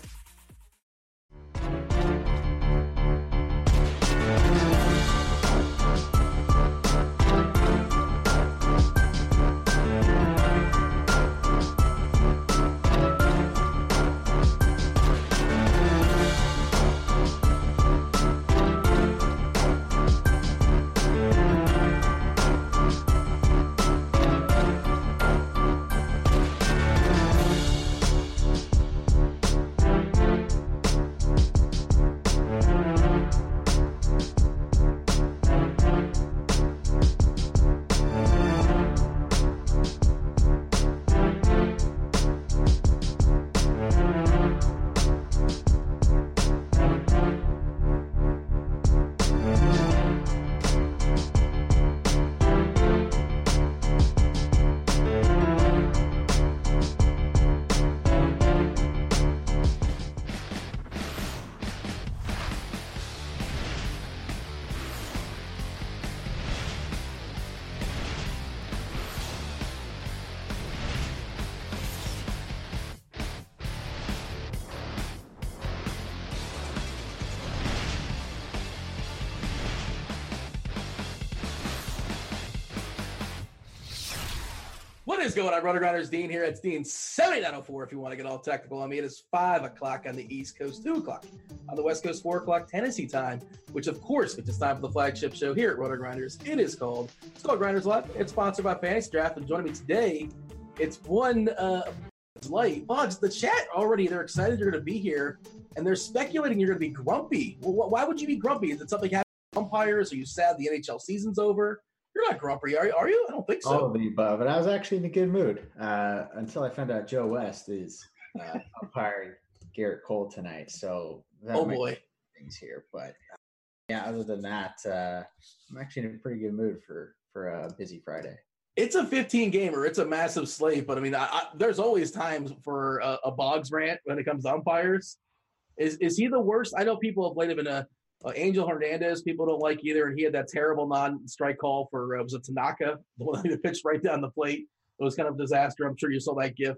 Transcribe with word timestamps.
going 85.41 85.55
on, 85.55 85.63
RotoGrinders? 85.63 86.11
Dean 86.11 86.29
here. 86.29 86.45
It's 86.45 86.61
Dean 86.61 86.85
7904 86.85 87.85
if 87.85 87.93
you 87.93 87.99
want 87.99 88.13
to 88.13 88.17
get 88.17 88.27
all 88.27 88.39
technical. 88.39 88.83
I 88.83 88.87
mean, 88.87 88.99
it 88.99 89.05
is 89.05 89.25
5 89.31 89.65
o'clock 89.65 90.05
on 90.07 90.15
the 90.15 90.27
East 90.35 90.59
Coast, 90.59 90.85
2 90.85 90.97
o'clock 90.97 91.25
on 91.67 91.77
the 91.77 91.83
West 91.83 92.03
Coast, 92.03 92.23
4 92.23 92.39
o'clock 92.39 92.69
Tennessee 92.69 93.07
time, 93.07 93.41
which 93.73 93.87
of 93.87 94.03
course, 94.03 94.37
it's 94.37 94.59
time 94.59 94.77
for 94.77 94.83
the 94.83 94.91
flagship 94.91 95.35
show 95.35 95.55
here 95.55 95.71
at 95.71 95.79
RotoGrinders, 95.79 96.47
it 96.47 96.61
is 96.61 96.75
called, 96.75 97.11
it's 97.25 97.43
called 97.43 97.59
Grinders 97.59 97.87
Live. 97.87 98.05
It's 98.17 98.33
sponsored 98.33 98.65
by 98.65 98.75
Fantasy 98.75 99.11
Draft. 99.13 99.39
And 99.39 99.49
joining 99.49 99.67
me 99.67 99.73
today, 99.73 100.29
it's 100.79 101.03
one 101.05 101.49
uh, 101.49 101.91
light. 102.51 102.87
Boggs, 102.87 103.17
the 103.17 103.31
chat 103.31 103.67
already, 103.75 104.09
they're 104.09 104.21
excited 104.21 104.59
you're 104.59 104.71
going 104.71 104.85
to 104.85 104.85
be 104.85 104.99
here, 104.99 105.41
and 105.77 105.87
they're 105.87 105.97
speculating 105.97 106.61
you're 106.61 106.69
going 106.69 106.81
to 106.81 106.87
be 106.87 106.91
grumpy. 106.91 107.57
Well, 107.63 107.89
why 107.89 108.05
would 108.05 108.21
you 108.21 108.27
be 108.27 108.37
grumpy? 108.37 108.73
Is 108.73 108.83
it 108.83 108.91
something 108.91 109.11
happening 109.11 109.25
umpires? 109.57 110.13
Are 110.13 110.17
you 110.17 110.27
sad 110.27 110.59
the 110.59 110.69
NHL 110.71 111.01
season's 111.01 111.39
over? 111.39 111.83
You're 112.15 112.31
not 112.31 112.41
grumpy, 112.41 112.77
are 112.77 112.87
you? 112.87 112.95
Are 112.95 113.09
you? 113.09 113.27
I 113.29 113.33
don't 113.33 113.47
think 113.47 113.63
so. 113.63 113.71
All 113.71 113.87
of 113.87 113.95
the 113.95 114.09
above, 114.09 114.41
but 114.41 114.49
I 114.49 114.57
was 114.59 114.67
actually 114.67 114.99
in 114.99 115.05
a 115.05 115.11
good 115.11 115.31
mood 115.31 115.67
uh, 115.79 116.25
until 116.35 116.65
I 116.65 116.71
found 116.71 116.91
out 116.91 117.07
Joe 117.07 117.27
West 117.27 117.69
is 117.69 118.05
uh, 118.41 118.59
umpiring 118.83 119.33
Gerrit 119.77 120.03
Cole 120.05 120.29
tonight. 120.29 120.71
So 120.71 121.25
that 121.45 121.57
oh 121.57 121.65
boy, 121.65 121.99
things 122.37 122.57
here. 122.57 122.87
But 122.93 123.15
yeah, 123.89 124.05
other 124.05 124.25
than 124.25 124.43
that, 124.43 124.75
uh, 124.87 125.23
I'm 125.71 125.79
actually 125.81 126.07
in 126.07 126.15
a 126.17 126.19
pretty 126.19 126.41
good 126.41 126.55
mood 126.55 126.81
for 126.87 127.15
for 127.33 127.49
a 127.49 127.73
busy 127.79 128.01
Friday. 128.05 128.37
It's 128.77 128.95
a 128.95 129.05
15 129.05 129.51
gamer. 129.51 129.85
It's 129.85 129.99
a 129.99 130.05
massive 130.05 130.49
slate, 130.49 130.87
but 130.87 130.97
I 130.97 131.01
mean, 131.01 131.15
I, 131.15 131.25
I, 131.25 131.43
there's 131.55 131.79
always 131.79 132.11
times 132.11 132.53
for 132.63 132.99
a, 132.99 133.19
a 133.25 133.31
Boggs 133.31 133.71
rant 133.71 134.01
when 134.05 134.19
it 134.19 134.25
comes 134.25 134.45
to 134.45 134.55
umpires. 134.55 135.19
Is 135.77 135.97
is 135.97 136.17
he 136.17 136.29
the 136.29 136.41
worst? 136.41 136.75
I 136.77 136.85
know 136.85 136.97
people 136.97 137.29
have 137.29 137.35
played 137.35 137.51
him 137.51 137.59
in 137.59 137.67
a 137.67 137.87
uh, 138.25 138.33
Angel 138.35 138.69
Hernandez, 138.69 139.23
people 139.23 139.47
don't 139.47 139.61
like 139.61 139.83
either, 139.83 140.07
and 140.07 140.19
he 140.19 140.25
had 140.25 140.35
that 140.35 140.49
terrible 140.49 140.87
non-strike 140.87 141.59
call 141.59 141.89
for 141.91 142.19
uh, 142.19 142.23
was 142.23 142.35
it 142.35 142.45
Tanaka, 142.45 142.99
the 143.19 143.25
one 143.25 143.43
that 143.49 143.63
pitched 143.63 143.85
right 143.85 144.03
down 144.03 144.21
the 144.21 144.31
plate. 144.31 144.67
It 144.99 145.05
was 145.05 145.15
kind 145.15 145.29
of 145.29 145.35
a 145.35 145.39
disaster. 145.39 145.87
I'm 145.87 145.97
sure 145.97 146.11
you 146.11 146.21
saw 146.21 146.35
that 146.35 146.57
gif. 146.57 146.77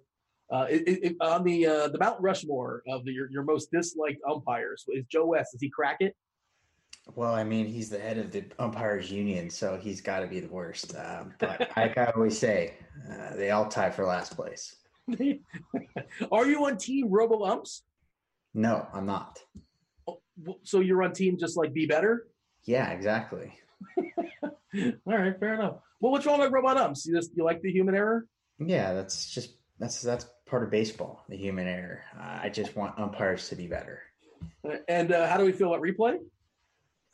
Uh, 0.52 0.66
it, 0.68 0.82
it, 0.86 1.16
on 1.20 1.42
the 1.44 1.66
uh, 1.66 1.88
the 1.88 1.98
Mount 1.98 2.20
Rushmore 2.20 2.82
of 2.88 3.04
the, 3.04 3.12
your 3.12 3.30
your 3.30 3.42
most 3.42 3.70
disliked 3.72 4.20
umpires 4.28 4.84
is 4.88 5.04
Joe 5.06 5.26
West. 5.26 5.52
Does 5.52 5.60
he 5.60 5.70
crack 5.70 5.96
it? 6.00 6.14
Well, 7.16 7.34
I 7.34 7.42
mean, 7.42 7.66
he's 7.66 7.90
the 7.90 7.98
head 7.98 8.18
of 8.18 8.30
the 8.30 8.44
umpires 8.60 9.10
union, 9.10 9.50
so 9.50 9.76
he's 9.76 10.00
got 10.00 10.20
to 10.20 10.28
be 10.28 10.38
the 10.38 10.48
worst. 10.48 10.94
Um, 10.96 11.34
but 11.40 11.70
like 11.76 11.98
I 11.98 12.12
always 12.14 12.38
say, 12.38 12.74
uh, 13.10 13.34
they 13.34 13.50
all 13.50 13.66
tie 13.66 13.90
for 13.90 14.04
last 14.04 14.36
place. 14.36 14.76
Are 16.30 16.46
you 16.46 16.64
on 16.66 16.76
Team 16.76 17.08
Robo 17.10 17.44
Umps? 17.44 17.82
No, 18.54 18.86
I'm 18.92 19.06
not 19.06 19.40
so 20.62 20.80
you're 20.80 21.02
on 21.02 21.12
team 21.12 21.36
just 21.38 21.56
like 21.56 21.72
be 21.72 21.86
better? 21.86 22.26
Yeah, 22.64 22.90
exactly. 22.90 23.52
All 23.98 25.18
right, 25.18 25.38
fair 25.38 25.54
enough. 25.54 25.76
Well, 26.00 26.12
what's 26.12 26.26
wrong 26.26 26.40
with 26.40 26.52
robot 26.52 26.76
umps? 26.76 27.06
You 27.06 27.14
just 27.14 27.30
you 27.36 27.44
like 27.44 27.62
the 27.62 27.70
human 27.70 27.94
error? 27.94 28.26
Yeah, 28.58 28.92
that's 28.92 29.30
just 29.30 29.56
that's 29.78 30.00
that's 30.02 30.26
part 30.46 30.62
of 30.62 30.70
baseball, 30.70 31.24
the 31.28 31.36
human 31.36 31.66
error. 31.66 32.02
Uh, 32.18 32.40
I 32.42 32.48
just 32.48 32.76
want 32.76 32.98
umpires 32.98 33.48
to 33.48 33.56
be 33.56 33.66
better. 33.66 34.02
And 34.88 35.12
uh, 35.12 35.28
how 35.28 35.36
do 35.36 35.44
we 35.44 35.52
feel 35.52 35.72
about 35.72 35.82
replay? 35.82 36.18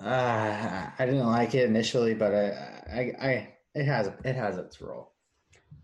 Uh, 0.00 0.90
I 0.98 1.06
didn't 1.06 1.26
like 1.26 1.54
it 1.54 1.68
initially, 1.68 2.14
but 2.14 2.32
I, 2.32 2.84
I, 2.92 3.26
I, 3.26 3.54
it 3.74 3.84
has 3.84 4.10
it 4.24 4.36
has 4.36 4.56
its 4.56 4.80
role. 4.80 5.12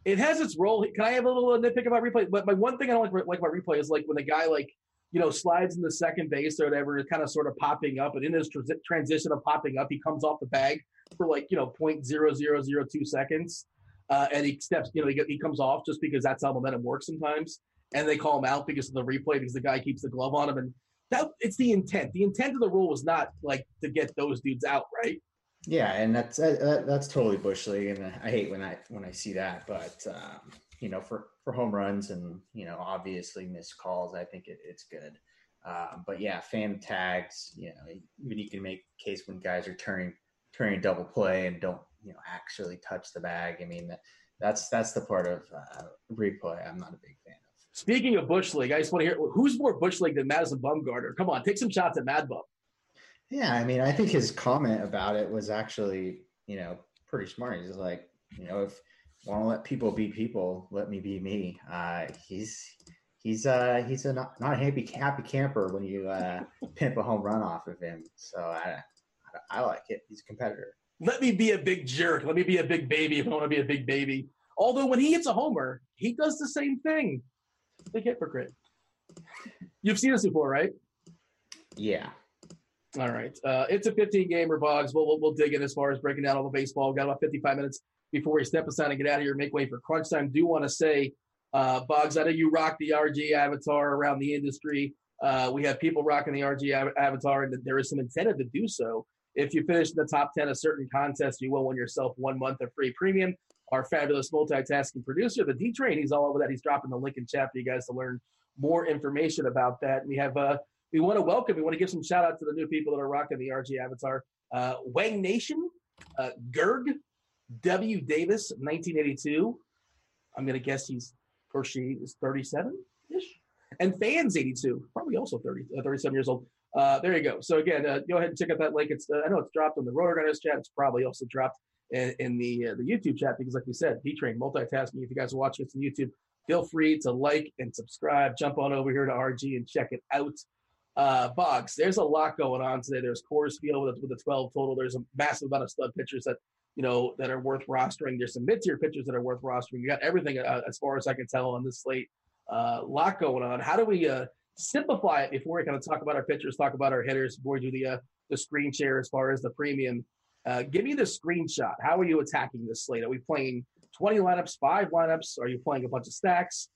It 0.05 0.19
has 0.19 0.41
its 0.41 0.57
role. 0.57 0.87
Can 0.95 1.05
I 1.05 1.13
have 1.13 1.25
a 1.25 1.31
little 1.31 1.59
nitpick 1.59 1.87
about 1.87 2.03
replay? 2.03 2.31
But 2.31 2.47
my 2.47 2.53
one 2.53 2.79
thing 2.79 2.91
I 2.91 2.95
don't 2.95 3.13
like, 3.13 3.27
like 3.27 3.39
about 3.39 3.53
replay 3.53 3.79
is 3.79 3.89
like 3.89 4.05
when 4.07 4.17
the 4.17 4.23
guy 4.23 4.47
like 4.47 4.71
you 5.15 5.21
know, 5.21 5.31
slides 5.31 5.77
in 5.77 5.83
the 5.83 5.93
second 5.93 6.29
base 6.29 6.59
or 6.59 6.65
whatever, 6.65 7.03
kind 7.05 7.23
of 7.23 7.31
sort 7.31 7.47
of 7.47 7.57
popping 7.59 8.01
up. 8.01 8.17
And 8.17 8.25
in 8.25 8.33
his 8.33 8.51
transition 8.85 9.31
of 9.31 9.45
popping 9.45 9.79
up, 9.79 9.87
he 9.89 10.01
comes 10.01 10.25
off 10.25 10.41
the 10.41 10.47
bag 10.47 10.81
for 11.17 11.29
like, 11.29 11.47
you 11.51 11.57
know, 11.57 11.73
0.0002 11.81 13.07
seconds. 13.07 13.67
Uh, 14.11 14.27
and 14.33 14.45
he 14.45 14.59
steps, 14.59 14.91
you 14.93 15.03
know, 15.03 15.09
he, 15.09 15.23
he 15.29 15.39
comes 15.39 15.61
off 15.61 15.83
just 15.87 16.01
because 16.01 16.25
that's 16.25 16.43
how 16.43 16.53
momentum 16.53 16.83
works 16.83 17.07
sometimes. 17.07 17.61
And 17.95 18.09
they 18.09 18.17
call 18.17 18.41
him 18.41 18.45
out 18.45 18.67
because 18.67 18.89
of 18.89 18.95
the 18.95 19.05
replay 19.05 19.35
because 19.35 19.53
the 19.53 19.61
guy 19.61 19.79
keeps 19.79 20.03
the 20.03 20.09
glove 20.09 20.35
on 20.35 20.49
him. 20.49 20.59
And 20.59 20.75
that 21.13 21.31
it's 21.39 21.57
the 21.57 21.71
intent. 21.71 22.13
The 22.13 22.25
intent 22.25 22.55
of 22.55 22.61
the 22.61 22.69
rule 22.69 22.89
was 22.89 23.05
not 23.05 23.29
like 23.45 23.65
to 23.85 23.91
get 23.91 24.11
those 24.17 24.41
dudes 24.41 24.65
out, 24.65 24.87
right? 25.03 25.23
Yeah, 25.67 25.93
and 25.93 26.15
that's 26.15 26.39
uh, 26.39 26.83
that's 26.87 27.09
totally 27.09 27.39
bush 27.39 27.67
league, 27.67 27.97
and 27.97 28.13
I 28.23 28.31
hate 28.31 28.51
when 28.51 28.63
I 28.63 28.77
when 28.89 29.05
I 29.05 29.13
see 29.13 29.33
that. 29.35 29.67
But 29.67 30.07
um, 30.09 30.51
you 30.85 30.91
know, 30.91 31.01
for 31.01 31.29
for 31.43 31.55
home 31.55 31.75
runs 31.75 32.11
and 32.11 32.39
you 32.53 32.67
know, 32.67 32.77
obviously 32.79 33.47
missed 33.47 33.79
calls, 33.79 34.15
I 34.15 34.23
think 34.23 34.49
it, 34.49 34.59
it's 34.63 34.85
good. 34.85 35.19
Um, 35.67 36.05
but 36.07 36.21
yeah, 36.21 36.41
fan 36.41 36.79
tags, 36.79 37.55
you 37.57 37.71
know, 37.71 37.95
even 38.23 38.39
you 38.39 38.51
can 38.51 38.61
make 38.61 38.85
case 39.03 39.23
when 39.27 39.39
guys 39.39 39.67
are 39.67 39.75
turning 39.77 40.13
turning 40.55 40.83
double 40.83 41.05
play 41.05 41.47
and 41.47 41.59
don't 41.59 41.81
you 42.03 42.13
know 42.13 42.19
actually 42.31 42.79
touch 42.87 43.15
the 43.15 43.21
bag. 43.21 43.63
I 43.63 43.65
mean, 43.65 43.97
that's 44.39 44.69
that's 44.69 44.93
the 44.93 45.01
part 45.01 45.27
of 45.27 45.43
uh, 45.57 45.85
replay 46.13 46.69
I'm 46.69 46.77
not 46.77 46.91
a 46.91 46.99
big 47.03 47.17
fan 47.25 47.33
of. 47.33 47.53
Speaking 47.73 48.17
of 48.17 48.29
bush 48.29 48.53
league, 48.53 48.73
I 48.73 48.79
just 48.79 48.93
want 48.93 49.07
to 49.07 49.07
hear 49.07 49.17
who's 49.33 49.59
more 49.59 49.81
bush 49.81 50.03
league 50.03 50.17
than 50.17 50.27
Madison 50.27 50.59
Bumgarner. 50.59 51.17
Come 51.17 51.31
on, 51.31 51.43
take 51.45 51.57
some 51.57 51.71
shots 51.71 51.97
at 51.97 52.05
Mad 52.05 52.29
Bum. 52.29 52.43
Yeah, 53.31 53.55
I 53.55 53.65
mean, 53.65 53.81
I 53.81 53.91
think 53.91 54.11
his 54.11 54.31
comment 54.31 54.85
about 54.85 55.17
it 55.17 55.31
was 55.31 55.49
actually 55.49 56.19
you 56.47 56.57
know 56.57 56.77
pretty 57.09 57.31
smart. 57.31 57.65
He's 57.65 57.75
like, 57.75 58.07
you 58.39 58.45
know, 58.45 58.65
if 58.65 58.79
want 59.27 59.43
to 59.43 59.47
let 59.47 59.65
people 59.65 59.91
be 59.91 60.09
people, 60.09 60.69
let 60.71 60.91
me 60.91 61.01
be 61.01 61.19
me. 61.19 61.59
Uh, 61.71 62.07
he's 62.27 62.65
he's 63.23 63.47
uh 63.47 63.83
he's 63.89 64.05
a 64.05 64.13
not, 64.13 64.39
not 64.41 64.55
a 64.55 64.57
happy 64.57 64.89
happy 64.95 65.23
camper 65.23 65.69
when 65.73 65.83
you 65.83 66.09
uh, 66.09 66.41
pimp 66.75 66.97
a 66.97 67.03
home 67.03 67.23
run 67.23 67.43
off 67.43 67.67
of 67.67 67.81
him. 67.81 68.05
So 68.17 68.41
I, 68.41 68.79
I, 69.51 69.59
I 69.59 69.61
like 69.63 69.85
it. 69.89 70.03
He's 70.09 70.21
a 70.21 70.25
competitor. 70.25 70.75
Let 71.01 71.21
me 71.21 71.33
be 71.33 71.53
a 71.53 71.59
big 71.59 71.87
jerk. 71.87 72.25
Let 72.25 72.37
me 72.37 72.43
be 72.43 72.59
a 72.59 72.65
big 72.65 72.89
baby 72.89 73.19
if 73.19 73.27
I 73.27 73.31
want 73.31 73.43
to 73.43 73.49
be 73.49 73.61
a 73.61 73.65
big 73.65 73.87
baby. 73.87 74.29
Although 74.57 74.87
when 74.87 75.01
he 75.01 75.13
hits 75.13 75.27
a 75.27 75.33
homer, 75.33 75.81
he 75.97 76.13
does 76.13 76.39
the 76.39 76.49
same 76.49 76.79
thing. 76.81 77.23
Big 77.93 78.05
hypocrite. 78.05 78.53
You've 79.83 79.99
seen 79.99 80.13
this 80.13 80.23
before, 80.23 80.49
right? 80.49 80.71
Yeah. 81.77 82.11
All 82.99 83.11
right. 83.11 83.37
Uh, 83.45 83.67
it's 83.69 83.89
a 83.89 83.93
15 83.93 84.29
gamer, 84.29 84.59
Boggs. 84.59 84.95
We'll, 84.95 85.07
we'll, 85.07 85.21
we'll 85.21 85.33
dig 85.33 85.53
in 85.53 85.63
as 85.63 85.75
far 85.75 85.91
as 85.91 85.99
breaking 85.99 86.23
down 86.23 86.37
all 86.37 86.45
the 86.45 86.49
baseball. 86.49 86.91
We've 86.91 86.97
got 86.97 87.07
about 87.07 87.21
55 87.21 87.57
minutes 87.57 87.81
before 88.15 88.35
we 88.35 88.45
step 88.45 88.67
aside 88.69 88.91
and 88.91 88.99
get 88.99 89.09
out 89.09 89.19
of 89.19 89.25
here 89.25 89.35
make 89.35 89.53
way 89.53 89.67
for 89.67 89.81
crunch 89.81 90.09
time. 90.09 90.31
Do 90.33 90.47
want 90.47 90.63
to 90.63 90.69
say, 90.69 91.13
uh, 91.53 91.81
Boggs, 91.89 92.17
I 92.17 92.23
know 92.23 92.31
you 92.31 92.49
rock 92.49 92.77
the 92.79 92.91
RG 92.91 93.33
avatar 93.33 93.95
around 93.95 94.21
the 94.21 94.33
industry. 94.33 94.95
Uh, 95.21 95.51
we 95.53 95.65
have 95.65 95.81
people 95.81 96.05
rocking 96.05 96.33
the 96.33 96.41
RG 96.41 96.93
avatar, 96.97 97.43
and 97.43 97.55
there 97.65 97.79
is 97.79 97.91
some 97.91 97.99
incentive 97.99 98.39
to 98.39 98.45
do 98.45 98.69
so. 98.69 99.05
If 99.35 99.53
you 99.53 99.65
finish 99.65 99.91
in 99.91 99.97
the 99.97 100.07
top 100.07 100.31
10 100.39 100.49
of 100.49 100.57
certain 100.57 100.89
contests, 100.95 101.41
you 101.41 101.51
will 101.51 101.67
win 101.67 101.77
yourself 101.77 102.13
one 102.17 102.39
month 102.39 102.61
of 102.61 102.73
free 102.73 102.95
premium. 102.97 103.35
Our 103.73 103.85
fabulous 103.85 104.31
multitasking 104.31 105.05
producer, 105.05 105.45
the 105.45 105.55
D 105.55 105.73
Train, 105.73 105.99
he's 105.99 106.13
all 106.13 106.27
over 106.27 106.39
that. 106.39 106.51
He's 106.51 106.63
dropping 106.63 106.91
the 106.91 106.97
link 106.97 107.17
in 107.17 107.27
chat 107.27 107.49
for 107.53 107.59
you 107.59 107.65
guys 107.65 107.87
to 107.87 107.93
learn 107.95 108.21
more 108.61 108.87
information 108.87 109.47
about 109.47 109.81
that. 109.81 110.03
And 110.03 110.09
we 110.09 110.17
have, 110.19 110.37
uh, 110.37 110.59
we 110.93 111.01
want 111.01 111.19
to 111.19 111.23
welcome, 111.23 111.57
we 111.57 111.63
want 111.63 111.73
to 111.73 111.81
give 111.81 111.91
some 111.91 112.05
shout 112.05 112.25
out 112.25 112.39
to 112.39 112.45
the 112.45 112.53
new 112.53 112.69
people 112.69 112.95
that 112.95 113.01
are 113.01 113.09
rocking 113.09 113.39
the 113.39 113.49
RG 113.49 113.85
avatar. 113.85 114.23
Uh, 114.53 114.75
Wang 114.85 115.21
Nation, 115.21 115.69
uh, 116.17 116.31
Gerg, 116.53 116.85
W. 117.63 118.01
Davis, 118.01 118.51
1982. 118.59 119.59
I'm 120.37 120.47
going 120.47 120.59
to 120.59 120.65
guess 120.65 120.87
he's 120.87 121.15
or 121.55 121.65
she 121.65 121.97
is 122.03 122.17
37 122.21 122.77
ish. 123.17 123.25
And 123.81 123.99
Fans 123.99 124.37
82, 124.37 124.85
probably 124.93 125.17
also 125.17 125.39
30, 125.39 125.65
uh, 125.79 125.83
37 125.83 126.15
years 126.15 126.29
old. 126.29 126.45
Uh, 126.77 126.99
there 126.99 127.17
you 127.17 127.23
go. 127.23 127.39
So 127.41 127.59
again, 127.59 127.87
uh, 127.87 128.01
go 128.09 128.17
ahead 128.17 128.31
and 128.31 128.39
check 128.39 128.51
out 128.51 128.59
that 128.59 128.75
link. 128.75 128.91
It's 128.91 129.09
uh, 129.09 129.21
I 129.25 129.29
know 129.29 129.39
it's 129.39 129.51
dropped 129.55 129.79
in 129.79 129.85
the 129.85 129.93
RotoGrinders 129.93 130.43
chat. 130.43 130.59
It's 130.59 130.69
probably 130.69 131.05
also 131.05 131.25
dropped 131.31 131.59
in, 131.93 132.15
in 132.19 132.37
the 132.37 132.69
uh, 132.69 132.75
the 132.75 132.83
YouTube 132.83 133.17
chat 133.17 133.37
because, 133.39 133.55
like 133.55 133.67
we 133.67 133.73
said, 133.73 134.01
D 134.05 134.17
Train 134.17 134.39
multitasking. 134.39 135.03
If 135.03 135.11
you 135.11 135.17
guys 135.17 135.33
are 135.33 135.37
watching 135.37 135.65
this 135.65 135.77
on 135.77 135.83
YouTube, 135.83 136.11
feel 136.49 136.65
free 136.65 136.99
to 137.01 137.13
like 137.13 137.53
and 137.61 137.75
subscribe. 137.75 138.33
Jump 138.37 138.59
on 138.59 138.73
over 138.73 138.91
here 138.91 139.07
to 139.07 139.13
RG 139.13 139.57
and 139.57 139.69
check 139.69 139.89
it 139.93 140.03
out. 140.13 140.35
Uh, 140.97 141.29
Boggs, 141.29 141.75
there's 141.77 141.97
a 141.97 142.05
lot 142.05 142.37
going 142.37 142.63
on 142.63 142.81
today. 142.81 143.01
There's 143.01 143.23
Coors 143.31 143.55
Field 143.61 143.85
with, 143.85 143.99
with 144.01 144.11
the 144.11 144.23
12 144.23 144.53
total. 144.53 144.77
There's 144.77 144.95
a 144.97 145.05
massive 145.17 145.47
amount 145.47 145.65
of 145.65 145.71
stud 145.71 145.91
pitchers 145.97 146.25
that 146.25 146.37
you 146.77 146.83
know, 146.83 147.15
that 147.19 147.31
are 147.31 147.41
worth 147.41 147.67
rostering. 147.67 148.19
There's 148.19 148.35
some 148.35 148.45
mid-tier 148.45 148.79
pitchers 148.79 149.07
that 149.07 149.15
are 149.15 149.23
worth 149.23 149.43
rostering. 149.43 149.81
You 149.81 149.87
got 149.87 150.03
everything 150.03 150.39
uh, 150.39 150.63
as 150.69 150.79
far 150.79 150.97
as 150.97 151.07
I 151.07 151.15
can 151.15 151.27
tell 151.27 151.51
on 151.51 151.65
this 151.65 151.83
slate. 151.83 152.09
Uh, 152.51 152.81
lot 152.85 153.21
going 153.21 153.43
on. 153.43 153.61
How 153.61 153.77
do 153.77 153.85
we 153.85 154.09
uh, 154.09 154.27
simplify 154.57 155.23
it 155.23 155.31
before 155.31 155.59
we 155.59 155.65
kind 155.65 155.77
of 155.77 155.85
talk 155.85 156.03
about 156.03 156.17
our 156.17 156.25
pitchers, 156.25 156.57
talk 156.57 156.75
about 156.75 156.93
our 156.93 157.03
hitters, 157.03 157.37
before 157.37 157.55
we 157.55 157.61
do 157.61 157.71
the 157.71 157.87
uh, 157.87 157.99
the 158.31 158.37
screen 158.37 158.73
share 158.73 158.99
as 158.99 159.09
far 159.09 159.31
as 159.31 159.41
the 159.41 159.51
premium? 159.51 160.05
Uh, 160.47 160.63
give 160.63 160.85
me 160.85 160.95
the 160.95 161.05
screenshot. 161.05 161.75
How 161.81 161.99
are 161.99 162.05
you 162.05 162.21
attacking 162.21 162.67
this 162.67 162.85
slate? 162.85 163.03
Are 163.03 163.09
we 163.09 163.19
playing 163.19 163.65
20 163.97 164.19
lineups, 164.19 164.59
five 164.59 164.91
lineups? 164.91 165.39
Are 165.41 165.49
you 165.49 165.59
playing 165.59 165.87
a 165.87 165.89
bunch 165.89 166.07
of 166.07 166.13
stacks? 166.13 166.69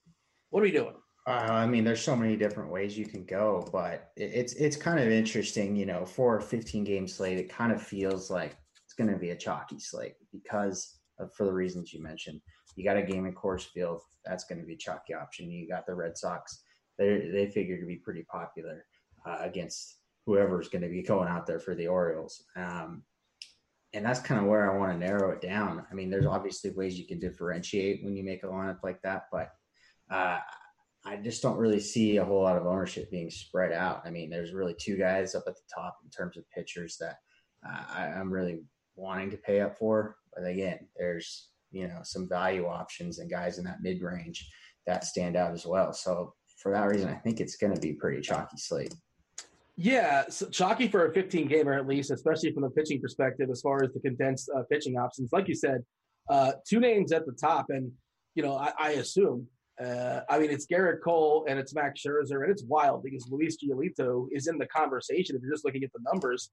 What 0.49 0.61
are 0.61 0.63
we 0.63 0.71
doing? 0.71 0.95
Uh, 1.27 1.31
I 1.31 1.67
mean, 1.67 1.83
there's 1.83 2.01
so 2.01 2.15
many 2.15 2.35
different 2.35 2.71
ways 2.71 2.97
you 2.97 3.05
can 3.05 3.25
go, 3.25 3.67
but 3.71 4.11
it's 4.15 4.53
it's 4.53 4.75
kind 4.75 4.99
of 4.99 5.09
interesting, 5.09 5.75
you 5.75 5.85
know, 5.85 6.05
for 6.05 6.37
a 6.37 6.41
15 6.41 6.83
game 6.83 7.07
slate, 7.07 7.37
it 7.37 7.49
kind 7.49 7.71
of 7.71 7.81
feels 7.81 8.31
like 8.31 8.55
going 8.99 9.09
to 9.09 9.17
be 9.17 9.31
a 9.31 9.35
chalky 9.35 9.79
slate 9.79 10.15
because 10.31 10.99
of, 11.19 11.33
for 11.33 11.45
the 11.45 11.53
reasons 11.53 11.93
you 11.93 12.03
mentioned. 12.03 12.41
You 12.75 12.83
got 12.83 12.97
a 12.97 13.01
game 13.01 13.25
in 13.25 13.33
Coors 13.33 13.63
Field, 13.63 14.01
that's 14.25 14.43
going 14.43 14.59
to 14.59 14.67
be 14.67 14.73
a 14.73 14.77
chalky 14.77 15.13
option. 15.13 15.49
You 15.49 15.67
got 15.67 15.85
the 15.87 15.95
Red 15.95 16.17
Sox, 16.17 16.61
they 16.97 17.29
they 17.33 17.47
figure 17.47 17.79
to 17.79 17.85
be 17.85 17.95
pretty 17.95 18.23
popular 18.23 18.85
uh, 19.25 19.37
against 19.39 19.99
whoever's 20.25 20.69
going 20.69 20.81
to 20.83 20.89
be 20.89 21.01
going 21.01 21.29
out 21.29 21.47
there 21.47 21.59
for 21.59 21.73
the 21.73 21.87
Orioles. 21.87 22.43
Um, 22.55 23.03
and 23.93 24.05
that's 24.05 24.19
kind 24.19 24.39
of 24.39 24.47
where 24.47 24.71
I 24.71 24.77
want 24.77 24.91
to 24.91 24.99
narrow 24.99 25.31
it 25.31 25.41
down. 25.41 25.85
I 25.89 25.95
mean, 25.95 26.11
there's 26.11 26.27
obviously 26.27 26.71
ways 26.71 26.99
you 26.99 27.07
can 27.07 27.19
differentiate 27.19 28.03
when 28.03 28.15
you 28.15 28.23
make 28.23 28.43
a 28.43 28.47
lineup 28.47 28.83
like 28.83 29.01
that, 29.01 29.23
but 29.31 29.49
uh, 30.11 30.39
I 31.05 31.15
just 31.17 31.41
don't 31.41 31.57
really 31.57 31.79
see 31.79 32.17
a 32.17 32.25
whole 32.25 32.43
lot 32.43 32.57
of 32.57 32.67
ownership 32.67 33.09
being 33.09 33.31
spread 33.31 33.71
out. 33.71 34.03
I 34.05 34.11
mean, 34.11 34.29
there's 34.29 34.53
really 34.53 34.75
two 34.79 34.97
guys 34.97 35.33
up 35.33 35.45
at 35.47 35.55
the 35.55 35.61
top 35.73 35.97
in 36.03 36.09
terms 36.11 36.37
of 36.37 36.49
pitchers 36.51 36.97
that 36.99 37.17
uh, 37.67 37.83
I, 37.95 38.03
I'm 38.07 38.31
really 38.31 38.59
wanting 38.99 39.31
to 39.31 39.37
pay 39.37 39.61
up 39.61 39.77
for. 39.77 40.15
But 40.35 40.45
again, 40.45 40.79
there's 40.97 41.49
you 41.71 41.87
know 41.87 41.99
some 42.03 42.27
value 42.27 42.65
options 42.65 43.19
and 43.19 43.29
guys 43.29 43.57
in 43.57 43.65
that 43.65 43.81
mid 43.81 44.01
range 44.01 44.49
that 44.85 45.03
stand 45.03 45.35
out 45.35 45.53
as 45.53 45.65
well. 45.65 45.93
So 45.93 46.33
for 46.61 46.71
that 46.73 46.87
reason, 46.87 47.09
I 47.09 47.15
think 47.15 47.39
it's 47.39 47.55
going 47.55 47.73
to 47.73 47.79
be 47.79 47.93
pretty 47.93 48.21
chalky 48.21 48.57
slate. 48.57 48.93
Yeah, 49.81 50.25
so 50.27 50.47
chalky 50.49 50.89
for 50.89 51.05
a 51.05 51.13
15 51.13 51.47
gamer 51.47 51.71
at 51.71 51.87
least, 51.87 52.11
especially 52.11 52.51
from 52.51 52.63
the 52.63 52.69
pitching 52.69 52.99
perspective, 52.99 53.49
as 53.49 53.61
far 53.61 53.81
as 53.81 53.93
the 53.93 54.01
condensed 54.01 54.49
uh, 54.53 54.63
pitching 54.69 54.97
options. 54.97 55.29
Like 55.31 55.47
you 55.47 55.55
said, 55.55 55.85
uh, 56.29 56.51
two 56.67 56.81
names 56.81 57.13
at 57.13 57.25
the 57.25 57.31
top, 57.31 57.67
and 57.69 57.89
you 58.35 58.43
know, 58.43 58.55
I, 58.55 58.73
I 58.77 58.89
assume. 58.91 59.47
Uh, 59.81 60.19
I 60.29 60.37
mean, 60.37 60.51
it's 60.51 60.67
Gerrit 60.67 61.01
Cole 61.01 61.45
and 61.47 61.57
it's 61.57 61.73
Max 61.73 62.01
Scherzer, 62.01 62.43
and 62.43 62.51
it's 62.51 62.65
wild 62.65 63.03
because 63.03 63.25
Lucas 63.31 63.55
Giolito 63.63 64.27
is 64.33 64.47
in 64.47 64.57
the 64.57 64.67
conversation. 64.67 65.37
If 65.37 65.41
you're 65.41 65.53
just 65.53 65.63
looking 65.63 65.85
at 65.85 65.93
the 65.93 66.01
numbers, 66.11 66.51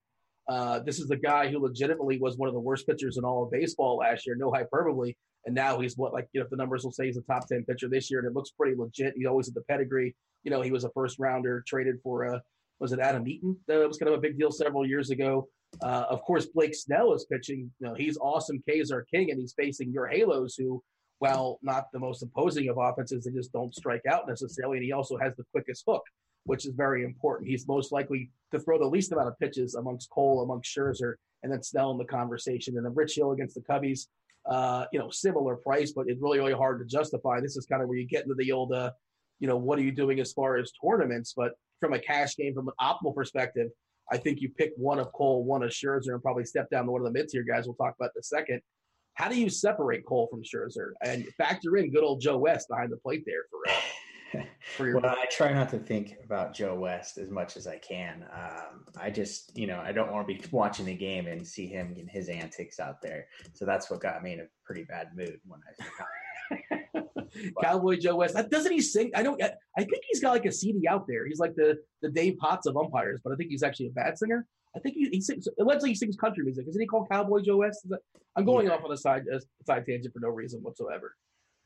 uh, 0.49 0.81
this 0.81 0.99
is 0.99 1.09
the 1.09 1.17
guy 1.17 1.49
who 1.49 1.59
legitimately 1.59 2.19
was 2.19 2.37
one 2.37 2.49
of 2.49 2.55
the 2.55 2.61
worst 2.61 2.87
pitchers 2.87 3.17
in 3.17 3.25
all 3.25 3.45
of 3.45 3.51
baseball 3.51 3.97
last 3.97 4.27
year, 4.27 4.37
no 4.37 4.53
hyperbole. 4.53 5.15
And 5.45 5.55
now 5.55 5.79
he's 5.79 5.97
what, 5.97 6.13
like, 6.13 6.29
you 6.33 6.41
know, 6.41 6.47
the 6.51 6.57
numbers 6.57 6.85
will 6.85 6.93
say 6.93 7.07
he's 7.07 7.17
a 7.17 7.23
top 7.23 7.47
10 7.49 7.65
pitcher 7.65 7.89
this 7.89 8.11
year, 8.11 8.21
and 8.21 8.29
it 8.29 8.35
looks 8.35 8.51
pretty 8.51 8.77
legit. 8.77 9.15
He's 9.17 9.27
always 9.27 9.49
at 9.49 9.55
the 9.55 9.63
pedigree. 9.63 10.15
You 10.43 10.51
know, 10.51 10.61
he 10.61 10.73
was 10.73 10.85
a 10.85 10.91
first 10.91 11.19
rounder 11.19 11.65
traded 11.67 11.97
for 12.03 12.25
a 12.25 12.43
was 12.79 12.93
it 12.93 13.01
Adam 13.01 13.27
Eaton? 13.27 13.57
That 13.69 13.87
was 13.87 13.97
kind 13.97 14.13
of 14.13 14.19
a 14.19 14.21
big 14.21 14.39
deal 14.39 14.51
several 14.51 14.87
years 14.87 15.11
ago. 15.11 15.49
Uh, 15.83 16.05
of 16.09 16.23
course, 16.23 16.47
Blake 16.47 16.75
Snell 16.75 17.15
is 17.15 17.25
pitching. 17.25 17.71
You 17.81 17.89
know, 17.89 17.95
he's 17.95 18.19
awesome. 18.19 18.63
K's 18.69 18.91
our 18.91 19.03
king, 19.03 19.31
and 19.31 19.41
he's 19.41 19.55
facing 19.55 19.93
your 19.93 20.07
Halos, 20.07 20.57
who, 20.57 20.83
while 21.19 21.59
not 21.63 21.87
the 21.93 21.99
most 21.99 22.23
imposing 22.23 22.69
of 22.69 22.77
offenses, 22.79 23.25
they 23.25 23.31
just 23.33 23.53
don't 23.53 23.75
strike 23.75 24.03
out 24.11 24.29
necessarily. 24.29 24.79
And 24.79 24.85
he 24.85 24.93
also 24.93 25.17
has 25.17 25.35
the 25.37 25.45
quickest 25.53 25.85
hook, 25.87 26.03
which 26.47 26.67
is 26.67 26.73
very 26.75 27.05
important. 27.05 27.49
He's 27.49 27.69
most 27.69 27.93
likely 27.93 28.31
to 28.53 28.59
throw 28.59 28.79
the 28.79 28.87
least 28.87 29.13
amount 29.13 29.29
of 29.29 29.39
pitches 29.39 29.75
amongst 29.75 30.11
Cole, 30.11 30.43
amongst 30.43 30.75
Scherzer, 30.75 31.15
and 31.43 31.53
then 31.53 31.63
Snell 31.63 31.91
in 31.91 31.99
the 31.99 32.05
conversation. 32.05 32.77
And 32.77 32.87
then 32.87 32.95
Rich 32.95 33.17
Hill 33.17 33.33
against 33.33 33.55
the 33.55 33.63
Cubbies, 33.63 34.07
uh, 34.49 34.87
you 34.93 34.99
know, 34.99 35.11
similar 35.11 35.57
price, 35.57 35.93
but 35.93 36.07
it's 36.09 36.21
really, 36.21 36.39
really 36.39 36.53
hard 36.53 36.79
to 36.81 36.87
justify. 36.87 37.41
This 37.41 37.57
is 37.57 37.67
kind 37.67 37.83
of 37.83 37.89
where 37.89 37.99
you 37.99 38.07
get 38.07 38.23
into 38.23 38.35
the 38.37 38.53
old, 38.53 38.73
uh, 38.73 38.93
you 39.41 39.49
know, 39.49 39.57
what 39.57 39.79
are 39.79 39.83
you 39.83 39.93
doing 39.93 40.21
as 40.21 40.33
far 40.33 40.57
as 40.57 40.73
tournaments? 40.83 41.35
But 41.37 41.53
from 41.81 41.93
a 41.93 41.99
cash 41.99 42.37
game, 42.37 42.55
from 42.55 42.69
an 42.69 42.75
optimal 42.81 43.15
perspective, 43.15 43.69
I 44.11 44.17
think 44.17 44.41
you 44.41 44.49
pick 44.51 44.73
one 44.77 45.01
of 45.01 45.13
Cole, 45.13 45.45
one 45.45 45.63
of 45.63 45.71
Scherzer, 45.71 46.13
and 46.13 46.23
probably 46.23 46.45
step 46.45 46.71
down 46.71 46.87
to 46.87 46.93
one 46.93 47.01
of 47.01 47.07
the 47.07 47.13
mid 47.13 47.29
tier 47.29 47.43
guys. 47.43 47.67
We'll 47.67 47.75
talk 47.75 47.97
about 47.99 48.13
in 48.15 48.21
a 48.21 48.23
second. 48.23 48.61
How 49.15 49.29
do 49.29 49.41
you 49.41 49.49
separate 49.49 50.05
Cole 50.05 50.29
from 50.31 50.43
Scherzer 50.43 50.91
and 51.03 51.27
factor 51.39 51.77
in 51.79 51.91
good 51.91 52.05
old 52.05 52.21
Joe 52.21 52.37
West 52.37 52.69
behind 52.69 52.93
the 52.93 52.99
plate 52.99 53.25
there 53.27 53.47
for? 53.51 53.73
Your 53.73 53.96
well, 54.79 55.07
I 55.07 55.27
try 55.31 55.53
not 55.53 55.69
to 55.71 55.79
think 55.79 56.17
about 56.25 56.55
Joe 56.55 56.75
West 56.75 57.19
as 57.19 57.31
much 57.31 57.57
as 57.57 57.67
I 57.67 57.79
can. 57.79 58.25
Um, 58.33 58.85
I 58.99 59.11
just, 59.11 59.57
you 59.57 59.67
know, 59.67 59.81
I 59.81 59.93
don't 59.93 60.13
want 60.13 60.27
to 60.27 60.35
be 60.35 60.41
watching 60.51 60.87
the 60.87 60.95
game 60.95 61.27
and 61.27 61.47
see 61.47 61.67
him 61.67 61.95
and 61.99 62.09
his 62.09 62.29
antics 62.29 62.81
out 62.81 63.03
there. 63.03 63.27
So 63.53 63.65
that's 63.65 63.91
what 63.91 64.01
got 64.01 64.23
me 64.23 64.35
in 64.35 64.41
a 64.41 64.47
pretty 64.65 64.85
bad 64.85 65.11
mood 65.17 65.41
when 65.47 65.61
I 65.69 66.05
Cowboy 67.63 67.97
Joe 67.97 68.17
West. 68.17 68.37
Doesn't 68.51 68.73
he 68.73 68.81
sing? 68.81 69.11
I 69.15 69.23
don't. 69.23 69.41
I 69.43 69.85
think 69.85 70.03
he's 70.09 70.21
got 70.21 70.31
like 70.31 70.47
a 70.47 70.53
CD 70.53 70.87
out 70.89 71.07
there. 71.07 71.27
He's 71.27 71.39
like 71.39 71.55
the 71.55 71.79
the 72.03 72.11
Dave 72.11 72.39
Potts 72.39 72.67
of 72.67 72.77
umpires, 72.77 73.21
but 73.23 73.33
I 73.33 73.37
think 73.37 73.51
he's 73.51 73.63
actually 73.63 73.89
a 73.89 73.91
bad 73.91 74.19
singer. 74.19 74.47
I 74.77 74.79
think 74.79 74.95
he, 74.95 75.09
he 75.11 75.21
sings. 75.21 75.49
Allegedly, 75.59 75.91
he 75.91 75.95
sings 75.95 76.17
country 76.17 76.45
music. 76.45 76.67
Isn't 76.69 76.81
he 76.81 76.87
called 76.87 77.09
Cowboy 77.11 77.41
Joe 77.41 77.59
West? 77.59 77.89
That, 77.89 78.01
I'm 78.37 78.45
going 78.45 78.67
yeah. 78.67 78.75
off 78.75 78.85
on 78.85 78.93
a 78.93 78.97
side 78.97 79.25
a 79.33 79.41
side 79.65 79.85
tangent 79.87 80.13
for 80.13 80.21
no 80.21 80.29
reason 80.29 80.61
whatsoever. 80.61 81.15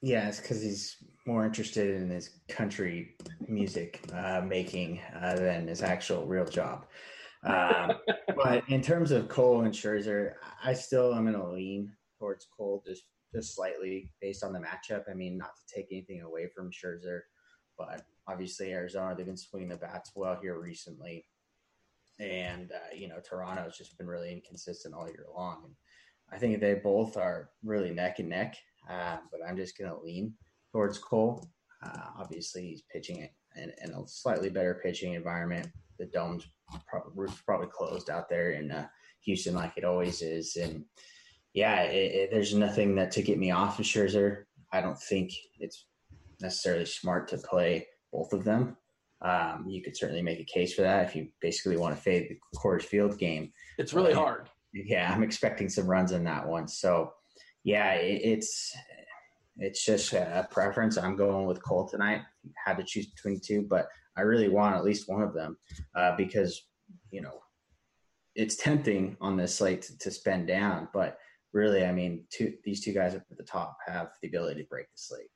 Yeah, 0.02 0.28
it's 0.28 0.40
because 0.40 0.62
he's 0.62 0.96
more 1.26 1.44
interested 1.44 2.00
in 2.00 2.08
his 2.08 2.30
country 2.48 3.16
music 3.46 4.00
uh, 4.14 4.40
making 4.40 5.00
uh, 5.20 5.36
than 5.36 5.68
his 5.68 5.82
actual 5.82 6.26
real 6.26 6.46
job. 6.46 6.86
Um, 7.44 7.92
but 8.36 8.68
in 8.68 8.80
terms 8.80 9.10
of 9.10 9.28
Cole 9.28 9.62
and 9.62 9.74
Scherzer, 9.74 10.34
I 10.64 10.72
still 10.72 11.14
am 11.14 11.24
going 11.24 11.38
to 11.38 11.50
lean 11.50 11.92
towards 12.18 12.46
Cole 12.56 12.82
just 12.86 13.04
just 13.34 13.54
slightly 13.54 14.10
based 14.20 14.42
on 14.42 14.52
the 14.52 14.58
matchup. 14.58 15.04
I 15.08 15.14
mean, 15.14 15.38
not 15.38 15.52
to 15.56 15.74
take 15.74 15.86
anything 15.92 16.22
away 16.22 16.48
from 16.54 16.70
Scherzer, 16.70 17.20
but 17.78 18.02
obviously 18.26 18.72
Arizona 18.72 19.14
they've 19.14 19.26
been 19.26 19.36
swinging 19.36 19.68
the 19.68 19.76
bats 19.76 20.12
well 20.16 20.38
here 20.40 20.58
recently, 20.58 21.26
and 22.18 22.72
uh, 22.72 22.94
you 22.94 23.08
know 23.08 23.20
Toronto 23.22 23.64
has 23.64 23.76
just 23.76 23.96
been 23.98 24.08
really 24.08 24.32
inconsistent 24.32 24.94
all 24.94 25.06
year 25.06 25.26
long. 25.34 25.62
And 25.64 25.74
I 26.32 26.38
think 26.38 26.60
they 26.60 26.74
both 26.74 27.16
are 27.16 27.50
really 27.62 27.90
neck 27.90 28.18
and 28.18 28.28
neck, 28.28 28.56
uh, 28.90 29.18
but 29.30 29.40
I'm 29.46 29.56
just 29.56 29.78
going 29.78 29.90
to 29.90 30.00
lean 30.00 30.34
towards 30.72 30.98
Cole. 30.98 31.48
Uh, 31.82 32.06
obviously, 32.18 32.68
he's 32.68 32.82
pitching 32.92 33.28
in, 33.56 33.72
in, 33.82 33.90
a 33.92 34.06
slightly 34.06 34.50
better 34.50 34.80
pitching 34.82 35.14
environment. 35.14 35.68
The 35.98 36.06
dome's 36.06 36.46
probably, 36.88 37.28
probably 37.46 37.68
closed 37.68 38.10
out 38.10 38.28
there 38.28 38.52
in 38.52 38.70
uh, 38.70 38.86
Houston, 39.24 39.54
like 39.54 39.72
it 39.76 39.84
always 39.84 40.22
is, 40.22 40.56
and 40.56 40.84
yeah, 41.52 41.82
it, 41.82 42.14
it, 42.14 42.30
there's 42.30 42.54
nothing 42.54 42.94
that 42.96 43.10
to 43.12 43.22
get 43.22 43.38
me 43.38 43.50
off 43.50 43.78
of 43.78 43.84
Scherzer. 43.84 44.44
I 44.72 44.80
don't 44.80 45.00
think 45.00 45.32
it's 45.58 45.86
necessarily 46.40 46.86
smart 46.86 47.28
to 47.28 47.38
play 47.38 47.86
both 48.12 48.32
of 48.32 48.44
them. 48.44 48.76
Um, 49.22 49.66
you 49.68 49.82
could 49.82 49.96
certainly 49.96 50.22
make 50.22 50.40
a 50.40 50.44
case 50.44 50.74
for 50.74 50.82
that 50.82 51.06
if 51.06 51.14
you 51.14 51.28
basically 51.40 51.76
want 51.76 51.94
to 51.94 52.00
fade 52.00 52.28
the 52.28 52.38
Coors 52.58 52.82
Field 52.82 53.18
game. 53.18 53.52
It's 53.78 53.92
really 53.92 54.12
uh, 54.12 54.16
hard. 54.16 54.48
Yeah, 54.72 55.12
I'm 55.12 55.22
expecting 55.22 55.68
some 55.68 55.86
runs 55.86 56.12
in 56.12 56.24
that 56.24 56.46
one. 56.46 56.68
So, 56.68 57.12
yeah, 57.64 57.92
it, 57.94 58.20
it's 58.24 58.74
it's 59.58 59.84
just 59.84 60.12
a 60.12 60.48
preference. 60.50 60.96
I'm 60.96 61.16
going 61.16 61.46
with 61.46 61.62
Cole 61.62 61.88
tonight. 61.88 62.22
Had 62.64 62.78
to 62.78 62.84
choose 62.84 63.06
between 63.06 63.40
two, 63.40 63.66
but 63.68 63.88
I 64.16 64.22
really 64.22 64.48
want 64.48 64.76
at 64.76 64.84
least 64.84 65.08
one 65.08 65.22
of 65.22 65.34
them 65.34 65.56
uh, 65.94 66.16
because 66.16 66.62
you 67.10 67.20
know 67.20 67.40
it's 68.34 68.56
tempting 68.56 69.16
on 69.20 69.36
this 69.36 69.56
slate 69.56 69.82
to, 69.82 69.98
to 69.98 70.10
spend 70.10 70.46
down, 70.46 70.88
but 70.92 71.18
really, 71.52 71.84
I 71.84 71.92
mean, 71.92 72.24
two, 72.30 72.54
these 72.64 72.82
two 72.82 72.92
guys 72.92 73.14
up 73.14 73.22
at 73.30 73.36
the 73.36 73.44
top 73.44 73.76
have 73.86 74.10
the 74.22 74.28
ability 74.28 74.62
to 74.62 74.68
break 74.68 74.86
the 74.86 74.96
slate. 74.96 75.28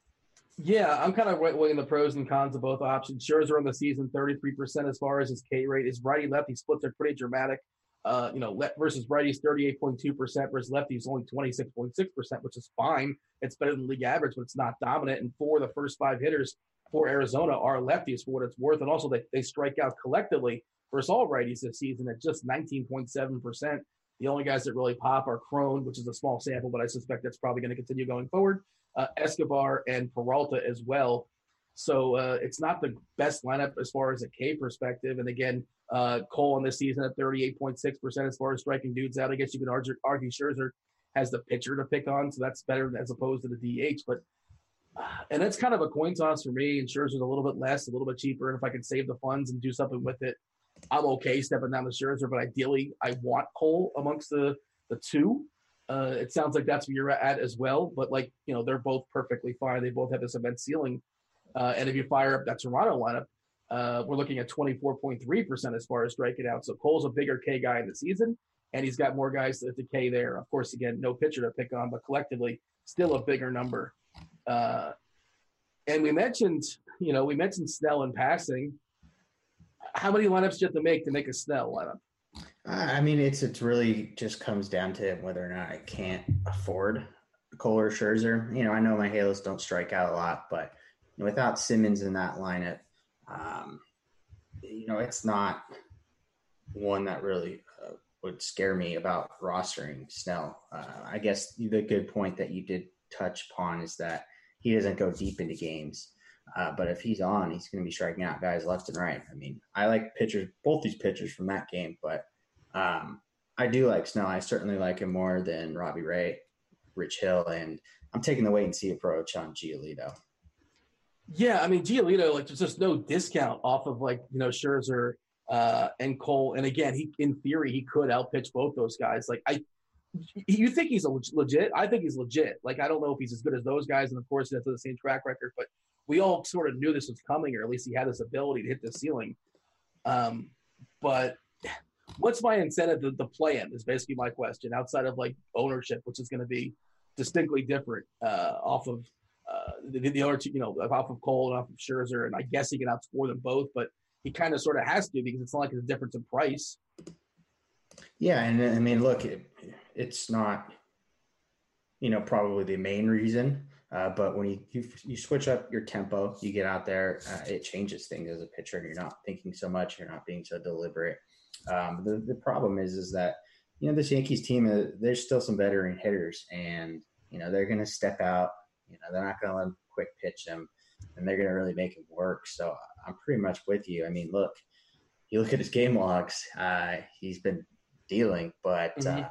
Yeah, 0.57 1.03
I'm 1.03 1.13
kind 1.13 1.29
of 1.29 1.41
weighing 1.41 1.77
the 1.77 1.85
pros 1.85 2.15
and 2.15 2.29
cons 2.29 2.55
of 2.55 2.63
both 2.63 2.81
options. 2.81 3.27
Scherzer 3.27 3.59
on 3.59 3.65
the 3.65 3.75
season, 3.75 4.09
33% 4.15 4.89
as 4.89 4.99
far 4.99 5.19
as 5.19 5.31
his 5.31 5.43
K 5.51 5.67
rate. 5.67 5.87
His 5.87 6.01
righty 6.05 6.29
lefty 6.29 6.55
splits 6.55 6.85
are 6.85 6.95
pretty 6.97 7.17
dramatic. 7.17 7.59
Uh, 8.05 8.31
you 8.35 8.41
know, 8.41 8.53
left 8.53 8.79
versus 8.79 9.07
righties 9.07 9.39
38.2% 9.41 10.53
versus 10.53 10.71
lefties 10.71 11.09
only 11.09 11.25
26.6%, 11.25 12.43
which 12.43 12.57
is 12.59 12.71
fine. 12.77 13.17
It's 13.41 13.57
better 13.57 13.75
than 13.75 13.87
league 13.87 14.03
average, 14.03 14.35
but 14.37 14.43
it's 14.43 14.57
not 14.57 14.75
dominant. 14.83 15.23
And 15.23 15.33
four 15.39 15.57
of 15.57 15.67
the 15.67 15.73
first 15.73 15.99
five 15.99 16.21
hitters 16.21 16.57
for 16.91 17.09
Arizona 17.09 17.59
are 17.59 17.79
lefties 17.79 18.25
for 18.25 18.33
what 18.33 18.43
it's 18.43 18.59
worth. 18.59 18.83
And 18.83 18.91
also, 18.91 19.09
they, 19.09 19.23
they 19.33 19.41
strike 19.41 19.79
out 19.83 19.95
collectively 20.03 20.65
versus 20.93 21.09
all 21.09 21.29
righties 21.29 21.61
this 21.61 21.79
season 21.79 22.07
at 22.09 22.21
just 22.21 22.47
19.7%. 22.47 23.79
The 24.21 24.29
only 24.29 24.45
guys 24.45 24.65
that 24.65 24.75
really 24.75 24.95
pop 24.95 25.27
are 25.27 25.39
Cron, 25.39 25.85
which 25.85 25.99
is 25.99 26.07
a 26.07 26.15
small 26.15 26.39
sample, 26.41 26.71
but 26.71 26.81
I 26.81 26.87
suspect 26.87 27.23
that's 27.23 27.39
probably 27.39 27.63
going 27.63 27.71
to 27.71 27.77
continue 27.77 28.07
going 28.07 28.29
forward. 28.29 28.63
Uh, 28.97 29.07
Escobar 29.17 29.83
and 29.89 30.13
Peralta 30.15 30.61
as 30.69 30.83
well. 30.87 31.27
So 31.75 32.15
uh, 32.15 32.39
it's 32.41 32.61
not 32.61 32.81
the 32.81 32.95
best 33.19 33.45
lineup 33.45 33.73
as 33.81 33.91
far 33.91 34.13
as 34.13 34.23
a 34.23 34.29
K 34.29 34.55
perspective. 34.55 35.19
And 35.19 35.29
again, 35.29 35.67
uh, 35.93 36.20
Cole 36.32 36.56
in 36.59 36.65
this 36.65 36.78
season 36.78 37.05
at 37.05 37.16
38.6% 37.16 38.27
as 38.27 38.36
far 38.36 38.55
as 38.55 38.61
striking 38.61 38.94
dudes 38.94 39.19
out. 39.19 39.31
I 39.31 39.36
guess 39.36 39.52
you 39.55 39.61
could 39.61 39.69
argue, 39.69 39.94
argue 40.05 40.31
Scherzer 40.31 40.70
has 41.15 41.31
the 41.31 41.40
pitcher 41.40 41.77
to 41.77 41.85
pick 41.85 42.09
on, 42.09 42.32
so 42.32 42.43
that's 42.43 42.62
better 42.62 42.93
as 43.01 43.11
opposed 43.11 43.43
to 43.43 43.48
the 43.48 43.56
DH. 43.56 44.02
But 44.06 44.19
uh, 44.97 45.02
and 45.31 45.43
that's 45.43 45.56
kind 45.56 45.74
of 45.74 45.81
a 45.81 45.89
coin 45.89 46.15
toss 46.15 46.44
for 46.44 46.52
me. 46.52 46.78
And 46.78 46.89
Scherzer's 46.89 47.20
a 47.20 47.24
little 47.24 47.44
bit 47.44 47.56
less, 47.56 47.89
a 47.89 47.90
little 47.90 48.06
bit 48.06 48.19
cheaper. 48.19 48.51
And 48.51 48.56
if 48.56 48.65
I 48.65 48.70
can 48.70 48.82
save 48.82 49.06
the 49.06 49.16
funds 49.16 49.51
and 49.51 49.61
do 49.61 49.73
something 49.73 50.02
with 50.02 50.23
it, 50.23 50.36
I'm 50.90 51.05
okay 51.05 51.40
stepping 51.40 51.70
down 51.70 51.85
to 51.85 51.90
Scherzer, 51.90 52.28
but 52.28 52.39
ideally 52.39 52.93
I 53.02 53.16
want 53.23 53.47
Cole 53.56 53.93
amongst 53.97 54.31
the 54.31 54.56
the 54.90 54.97
two. 54.97 55.44
Uh, 55.89 56.15
it 56.16 56.32
sounds 56.32 56.55
like 56.55 56.65
that's 56.65 56.89
where 56.89 56.94
you're 56.94 57.11
at 57.11 57.39
as 57.39 57.56
well. 57.56 57.93
But 57.94 58.11
like 58.11 58.32
you 58.47 58.55
know, 58.55 58.62
they're 58.62 58.78
both 58.78 59.05
perfectly 59.12 59.55
fine. 59.59 59.82
They 59.82 59.90
both 59.90 60.12
have 60.12 60.20
this 60.20 60.35
immense 60.35 60.65
ceiling. 60.65 61.02
Uh, 61.55 61.74
and 61.77 61.89
if 61.89 61.94
you 61.94 62.05
fire 62.05 62.35
up 62.35 62.47
that 62.47 62.61
Toronto 62.61 62.98
lineup, 62.98 63.27
uh, 63.75 64.05
we're 64.07 64.17
looking 64.17 64.39
at 64.39 64.49
24.3% 64.49 65.75
as 65.75 65.87
far 65.87 66.05
as 66.05 66.13
striking 66.13 66.47
out. 66.47 66.65
So 66.65 66.75
Cole's 66.75 67.05
a 67.05 67.09
bigger 67.09 67.39
K 67.39 67.59
guy 67.59 67.81
in 67.81 67.89
the 67.89 67.95
season, 67.95 68.39
and 68.73 68.85
he's 68.85 68.97
got 68.97 69.17
more 69.17 69.31
guys 69.31 69.61
to, 69.61 69.73
to 69.73 69.83
K 69.93 70.09
there. 70.09 70.37
Of 70.37 70.49
course, 70.51 70.75
again, 70.75 71.01
no 71.01 71.15
pitcher 71.15 71.43
to 71.43 71.51
pick 71.51 71.73
on, 71.73 71.91
but 71.91 72.05
collectively, 72.05 72.61
still 72.85 73.15
a 73.15 73.23
bigger 73.23 73.51
number. 73.51 73.93
Uh, 74.47 74.93
and 75.87 76.03
we 76.03 76.13
mentioned, 76.13 76.63
you 77.01 77.13
know, 77.13 77.25
we 77.25 77.35
mentioned 77.35 77.69
Snell 77.69 78.05
in 78.05 78.13
passing 78.13 78.75
how 79.95 80.11
many 80.11 80.27
lineups 80.27 80.53
do 80.53 80.59
you 80.61 80.67
have 80.67 80.75
to 80.75 80.83
make 80.83 81.05
to 81.05 81.11
make 81.11 81.29
a 81.29 81.33
Snell 81.33 81.73
lineup? 81.73 81.99
I 82.67 83.01
mean, 83.01 83.21
it's 83.21 83.43
it's 83.43 83.63
really 83.63 84.15
just 84.17 84.41
comes 84.41 84.69
down 84.69 84.93
to 84.95 85.15
whether 85.17 85.45
or 85.45 85.55
not 85.55 85.71
I 85.71 85.77
can't 85.79 86.25
afford 86.47 87.07
Cole 87.59 87.79
or 87.79 87.91
Scherzer. 87.91 88.57
You 88.57 88.65
know, 88.65 88.73
I 88.73 88.81
know 88.81 88.97
my 88.97 89.09
Halos 89.09 89.41
don't 89.41 89.61
strike 89.61 89.93
out 89.93 90.13
a 90.13 90.17
lot, 90.17 90.47
but 90.51 90.73
without 91.19 91.59
Simmons 91.59 92.03
in 92.03 92.15
that 92.15 92.37
lineup, 92.37 92.79
um, 93.29 93.81
you 94.63 94.87
know, 94.87 94.99
it's 94.99 95.25
not 95.25 95.65
one 96.73 97.05
that 97.05 97.23
really 97.23 97.61
uh, 97.85 97.93
would 98.23 98.43
scare 98.43 98.75
me 98.75 98.97
about 98.97 99.31
rostering 99.43 100.11
Snell. 100.11 100.61
Uh, 100.73 101.03
I 101.07 101.19
guess 101.19 101.55
the 101.55 101.83
good 101.83 102.09
point 102.09 102.37
that 102.37 102.51
you 102.51 102.65
did 102.65 102.87
touch 103.17 103.49
upon 103.51 103.81
is 103.81 103.97
that 103.97 104.27
he 104.61 104.75
doesn't 104.75 104.99
go 104.99 105.11
deep 105.11 105.41
into 105.41 105.55
games. 105.55 106.11
Uh, 106.57 106.73
but 106.77 106.89
if 106.89 107.01
he's 107.01 107.21
on, 107.21 107.51
he's 107.51 107.69
going 107.69 107.83
to 107.83 107.89
be 107.89 107.93
striking 107.93 108.23
out 108.23 108.41
guys 108.41 108.65
left 108.65 108.89
and 108.89 108.99
right. 108.99 109.23
I 109.31 109.35
mean, 109.35 109.61
I 109.75 109.87
like 109.87 110.15
pitchers, 110.15 110.49
both 110.63 110.83
these 110.83 110.97
pitchers 110.97 111.33
from 111.33 111.47
that 111.47 111.71
game, 111.71 111.97
but 112.03 112.27
um, 112.75 113.21
I 113.57 113.67
do 113.67 113.89
like 113.89 114.07
Snell. 114.07 114.27
I 114.27 114.41
certainly 114.41 114.77
like 114.79 114.99
him 114.99 115.13
more 115.13 115.41
than 115.41 115.77
Robbie 115.77 116.03
Ray, 116.03 116.39
Rich 116.97 117.19
Hill, 117.21 117.47
and 117.47 117.81
I'm 118.13 118.21
taking 118.21 118.45
the 118.45 118.51
wait 118.51 118.65
and 118.65 118.75
see 118.75 118.91
approach 118.91 119.37
on 119.37 119.55
Giolito. 119.55 120.15
Yeah, 121.33 121.61
I 121.63 121.69
mean 121.69 121.83
Giolito, 121.83 122.35
like 122.35 122.47
there's 122.47 122.59
just 122.59 122.79
no 122.79 122.97
discount 122.97 123.61
off 123.65 123.87
of 123.87 124.01
like 124.01 124.21
you 124.31 124.39
know 124.39 124.49
Scherzer 124.49 125.15
uh, 125.51 125.89
and 125.99 126.19
Cole, 126.19 126.55
and 126.55 126.67
again, 126.67 126.95
he 126.95 127.11
in 127.19 127.35
theory 127.37 127.73
he 127.73 127.83
could 127.83 128.11
outpitch 128.11 128.53
both 128.53 128.75
those 128.77 128.97
guys. 128.97 129.27
Like 129.29 129.43
I, 129.47 129.61
you 130.47 130.69
think 130.69 130.91
he's 130.91 131.05
a 131.05 131.11
legit? 131.33 131.71
I 131.75 131.87
think 131.87 132.03
he's 132.03 132.17
legit. 132.17 132.61
Like 132.63 132.81
I 132.81 132.89
don't 132.89 133.01
know 133.01 133.13
if 133.13 133.19
he's 133.19 133.33
as 133.33 133.43
good 133.43 133.55
as 133.55 133.65
those 133.65 133.87
guys, 133.87 134.11
and 134.11 134.19
of 134.19 134.29
course 134.29 134.51
he 134.51 134.57
has 134.57 134.65
the 134.65 134.79
same 134.79 134.97
track 135.01 135.23
record, 135.25 135.53
but 135.57 135.67
we 136.07 136.21
all 136.21 136.45
sort 136.45 136.69
of 136.69 136.77
knew 136.79 136.93
this 136.93 137.09
was 137.09 137.21
coming, 137.27 137.57
or 137.57 137.63
at 137.63 137.71
least 137.71 137.89
he 137.89 137.95
had 137.95 138.09
this 138.09 138.21
ability 138.21 138.63
to 138.63 138.69
hit 138.69 138.83
the 138.83 138.93
ceiling. 138.93 139.35
Um, 140.05 140.51
but 141.01 141.37
what's 142.19 142.43
my 142.43 142.57
incentive 142.57 143.01
to, 143.03 143.13
to 143.13 143.27
play 143.27 143.57
him 143.57 143.71
is 143.75 143.85
basically 143.85 144.15
my 144.15 144.29
question 144.31 144.73
outside 144.75 145.07
of 145.07 145.17
like 145.17 145.35
ownership, 145.57 146.01
which 146.05 146.21
is 146.21 146.29
going 146.29 146.41
to 146.41 146.47
be 146.47 146.75
distinctly 147.17 147.63
different 147.63 148.05
uh, 148.25 148.55
off 148.63 148.87
of 148.87 149.05
uh, 149.53 149.73
the, 149.91 150.09
the, 150.09 150.23
other 150.23 150.37
two, 150.37 150.51
you 150.51 150.61
know, 150.61 150.75
off 150.91 151.11
of 151.11 151.21
Cole 151.21 151.51
and 151.53 151.59
off 151.59 151.69
of 151.69 151.77
Scherzer, 151.77 152.27
and 152.27 152.35
I 152.35 152.43
guess 152.43 152.71
he 152.71 152.79
can 152.79 152.89
outscore 152.89 153.29
them 153.29 153.41
both, 153.43 153.69
but 153.75 153.89
he 154.23 154.31
kind 154.31 154.55
of 154.55 154.61
sort 154.61 154.79
of 154.79 154.87
has 154.87 155.09
to 155.11 155.23
because 155.23 155.41
it's 155.41 155.53
not 155.53 155.61
like 155.61 155.73
it's 155.73 155.83
a 155.83 155.87
difference 155.87 156.15
in 156.15 156.25
price. 156.25 156.79
Yeah, 158.19 158.43
and 158.43 158.62
I 158.62 158.79
mean, 158.79 159.03
look, 159.03 159.25
it, 159.25 159.51
it's 159.95 160.31
not, 160.31 160.73
you 162.01 162.11
know, 162.11 162.21
probably 162.21 162.65
the 162.65 162.77
main 162.77 163.07
reason, 163.09 163.66
uh, 163.95 164.11
but 164.11 164.37
when 164.37 164.49
you, 164.51 164.61
you, 164.71 164.89
you 165.05 165.16
switch 165.16 165.47
up 165.47 165.71
your 165.71 165.83
tempo, 165.83 166.37
you 166.41 166.53
get 166.53 166.66
out 166.66 166.87
there, 166.87 167.21
uh, 167.31 167.45
it 167.47 167.62
changes 167.62 168.09
things 168.09 168.31
as 168.31 168.43
a 168.43 168.47
pitcher, 168.47 168.79
and 168.79 168.87
you're 168.87 169.03
not 169.03 169.19
thinking 169.27 169.53
so 169.53 169.69
much, 169.69 169.99
you're 169.99 170.09
not 170.09 170.27
being 170.27 170.45
so 170.45 170.59
deliberate. 170.59 171.19
Um, 171.73 172.03
the 172.05 172.23
the 172.27 172.35
problem 172.35 172.79
is 172.79 172.95
is 172.95 173.12
that 173.12 173.37
you 173.81 173.89
know 173.89 173.95
this 173.95 174.11
Yankees 174.11 174.47
team, 174.47 174.66
uh, 174.66 174.91
there's 175.01 175.25
still 175.25 175.41
some 175.41 175.57
veteran 175.57 175.99
hitters, 175.99 176.45
and 176.51 177.01
you 177.31 177.39
know 177.39 177.51
they're 177.51 177.66
going 177.66 177.79
to 177.79 177.87
step 177.87 178.21
out. 178.21 178.51
You 178.95 178.99
know 179.03 179.12
they're 179.12 179.27
not 179.27 179.41
going 179.41 179.53
to 179.53 179.57
let 179.57 179.65
them 179.65 179.77
quick 179.93 180.09
pitch 180.23 180.45
him, 180.47 180.69
and 181.16 181.27
they're 181.27 181.37
going 181.37 181.49
to 181.49 181.55
really 181.55 181.75
make 181.75 181.97
him 181.97 182.05
work. 182.09 182.47
So 182.47 182.75
I'm 183.07 183.16
pretty 183.25 183.41
much 183.41 183.61
with 183.66 183.89
you. 183.89 184.07
I 184.07 184.11
mean, 184.11 184.31
look, 184.33 184.53
you 185.31 185.41
look 185.41 185.53
at 185.53 185.59
his 185.59 185.69
game 185.69 185.97
logs. 185.97 186.43
Uh, 186.59 186.97
he's 187.21 187.41
been 187.41 187.65
dealing, 188.09 188.53
but 188.62 188.99
mm-hmm. 188.99 189.23
uh, 189.23 189.29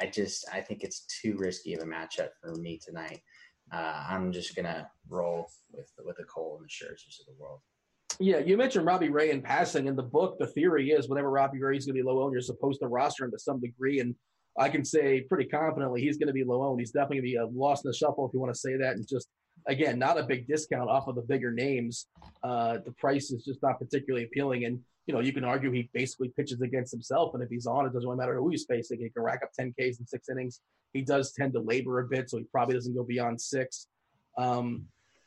I 0.00 0.06
just 0.06 0.46
I 0.52 0.60
think 0.60 0.82
it's 0.82 1.06
too 1.22 1.36
risky 1.38 1.74
of 1.74 1.82
a 1.82 1.86
matchup 1.86 2.30
for 2.40 2.54
me 2.56 2.78
tonight. 2.84 3.20
Uh, 3.72 4.04
I'm 4.08 4.30
just 4.32 4.54
gonna 4.54 4.88
roll 5.08 5.50
with 5.72 5.90
with 6.04 6.16
the 6.16 6.24
Cole 6.24 6.58
and 6.60 6.64
the 6.64 6.68
Scherzers 6.68 7.20
of 7.20 7.26
the 7.26 7.40
world. 7.42 7.60
Yeah, 8.20 8.38
you 8.38 8.56
mentioned 8.56 8.86
Robbie 8.86 9.08
Ray 9.08 9.30
in 9.30 9.42
passing. 9.42 9.86
In 9.86 9.96
the 9.96 10.02
book, 10.02 10.38
the 10.38 10.46
theory 10.46 10.90
is 10.90 11.08
whenever 11.08 11.30
Robbie 11.30 11.60
Ray 11.60 11.76
is 11.76 11.86
going 11.86 11.96
to 11.96 12.02
be 12.02 12.06
low 12.06 12.22
owned, 12.22 12.32
you're 12.32 12.42
supposed 12.42 12.80
to 12.80 12.86
roster 12.86 13.24
him 13.24 13.32
to 13.32 13.38
some 13.38 13.60
degree. 13.60 13.98
And 13.98 14.14
I 14.58 14.68
can 14.68 14.84
say 14.84 15.22
pretty 15.22 15.48
confidently 15.48 16.00
he's 16.00 16.16
going 16.16 16.28
to 16.28 16.32
be 16.32 16.44
low 16.44 16.62
owned. 16.62 16.80
He's 16.80 16.92
definitely 16.92 17.16
going 17.18 17.24
to 17.24 17.30
be 17.32 17.36
a 17.36 17.58
lost 17.58 17.84
in 17.84 17.90
the 17.90 17.96
shuffle 17.96 18.26
if 18.26 18.34
you 18.34 18.40
want 18.40 18.52
to 18.54 18.58
say 18.58 18.76
that. 18.76 18.96
And 18.96 19.06
just 19.08 19.28
again, 19.66 19.98
not 19.98 20.18
a 20.18 20.22
big 20.22 20.46
discount 20.46 20.88
off 20.88 21.08
of 21.08 21.16
the 21.16 21.22
bigger 21.22 21.50
names. 21.50 22.06
Uh, 22.42 22.78
the 22.84 22.92
price 22.92 23.30
is 23.30 23.44
just 23.44 23.62
not 23.62 23.78
particularly 23.78 24.26
appealing. 24.26 24.64
And 24.64 24.80
you 25.06 25.14
know, 25.14 25.20
you 25.20 25.32
can 25.32 25.44
argue 25.44 25.70
he 25.70 25.90
basically 25.92 26.28
pitches 26.30 26.62
against 26.62 26.90
himself, 26.90 27.34
and 27.34 27.42
if 27.42 27.50
he's 27.50 27.66
on, 27.66 27.84
it 27.84 27.92
doesn't 27.92 28.08
really 28.08 28.18
matter 28.18 28.36
who 28.36 28.48
he's 28.48 28.64
facing. 28.64 29.00
He 29.00 29.10
can 29.10 29.22
rack 29.22 29.40
up 29.42 29.50
10 29.58 29.72
Ks 29.72 29.98
in 29.98 30.06
six 30.06 30.28
innings. 30.30 30.60
He 30.94 31.02
does 31.02 31.32
tend 31.32 31.52
to 31.54 31.60
labor 31.60 32.00
a 32.00 32.06
bit, 32.06 32.30
so 32.30 32.38
he 32.38 32.44
probably 32.44 32.74
doesn't 32.74 32.94
go 32.94 33.04
beyond 33.04 33.38
six. 33.38 33.86
Um, 34.38 34.86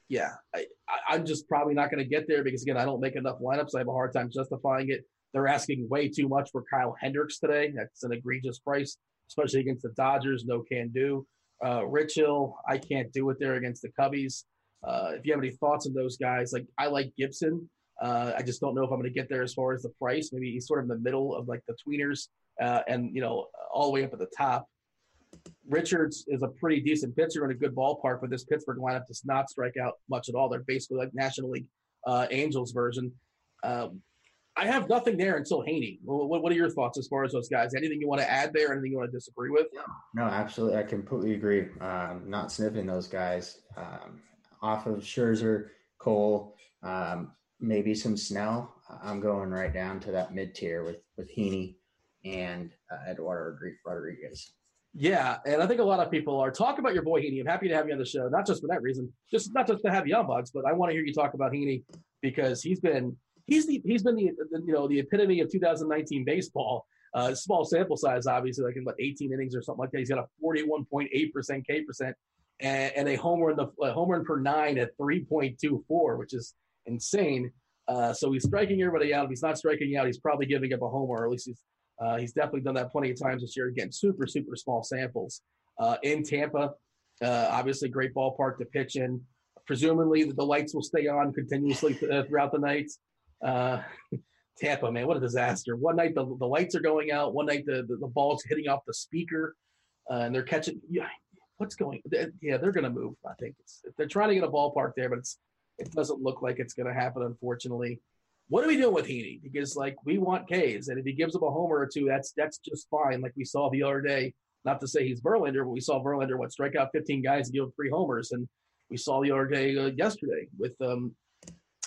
yeah, 0.10 0.32
I, 0.56 0.66
I'm 1.10 1.26
just 1.26 1.48
probably 1.48 1.74
not 1.74 1.92
going 1.92 2.04
to 2.04 2.10
get 2.10 2.28
there 2.28 2.44
because 2.44 2.64
again, 2.64 2.78
I 2.78 2.86
don't 2.86 3.02
make 3.02 3.16
enough 3.16 3.40
lineups. 3.40 3.76
I 3.76 3.80
have 3.80 3.88
a 3.88 3.92
hard 3.92 4.14
time 4.14 4.32
justifying 4.34 4.90
it. 4.90 5.02
They're 5.34 5.48
asking 5.48 5.88
way 5.90 6.10
too 6.10 6.28
much 6.28 6.50
for 6.52 6.64
Kyle 6.72 6.96
Hendricks 7.00 7.40
today. 7.40 7.72
That's 7.76 8.04
an 8.04 8.14
egregious 8.14 8.60
price, 8.60 8.98
especially 9.30 9.62
against 9.62 9.84
the 9.84 9.90
Dodgers. 9.90 10.46
No 10.46 10.62
can 10.62 10.90
do. 10.90 11.26
Uh, 11.66 11.86
Rich 11.86 12.16
Hill, 12.16 12.56
I 12.68 12.78
can't 12.78 13.12
do 13.14 13.30
it 13.30 13.38
there 13.40 13.56
against 13.56 13.82
the 13.82 13.90
Cubbies. 14.00 14.44
Uh, 14.88 15.12
if 15.14 15.26
you 15.26 15.34
have 15.34 15.42
any 15.42 15.52
thoughts 15.52 15.88
on 15.88 15.94
those 15.94 16.18
guys, 16.18 16.54
like 16.54 16.66
I 16.78 16.88
like 16.88 17.12
Gibson. 17.18 17.70
Uh, 18.02 18.34
I 18.38 18.44
just 18.44 18.62
don't 18.62 18.76
know 18.76 18.84
if 18.84 18.92
I'm 18.92 19.00
going 19.00 19.12
to 19.12 19.20
get 19.20 19.28
there 19.28 19.42
as 19.42 19.54
far 19.54 19.74
as 19.74 19.82
the 19.82 19.90
price. 19.90 20.30
Maybe 20.32 20.52
he's 20.52 20.68
sort 20.68 20.80
of 20.80 20.84
in 20.84 20.90
the 20.90 21.04
middle 21.04 21.36
of 21.36 21.48
like 21.48 21.62
the 21.68 21.76
tweeners 21.76 22.28
uh, 22.62 22.82
and 22.88 23.14
you 23.16 23.22
know 23.22 23.48
all 23.74 23.86
the 23.86 23.92
way 23.92 24.04
up 24.04 24.14
at 24.14 24.20
the 24.20 24.30
top. 24.38 24.68
Richards 25.68 26.26
is 26.28 26.42
a 26.44 26.48
pretty 26.48 26.80
decent 26.80 27.16
pitcher 27.16 27.44
in 27.44 27.52
a 27.52 27.56
good 27.56 27.76
ballpark, 27.76 28.22
but 28.22 28.30
this 28.30 28.46
Pittsburgh 28.46 28.78
lineup 28.78 29.06
does 29.08 29.24
not 29.26 29.50
strike 29.50 29.76
out 29.82 29.94
much 30.10 30.30
at 30.30 30.36
all. 30.36 30.48
They're 30.48 30.64
basically 30.66 30.98
like 30.98 31.14
National 31.14 31.50
League 31.50 31.66
uh, 32.06 32.28
Angels 32.32 32.72
version. 32.72 33.12
Um, 33.64 34.02
I 34.58 34.66
have 34.66 34.90
nothing 34.90 35.18
there 35.18 35.38
until 35.38 35.62
Heaney. 35.62 36.00
What, 36.04 36.42
what, 36.42 36.52
are 36.52 36.56
your 36.56 36.70
thoughts 36.70 36.98
as 36.98 37.08
far 37.08 37.24
as 37.24 37.32
those 37.32 37.48
guys? 37.48 37.76
Anything 37.76 38.02
you 38.02 38.08
want 38.08 38.22
to 38.22 38.30
add 38.30 38.54
there? 38.54 38.72
Anything 38.72 38.92
you 38.92 38.98
want 38.98 39.12
to 39.12 39.16
disagree 39.16 39.52
with? 39.52 39.68
No, 40.16 40.24
absolutely. 40.24 40.78
I 40.78 40.84
completely 40.84 41.36
agree. 41.36 41.68
Um, 41.80 42.24
not 42.26 42.52
sniffing 42.52 42.88
those 42.88 43.08
guys 43.08 43.60
um, 43.78 44.22
off 44.62 44.88
of 44.88 45.00
Scherzer, 45.00 45.68
Cole, 46.00 46.56
um, 46.82 47.32
maybe 47.60 47.94
some 47.94 48.18
Snell. 48.18 48.74
I'm 49.04 49.20
going 49.20 49.52
right 49.52 49.74
down 49.74 50.00
to 50.02 50.12
that 50.12 50.34
mid 50.34 50.56
tier 50.56 50.84
with 50.84 50.98
with 51.18 51.30
Heaney 51.36 51.76
and 52.26 52.72
uh, 52.92 53.12
Eduardo 53.12 53.58
Rodriguez. 53.86 54.54
Yeah, 54.94 55.38
and 55.46 55.62
I 55.62 55.68
think 55.68 55.80
a 55.80 55.84
lot 55.84 56.00
of 56.00 56.10
people 56.10 56.40
are 56.40 56.50
talk 56.50 56.80
about 56.80 56.94
your 56.96 57.04
boy 57.04 57.22
Heaney. 57.22 57.40
I'm 57.40 57.46
happy 57.46 57.68
to 57.68 57.76
have 57.76 57.86
you 57.86 57.94
on 57.94 58.00
the 58.00 58.06
show, 58.06 58.28
not 58.30 58.48
just 58.48 58.62
for 58.62 58.68
that 58.70 58.82
reason, 58.82 59.12
just 59.30 59.54
not 59.54 59.68
just 59.68 59.84
to 59.84 59.92
have 59.92 60.08
you 60.08 60.16
on 60.16 60.26
Boggs, 60.26 60.50
but 60.50 60.66
I 60.66 60.74
want 60.74 60.90
to 60.90 60.96
hear 60.96 61.06
you 61.06 61.14
talk 61.14 61.36
about 61.36 61.52
Heaney 61.52 61.84
because 62.22 62.64
he's 62.64 62.80
been 62.80 63.16
he's 63.48 63.66
the 63.66 63.82
he's 63.86 64.04
been 64.04 64.16
the, 64.16 64.32
the 64.52 64.62
you 64.66 64.74
know 64.74 64.88
the 64.88 65.00
epitome 65.00 65.40
of 65.42 65.52
2019 65.52 66.24
baseball. 66.26 66.86
Uh, 67.14 67.34
small 67.34 67.66
sample 67.66 67.98
size, 67.98 68.28
obviously, 68.28 68.64
like 68.64 68.76
in 68.76 68.84
about 68.84 68.96
18 69.00 69.34
innings 69.34 69.56
or 69.56 69.62
something 69.62 69.80
like 69.80 69.92
that. 69.92 70.00
He's 70.00 70.10
got 70.10 70.20
a 70.20 70.28
41.8 70.44 71.34
percent 71.34 71.66
K 71.66 71.82
percent 71.82 72.16
and, 72.60 72.92
and, 72.96 73.08
a 73.08 73.16
homer 73.16 73.52
in 73.52 73.58
the 73.58 73.68
a 73.82 73.92
home 73.92 74.10
run 74.10 74.26
per 74.26 74.40
nine 74.40 74.78
at 74.78 74.98
3.24, 74.98 76.18
which 76.18 76.34
is 76.34 76.54
insane. 76.86 77.52
Uh, 77.88 78.14
so 78.14 78.32
he's 78.32 78.44
striking 78.44 78.82
everybody 78.82 79.14
out. 79.14 79.26
If 79.26 79.30
he's 79.30 79.42
not 79.42 79.58
striking 79.58 79.96
out, 79.96 80.06
he's 80.06 80.20
probably 80.20 80.46
giving 80.46 80.74
up 80.74 80.82
a 80.82 80.90
homer, 80.90 81.22
or 81.22 81.26
at 81.26 81.32
least 81.32 81.46
he's 81.48 81.62
uh, 82.00 82.18
he's 82.18 82.34
definitely 82.34 82.62
done 82.62 82.76
that 82.76 82.92
plenty 82.92 83.10
of 83.10 83.20
times 83.20 83.42
this 83.42 83.56
year. 83.58 83.68
Again, 83.68 83.92
super, 83.92 84.28
super 84.28 84.56
small 84.56 84.84
samples. 84.84 85.42
Uh, 85.80 85.98
in 86.04 86.24
Tampa, 86.24 86.72
uh, 87.24 87.48
obviously, 87.50 87.90
great 87.90 88.14
ballpark 88.14 88.58
to 88.60 88.66
pitch 88.66 88.96
in. 88.96 89.22
Presumably, 89.66 90.24
the 90.24 90.46
lights 90.46 90.74
will 90.74 90.84
stay 90.84 91.08
on 91.08 91.34
continuously 91.34 91.98
uh, 92.12 92.24
throughout 92.24 92.52
the 92.52 92.60
night. 92.60 92.92
Uh, 93.44 93.82
Tampa, 94.58 94.92
man, 94.92 95.06
what 95.06 95.18
a 95.18 95.20
disaster. 95.20 95.76
One 95.76 95.96
night 95.96 96.16
the, 96.16 96.26
the 96.26 96.48
lights 96.48 96.74
are 96.76 96.80
going 96.80 97.12
out. 97.12 97.34
One 97.34 97.46
night 97.46 97.66
the, 97.66 97.86
the, 97.88 97.98
the 97.98 98.08
ball's 98.08 98.44
hitting 98.44 98.68
off 98.68 98.86
the 98.88 98.94
speaker 98.94 99.56
uh, 100.10 100.22
and 100.22 100.34
they're 100.34 100.42
catching. 100.42 100.82
Yeah, 100.90 101.08
what's 101.58 101.76
going 101.76 102.02
Yeah, 102.42 102.58
they're 102.58 102.72
going 102.72 102.84
to 102.84 102.90
move. 102.90 103.16
I 103.24 103.34
think 103.40 103.56
it's, 103.60 103.84
they're 103.98 104.08
trying 104.08 104.30
to 104.30 104.36
get 104.36 104.44
a 104.44 104.50
ballpark 104.50 104.94
there, 104.96 105.10
but 105.10 105.20
it's 105.20 105.38
it 105.78 105.92
doesn't 105.92 106.24
look 106.24 106.42
like 106.42 106.58
it's 106.58 106.74
going 106.74 106.88
to 106.88 106.94
happen, 106.94 107.22
unfortunately 107.22 108.02
what 108.50 108.64
are 108.64 108.68
we 108.68 108.78
doing 108.78 108.94
with 108.94 109.08
Heaney? 109.08 109.42
Because 109.42 109.76
like 109.76 109.96
we 110.06 110.18
want 110.18 110.48
K's, 110.48 110.88
and 110.88 111.00
if 111.00 111.06
he 111.06 111.14
gives 111.14 111.36
up 111.36 111.42
a 111.42 111.52
homer 111.52 111.80
or 111.80 111.90
two, 111.92 112.06
that's 112.06 112.32
that's 112.32 112.58
just 112.60 112.88
fine. 112.90 113.22
Like 113.22 113.34
we 113.36 113.46
saw 113.46 113.70
the 113.70 113.84
other 113.84 114.02
day. 114.02 114.34
Not 114.66 114.82
to 114.82 114.88
say 114.88 115.08
he's 115.08 115.22
Verlander, 115.22 115.64
but 115.64 115.70
we 115.70 115.80
saw 115.80 116.04
Verlander 116.04 116.38
what 116.38 116.52
strike 116.52 116.76
out 116.76 116.90
15 116.92 117.22
guys 117.22 117.48
and 117.48 117.56
give 117.56 117.74
three 117.76 117.90
homers, 117.90 118.32
and 118.32 118.48
we 118.90 118.98
saw 118.98 119.22
the 119.22 119.32
other 119.32 119.46
day 119.46 119.78
uh, 119.78 119.92
yesterday 119.96 120.48
with 120.58 120.74
um, 120.82 121.16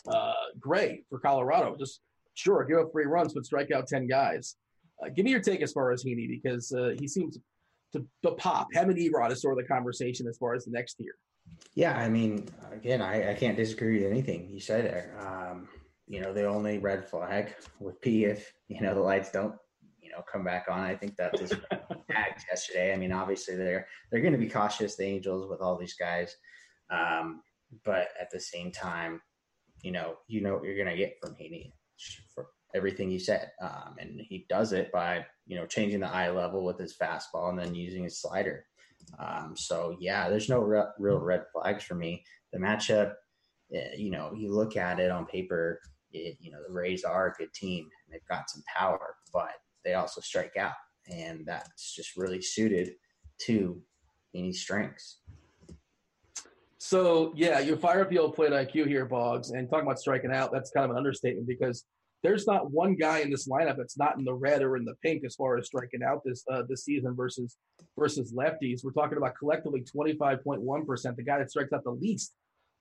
uh, 0.09 0.32
Gray 0.59 1.05
for 1.09 1.18
Colorado. 1.18 1.77
Just 1.78 2.01
sure, 2.35 2.64
give 2.64 2.78
up 2.78 2.93
three 2.93 3.06
runs, 3.06 3.35
but 3.35 3.44
strike 3.44 3.70
out 3.70 3.86
10 3.86 4.06
guys. 4.06 4.56
Uh, 5.02 5.09
give 5.09 5.24
me 5.24 5.31
your 5.31 5.40
take 5.40 5.62
as 5.62 5.72
far 5.72 5.93
as 5.93 6.05
Heaney 6.05 6.28
because 6.28 6.72
uh, 6.72 6.94
he 6.98 7.09
seems 7.09 7.39
to, 7.93 8.05
to 8.22 8.32
pop. 8.32 8.72
Him 8.72 8.90
and 8.90 8.98
Erod 8.98 9.32
is 9.32 9.40
sort 9.40 9.59
of 9.59 9.64
the 9.64 9.68
conversation 9.68 10.27
as 10.27 10.36
far 10.39 10.55
as 10.55 10.64
the 10.64 10.70
next 10.70 10.97
year. 10.98 11.14
Yeah, 11.74 11.97
I 11.97 12.09
mean, 12.09 12.48
again, 12.72 13.01
I, 13.01 13.31
I 13.31 13.35
can't 13.35 13.56
disagree 13.56 14.02
with 14.02 14.10
anything 14.10 14.48
you 14.51 14.60
said 14.60 14.85
there. 14.85 15.16
Um, 15.27 15.68
you 16.06 16.20
know, 16.20 16.32
the 16.32 16.44
only 16.47 16.78
red 16.78 17.09
flag 17.09 17.55
would 17.78 18.01
be 18.01 18.24
if, 18.24 18.52
you 18.68 18.81
know, 18.81 18.94
the 18.94 19.01
lights 19.01 19.31
don't, 19.31 19.55
you 20.01 20.10
know, 20.10 20.22
come 20.31 20.44
back 20.44 20.66
on. 20.68 20.81
I 20.81 20.94
think 20.94 21.16
that 21.16 21.40
was 21.40 21.51
tagged 22.10 22.44
yesterday. 22.48 22.93
I 22.93 22.97
mean, 22.97 23.12
obviously 23.12 23.55
they're 23.56 23.86
they're 24.10 24.20
gonna 24.20 24.39
be 24.39 24.48
cautious, 24.48 24.97
the 24.97 25.05
Angels, 25.05 25.48
with 25.48 25.60
all 25.60 25.78
these 25.78 25.94
guys. 25.94 26.35
Um, 26.90 27.43
but 27.85 28.09
at 28.20 28.31
the 28.32 28.40
same 28.40 28.72
time, 28.72 29.20
you 29.82 29.93
know, 29.93 30.16
you 30.28 30.40
know 30.40 30.55
what 30.55 30.65
you're 30.65 30.77
gonna 30.77 30.97
get 30.97 31.16
from 31.20 31.35
Heaney 31.35 31.73
for 32.35 32.48
everything 32.74 33.11
you 33.11 33.19
said. 33.19 33.51
Um, 33.61 33.97
and 33.98 34.20
he 34.20 34.47
does 34.48 34.73
it 34.73 34.93
by, 34.93 35.27
you 35.47 35.57
know, 35.57 35.66
changing 35.66 36.01
the 36.01 36.09
eye 36.12 36.31
level 36.31 36.65
with 36.65 36.78
his 36.78 36.97
fastball 36.97 37.51
and 37.51 37.59
then 37.59 37.74
using 37.74 38.05
his 38.05 38.20
slider. 38.20 38.65
Um, 39.19 39.55
so 39.57 39.97
yeah, 40.01 40.28
there's 40.28 40.48
no 40.48 40.61
re- 40.61 40.85
real 40.98 41.19
red 41.19 41.44
flags 41.52 41.82
for 41.85 41.94
me. 41.94 42.24
The 42.52 42.59
matchup, 42.59 43.15
eh, 43.74 43.94
you 43.97 44.11
know, 44.11 44.32
you 44.35 44.52
look 44.55 44.77
at 44.77 45.01
it 45.01 45.11
on 45.11 45.27
paper, 45.27 45.81
it, 46.12 46.36
you 46.40 46.51
know, 46.51 46.59
the 46.66 46.73
Rays 46.73 47.05
are 47.05 47.28
a 47.28 47.32
good 47.32 47.52
team 47.52 47.85
and 47.85 48.15
they've 48.15 48.28
got 48.28 48.51
some 48.51 48.62
power, 48.66 49.16
but 49.32 49.51
they 49.85 49.94
also 49.94 50.20
strike 50.20 50.57
out. 50.57 50.74
and 51.09 51.44
that's 51.47 51.94
just 51.94 52.16
really 52.16 52.43
suited 52.43 52.93
to 53.47 53.82
any 54.35 54.52
strengths. 54.52 55.19
So 56.82 57.35
yeah, 57.36 57.59
you 57.61 57.77
fire 57.77 58.01
up 58.01 58.09
the 58.09 58.19
old 58.19 58.35
plate 58.35 58.52
IQ 58.52 58.86
here, 58.86 59.05
Boggs, 59.05 59.51
and 59.51 59.69
talking 59.69 59.85
about 59.86 60.01
striking 60.01 60.32
out. 60.32 60.51
That's 60.51 60.70
kind 60.70 60.85
of 60.85 60.90
an 60.90 60.97
understatement 60.97 61.47
because 61.47 61.85
there's 62.23 62.47
not 62.47 62.70
one 62.70 62.94
guy 62.94 63.19
in 63.19 63.31
this 63.31 63.47
lineup 63.47 63.77
that's 63.77 63.98
not 63.98 64.16
in 64.16 64.24
the 64.24 64.32
red 64.32 64.62
or 64.62 64.78
in 64.78 64.86
the 64.86 64.94
pink 65.02 65.23
as 65.27 65.35
far 65.35 65.59
as 65.59 65.66
striking 65.66 66.02
out 66.02 66.23
this 66.24 66.43
uh, 66.51 66.62
this 66.66 66.86
season 66.86 67.15
versus 67.15 67.59
versus 67.98 68.32
lefties. 68.32 68.82
We're 68.82 68.93
talking 68.93 69.19
about 69.19 69.35
collectively 69.39 69.85
25.1 69.94 70.86
percent. 70.86 71.19
The 71.19 71.23
guy 71.23 71.39
that 71.39 71.51
strikes 71.51 71.70
out 71.74 71.85
the 71.85 71.90
least 71.90 72.32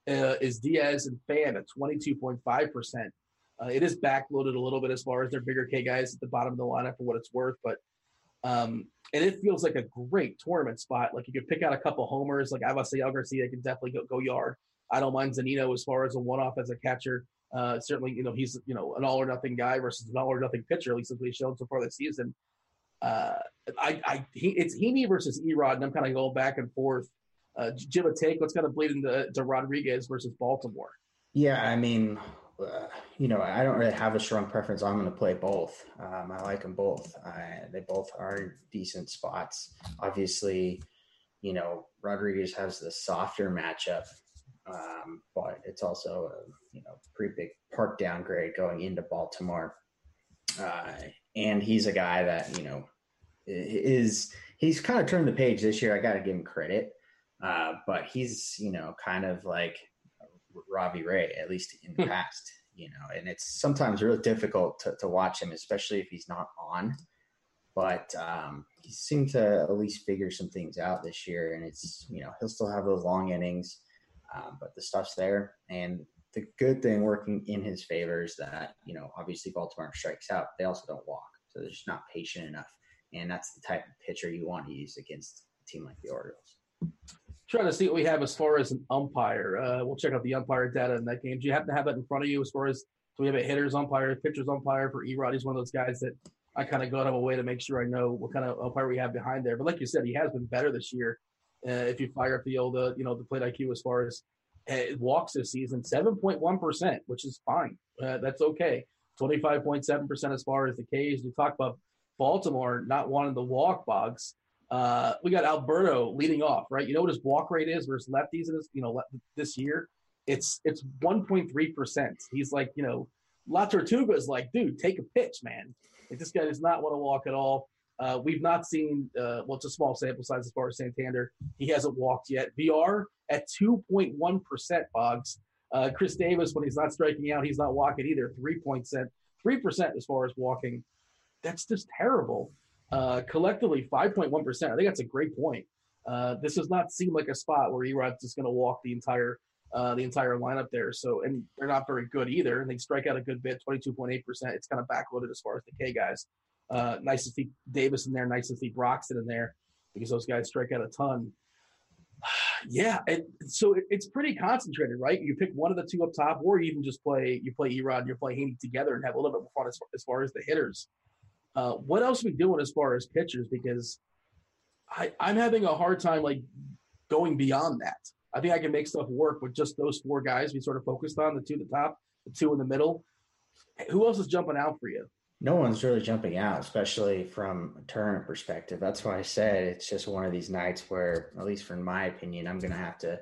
uh, 0.08 0.36
is 0.40 0.60
Diaz 0.60 1.06
and 1.06 1.18
Pham 1.28 1.56
at 1.56 1.66
22.5 1.78 2.72
percent. 2.72 3.12
Uh, 3.62 3.68
it 3.68 3.82
is 3.82 4.00
backloaded 4.00 4.56
a 4.56 4.60
little 4.60 4.80
bit 4.80 4.92
as 4.92 5.02
far 5.02 5.24
as 5.24 5.30
their 5.30 5.42
bigger 5.42 5.66
K 5.66 5.82
guys 5.82 6.14
at 6.14 6.20
the 6.20 6.26
bottom 6.26 6.54
of 6.54 6.58
the 6.58 6.64
lineup 6.64 6.96
for 6.96 7.04
what 7.04 7.16
it's 7.16 7.34
worth, 7.34 7.56
but 7.62 7.76
um, 8.44 8.86
and 9.12 9.24
it 9.24 9.40
feels 9.40 9.62
like 9.62 9.74
a 9.74 9.82
great 9.82 10.38
tournament 10.38 10.80
spot. 10.80 11.14
Like 11.14 11.26
you 11.26 11.32
could 11.32 11.48
pick 11.48 11.62
out 11.62 11.72
a 11.72 11.78
couple 11.78 12.06
homers, 12.06 12.52
like 12.52 12.62
Avisail 12.62 13.12
Garcia 13.12 13.48
can 13.48 13.60
definitely 13.60 13.92
go, 13.92 14.04
go 14.08 14.20
yard. 14.20 14.56
I 14.90 15.00
don't 15.00 15.12
mind 15.12 15.32
Zunino 15.32 15.72
as 15.72 15.84
far 15.84 16.04
as 16.04 16.14
a 16.14 16.18
one-off 16.18 16.54
as 16.58 16.70
a 16.70 16.76
catcher. 16.76 17.24
Uh, 17.54 17.80
certainly, 17.80 18.12
you 18.12 18.22
know 18.22 18.32
he's 18.32 18.58
you 18.66 18.74
know 18.74 18.94
an 18.94 19.04
all 19.04 19.20
or 19.20 19.26
nothing 19.26 19.56
guy 19.56 19.78
versus 19.78 20.08
an 20.08 20.16
all 20.16 20.28
or 20.28 20.40
nothing 20.40 20.64
pitcher. 20.68 20.92
At 20.92 20.98
least 20.98 21.10
as 21.10 21.18
we've 21.20 21.34
shown 21.34 21.56
so 21.56 21.66
far 21.66 21.82
this 21.82 21.96
season. 21.96 22.34
Uh, 23.02 23.34
I, 23.78 24.00
I, 24.04 24.26
he, 24.34 24.50
it's 24.50 24.78
Heaney 24.78 25.08
versus 25.08 25.40
Erod, 25.40 25.74
and 25.74 25.84
I'm 25.84 25.92
kind 25.92 26.06
of 26.06 26.12
going 26.12 26.34
back 26.34 26.58
and 26.58 26.70
forth. 26.72 27.08
Uh, 27.58 27.70
Jim, 27.76 28.06
a 28.06 28.14
take. 28.14 28.38
Let's 28.40 28.52
kind 28.52 28.66
of 28.66 28.74
bleed 28.74 28.90
into 28.90 29.30
to 29.32 29.42
Rodriguez 29.42 30.06
versus 30.06 30.32
Baltimore. 30.38 30.90
Yeah, 31.32 31.62
I 31.62 31.76
mean, 31.76 32.18
uh, 32.60 32.88
you 33.18 33.28
know, 33.28 33.40
I 33.40 33.62
don't 33.62 33.78
really 33.78 33.92
have 33.92 34.14
a 34.14 34.20
strong 34.20 34.46
preference. 34.46 34.82
I'm 34.82 34.94
going 34.98 35.06
to 35.06 35.16
play 35.16 35.34
both. 35.34 35.84
Um, 35.98 36.32
I 36.32 36.42
like 36.42 36.62
them 36.62 36.74
both. 36.74 37.14
I, 37.24 37.62
they 37.72 37.80
both 37.88 38.10
are 38.18 38.56
decent 38.72 39.10
spots. 39.10 39.74
Obviously, 40.00 40.82
you 41.42 41.52
know, 41.52 41.86
Rodriguez 42.02 42.54
has 42.54 42.78
the 42.78 42.90
softer 42.90 43.50
matchup, 43.50 44.04
um, 44.66 45.22
but 45.34 45.60
it's 45.64 45.82
also 45.82 46.32
a 46.34 46.50
you 46.72 46.82
know 46.82 46.94
pretty 47.14 47.34
big 47.36 47.48
park 47.74 47.98
downgrade 47.98 48.52
going 48.56 48.82
into 48.82 49.02
Baltimore. 49.02 49.76
Uh, 50.60 50.92
and 51.36 51.62
he's 51.62 51.86
a 51.86 51.92
guy 51.92 52.22
that 52.24 52.56
you 52.58 52.64
know 52.64 52.84
is 53.46 54.32
he's 54.56 54.80
kind 54.80 55.00
of 55.00 55.06
turned 55.06 55.26
the 55.26 55.32
page 55.32 55.62
this 55.62 55.80
year. 55.80 55.96
I 55.96 56.00
got 56.00 56.14
to 56.14 56.20
give 56.20 56.34
him 56.34 56.44
credit, 56.44 56.92
uh, 57.42 57.74
but 57.86 58.06
he's 58.06 58.56
you 58.58 58.70
know 58.70 58.94
kind 59.02 59.24
of 59.24 59.44
like 59.44 59.78
Robbie 60.70 61.02
Ray, 61.02 61.32
at 61.40 61.50
least 61.50 61.76
in 61.82 61.94
the 61.96 62.04
hmm. 62.04 62.08
past, 62.08 62.50
you 62.74 62.88
know, 62.88 63.16
and 63.16 63.28
it's 63.28 63.60
sometimes 63.60 64.02
really 64.02 64.20
difficult 64.20 64.78
to, 64.80 64.94
to 65.00 65.08
watch 65.08 65.42
him, 65.42 65.52
especially 65.52 66.00
if 66.00 66.08
he's 66.08 66.28
not 66.28 66.48
on. 66.58 66.96
But 67.74 68.12
um, 68.16 68.64
he 68.82 68.92
seemed 68.92 69.30
to 69.30 69.62
at 69.62 69.78
least 69.78 70.04
figure 70.04 70.30
some 70.30 70.50
things 70.50 70.76
out 70.76 71.02
this 71.02 71.26
year, 71.26 71.54
and 71.54 71.64
it's 71.64 72.06
you 72.10 72.22
know 72.22 72.30
he'll 72.38 72.48
still 72.48 72.70
have 72.70 72.84
those 72.84 73.04
long 73.04 73.30
innings, 73.30 73.78
um, 74.34 74.58
but 74.60 74.74
the 74.74 74.82
stuff's 74.82 75.14
there. 75.14 75.54
And 75.70 76.00
the 76.34 76.46
good 76.58 76.82
thing 76.82 77.02
working 77.02 77.44
in 77.46 77.62
his 77.62 77.84
favor 77.84 78.22
is 78.22 78.34
that 78.36 78.74
you 78.84 78.94
know 78.94 79.10
obviously 79.16 79.52
Baltimore 79.54 79.92
strikes 79.94 80.30
out, 80.30 80.46
they 80.58 80.64
also 80.64 80.82
don't 80.88 81.06
walk, 81.06 81.28
so 81.48 81.60
they're 81.60 81.70
just 81.70 81.86
not 81.86 82.02
patient 82.12 82.48
enough, 82.48 82.68
and 83.14 83.30
that's 83.30 83.54
the 83.54 83.62
type 83.66 83.84
of 83.84 84.06
pitcher 84.06 84.30
you 84.30 84.48
want 84.48 84.66
to 84.66 84.72
use 84.72 84.96
against 84.96 85.44
a 85.62 85.70
team 85.70 85.84
like 85.84 85.96
the 86.02 86.10
Orioles 86.10 86.56
trying 87.50 87.66
to 87.66 87.72
see 87.72 87.86
what 87.86 87.96
we 87.96 88.04
have 88.04 88.22
as 88.22 88.36
far 88.36 88.58
as 88.58 88.70
an 88.70 88.84
umpire. 88.90 89.58
Uh, 89.58 89.84
we'll 89.84 89.96
check 89.96 90.12
out 90.12 90.22
the 90.22 90.34
umpire 90.34 90.70
data 90.70 90.94
in 90.94 91.04
that 91.04 91.22
game. 91.22 91.38
Do 91.40 91.46
you 91.46 91.52
happen 91.52 91.68
to 91.68 91.74
have 91.74 91.86
that 91.86 91.96
in 91.96 92.04
front 92.04 92.24
of 92.24 92.30
you 92.30 92.40
as 92.40 92.50
far 92.50 92.66
as 92.66 92.84
do 93.18 93.24
we 93.24 93.26
have 93.26 93.34
a 93.34 93.42
hitters 93.42 93.74
umpire, 93.74 94.14
pitchers 94.16 94.48
umpire 94.48 94.90
for 94.90 95.04
Erod? 95.04 95.32
He's 95.32 95.44
one 95.44 95.56
of 95.56 95.60
those 95.60 95.72
guys 95.72 95.98
that 96.00 96.12
I 96.56 96.64
kind 96.64 96.82
of 96.82 96.90
go 96.90 97.00
out 97.00 97.06
of 97.06 97.14
a 97.14 97.20
way 97.20 97.36
to 97.36 97.42
make 97.42 97.60
sure 97.60 97.82
I 97.82 97.86
know 97.86 98.12
what 98.12 98.32
kind 98.32 98.44
of 98.44 98.60
umpire 98.60 98.88
we 98.88 98.98
have 98.98 99.12
behind 99.12 99.44
there. 99.44 99.56
But 99.56 99.66
like 99.66 99.80
you 99.80 99.86
said, 99.86 100.04
he 100.04 100.14
has 100.14 100.30
been 100.30 100.46
better 100.46 100.70
this 100.70 100.92
year. 100.92 101.18
Uh, 101.68 101.72
if 101.72 102.00
you 102.00 102.10
fire 102.14 102.36
up 102.36 102.44
the 102.44 102.56
old, 102.56 102.76
uh, 102.76 102.94
you 102.96 103.04
know, 103.04 103.14
the 103.14 103.24
plate 103.24 103.42
IQ 103.42 103.72
as 103.72 103.82
far 103.82 104.06
as 104.06 104.22
uh, 104.70 104.96
walks 104.98 105.32
this 105.32 105.52
season, 105.52 105.84
seven 105.84 106.16
point 106.16 106.40
one 106.40 106.58
percent, 106.58 107.02
which 107.06 107.24
is 107.24 107.40
fine. 107.44 107.76
Uh, 108.02 108.18
that's 108.18 108.40
okay. 108.40 108.84
Twenty 109.18 109.38
five 109.40 109.64
point 109.64 109.84
seven 109.84 110.08
percent 110.08 110.32
as 110.32 110.42
far 110.42 110.68
as 110.68 110.76
the 110.76 110.84
K's. 110.84 111.22
You 111.22 111.32
talk 111.36 111.54
about 111.54 111.78
Baltimore 112.18 112.84
not 112.86 113.10
wanting 113.10 113.34
the 113.34 113.42
walk 113.42 113.84
box. 113.86 114.34
Uh, 114.70 115.14
we 115.24 115.30
got 115.30 115.44
Alberto 115.44 116.12
leading 116.12 116.42
off, 116.42 116.66
right? 116.70 116.86
You 116.86 116.94
know 116.94 117.00
what 117.00 117.10
his 117.10 117.22
walk 117.24 117.50
rate 117.50 117.68
is 117.68 117.86
versus 117.86 118.08
lefties 118.08 118.48
in 118.48 118.56
this, 118.56 118.68
you 118.72 118.82
know, 118.82 119.02
this 119.36 119.56
year? 119.58 119.88
It's 120.26 120.60
it's 120.64 120.84
1.3 121.02 121.74
percent. 121.74 122.16
He's 122.30 122.52
like, 122.52 122.70
you 122.76 122.84
know, 122.84 123.08
La 123.48 123.66
Tortuga 123.66 124.12
is 124.12 124.28
like, 124.28 124.50
dude, 124.52 124.78
take 124.78 124.98
a 124.98 125.02
pitch, 125.14 125.38
man. 125.42 125.74
This 126.10 126.30
guy 126.30 126.44
does 126.44 126.60
not 126.60 126.82
want 126.82 126.94
to 126.94 126.98
walk 126.98 127.26
at 127.26 127.34
all. 127.34 127.68
Uh, 127.98 128.18
we've 128.22 128.40
not 128.40 128.64
seen, 128.64 129.10
uh, 129.18 129.42
well, 129.46 129.56
it's 129.56 129.66
a 129.66 129.70
small 129.70 129.94
sample 129.94 130.24
size 130.24 130.46
as 130.46 130.52
far 130.52 130.68
as 130.68 130.78
Santander. 130.78 131.32
He 131.58 131.68
hasn't 131.68 131.96
walked 131.98 132.30
yet. 132.30 132.50
VR 132.58 133.04
at 133.30 133.46
2.1 133.60 134.44
percent. 134.44 134.86
Boggs. 134.94 135.38
Uh, 135.72 135.90
Chris 135.94 136.16
Davis, 136.16 136.52
when 136.52 136.64
he's 136.64 136.76
not 136.76 136.92
striking 136.92 137.30
out, 137.32 137.44
he's 137.44 137.58
not 137.58 137.74
walking 137.74 138.06
either. 138.06 138.32
3%, 138.40 139.06
3% 139.46 139.96
as 139.96 140.04
far 140.04 140.24
as 140.24 140.32
walking. 140.36 140.82
That's 141.44 141.64
just 141.64 141.86
terrible. 141.96 142.50
Uh, 142.92 143.22
collectively, 143.28 143.88
5.1%. 143.92 144.70
I 144.70 144.76
think 144.76 144.88
that's 144.88 145.00
a 145.00 145.04
great 145.04 145.36
point. 145.36 145.64
Uh, 146.08 146.36
this 146.42 146.54
does 146.54 146.70
not 146.70 146.90
seem 146.90 147.12
like 147.12 147.28
a 147.28 147.34
spot 147.34 147.72
where 147.72 147.86
Erod's 147.86 148.22
just 148.22 148.36
going 148.36 148.46
to 148.46 148.50
walk 148.50 148.80
the 148.82 148.92
entire 148.92 149.38
uh, 149.72 149.94
the 149.94 150.02
entire 150.02 150.36
lineup 150.36 150.66
there. 150.72 150.92
So, 150.92 151.22
and 151.22 151.44
they're 151.56 151.68
not 151.68 151.86
very 151.86 152.06
good 152.10 152.28
either. 152.28 152.60
And 152.60 152.68
they 152.68 152.76
strike 152.78 153.06
out 153.06 153.16
a 153.16 153.20
good 153.20 153.40
bit, 153.40 153.62
22.8%. 153.68 154.20
It's 154.46 154.66
kind 154.66 154.80
of 154.80 154.88
backloaded 154.88 155.30
as 155.30 155.40
far 155.40 155.58
as 155.58 155.62
the 155.64 155.84
K 155.84 155.92
guys. 155.92 156.26
Uh, 156.70 156.96
nice 157.02 157.24
to 157.24 157.30
see 157.30 157.50
Davis 157.70 158.06
in 158.06 158.12
there. 158.12 158.26
Nice 158.26 158.48
to 158.48 158.56
see 158.56 158.70
Broxton 158.70 159.18
in 159.18 159.26
there 159.26 159.54
because 159.94 160.10
those 160.10 160.26
guys 160.26 160.48
strike 160.48 160.72
out 160.72 160.80
a 160.80 160.88
ton. 160.88 161.32
yeah, 162.68 162.98
so 163.46 163.74
it, 163.74 163.84
it's 163.90 164.06
pretty 164.08 164.34
concentrated, 164.34 164.96
right? 164.98 165.20
You 165.20 165.34
pick 165.36 165.50
one 165.54 165.70
of 165.70 165.76
the 165.76 165.84
two 165.84 166.02
up 166.02 166.10
top, 166.16 166.40
or 166.42 166.60
even 166.60 166.82
just 166.82 167.02
play 167.02 167.40
you 167.42 167.52
play 167.54 167.70
Erod 167.70 168.00
and 168.00 168.08
you 168.08 168.14
play 168.14 168.36
Heaney 168.36 168.58
together 168.58 168.94
and 168.94 169.04
have 169.04 169.14
a 169.14 169.18
little 169.18 169.32
bit 169.32 169.42
more 169.42 169.50
fun 169.56 169.68
as, 169.68 169.78
as 169.94 170.04
far 170.04 170.22
as 170.22 170.32
the 170.32 170.42
hitters. 170.46 170.88
Uh, 171.56 171.72
what 171.72 172.02
else 172.02 172.24
are 172.24 172.28
we 172.28 172.32
doing 172.32 172.60
as 172.60 172.70
far 172.70 172.94
as 172.94 173.06
pitchers? 173.06 173.48
Because 173.50 173.98
I, 174.88 175.12
I'm 175.18 175.36
having 175.36 175.64
a 175.64 175.74
hard 175.74 176.00
time 176.00 176.22
like 176.22 176.42
going 177.10 177.36
beyond 177.36 177.80
that. 177.82 177.98
I 178.32 178.40
think 178.40 178.54
I 178.54 178.58
can 178.58 178.70
make 178.70 178.86
stuff 178.86 179.08
work 179.08 179.42
with 179.42 179.54
just 179.54 179.76
those 179.76 179.98
four 179.98 180.20
guys 180.20 180.54
we 180.54 180.60
sort 180.60 180.76
of 180.76 180.84
focused 180.84 181.18
on 181.18 181.34
the 181.34 181.40
two 181.40 181.54
at 181.54 181.60
the 181.60 181.76
top, 181.76 181.98
the 182.26 182.32
two 182.32 182.52
in 182.52 182.58
the 182.58 182.64
middle. 182.64 183.04
Who 183.90 184.06
else 184.06 184.18
is 184.18 184.26
jumping 184.26 184.56
out 184.56 184.78
for 184.80 184.88
you? 184.88 185.06
No 185.40 185.56
one's 185.56 185.82
really 185.82 186.02
jumping 186.02 186.36
out, 186.36 186.60
especially 186.60 187.24
from 187.24 187.74
a 187.78 187.82
tournament 187.90 188.26
perspective. 188.26 188.78
That's 188.78 189.04
why 189.04 189.18
I 189.18 189.22
said 189.22 189.64
it's 189.64 189.88
just 189.88 190.06
one 190.06 190.24
of 190.24 190.32
these 190.32 190.50
nights 190.50 190.84
where, 190.88 191.32
at 191.38 191.46
least 191.46 191.64
from 191.64 191.82
my 191.82 192.06
opinion, 192.06 192.46
I'm 192.46 192.58
going 192.58 192.72
to 192.72 192.76
have 192.76 192.98
to, 192.98 193.18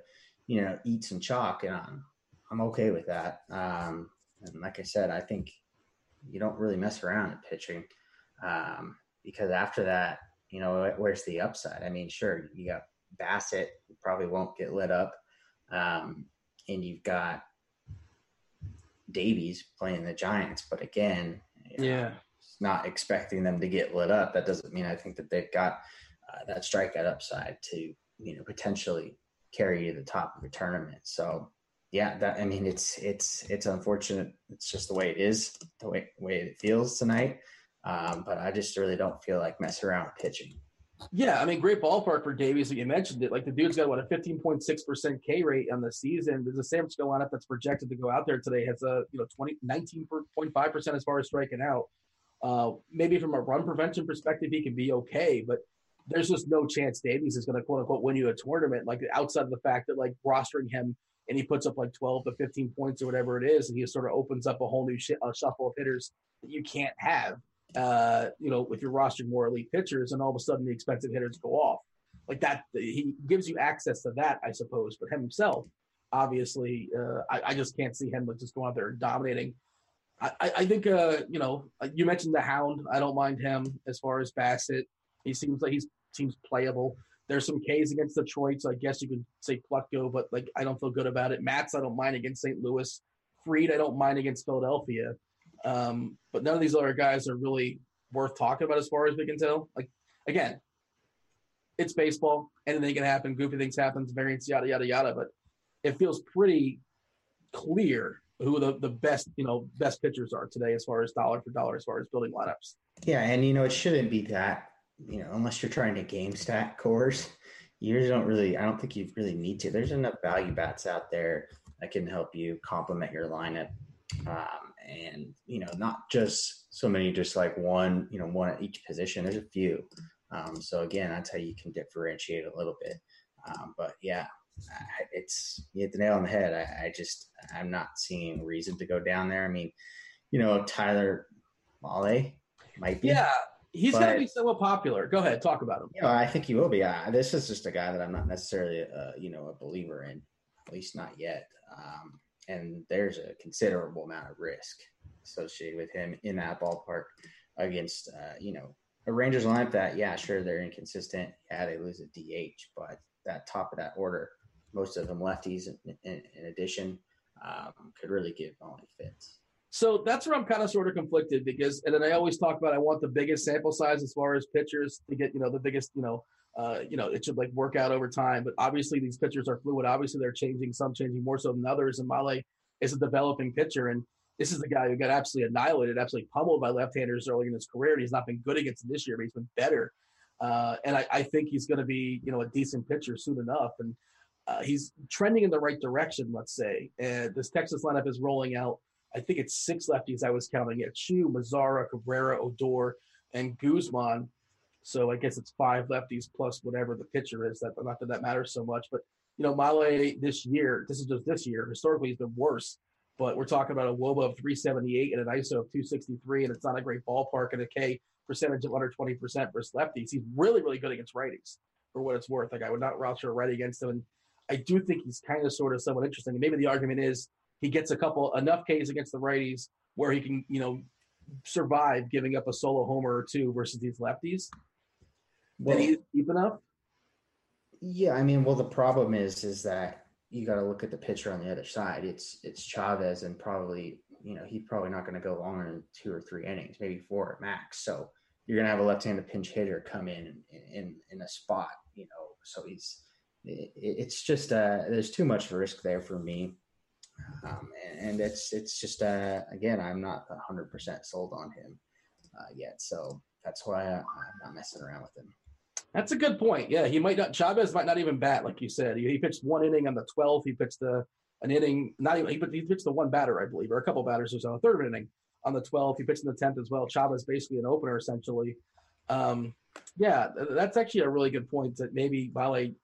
you 0.48 0.60
know, 0.60 0.78
eat 0.84 1.04
some 1.04 1.20
chalk, 1.20 1.62
and 1.62 1.76
I'm 1.76 2.04
I'm 2.50 2.60
okay 2.62 2.90
with 2.90 3.06
that. 3.06 3.42
Um, 3.50 4.10
and 4.42 4.60
like 4.60 4.80
I 4.80 4.82
said, 4.82 5.10
I 5.10 5.20
think 5.20 5.52
you 6.28 6.40
don't 6.40 6.58
really 6.58 6.76
mess 6.76 7.04
around 7.04 7.30
at 7.30 7.44
pitching 7.48 7.84
um, 8.42 8.96
because 9.24 9.50
after 9.50 9.84
that, 9.84 10.18
you 10.50 10.60
know, 10.60 10.92
where's 10.96 11.24
the 11.24 11.40
upside? 11.40 11.82
I 11.82 11.90
mean, 11.90 12.08
sure, 12.08 12.50
you 12.54 12.66
got 12.66 12.82
Bassitt, 13.20 13.68
probably 14.02 14.26
won't 14.26 14.56
get 14.56 14.72
lit 14.72 14.90
up, 14.90 15.14
um, 15.70 16.24
and 16.68 16.84
you've 16.84 17.02
got 17.02 17.42
Davies 19.10 19.64
playing 19.78 20.04
the 20.04 20.14
Giants, 20.14 20.66
but 20.70 20.82
again, 20.82 21.40
you 21.64 21.78
know, 21.78 21.84
yeah, 21.84 22.10
not 22.60 22.86
expecting 22.86 23.42
them 23.42 23.60
to 23.60 23.68
get 23.68 23.94
lit 23.94 24.10
up. 24.10 24.34
That 24.34 24.46
doesn't 24.46 24.72
mean 24.72 24.86
I 24.86 24.96
think 24.96 25.16
that 25.16 25.30
they've 25.30 25.52
got 25.52 25.80
uh, 26.28 26.44
that 26.46 26.62
strikeout 26.62 27.06
upside 27.06 27.58
to 27.70 27.92
you 28.18 28.36
know 28.36 28.42
potentially 28.44 29.16
carry 29.52 29.86
you 29.86 29.92
to 29.92 30.00
the 30.00 30.04
top 30.04 30.34
of 30.36 30.42
the 30.42 30.48
tournament. 30.48 31.00
So 31.04 31.50
yeah, 31.92 32.18
that 32.18 32.38
I 32.38 32.44
mean 32.44 32.66
it's 32.66 32.98
it's 32.98 33.44
it's 33.48 33.66
unfortunate. 33.66 34.32
It's 34.50 34.70
just 34.70 34.88
the 34.88 34.94
way 34.94 35.10
it 35.10 35.18
is, 35.18 35.56
the 35.80 35.88
way 35.88 36.08
way 36.18 36.36
it 36.40 36.60
feels 36.60 36.98
tonight. 36.98 37.38
Um, 37.88 38.22
but 38.26 38.36
I 38.36 38.52
just 38.52 38.76
really 38.76 38.96
don't 38.96 39.20
feel 39.24 39.38
like 39.38 39.58
messing 39.60 39.88
around 39.88 40.10
pitching. 40.20 40.52
Yeah, 41.10 41.40
I 41.40 41.46
mean, 41.46 41.58
great 41.58 41.80
ballpark 41.80 42.22
for 42.22 42.34
Davies. 42.34 42.70
You 42.70 42.84
mentioned 42.84 43.22
it. 43.22 43.32
Like 43.32 43.46
the 43.46 43.50
dude's 43.50 43.76
got 43.76 43.88
what 43.88 43.98
a 43.98 44.02
15.6% 44.02 45.22
K 45.24 45.42
rate 45.42 45.68
on 45.72 45.80
the 45.80 45.90
season. 45.90 46.44
There's 46.44 46.58
a 46.58 46.64
San 46.64 46.80
Francisco 46.80 47.08
lineup 47.08 47.30
that's 47.32 47.46
projected 47.46 47.88
to 47.88 47.96
go 47.96 48.10
out 48.10 48.26
there 48.26 48.40
today 48.40 48.66
has 48.66 48.82
a 48.82 49.04
you 49.10 49.20
know 49.20 49.26
20 49.34 49.56
19.5% 49.64 50.94
as 50.94 51.04
far 51.04 51.18
as 51.18 51.28
striking 51.28 51.62
out. 51.62 51.84
Uh, 52.42 52.72
maybe 52.92 53.18
from 53.18 53.34
a 53.34 53.40
run 53.40 53.64
prevention 53.64 54.06
perspective, 54.06 54.50
he 54.50 54.62
can 54.62 54.74
be 54.74 54.92
okay, 54.92 55.42
but 55.46 55.58
there's 56.08 56.28
just 56.28 56.46
no 56.48 56.66
chance 56.66 57.00
Davies 57.00 57.36
is 57.36 57.46
going 57.46 57.56
to 57.56 57.62
quote 57.62 57.80
unquote 57.80 58.02
win 58.02 58.16
you 58.16 58.28
a 58.28 58.34
tournament. 58.34 58.86
Like 58.86 59.00
outside 59.14 59.42
of 59.42 59.50
the 59.50 59.58
fact 59.58 59.86
that 59.86 59.96
like 59.96 60.12
rostering 60.26 60.70
him 60.70 60.94
and 61.28 61.38
he 61.38 61.42
puts 61.42 61.64
up 61.64 61.78
like 61.78 61.92
12 61.94 62.24
to 62.24 62.32
15 62.32 62.72
points 62.76 63.00
or 63.00 63.06
whatever 63.06 63.42
it 63.42 63.48
is, 63.48 63.70
and 63.70 63.78
he 63.78 63.86
sort 63.86 64.06
of 64.06 64.12
opens 64.12 64.46
up 64.46 64.60
a 64.60 64.66
whole 64.66 64.86
new 64.86 64.98
sh- 64.98 65.12
shuffle 65.34 65.68
of 65.68 65.72
hitters 65.76 66.12
that 66.42 66.50
you 66.50 66.62
can't 66.62 66.94
have 66.98 67.36
uh, 67.76 68.26
you 68.38 68.50
know, 68.50 68.68
if 68.72 68.80
you're 68.80 68.92
rostering 68.92 69.28
more 69.28 69.46
elite 69.46 69.70
pitchers 69.72 70.12
and 70.12 70.22
all 70.22 70.30
of 70.30 70.36
a 70.36 70.40
sudden 70.40 70.64
the 70.64 70.72
expensive 70.72 71.12
hitters 71.12 71.38
go 71.38 71.50
off. 71.50 71.80
Like 72.28 72.40
that, 72.40 72.64
he 72.74 73.14
gives 73.26 73.48
you 73.48 73.56
access 73.58 74.02
to 74.02 74.10
that, 74.16 74.38
I 74.44 74.52
suppose. 74.52 74.96
But 75.00 75.10
him 75.10 75.20
himself, 75.20 75.66
obviously, 76.12 76.90
uh, 76.98 77.20
I, 77.30 77.40
I, 77.46 77.54
just 77.54 77.74
can't 77.74 77.96
see 77.96 78.10
him 78.10 78.28
just 78.38 78.54
going 78.54 78.68
out 78.68 78.74
there 78.74 78.92
dominating. 78.92 79.54
I, 80.20 80.32
I 80.40 80.66
think, 80.66 80.86
uh, 80.86 81.18
you 81.30 81.38
know, 81.38 81.64
you 81.94 82.04
mentioned 82.04 82.34
the 82.34 82.40
Hound. 82.40 82.86
I 82.92 82.98
don't 82.98 83.14
mind 83.14 83.40
him 83.40 83.78
as 83.86 83.98
far 83.98 84.20
as 84.20 84.32
Bassitt. 84.32 84.82
He 85.24 85.32
seems 85.32 85.62
like 85.62 85.72
he's 85.72 85.86
seems 86.12 86.36
playable. 86.46 86.96
There's 87.28 87.46
some 87.46 87.60
K's 87.60 87.92
against 87.92 88.16
Detroit, 88.16 88.62
so 88.62 88.70
I 88.70 88.74
guess 88.74 89.00
you 89.02 89.08
could 89.08 89.24
say 89.40 89.60
Plutko, 89.70 90.10
but 90.10 90.26
like 90.32 90.48
I 90.56 90.64
don't 90.64 90.80
feel 90.80 90.90
good 90.90 91.06
about 91.06 91.32
it. 91.32 91.42
Matz, 91.42 91.74
I 91.74 91.80
don't 91.80 91.96
mind 91.96 92.16
against 92.16 92.42
St. 92.42 92.60
Louis. 92.62 93.00
Fried, 93.44 93.70
I 93.70 93.76
don't 93.76 93.96
mind 93.96 94.18
against 94.18 94.44
Philadelphia. 94.44 95.12
Um, 95.64 96.16
but 96.32 96.42
none 96.42 96.54
of 96.54 96.60
these 96.60 96.74
other 96.74 96.92
guys 96.92 97.28
are 97.28 97.36
really 97.36 97.80
worth 98.12 98.38
talking 98.38 98.66
about 98.66 98.78
as 98.78 98.88
far 98.88 99.06
as 99.06 99.16
we 99.16 99.26
can 99.26 99.38
tell. 99.38 99.68
Like 99.76 99.90
again, 100.26 100.60
it's 101.78 101.92
baseball. 101.92 102.50
Anything 102.66 102.94
can 102.94 103.04
happen. 103.04 103.34
Goofy 103.34 103.56
things 103.56 103.76
happen. 103.76 104.06
Variance, 104.10 104.48
yada 104.48 104.68
yada 104.68 104.86
yada. 104.86 105.14
But 105.14 105.28
it 105.84 105.98
feels 105.98 106.22
pretty 106.34 106.80
clear 107.52 108.20
who 108.40 108.60
the, 108.60 108.78
the 108.78 108.88
best 108.88 109.28
you 109.36 109.44
know 109.44 109.68
best 109.78 110.00
pitchers 110.02 110.32
are 110.32 110.46
today 110.46 110.74
as 110.74 110.84
far 110.84 111.02
as 111.02 111.12
dollar 111.12 111.40
for 111.40 111.50
dollar 111.50 111.76
as 111.76 111.84
far 111.84 112.00
as 112.00 112.06
building 112.08 112.32
lineups. 112.32 112.74
Yeah, 113.04 113.22
and 113.22 113.44
you 113.44 113.54
know 113.54 113.64
it 113.64 113.72
shouldn't 113.72 114.10
be 114.10 114.22
that 114.26 114.70
you 115.08 115.18
know 115.18 115.30
unless 115.32 115.62
you're 115.62 115.70
trying 115.70 115.94
to 115.96 116.02
game 116.02 116.34
stack 116.34 116.80
Coors, 116.80 117.28
you 117.80 118.06
don't 118.08 118.26
really. 118.26 118.56
I 118.56 118.64
don't 118.64 118.80
think 118.80 118.96
you 118.96 119.10
really 119.16 119.34
need 119.34 119.60
to. 119.60 119.70
There's 119.70 119.92
enough 119.92 120.16
value 120.22 120.52
bats 120.52 120.86
out 120.86 121.10
there 121.10 121.48
that 121.80 121.90
can 121.90 122.06
help 122.06 122.34
you 122.34 122.58
complement 122.64 123.12
your 123.12 123.28
lineup, 123.28 123.68
um, 124.26 124.72
and 124.88 125.34
you 125.46 125.60
know 125.60 125.70
not 125.76 126.10
just 126.10 126.66
so 126.70 126.88
many, 126.88 127.12
just 127.12 127.36
like 127.36 127.56
one 127.56 128.08
you 128.10 128.18
know 128.18 128.26
one 128.26 128.48
at 128.48 128.62
each 128.62 128.82
position. 128.86 129.24
There's 129.24 129.36
a 129.36 129.42
few. 129.42 129.82
Um, 130.30 130.60
so 130.60 130.80
again, 130.80 131.10
that's 131.10 131.30
how 131.30 131.38
you 131.38 131.54
can 131.60 131.72
differentiate 131.72 132.44
a 132.44 132.56
little 132.56 132.76
bit. 132.82 132.96
Um, 133.48 133.74
but 133.76 133.94
yeah, 134.02 134.26
it's 135.12 135.68
you 135.72 135.82
hit 135.82 135.92
the 135.92 135.98
nail 135.98 136.14
on 136.14 136.22
the 136.22 136.28
head. 136.28 136.52
I, 136.52 136.86
I, 136.86 136.92
just 136.94 137.30
I'm 137.54 137.70
not 137.70 137.88
seeing 137.96 138.44
reason 138.44 138.76
to 138.78 138.86
go 138.86 139.00
down 139.00 139.28
there. 139.28 139.44
I 139.44 139.48
mean, 139.48 139.72
you 140.30 140.38
know, 140.38 140.64
Tyler 140.64 141.26
Mahle 141.82 142.32
might 142.78 143.00
be. 143.00 143.08
Yeah, 143.08 143.30
he's 143.72 143.92
going 143.92 144.14
to 144.14 144.18
be 144.18 144.26
somewhat 144.26 144.58
popular. 144.58 145.06
Go 145.06 145.18
ahead, 145.18 145.40
talk 145.40 145.62
about 145.62 145.82
him. 145.82 145.88
You 145.94 146.02
know, 146.02 146.08
I 146.08 146.26
think 146.26 146.44
he 146.44 146.54
will 146.54 146.68
be. 146.68 146.84
This 147.10 147.34
is 147.34 147.48
just 147.48 147.66
a 147.66 147.70
guy 147.70 147.92
that 147.92 148.00
I'm 148.00 148.12
not 148.12 148.28
necessarily, 148.28 148.82
uh, 148.82 149.12
you 149.18 149.30
know, 149.30 149.48
a 149.48 149.64
believer 149.64 150.04
in, 150.04 150.22
at 150.66 150.72
least 150.72 150.96
not 150.96 151.12
yet. 151.16 151.48
Um, 151.76 152.20
and 152.48 152.82
there's 152.88 153.18
a 153.18 153.34
considerable 153.40 154.04
amount 154.04 154.30
of 154.30 154.38
risk 154.38 154.78
associated 155.24 155.78
with 155.78 155.92
him 155.92 156.18
in 156.22 156.36
that 156.36 156.60
ballpark 156.60 157.04
against, 157.58 158.08
uh, 158.08 158.34
you 158.40 158.52
know, 158.52 158.74
a 159.06 159.12
Rangers 159.12 159.44
lineup 159.44 159.70
that, 159.70 159.96
yeah, 159.96 160.16
sure, 160.16 160.42
they're 160.42 160.62
inconsistent. 160.62 161.30
Yeah, 161.50 161.66
they 161.66 161.78
lose 161.78 162.00
a 162.00 162.06
DH, 162.06 162.60
but 162.76 162.98
that 163.24 163.46
top 163.46 163.72
of 163.72 163.78
that 163.78 163.94
order 163.96 164.30
most 164.74 164.96
of 164.96 165.06
them 165.06 165.18
lefties 165.18 165.66
in, 165.66 165.96
in, 166.04 166.22
in 166.38 166.46
addition, 166.46 166.98
um, 167.44 167.72
could 168.00 168.10
really 168.10 168.32
give 168.32 168.52
Mahle 168.60 168.86
fits. 168.98 169.38
So 169.70 170.02
that's 170.04 170.26
where 170.26 170.36
I'm 170.36 170.44
kind 170.44 170.62
of 170.62 170.70
sort 170.70 170.88
of 170.88 170.94
conflicted 170.94 171.44
because, 171.44 171.82
and 171.84 171.94
then 171.94 172.02
I 172.02 172.12
always 172.12 172.38
talk 172.38 172.58
about 172.58 172.74
I 172.74 172.78
want 172.78 173.00
the 173.00 173.08
biggest 173.08 173.44
sample 173.44 173.72
size 173.72 174.02
as 174.02 174.12
far 174.12 174.34
as 174.34 174.46
pitchers 174.46 175.02
to 175.08 175.16
get, 175.16 175.34
you 175.34 175.40
know, 175.40 175.50
the 175.50 175.58
biggest, 175.58 175.90
you 175.94 176.02
know, 176.02 176.24
uh, 176.58 176.80
you 176.88 176.96
know, 176.96 177.06
it 177.06 177.24
should 177.24 177.36
like 177.36 177.52
work 177.52 177.76
out 177.76 177.92
over 177.92 178.08
time. 178.08 178.42
But 178.42 178.54
obviously 178.58 178.98
these 178.98 179.16
pitchers 179.16 179.48
are 179.48 179.58
fluid. 179.58 179.86
Obviously 179.86 180.18
they're 180.20 180.32
changing, 180.32 180.72
some 180.72 180.92
changing 180.92 181.22
more 181.22 181.38
so 181.38 181.52
than 181.52 181.64
others. 181.64 182.00
And 182.00 182.08
Mahle 182.08 182.42
is 182.80 182.92
a 182.92 182.98
developing 182.98 183.52
pitcher. 183.52 183.88
And 183.88 184.02
this 184.38 184.50
is 184.50 184.58
the 184.58 184.68
guy 184.68 184.88
who 184.88 184.96
got 184.96 185.10
absolutely 185.10 185.48
annihilated, 185.48 185.98
absolutely 185.98 186.28
pummeled 186.34 186.60
by 186.60 186.70
left-handers 186.70 187.28
early 187.28 187.46
in 187.46 187.54
his 187.54 187.66
career. 187.66 187.92
And 187.92 188.00
he's 188.00 188.12
not 188.12 188.26
been 188.26 188.42
good 188.44 188.56
against 188.56 188.82
them 188.82 188.92
this 188.92 189.06
year, 189.06 189.16
but 189.16 189.22
he's 189.22 189.32
been 189.32 189.48
better. 189.56 189.92
Uh, 190.40 190.76
and 190.84 190.96
I, 190.96 191.06
I, 191.12 191.22
think 191.22 191.48
he's 191.48 191.66
going 191.66 191.78
to 191.78 191.84
be, 191.84 192.20
you 192.22 192.30
know, 192.30 192.42
a 192.42 192.48
decent 192.48 192.88
pitcher 192.88 193.16
soon 193.16 193.40
enough. 193.40 193.72
And 193.80 193.96
uh, 194.48 194.62
he's 194.62 194.92
trending 195.10 195.44
in 195.44 195.50
the 195.50 195.60
right 195.60 195.80
direction, 195.80 196.30
let's 196.32 196.56
say. 196.56 196.90
And 196.98 197.34
this 197.34 197.50
Texas 197.50 197.84
lineup 197.84 198.08
is 198.08 198.20
rolling 198.20 198.56
out. 198.56 198.78
I 199.14 199.20
think 199.20 199.38
it's 199.38 199.54
six 199.64 199.86
lefties 199.88 200.22
I 200.24 200.30
was 200.30 200.48
counting 200.48 200.80
it: 200.80 200.94
Choo, 200.94 201.28
Mazara, 201.28 201.88
Cabrera, 201.90 202.38
Odor, 202.40 202.96
and 203.34 203.58
Guzman. 203.58 204.28
So 204.88 205.10
I 205.10 205.16
guess 205.16 205.36
it's 205.36 205.52
five 205.58 205.88
lefties 205.88 206.30
plus 206.34 206.60
whatever 206.62 206.96
the 206.96 207.04
pitcher 207.04 207.50
is. 207.50 207.60
That 207.60 207.72
not 207.82 208.00
that 208.00 208.08
that 208.08 208.22
matters 208.22 208.54
so 208.54 208.64
much, 208.64 208.86
but 208.90 209.02
you 209.36 209.42
know, 209.42 209.54
Mahle 209.54 210.18
this 210.18 210.46
year, 210.46 210.86
this 210.88 210.98
is 210.98 211.04
just 211.04 211.26
this 211.26 211.46
year. 211.46 211.66
Historically, 211.68 212.08
he's 212.08 212.16
been 212.16 212.32
worse, 212.34 212.78
but 213.18 213.36
we're 213.36 213.44
talking 213.44 213.72
about 213.72 213.88
a 213.88 213.92
WOBA 213.92 214.30
of 214.30 214.38
378 214.38 215.12
and 215.12 215.20
an 215.20 215.28
ISO 215.28 215.60
of 215.60 215.70
263, 215.72 216.44
and 216.44 216.54
it's 216.54 216.64
not 216.64 216.78
a 216.78 216.80
great 216.80 217.00
ballpark 217.06 217.48
and 217.52 217.60
a 217.60 217.66
K 217.66 218.00
percentage 218.26 218.64
of 218.64 218.72
under 218.72 218.90
20% 218.90 219.18
versus 219.52 219.72
lefties. 219.76 220.08
He's 220.10 220.22
really, 220.34 220.62
really 220.62 220.78
good 220.78 220.92
against 220.92 221.14
righties 221.14 221.58
for 221.92 222.00
what 222.00 222.16
it's 222.16 222.30
worth. 222.30 222.50
Like 222.50 222.62
I 222.62 222.70
would 222.70 222.80
not 222.80 222.98
roster 222.98 223.28
a 223.28 223.32
righty 223.32 223.52
against 223.52 223.82
him. 223.82 223.90
And 223.90 224.02
I 224.50 224.56
do 224.56 224.80
think 224.80 225.04
he's 225.04 225.20
kind 225.20 225.44
of 225.44 225.52
sort 225.52 225.74
of 225.74 225.82
somewhat 225.82 226.06
interesting. 226.06 226.32
And 226.32 226.40
maybe 226.40 226.56
the 226.56 226.66
argument 226.66 227.00
is 227.00 227.28
he 227.60 227.68
gets 227.68 227.90
a 227.90 227.96
couple 227.96 228.34
enough 228.36 228.64
Ks 228.64 228.88
against 228.88 229.12
the 229.12 229.18
righties 229.18 229.68
where 229.96 230.12
he 230.12 230.20
can, 230.22 230.46
you 230.48 230.60
know, 230.60 230.80
survive 231.44 232.10
giving 232.10 232.36
up 232.36 232.48
a 232.48 232.54
solo 232.54 232.86
homer 232.86 233.14
or 233.14 233.26
two 233.30 233.52
versus 233.52 233.80
these 233.80 233.98
lefties. 233.98 234.48
Well, 235.58 235.76
and 235.76 235.84
he's 235.84 235.96
deep 236.14 236.30
enough. 236.30 236.58
Yeah, 237.80 238.14
I 238.14 238.22
mean, 238.22 238.44
well, 238.44 238.56
the 238.56 238.64
problem 238.64 239.14
is 239.14 239.44
is 239.44 239.62
that 239.62 240.06
you 240.30 240.46
got 240.46 240.56
to 240.56 240.64
look 240.64 240.82
at 240.82 240.90
the 240.90 240.98
pitcher 240.98 241.32
on 241.32 241.40
the 241.40 241.50
other 241.50 241.64
side. 241.64 242.04
It's 242.04 242.38
it's 242.42 242.62
Chavez, 242.62 243.22
and 243.22 243.38
probably 243.38 244.00
you 244.22 244.34
know 244.34 244.44
he's 244.46 244.62
probably 244.62 244.90
not 244.90 245.04
going 245.04 245.14
to 245.14 245.20
go 245.20 245.38
longer 245.38 245.70
than 245.70 245.82
two 245.94 246.12
or 246.12 246.20
three 246.20 246.46
innings, 246.46 246.76
maybe 246.80 246.98
four 247.08 247.32
at 247.32 247.40
max. 247.40 247.84
So 247.84 248.10
you're 248.46 248.56
going 248.56 248.66
to 248.66 248.70
have 248.70 248.80
a 248.80 248.84
left-handed 248.84 249.28
pinch 249.28 249.50
hitter 249.50 249.84
come 249.90 250.08
in 250.08 250.42
in 250.50 250.62
in, 250.72 250.96
in 251.10 251.22
a 251.22 251.28
spot, 251.28 251.68
you 251.94 252.04
know. 252.04 252.34
So 252.44 252.62
he's 252.66 253.02
it's 253.44 254.22
just 254.22 254.52
uh, 254.52 254.82
there's 254.88 255.10
too 255.10 255.24
much 255.24 255.50
risk 255.50 255.82
there 255.82 256.02
for 256.02 256.18
me, 256.18 256.54
um, 257.44 257.68
and 257.98 258.20
it's 258.20 258.52
it's 258.52 258.78
just 258.78 259.02
uh, 259.02 259.40
again 259.52 259.80
I'm 259.80 260.00
not 260.00 260.24
100 260.28 260.70
percent 260.70 261.06
sold 261.06 261.32
on 261.32 261.50
him 261.52 261.78
uh, 262.38 262.52
yet, 262.54 262.80
so 262.82 263.22
that's 263.44 263.66
why 263.66 263.84
I, 263.84 263.94
am 263.94 264.04
not 264.44 264.54
messing 264.54 264.82
around 264.82 265.02
with 265.02 265.16
him. 265.16 265.32
That's 265.94 266.12
a 266.12 266.16
good 266.16 266.38
point. 266.38 266.70
Yeah, 266.70 266.86
he 266.86 266.98
might 266.98 267.16
not. 267.16 267.32
Chavez 267.32 267.74
might 267.74 267.86
not 267.86 267.98
even 267.98 268.18
bat, 268.18 268.44
like 268.44 268.60
you 268.60 268.68
said. 268.68 268.96
He, 268.98 269.08
he 269.08 269.18
pitched 269.18 269.42
one 269.42 269.64
inning 269.64 269.86
on 269.86 269.94
the 269.94 270.06
12th. 270.16 270.42
He 270.44 270.52
pitched 270.52 270.80
the 270.80 271.04
an 271.42 271.50
inning, 271.50 271.94
not 271.98 272.18
even 272.18 272.30
he, 272.30 272.60
he 272.60 272.62
pitched 272.62 272.84
the 272.84 272.92
one 272.92 273.10
batter, 273.10 273.40
I 273.40 273.46
believe, 273.46 273.70
or 273.70 273.78
a 273.78 273.82
couple 273.82 274.02
batters 274.02 274.34
or 274.34 274.40
so. 274.40 274.54
A 274.54 274.58
third 274.58 274.84
inning 274.84 275.08
on 275.44 275.54
the 275.54 275.62
12th. 275.62 275.96
He 275.98 276.04
pitched 276.04 276.24
in 276.24 276.30
the 276.30 276.36
10th 276.36 276.60
as 276.60 276.70
well. 276.70 276.86
Chavez 276.88 277.24
basically 277.24 277.58
an 277.58 277.66
opener 277.66 277.96
essentially. 277.96 278.56
Um, 279.08 279.54
yeah, 279.96 280.28
that's 280.50 280.76
actually 280.76 281.02
a 281.02 281.08
really 281.08 281.30
good 281.30 281.48
point. 281.48 281.76
That 281.76 281.94
maybe 281.94 282.30
Mahle 282.34 282.74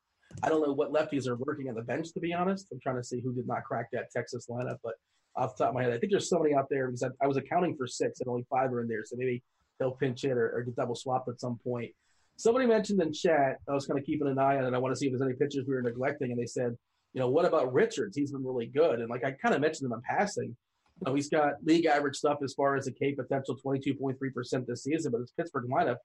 I 0.43 0.49
don't 0.49 0.67
know 0.67 0.73
what 0.73 0.93
lefties 0.93 1.27
are 1.29 1.37
working 1.37 1.69
on 1.69 1.75
the 1.75 1.83
bench, 1.83 2.13
to 2.15 2.21
be 2.21 2.33
honest. 2.33 2.69
I'm 2.73 2.81
trying 2.81 2.97
to 2.97 3.05
see 3.05 3.21
who 3.21 3.33
did 3.35 3.47
not 3.47 3.65
crack 3.65 3.89
that 3.93 4.11
Texas 4.11 4.47
lineup, 4.51 4.79
but 4.83 4.95
off 5.37 5.57
the 5.57 5.65
top 5.65 5.71
of 5.71 5.75
my 5.75 5.83
head, 5.83 5.93
I 5.93 5.99
think 5.99 6.13
there's 6.13 6.29
somebody 6.29 6.55
out 6.55 6.69
there 6.71 6.87
because 6.87 7.03
I, 7.03 7.09
I 7.23 7.27
was 7.27 7.37
accounting 7.37 7.77
for 7.77 7.87
six 7.87 8.21
and 8.21 8.29
only 8.29 8.47
five 8.51 8.73
are 8.73 8.81
in 8.81 8.89
there. 8.89 9.05
So 9.05 9.17
maybe 9.17 9.43
they'll 9.79 9.93
pinch 9.93 10.25
it 10.25 10.33
or, 10.33 10.57
or 10.57 10.63
get 10.63 10.77
double 10.77 10.95
swapped 10.95 11.29
at 11.29 11.41
some 11.41 11.59
point. 11.65 11.93
Somebody 12.37 12.67
mentioned 12.67 13.01
in 13.01 13.13
chat, 13.13 13.59
I 13.69 13.73
was 13.73 13.87
kind 13.87 13.99
of 13.99 14.05
keeping 14.05 14.29
an 14.29 14.39
eye 14.39 14.59
on 14.59 14.65
it. 14.65 14.75
I 14.75 14.79
want 14.79 14.93
to 14.93 14.99
see 14.99 15.07
if 15.07 15.13
there's 15.13 15.23
any 15.23 15.35
pitchers 15.35 15.67
we 15.67 15.75
were 15.75 15.83
neglecting. 15.83 16.33
And 16.33 16.41
they 16.41 16.47
said, 16.47 16.77
you 17.13 17.21
know, 17.21 17.29
what 17.29 17.45
about 17.45 17.73
Richards? 17.73 18.17
He's 18.17 18.33
been 18.33 18.45
really 18.45 18.67
good. 18.67 19.01
And 19.01 19.09
like 19.09 19.25
I 19.25 19.33
kind 19.33 19.55
of 19.55 19.61
mentioned 19.61 19.87
him 19.87 19.93
in 19.93 20.03
passing. 20.03 20.57
You 21.01 21.07
know, 21.07 21.15
he's 21.15 21.29
got 21.29 21.55
league 21.65 21.87
average 21.87 22.17
stuff 22.17 22.39
as 22.43 22.55
far 22.55 22.77
as 22.77 22.87
the 22.87 22.93
K 22.93 23.13
potential, 23.15 23.57
22.3% 23.65 24.67
this 24.67 24.83
season, 24.83 25.13
but 25.13 25.21
his 25.21 25.33
Pittsburgh 25.37 25.69
lineup, 25.71 25.97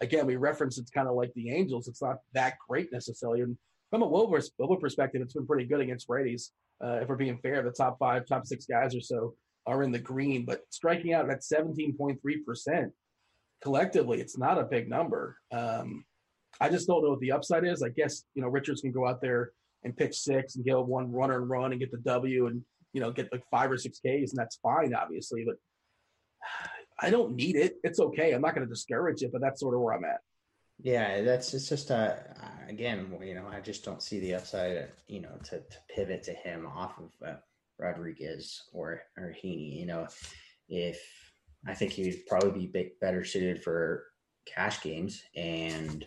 again, 0.00 0.26
we 0.26 0.36
reference 0.36 0.78
it's 0.78 0.90
kind 0.90 1.08
of 1.08 1.14
like 1.14 1.32
the 1.34 1.50
Angels. 1.50 1.88
It's 1.88 2.02
not 2.02 2.18
that 2.34 2.54
great 2.68 2.92
necessarily. 2.92 3.40
And 3.40 3.56
from 3.90 4.02
a 4.02 4.08
WOBA 4.08 4.80
perspective, 4.80 5.20
it's 5.20 5.34
been 5.34 5.46
pretty 5.46 5.66
good 5.66 5.80
against 5.80 6.08
righties. 6.08 6.50
Uh, 6.82 7.00
if 7.02 7.08
we're 7.08 7.16
being 7.16 7.38
fair, 7.38 7.62
the 7.62 7.70
top 7.70 7.98
five, 7.98 8.26
top 8.26 8.46
six 8.46 8.66
guys 8.66 8.94
or 8.96 9.00
so 9.00 9.34
are 9.66 9.82
in 9.82 9.92
the 9.92 9.98
green, 9.98 10.44
but 10.44 10.62
striking 10.70 11.12
out 11.12 11.30
at 11.30 11.40
17.3% 11.40 12.90
collectively, 13.62 14.20
it's 14.20 14.38
not 14.38 14.58
a 14.58 14.64
big 14.64 14.88
number. 14.88 15.36
Um, 15.52 16.04
I 16.60 16.68
just 16.68 16.86
don't 16.86 17.02
know 17.02 17.10
what 17.10 17.20
the 17.20 17.32
upside 17.32 17.64
is. 17.64 17.82
I 17.82 17.88
guess, 17.88 18.24
you 18.34 18.42
know, 18.42 18.48
Richards 18.48 18.82
can 18.82 18.92
go 18.92 19.06
out 19.06 19.20
there 19.20 19.52
and 19.84 19.96
pitch 19.96 20.16
six 20.16 20.56
and 20.56 20.64
get 20.64 20.78
one 20.78 21.10
runner 21.10 21.38
and 21.38 21.48
run 21.48 21.72
and 21.72 21.80
get 21.80 21.90
the 21.90 21.98
W 21.98 22.46
and, 22.46 22.62
you 22.92 23.00
know, 23.00 23.10
get 23.10 23.32
like 23.32 23.42
five 23.50 23.70
or 23.70 23.78
six 23.78 23.98
Ks, 23.98 24.30
and 24.30 24.36
that's 24.36 24.56
fine, 24.56 24.94
obviously, 24.94 25.44
but 25.44 25.56
I 27.00 27.10
don't 27.10 27.34
need 27.34 27.56
it. 27.56 27.76
It's 27.82 27.98
okay. 27.98 28.32
I'm 28.32 28.42
not 28.42 28.54
going 28.54 28.66
to 28.66 28.72
discourage 28.72 29.22
it, 29.22 29.32
but 29.32 29.40
that's 29.40 29.60
sort 29.60 29.74
of 29.74 29.80
where 29.80 29.94
I'm 29.94 30.04
at. 30.04 30.20
Yeah, 30.80 31.22
that's 31.22 31.54
it's 31.54 31.68
just 31.68 31.90
uh 31.90 32.14
again, 32.68 33.12
you 33.22 33.34
know, 33.34 33.46
I 33.46 33.60
just 33.60 33.84
don't 33.84 34.02
see 34.02 34.18
the 34.18 34.34
upside, 34.34 34.88
you 35.06 35.20
know, 35.20 35.36
to, 35.44 35.58
to 35.58 35.76
pivot 35.94 36.22
to 36.24 36.32
him 36.32 36.66
off 36.66 36.98
of 36.98 37.10
uh, 37.26 37.36
Rodriguez 37.78 38.62
or 38.72 39.02
or 39.16 39.34
Heaney. 39.42 39.78
You 39.78 39.86
know, 39.86 40.08
if 40.68 41.00
I 41.66 41.74
think 41.74 41.92
he'd 41.92 42.26
probably 42.26 42.66
be 42.66 42.92
better 43.00 43.24
suited 43.24 43.62
for 43.62 44.04
cash 44.46 44.82
games, 44.82 45.22
and 45.36 46.04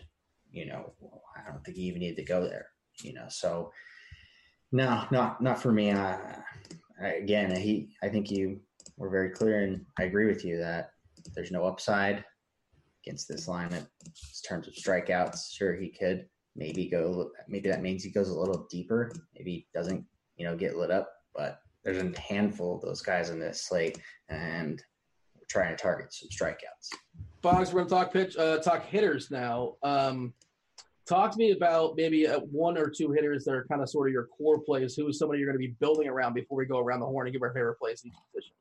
you 0.50 0.66
know, 0.66 0.92
I 1.36 1.50
don't 1.50 1.64
think 1.64 1.76
he 1.76 1.84
even 1.84 2.00
needed 2.00 2.16
to 2.16 2.24
go 2.24 2.42
there. 2.44 2.66
You 3.02 3.14
know, 3.14 3.26
so 3.28 3.72
no, 4.72 5.04
not 5.10 5.40
not 5.40 5.60
for 5.60 5.72
me. 5.72 5.90
Uh, 5.90 6.16
again, 7.02 7.54
he 7.54 7.94
I 8.02 8.08
think 8.08 8.30
you 8.30 8.60
were 8.96 9.10
very 9.10 9.30
clear, 9.30 9.62
and 9.62 9.84
I 9.98 10.04
agree 10.04 10.26
with 10.26 10.44
you 10.44 10.58
that 10.58 10.90
there's 11.34 11.50
no 11.50 11.64
upside 11.64 12.24
against 13.04 13.28
this 13.28 13.48
lineup 13.48 13.86
in 14.04 14.12
terms 14.46 14.68
of 14.68 14.74
strikeouts. 14.74 15.52
Sure, 15.52 15.74
he 15.74 15.88
could 15.88 16.26
maybe 16.54 16.88
go. 16.88 17.30
Maybe 17.48 17.68
that 17.68 17.82
means 17.82 18.02
he 18.02 18.10
goes 18.10 18.28
a 18.28 18.38
little 18.38 18.66
deeper. 18.70 19.12
Maybe 19.36 19.52
he 19.52 19.66
doesn't, 19.74 20.04
you 20.36 20.46
know, 20.46 20.56
get 20.56 20.76
lit 20.76 20.90
up. 20.90 21.10
But 21.34 21.60
there's 21.84 22.02
a 22.02 22.18
handful 22.20 22.76
of 22.76 22.82
those 22.82 23.02
guys 23.02 23.30
in 23.30 23.38
this 23.38 23.66
slate, 23.66 23.98
and 24.28 24.82
trying 25.48 25.76
to 25.76 25.82
target 25.82 26.12
some 26.12 26.28
strikeouts. 26.28 26.90
Boggs, 27.42 27.72
we're 27.72 27.84
going 27.84 27.88
to 27.88 27.94
talk 27.94 28.12
pitch, 28.12 28.36
uh, 28.36 28.58
talk 28.58 28.84
hitters 28.86 29.30
now. 29.30 29.74
Um, 29.82 30.34
talk 31.08 31.30
to 31.32 31.38
me 31.38 31.52
about 31.52 31.94
maybe 31.96 32.26
uh, 32.26 32.40
one 32.40 32.76
or 32.76 32.90
two 32.90 33.12
hitters 33.12 33.44
that 33.44 33.52
are 33.54 33.64
kind 33.66 33.80
of 33.80 33.88
sort 33.88 34.08
of 34.08 34.12
your 34.12 34.26
core 34.26 34.60
plays. 34.60 34.94
Who 34.96 35.06
is 35.08 35.18
somebody 35.18 35.40
you're 35.40 35.50
going 35.52 35.60
to 35.60 35.66
be 35.66 35.74
building 35.78 36.08
around 36.08 36.34
before 36.34 36.58
we 36.58 36.66
go 36.66 36.78
around 36.78 37.00
the 37.00 37.06
horn 37.06 37.26
and 37.26 37.32
give 37.32 37.42
our 37.42 37.52
favorite 37.52 37.78
plays 37.78 38.02
in 38.04 38.10
each 38.10 38.16
position? 38.32 38.52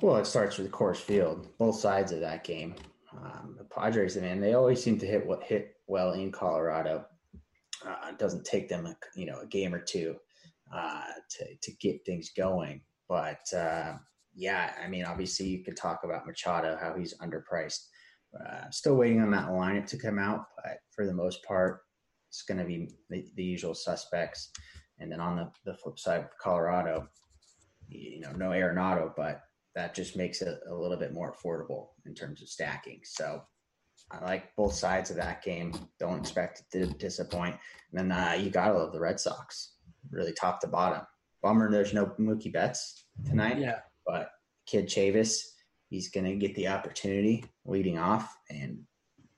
Well, 0.00 0.16
it 0.16 0.26
starts 0.26 0.58
with 0.58 0.70
the 0.70 0.76
Coors 0.76 0.96
Field, 0.96 1.48
both 1.56 1.76
sides 1.76 2.12
of 2.12 2.20
that 2.20 2.44
game. 2.44 2.74
Um, 3.16 3.54
the 3.56 3.64
Padres, 3.64 4.16
man, 4.16 4.40
they 4.40 4.54
always 4.54 4.82
seem 4.82 4.98
to 4.98 5.06
hit 5.06 5.24
what 5.24 5.42
hit 5.44 5.76
well 5.86 6.12
in 6.12 6.32
Colorado. 6.32 7.06
Uh, 7.86 8.08
it 8.10 8.18
doesn't 8.18 8.44
take 8.44 8.68
them, 8.68 8.86
a, 8.86 8.96
you 9.14 9.24
know, 9.26 9.40
a 9.40 9.46
game 9.46 9.72
or 9.74 9.80
two 9.80 10.16
uh, 10.74 11.04
to 11.30 11.44
to 11.62 11.72
get 11.80 12.04
things 12.04 12.30
going. 12.36 12.80
But 13.08 13.46
uh, 13.56 13.94
yeah, 14.34 14.72
I 14.82 14.88
mean, 14.88 15.04
obviously 15.04 15.46
you 15.46 15.64
could 15.64 15.76
talk 15.76 16.00
about 16.04 16.26
Machado, 16.26 16.76
how 16.80 16.94
he's 16.94 17.14
underpriced. 17.18 17.86
Uh, 18.38 18.68
still 18.70 18.96
waiting 18.96 19.22
on 19.22 19.30
that 19.30 19.48
lineup 19.48 19.86
to 19.86 19.98
come 19.98 20.18
out, 20.18 20.46
but 20.56 20.78
for 20.90 21.06
the 21.06 21.14
most 21.14 21.44
part, 21.44 21.82
it's 22.28 22.42
going 22.42 22.58
to 22.58 22.64
be 22.64 22.90
the, 23.08 23.24
the, 23.36 23.44
usual 23.44 23.74
suspects. 23.74 24.50
And 24.98 25.10
then 25.10 25.20
on 25.20 25.36
the, 25.36 25.50
the 25.64 25.76
flip 25.78 26.00
side, 26.00 26.26
Colorado, 26.40 27.08
you 27.88 28.20
know, 28.20 28.32
no 28.32 28.50
Arenado, 28.50 29.12
but 29.16 29.42
that 29.76 29.94
just 29.94 30.16
makes 30.16 30.42
it 30.42 30.58
a 30.68 30.74
little 30.74 30.96
bit 30.96 31.12
more 31.12 31.32
affordable 31.32 31.88
in 32.06 32.14
terms 32.14 32.42
of 32.42 32.48
stacking. 32.48 33.00
So 33.04 33.40
I 34.10 34.24
like 34.24 34.54
both 34.56 34.74
sides 34.74 35.10
of 35.10 35.16
that 35.16 35.42
game. 35.44 35.72
Don't 36.00 36.18
expect 36.18 36.60
it 36.60 36.78
to 36.78 36.92
disappoint. 36.94 37.56
And 37.92 38.10
then 38.10 38.12
uh, 38.12 38.32
you 38.32 38.50
gotta 38.50 38.74
love 38.74 38.92
the 38.92 39.00
Red 39.00 39.20
Sox, 39.20 39.74
really 40.10 40.32
top 40.32 40.60
to 40.60 40.66
bottom. 40.66 41.02
Bummer, 41.42 41.70
there's 41.70 41.94
no 41.94 42.06
Mookie 42.18 42.52
Betts 42.52 43.04
tonight. 43.24 43.58
Yeah, 43.58 43.80
but 44.06 44.30
kid 44.66 44.86
Chavis, 44.86 45.40
he's 45.88 46.08
gonna 46.10 46.34
get 46.34 46.54
the 46.54 46.68
opportunity 46.68 47.44
leading 47.64 47.98
off, 47.98 48.36
and 48.50 48.78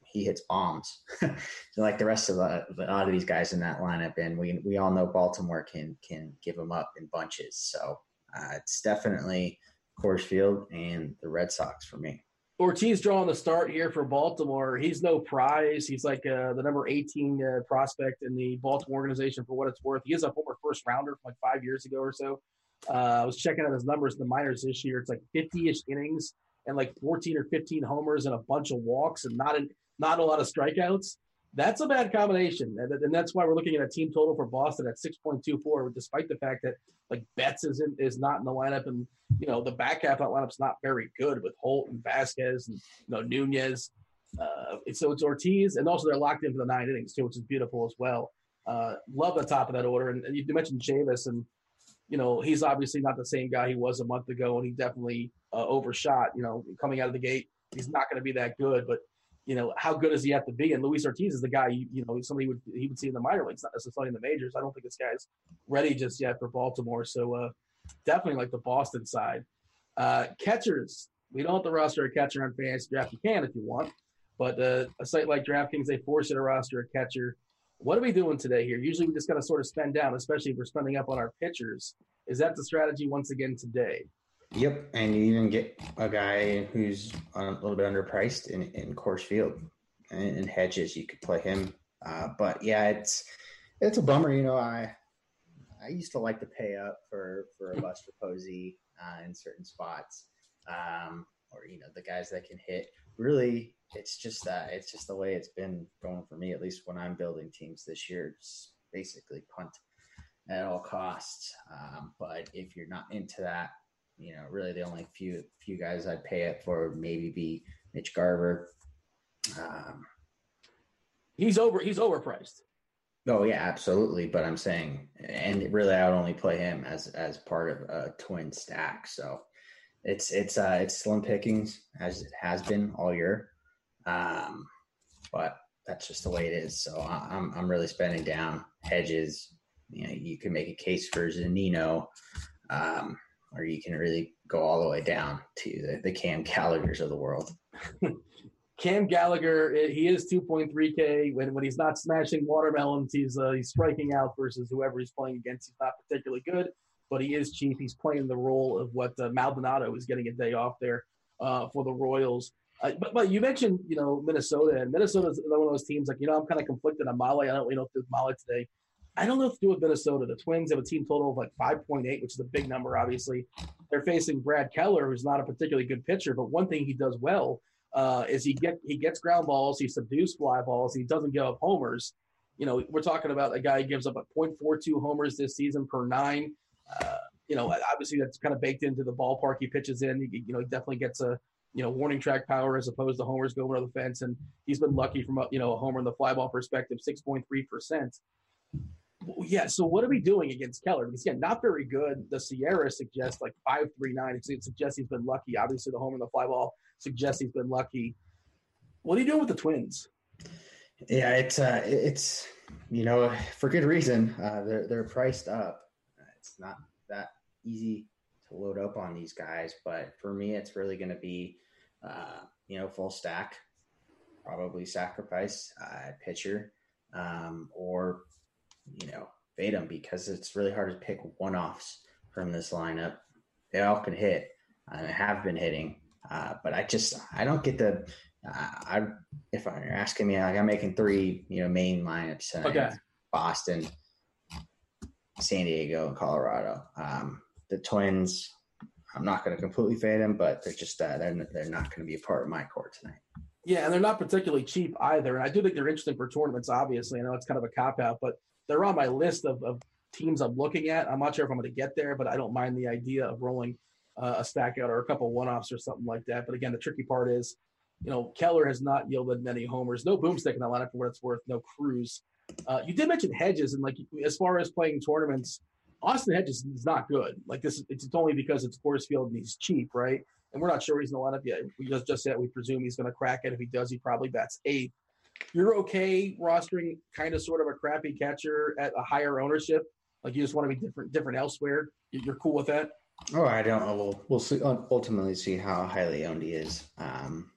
he 0.05 0.24
hits 0.24 0.43
bombs. 0.48 1.02
so 1.20 1.34
like 1.76 1.98
the 1.98 2.05
rest 2.05 2.30
of 2.30 2.36
the, 2.36 2.64
a 2.78 2.90
lot 2.90 3.06
of 3.06 3.12
these 3.12 3.24
guys 3.24 3.52
in 3.52 3.60
that 3.60 3.80
lineup, 3.80 4.14
and 4.18 4.38
we 4.38 4.60
we 4.64 4.78
all 4.78 4.90
know 4.90 5.06
Baltimore 5.06 5.62
can 5.62 5.97
can 6.06 6.32
give 6.43 6.56
them 6.56 6.72
up 6.72 6.90
in 6.98 7.09
bunches. 7.12 7.56
So 7.56 7.98
uh, 8.36 8.48
it's 8.56 8.80
definitely 8.80 9.59
Coors 10.02 10.22
Field 10.22 10.66
and 10.72 11.14
the 11.22 11.28
Red 11.28 11.52
Sox 11.52 11.86
for 11.86 11.98
me. 11.98 12.22
Ortiz 12.59 13.02
drawing 13.02 13.26
the 13.26 13.34
start 13.34 13.70
here 13.70 13.90
for 13.90 14.02
Baltimore. 14.02 14.78
He's 14.78 15.02
no 15.02 15.18
prize. 15.18 15.86
He's 15.86 16.05
like 16.05 16.24
uh, 16.24 16.55
the 16.55 16.62
number 16.62 16.88
18 16.88 17.44
uh, 17.44 17.60
prospect 17.68 18.22
in 18.22 18.34
the 18.34 18.56
Baltimore 18.62 19.01
organization 19.01 19.44
for 19.44 19.55
what 19.55 19.68
it's 19.68 19.84
worth. 19.84 20.02
He 20.06 20.14
is 20.14 20.22
a 20.22 20.32
former 20.32 20.56
first 20.62 20.82
rounder 20.86 21.12
from 21.16 21.32
like 21.32 21.52
five 21.52 21.62
years 21.62 21.84
ago 21.84 21.98
or 21.98 22.14
so. 22.14 22.40
Uh, 22.88 23.22
I 23.22 23.24
was 23.24 23.36
checking 23.36 23.64
out 23.64 23.72
his 23.72 23.84
numbers 23.84 24.14
in 24.14 24.20
the 24.20 24.26
minors 24.26 24.62
this 24.62 24.84
year. 24.84 24.98
It's 24.98 25.08
like 25.08 25.22
50 25.32 25.68
ish 25.68 25.78
innings 25.88 26.34
and 26.66 26.76
like 26.76 26.92
14 27.00 27.38
or 27.38 27.44
15 27.44 27.82
homers 27.82 28.26
and 28.26 28.34
a 28.34 28.38
bunch 28.38 28.70
of 28.70 28.78
walks 28.78 29.24
and 29.24 29.36
not, 29.36 29.56
in, 29.56 29.68
not 29.98 30.18
a 30.18 30.24
lot 30.24 30.40
of 30.40 30.46
strikeouts 30.46 31.16
that's 31.56 31.80
a 31.80 31.86
bad 31.86 32.12
combination, 32.12 32.76
and, 32.78 32.92
and 32.92 33.12
that's 33.12 33.34
why 33.34 33.44
we're 33.46 33.54
looking 33.54 33.74
at 33.74 33.80
a 33.80 33.88
team 33.88 34.12
total 34.12 34.36
for 34.36 34.44
Boston 34.44 34.86
at 34.86 34.98
six 34.98 35.16
point 35.16 35.42
two 35.42 35.58
four, 35.64 35.90
despite 35.90 36.28
the 36.28 36.36
fact 36.36 36.60
that 36.62 36.74
like 37.10 37.24
Betts 37.36 37.64
is 37.64 37.80
in, 37.80 37.96
is 37.98 38.18
not 38.18 38.38
in 38.38 38.44
the 38.44 38.52
lineup, 38.52 38.86
and 38.86 39.06
you 39.38 39.46
know 39.46 39.62
the 39.62 39.72
back 39.72 40.02
half 40.02 40.20
of 40.20 40.28
that 40.28 40.28
lineup's 40.28 40.60
not 40.60 40.76
very 40.82 41.08
good 41.18 41.42
with 41.42 41.54
Holt 41.58 41.88
and 41.88 42.04
Vazquez 42.04 42.68
and 42.68 42.76
you 42.76 43.08
know 43.08 43.22
Nunez. 43.22 43.90
Uh, 44.38 44.76
so 44.92 45.12
it's 45.12 45.22
Ortiz, 45.22 45.76
and 45.76 45.88
also 45.88 46.08
they're 46.08 46.18
locked 46.18 46.44
in 46.44 46.52
for 46.52 46.58
the 46.58 46.66
nine 46.66 46.90
innings 46.90 47.14
too, 47.14 47.24
which 47.24 47.36
is 47.36 47.42
beautiful 47.42 47.86
as 47.86 47.94
well. 47.98 48.32
Uh, 48.66 48.94
love 49.14 49.34
the 49.34 49.44
top 49.44 49.68
of 49.68 49.74
that 49.74 49.86
order, 49.86 50.10
and, 50.10 50.26
and 50.26 50.36
you 50.36 50.44
mentioned 50.48 50.82
Chavis, 50.82 51.26
and 51.26 51.42
you 52.09 52.19
know 52.19 52.41
he's 52.41 52.62
obviously 52.62 53.01
not 53.01 53.16
the 53.16 53.27
same 53.27 53.51
guy 53.51 53.69
he 53.69 53.74
was 53.74 54.01
a 54.01 54.05
month 54.05 54.28
ago, 54.28 54.57
and 54.59 54.66
he 54.66 54.73
definitely 54.73 55.31
uh, 55.53 55.66
overshot. 55.66 56.28
You 56.37 56.43
know, 56.43 56.65
coming 56.81 57.01
out 57.01 57.09
of 57.09 57.12
the 57.12 57.19
gate, 57.19 57.49
he's 57.74 57.89
not 57.89 58.05
going 58.11 58.20
to 58.20 58.24
be 58.24 58.33
that 58.33 58.57
good, 58.59 58.87
but 58.87 58.99
you 59.47 59.55
know, 59.55 59.73
how 59.77 59.95
good 59.95 60.11
does 60.11 60.24
he 60.24 60.31
have 60.31 60.45
to 60.47 60.53
be? 60.53 60.73
And 60.73 60.83
Luis 60.83 61.07
Ortiz 61.07 61.33
is 61.33 61.41
the 61.41 61.49
guy, 61.49 61.69
you, 61.69 61.87
you 61.93 62.05
know, 62.07 62.20
somebody 62.20 62.49
would 62.49 62.61
he 62.74 62.89
would 62.89 62.99
see 62.99 63.09
in 63.09 63.15
the 63.15 63.20
minor 63.20 63.47
leagues, 63.47 63.62
not 63.62 63.73
necessarily 63.74 64.09
in 64.09 64.15
the 64.15 64.20
majors. 64.20 64.55
I 64.57 64.61
don't 64.61 64.73
think 64.73 64.85
this 64.85 64.97
guy's 64.97 65.28
ready 65.69 65.95
just 65.95 66.20
yet 66.20 66.39
for 66.41 66.49
Baltimore. 66.49 67.05
So 67.05 67.35
uh, 67.35 67.49
definitely 68.05 68.35
like 68.35 68.51
the 68.51 68.59
Boston 68.59 69.07
side. 69.07 69.45
Uh, 69.97 70.27
catchers, 70.41 71.09
we 71.33 71.43
don't 71.43 71.55
have 71.55 71.62
to 71.62 71.70
roster 71.70 72.05
a 72.05 72.11
catcher 72.11 72.45
on 72.45 72.55
FantasyDraft. 72.61 73.12
You 73.12 73.19
can 73.24 73.45
if 73.45 73.55
you 73.55 73.62
want, 73.62 73.93
but 74.37 74.61
uh, 74.61 74.87
a 75.01 75.07
site 75.07 75.28
like 75.28 75.45
DraftKings, 75.45 75.87
they 75.87 75.99
force 75.99 76.28
you 76.28 76.37
to 76.37 76.43
roster 76.43 76.81
a 76.81 76.99
catcher. 76.99 77.37
What 77.78 77.98
are 77.98 78.01
we 78.01 78.12
doing 78.12 78.39
today 78.39 78.65
here? 78.66 78.78
Usually 78.78 79.07
we 79.07 79.15
just 79.15 79.28
got 79.28 79.35
to 79.35 79.43
sort 79.43 79.61
of 79.61 79.66
spend 79.66 79.94
down, 79.94 80.15
especially 80.15 80.53
if 80.53 80.57
we're 80.57 80.65
spending 80.65 80.97
up 80.97 81.09
on 81.09 81.19
our 81.19 81.32
pitchers. 81.43 81.94
Is 82.27 82.39
that 82.39 82.57
the 82.57 82.65
strategy 82.65 83.07
once 83.07 83.31
again 83.31 83.57
today? 83.59 84.05
Yep, 84.55 84.90
and 84.94 85.15
you 85.15 85.23
even 85.23 85.51
get 85.51 85.78
a 85.98 86.09
guy 86.09 86.65
who's 86.66 87.12
a 87.35 87.43
little 87.43 87.77
bit 87.77 87.86
underpriced 87.86 88.51
in, 88.51 88.62
in 88.74 88.94
Coors 88.94 89.20
Field. 89.20 89.61
In 90.11 90.47
Hedges, 90.47 90.97
you 90.97 91.07
could 91.07 91.20
play 91.20 91.40
him. 91.40 91.74
Uh, 92.05 92.28
but 92.39 92.62
yeah, 92.62 92.89
it's 92.89 93.24
it's 93.81 93.98
a 93.98 94.03
bummer. 94.03 94.32
You 94.32 94.44
know, 94.44 94.57
I 94.57 94.94
I 95.85 95.89
used 95.89 96.12
to 96.12 96.19
like 96.19 96.40
to 96.40 96.47
pay 96.47 96.77
up 96.77 96.98
for 97.11 97.47
for 97.59 97.73
a 97.73 97.81
Buster 97.81 98.12
Posey 98.23 98.78
uh, 99.03 99.24
in 99.24 99.35
certain 99.35 99.65
spots, 99.65 100.27
um, 100.69 101.27
or 101.51 101.66
you 101.66 101.78
know 101.78 101.86
the 101.94 102.03
guys 102.03 102.31
that 102.31 102.44
can 102.44 102.59
hit. 102.66 102.86
Really, 103.19 103.74
it's 103.94 104.16
just 104.18 104.44
that 104.44 104.70
it's 104.72 104.90
just 104.90 105.06
the 105.06 105.14
way 105.14 105.34
it's 105.34 105.48
been 105.48 105.86
going 106.02 106.24
for 106.28 106.36
me. 106.36 106.52
At 106.52 106.60
least 106.60 106.82
when 106.84 106.98
I'm 106.98 107.14
building 107.14 107.50
teams 107.52 107.84
this 107.84 108.10
year, 108.10 108.34
it's 108.36 108.72
basically 108.92 109.42
punt 109.54 109.70
at 110.48 110.64
all 110.64 110.80
costs. 110.80 111.54
Um, 111.72 112.12
but 112.18 112.48
if 112.52 112.76
you're 112.76 112.88
not 112.88 113.06
into 113.10 113.40
that, 113.40 113.70
you 114.18 114.34
know, 114.34 114.44
really 114.50 114.72
the 114.72 114.82
only 114.82 115.06
few 115.14 115.44
few 115.60 115.78
guys 115.78 116.06
I'd 116.06 116.24
pay 116.24 116.42
it 116.42 116.62
for 116.64 116.88
would 116.88 116.98
maybe 116.98 117.30
be 117.30 117.64
Mitch 117.94 118.14
Garver. 118.14 118.70
Um, 119.60 120.04
he's 121.36 121.58
over. 121.58 121.78
He's 121.78 121.98
overpriced. 121.98 122.60
Oh 123.28 123.42
yeah, 123.42 123.60
absolutely. 123.62 124.26
But 124.26 124.44
I'm 124.44 124.56
saying, 124.56 125.08
and 125.20 125.72
really, 125.72 125.94
I 125.94 126.08
would 126.08 126.16
only 126.16 126.34
play 126.34 126.58
him 126.58 126.84
as 126.84 127.08
as 127.08 127.38
part 127.38 127.70
of 127.70 127.88
a 127.88 128.14
twin 128.18 128.52
stack. 128.52 129.06
So 129.06 129.42
it's 130.04 130.30
it's 130.30 130.56
uh 130.56 130.78
it's 130.80 130.98
slim 130.98 131.22
pickings 131.22 131.82
as 132.00 132.22
it 132.22 132.32
has 132.40 132.62
been 132.62 132.92
all 132.96 133.14
year. 133.14 133.50
Um, 134.07 134.66
but 135.33 135.57
that's 135.87 136.09
just 136.09 136.24
the 136.24 136.31
way 136.31 136.47
it 136.47 136.53
is. 136.53 136.83
So 136.83 137.01
I'm 137.01 137.53
I'm 137.55 137.69
really 137.69 137.87
spending 137.87 138.24
down 138.24 138.65
Hedges. 138.83 139.53
You 139.91 140.07
know, 140.07 140.15
you 140.15 140.39
can 140.39 140.53
make 140.53 140.69
a 140.69 140.74
case 140.74 141.09
for 141.09 141.28
Zunino. 141.28 142.07
Um, 142.70 143.19
or 143.57 143.65
you 143.65 143.81
can 143.81 143.97
really 143.97 144.35
go 144.49 144.61
all 144.61 144.83
the 144.83 144.89
way 144.89 145.01
down 145.01 145.41
to 145.59 145.70
the, 145.70 146.01
the 146.05 146.12
Cam 146.12 146.43
Gallagher's 146.43 147.01
of 147.01 147.09
the 147.09 147.16
world. 147.16 147.51
Cam 148.78 149.07
Gallagher, 149.07 149.74
eh, 149.74 149.89
he 149.89 150.09
is 150.09 150.31
2.3K. 150.31 151.35
When 151.35 151.55
when 151.55 151.65
he's 151.65 151.78
not 151.78 151.99
smashing 151.99 152.47
watermelons, 152.47 153.12
he's 153.12 153.39
uh, 153.39 153.53
he's 153.53 153.70
striking 153.70 154.12
out 154.12 154.35
versus 154.39 154.69
whoever 154.70 154.99
he's 154.99 155.12
playing 155.12 155.37
against. 155.37 155.69
He's 155.69 155.77
not 155.81 155.93
particularly 156.07 156.43
good, 156.47 156.69
but 157.11 157.23
he 157.23 157.35
is 157.35 157.53
cheap. 157.53 157.78
He's 157.81 157.95
playing 157.95 158.28
the 158.28 158.37
role 158.37 158.78
of 158.78 158.91
what 158.93 159.12
uh, 159.19 159.31
Maldonado 159.31 159.95
is 159.95 160.05
getting 160.05 160.28
a 160.28 160.33
day 160.33 160.53
off 160.53 160.74
there 160.81 161.05
uh, 161.41 161.69
for 161.73 161.85
the 161.85 161.93
Royals. 161.93 162.53
Uh, 162.82 162.93
but 163.01 163.15
but 163.15 163.31
you 163.31 163.40
mentioned 163.40 163.78
you 163.89 163.97
know 163.97 164.23
Minnesota, 164.24 164.81
and 164.81 164.93
Minnesota 164.93 165.28
is 165.28 165.40
one 165.47 165.62
of 165.62 165.70
those 165.70 165.85
teams 165.85 166.09
like 166.09 166.19
you 166.20 166.27
know 166.27 166.39
I'm 166.39 166.47
kind 166.47 166.61
of 166.61 166.66
conflicted 166.66 167.07
on 167.07 167.19
Mahle. 167.19 167.43
I 167.43 167.47
don't 167.47 167.65
really 167.65 167.77
know 167.77 167.82
if 167.82 167.93
there's 167.94 168.07
Mahle 168.12 168.35
today. 168.47 168.66
I 169.16 169.24
don't 169.24 169.39
know 169.39 169.47
what 169.47 169.55
to 169.55 169.59
do 169.62 169.70
with 169.70 169.81
Minnesota. 169.81 170.27
The 170.27 170.36
Twins 170.36 170.70
have 170.70 170.78
a 170.78 170.85
team 170.85 171.07
total 171.09 171.31
of 171.31 171.39
like 171.39 171.51
5.8, 171.59 172.05
which 172.20 172.35
is 172.35 172.40
a 172.40 172.44
big 172.44 172.69
number, 172.69 172.98
obviously. 172.98 173.47
They're 173.90 174.03
facing 174.03 174.40
Brad 174.40 174.69
Keller, 174.74 175.09
who's 175.09 175.24
not 175.24 175.40
a 175.40 175.44
particularly 175.44 175.89
good 175.89 176.05
pitcher, 176.05 176.35
but 176.35 176.51
one 176.51 176.69
thing 176.69 176.85
he 176.85 176.93
does 176.93 177.16
well 177.19 177.62
uh, 177.94 178.24
is 178.28 178.44
he 178.44 178.53
get 178.53 178.78
he 178.86 178.97
gets 178.97 179.20
ground 179.20 179.47
balls, 179.47 179.78
he 179.78 179.89
subdues 179.89 180.35
fly 180.35 180.61
balls, 180.61 180.94
he 180.94 181.03
doesn't 181.03 181.32
give 181.32 181.44
up 181.44 181.59
homers. 181.62 182.12
You 182.59 182.66
know, 182.66 182.82
we're 182.89 183.03
talking 183.03 183.31
about 183.31 183.55
a 183.55 183.61
guy 183.61 183.82
who 183.82 183.89
gives 183.89 184.07
up 184.07 184.16
a 184.16 184.23
0.42 184.39 185.01
homers 185.01 185.36
this 185.36 185.57
season 185.57 185.86
per 185.86 186.07
nine. 186.07 186.53
Uh, 187.01 187.16
you 187.48 187.57
know, 187.57 187.74
obviously 187.93 188.19
that's 188.19 188.39
kind 188.39 188.55
of 188.55 188.61
baked 188.61 188.82
into 188.82 189.05
the 189.05 189.12
ballpark 189.12 189.57
he 189.61 189.66
pitches 189.66 190.03
in. 190.03 190.20
You 190.31 190.53
know, 190.53 190.59
he 190.59 190.65
definitely 190.65 190.97
gets 190.97 191.20
a 191.20 191.39
you 191.74 191.82
know 191.82 191.90
warning 191.90 192.20
track 192.20 192.47
power 192.47 192.76
as 192.76 192.88
opposed 192.88 193.18
to 193.18 193.24
homers 193.24 193.55
going 193.55 193.70
over 193.70 193.80
the 193.80 193.93
fence, 193.93 194.22
and 194.22 194.36
he's 194.66 194.80
been 194.80 194.94
lucky 194.94 195.22
from 195.22 195.38
a 195.38 195.47
you 195.51 195.59
know 195.59 195.72
a 195.72 195.76
homer 195.76 195.98
in 195.98 196.05
the 196.05 196.12
fly 196.12 196.32
ball 196.34 196.48
perspective, 196.48 196.98
6.3 197.06 197.44
percent 197.68 198.16
yeah. 199.44 199.66
So 199.66 199.84
what 199.84 200.05
are 200.05 200.09
we 200.09 200.20
doing 200.20 200.51
against 200.51 200.84
Keller? 200.84 201.06
Because 201.06 201.22
again, 201.22 201.40
not 201.40 201.62
very 201.62 201.84
good. 201.84 202.24
The 202.30 202.38
SIERA 202.38 202.90
suggests 202.93 203.40
like 203.40 203.52
five 203.68 203.86
three 203.98 204.12
nine. 204.12 204.36
It 204.36 204.64
suggests 204.64 204.98
he's 204.98 205.09
been 205.09 205.24
lucky. 205.24 205.56
Obviously, 205.56 205.93
the 205.93 205.98
homer 205.98 206.14
and 206.14 206.22
the 206.22 206.28
fly 206.28 206.47
ball 206.47 206.74
suggests 206.98 207.40
he's 207.40 207.52
been 207.52 207.68
lucky. 207.68 208.14
What 209.02 209.18
are 209.18 209.20
you 209.20 209.26
doing 209.26 209.40
with 209.40 209.48
the 209.48 209.55
Twins? 209.55 210.09
Yeah, 211.09 211.36
it's 211.36 211.59
uh, 211.59 211.82
it's 211.84 212.47
you 212.90 213.05
know 213.05 213.32
for 213.56 213.68
good 213.68 213.84
reason. 213.84 214.34
Uh, 214.43 214.64
they're 214.64 214.86
they're 214.86 215.05
priced 215.05 215.48
up. 215.48 215.82
It's 216.38 216.55
not 216.59 216.76
that 217.09 217.30
easy 217.64 218.06
to 218.48 218.56
load 218.56 218.78
up 218.78 218.97
on 218.97 219.14
these 219.14 219.32
guys, 219.32 219.74
but 219.85 220.14
for 220.20 220.32
me, 220.32 220.55
it's 220.55 220.77
really 220.77 220.97
going 220.97 221.10
to 221.10 221.16
be 221.16 221.59
uh, 222.06 222.40
you 222.68 222.78
know 222.78 222.89
full 222.89 223.10
stack, 223.10 223.56
probably 224.44 224.85
sacrifice 224.85 225.73
uh, 225.82 226.10
pitcher, 226.24 226.73
um, 227.14 227.68
or 227.74 228.23
you 229.01 229.09
know, 229.09 229.28
fade 229.56 229.74
them 229.74 229.86
because 229.86 230.28
it's 230.28 230.55
really 230.55 230.73
hard 230.73 230.90
to 230.90 231.06
pick 231.06 231.18
one 231.39 231.56
offs 231.56 232.01
from 232.32 232.52
this 232.52 232.70
lineup. 232.70 233.16
They 233.73 233.82
all 233.82 234.01
can 234.01 234.14
hit 234.14 234.48
and 234.89 235.06
have 235.06 235.43
been 235.43 235.56
hitting, 235.56 235.97
uh, 236.31 236.55
but 236.62 236.73
I 236.73 236.85
just 236.85 237.14
I 237.32 237.44
don't 237.44 237.64
get 237.64 237.78
the 237.78 238.06
I, 238.52 239.02
if 239.52 239.64
you're 239.64 239.93
asking 239.93 240.28
me, 240.28 240.39
like 240.39 240.56
I'm 240.56 240.66
making 240.66 240.94
three, 240.94 241.44
you 241.48 241.62
know, 241.62 241.68
main 241.68 242.05
lineups. 242.05 242.51
Tonight. 242.52 242.68
Okay. 242.68 242.90
Boston, 243.32 243.86
San 245.40 245.64
Diego, 245.64 246.09
and 246.09 246.16
Colorado. 246.16 246.82
Um, 246.97 247.43
the 247.70 247.78
Twins, 247.78 248.51
I'm 249.14 249.24
not 249.24 249.44
going 249.44 249.56
to 249.56 249.60
completely 249.60 249.97
fade 249.97 250.20
them, 250.20 250.34
but 250.34 250.62
they're 250.62 250.72
just 250.72 251.01
uh, 251.01 251.18
they're 251.18 251.48
they're 251.52 251.70
not 251.70 251.94
going 251.94 252.06
to 252.06 252.10
be 252.10 252.14
a 252.14 252.26
part 252.26 252.43
of 252.43 252.48
my 252.48 252.64
core 252.64 252.90
tonight. 253.01 253.18
Yeah, 253.64 253.84
and 253.84 253.93
they're 253.93 254.01
not 254.01 254.18
particularly 254.18 254.62
cheap 254.62 254.94
either. 255.01 255.36
And 255.36 255.44
I 255.44 255.52
do 255.52 255.60
think 255.60 255.74
they're 255.74 255.88
interesting 255.88 256.16
for 256.16 256.28
tournaments. 256.28 256.68
Obviously, 256.68 257.18
I 257.18 257.24
know 257.24 257.34
it's 257.34 257.47
kind 257.47 257.59
of 257.59 257.64
a 257.64 257.68
cop 257.68 257.98
out, 257.98 258.18
but 258.22 258.34
they're 258.68 258.84
on 258.84 258.94
my 258.94 259.09
list 259.09 259.44
of, 259.44 259.62
of 259.64 259.82
teams 260.14 260.40
I'm 260.40 260.56
looking 260.56 260.88
at. 260.88 261.10
I'm 261.10 261.18
not 261.18 261.34
sure 261.34 261.44
if 261.44 261.51
I'm 261.51 261.59
going 261.59 261.68
to 261.68 261.74
get 261.74 261.97
there, 261.97 262.14
but 262.14 262.28
I 262.28 262.36
don't 262.36 262.52
mind 262.52 262.76
the 262.76 262.86
idea 262.86 263.26
of 263.26 263.43
rolling 263.43 263.76
uh, 264.20 264.36
a 264.38 264.44
stack 264.44 264.78
out 264.78 264.88
or 264.90 265.01
a 265.01 265.05
couple 265.05 265.32
one 265.32 265.48
offs 265.48 265.72
or 265.72 265.78
something 265.78 266.06
like 266.06 266.24
that. 266.26 266.47
But 266.47 266.55
again, 266.55 266.72
the 266.72 266.78
tricky 266.78 267.02
part 267.02 267.30
is, 267.30 267.56
you 268.05 268.10
know, 268.10 268.32
Keller 268.38 268.66
has 268.66 268.80
not 268.80 269.10
yielded 269.10 269.43
many 269.43 269.66
homers. 269.66 270.05
No 270.05 270.16
boomstick 270.16 270.55
in 270.55 270.60
that 270.60 270.68
lineup 270.68 270.93
for 270.93 270.98
what 270.98 271.09
it's 271.09 271.22
worth. 271.22 271.40
No 271.48 271.60
Cruz. 271.60 272.22
Uh, 272.68 272.80
you 272.86 272.94
did 272.94 273.09
mention 273.09 273.32
Hedges, 273.32 273.74
and 273.74 273.82
like 273.82 273.97
as 274.24 274.36
far 274.36 274.59
as 274.59 274.70
playing 274.70 275.01
tournaments, 275.01 275.60
Austin 276.02 276.35
Hedges 276.35 276.64
is 276.74 276.85
not 276.85 277.09
good. 277.09 277.40
Like 277.47 277.62
this, 277.62 277.82
it's 277.89 278.09
only 278.14 278.32
because 278.32 278.64
it's 278.64 278.78
Coors 278.78 279.06
Field 279.06 279.28
and 279.28 279.36
he's 279.36 279.56
cheap, 279.56 279.90
right? 279.94 280.20
And 280.52 280.62
we're 280.62 280.68
not 280.68 280.82
sure 280.82 281.01
he's 281.01 281.10
in 281.10 281.14
the 281.14 281.18
lineup 281.18 281.43
yet. 281.44 281.59
We 281.78 281.89
just 281.89 282.06
just 282.06 282.23
said 282.23 282.39
we 282.39 282.48
presume 282.48 282.82
he's 282.82 282.97
going 282.97 283.06
to 283.06 283.12
crack 283.12 283.40
it. 283.44 283.52
If 283.52 283.59
he 283.59 283.66
does, 283.66 283.90
he 283.90 283.98
probably 283.98 284.28
bats 284.28 284.60
eighth. 284.64 284.93
You're 285.52 285.77
okay 285.77 286.36
rostering 286.40 286.98
kind 287.14 287.35
of 287.35 287.43
sort 287.43 287.60
of 287.60 287.66
a 287.66 287.74
crappy 287.74 288.12
catcher 288.12 288.74
at 288.81 288.93
a 288.97 289.02
higher 289.02 289.40
ownership. 289.40 289.82
Like 290.24 290.35
you 290.35 290.43
just 290.43 290.55
want 290.55 290.70
to 290.70 290.74
be 290.74 290.81
different, 290.81 291.12
different 291.12 291.39
elsewhere. 291.39 291.89
You're 292.10 292.36
cool 292.36 292.55
with 292.55 292.66
that. 292.66 292.90
Oh, 293.35 293.44
I 293.44 293.62
don't 293.62 293.81
know. 293.81 293.94
We'll, 293.94 294.24
we'll 294.28 294.40
see, 294.40 294.60
ultimately 294.62 295.35
see 295.35 295.56
how 295.56 295.86
highly 295.86 296.27
owned 296.27 296.43
he 296.43 296.52
is. 296.52 296.85
Um, 296.98 297.51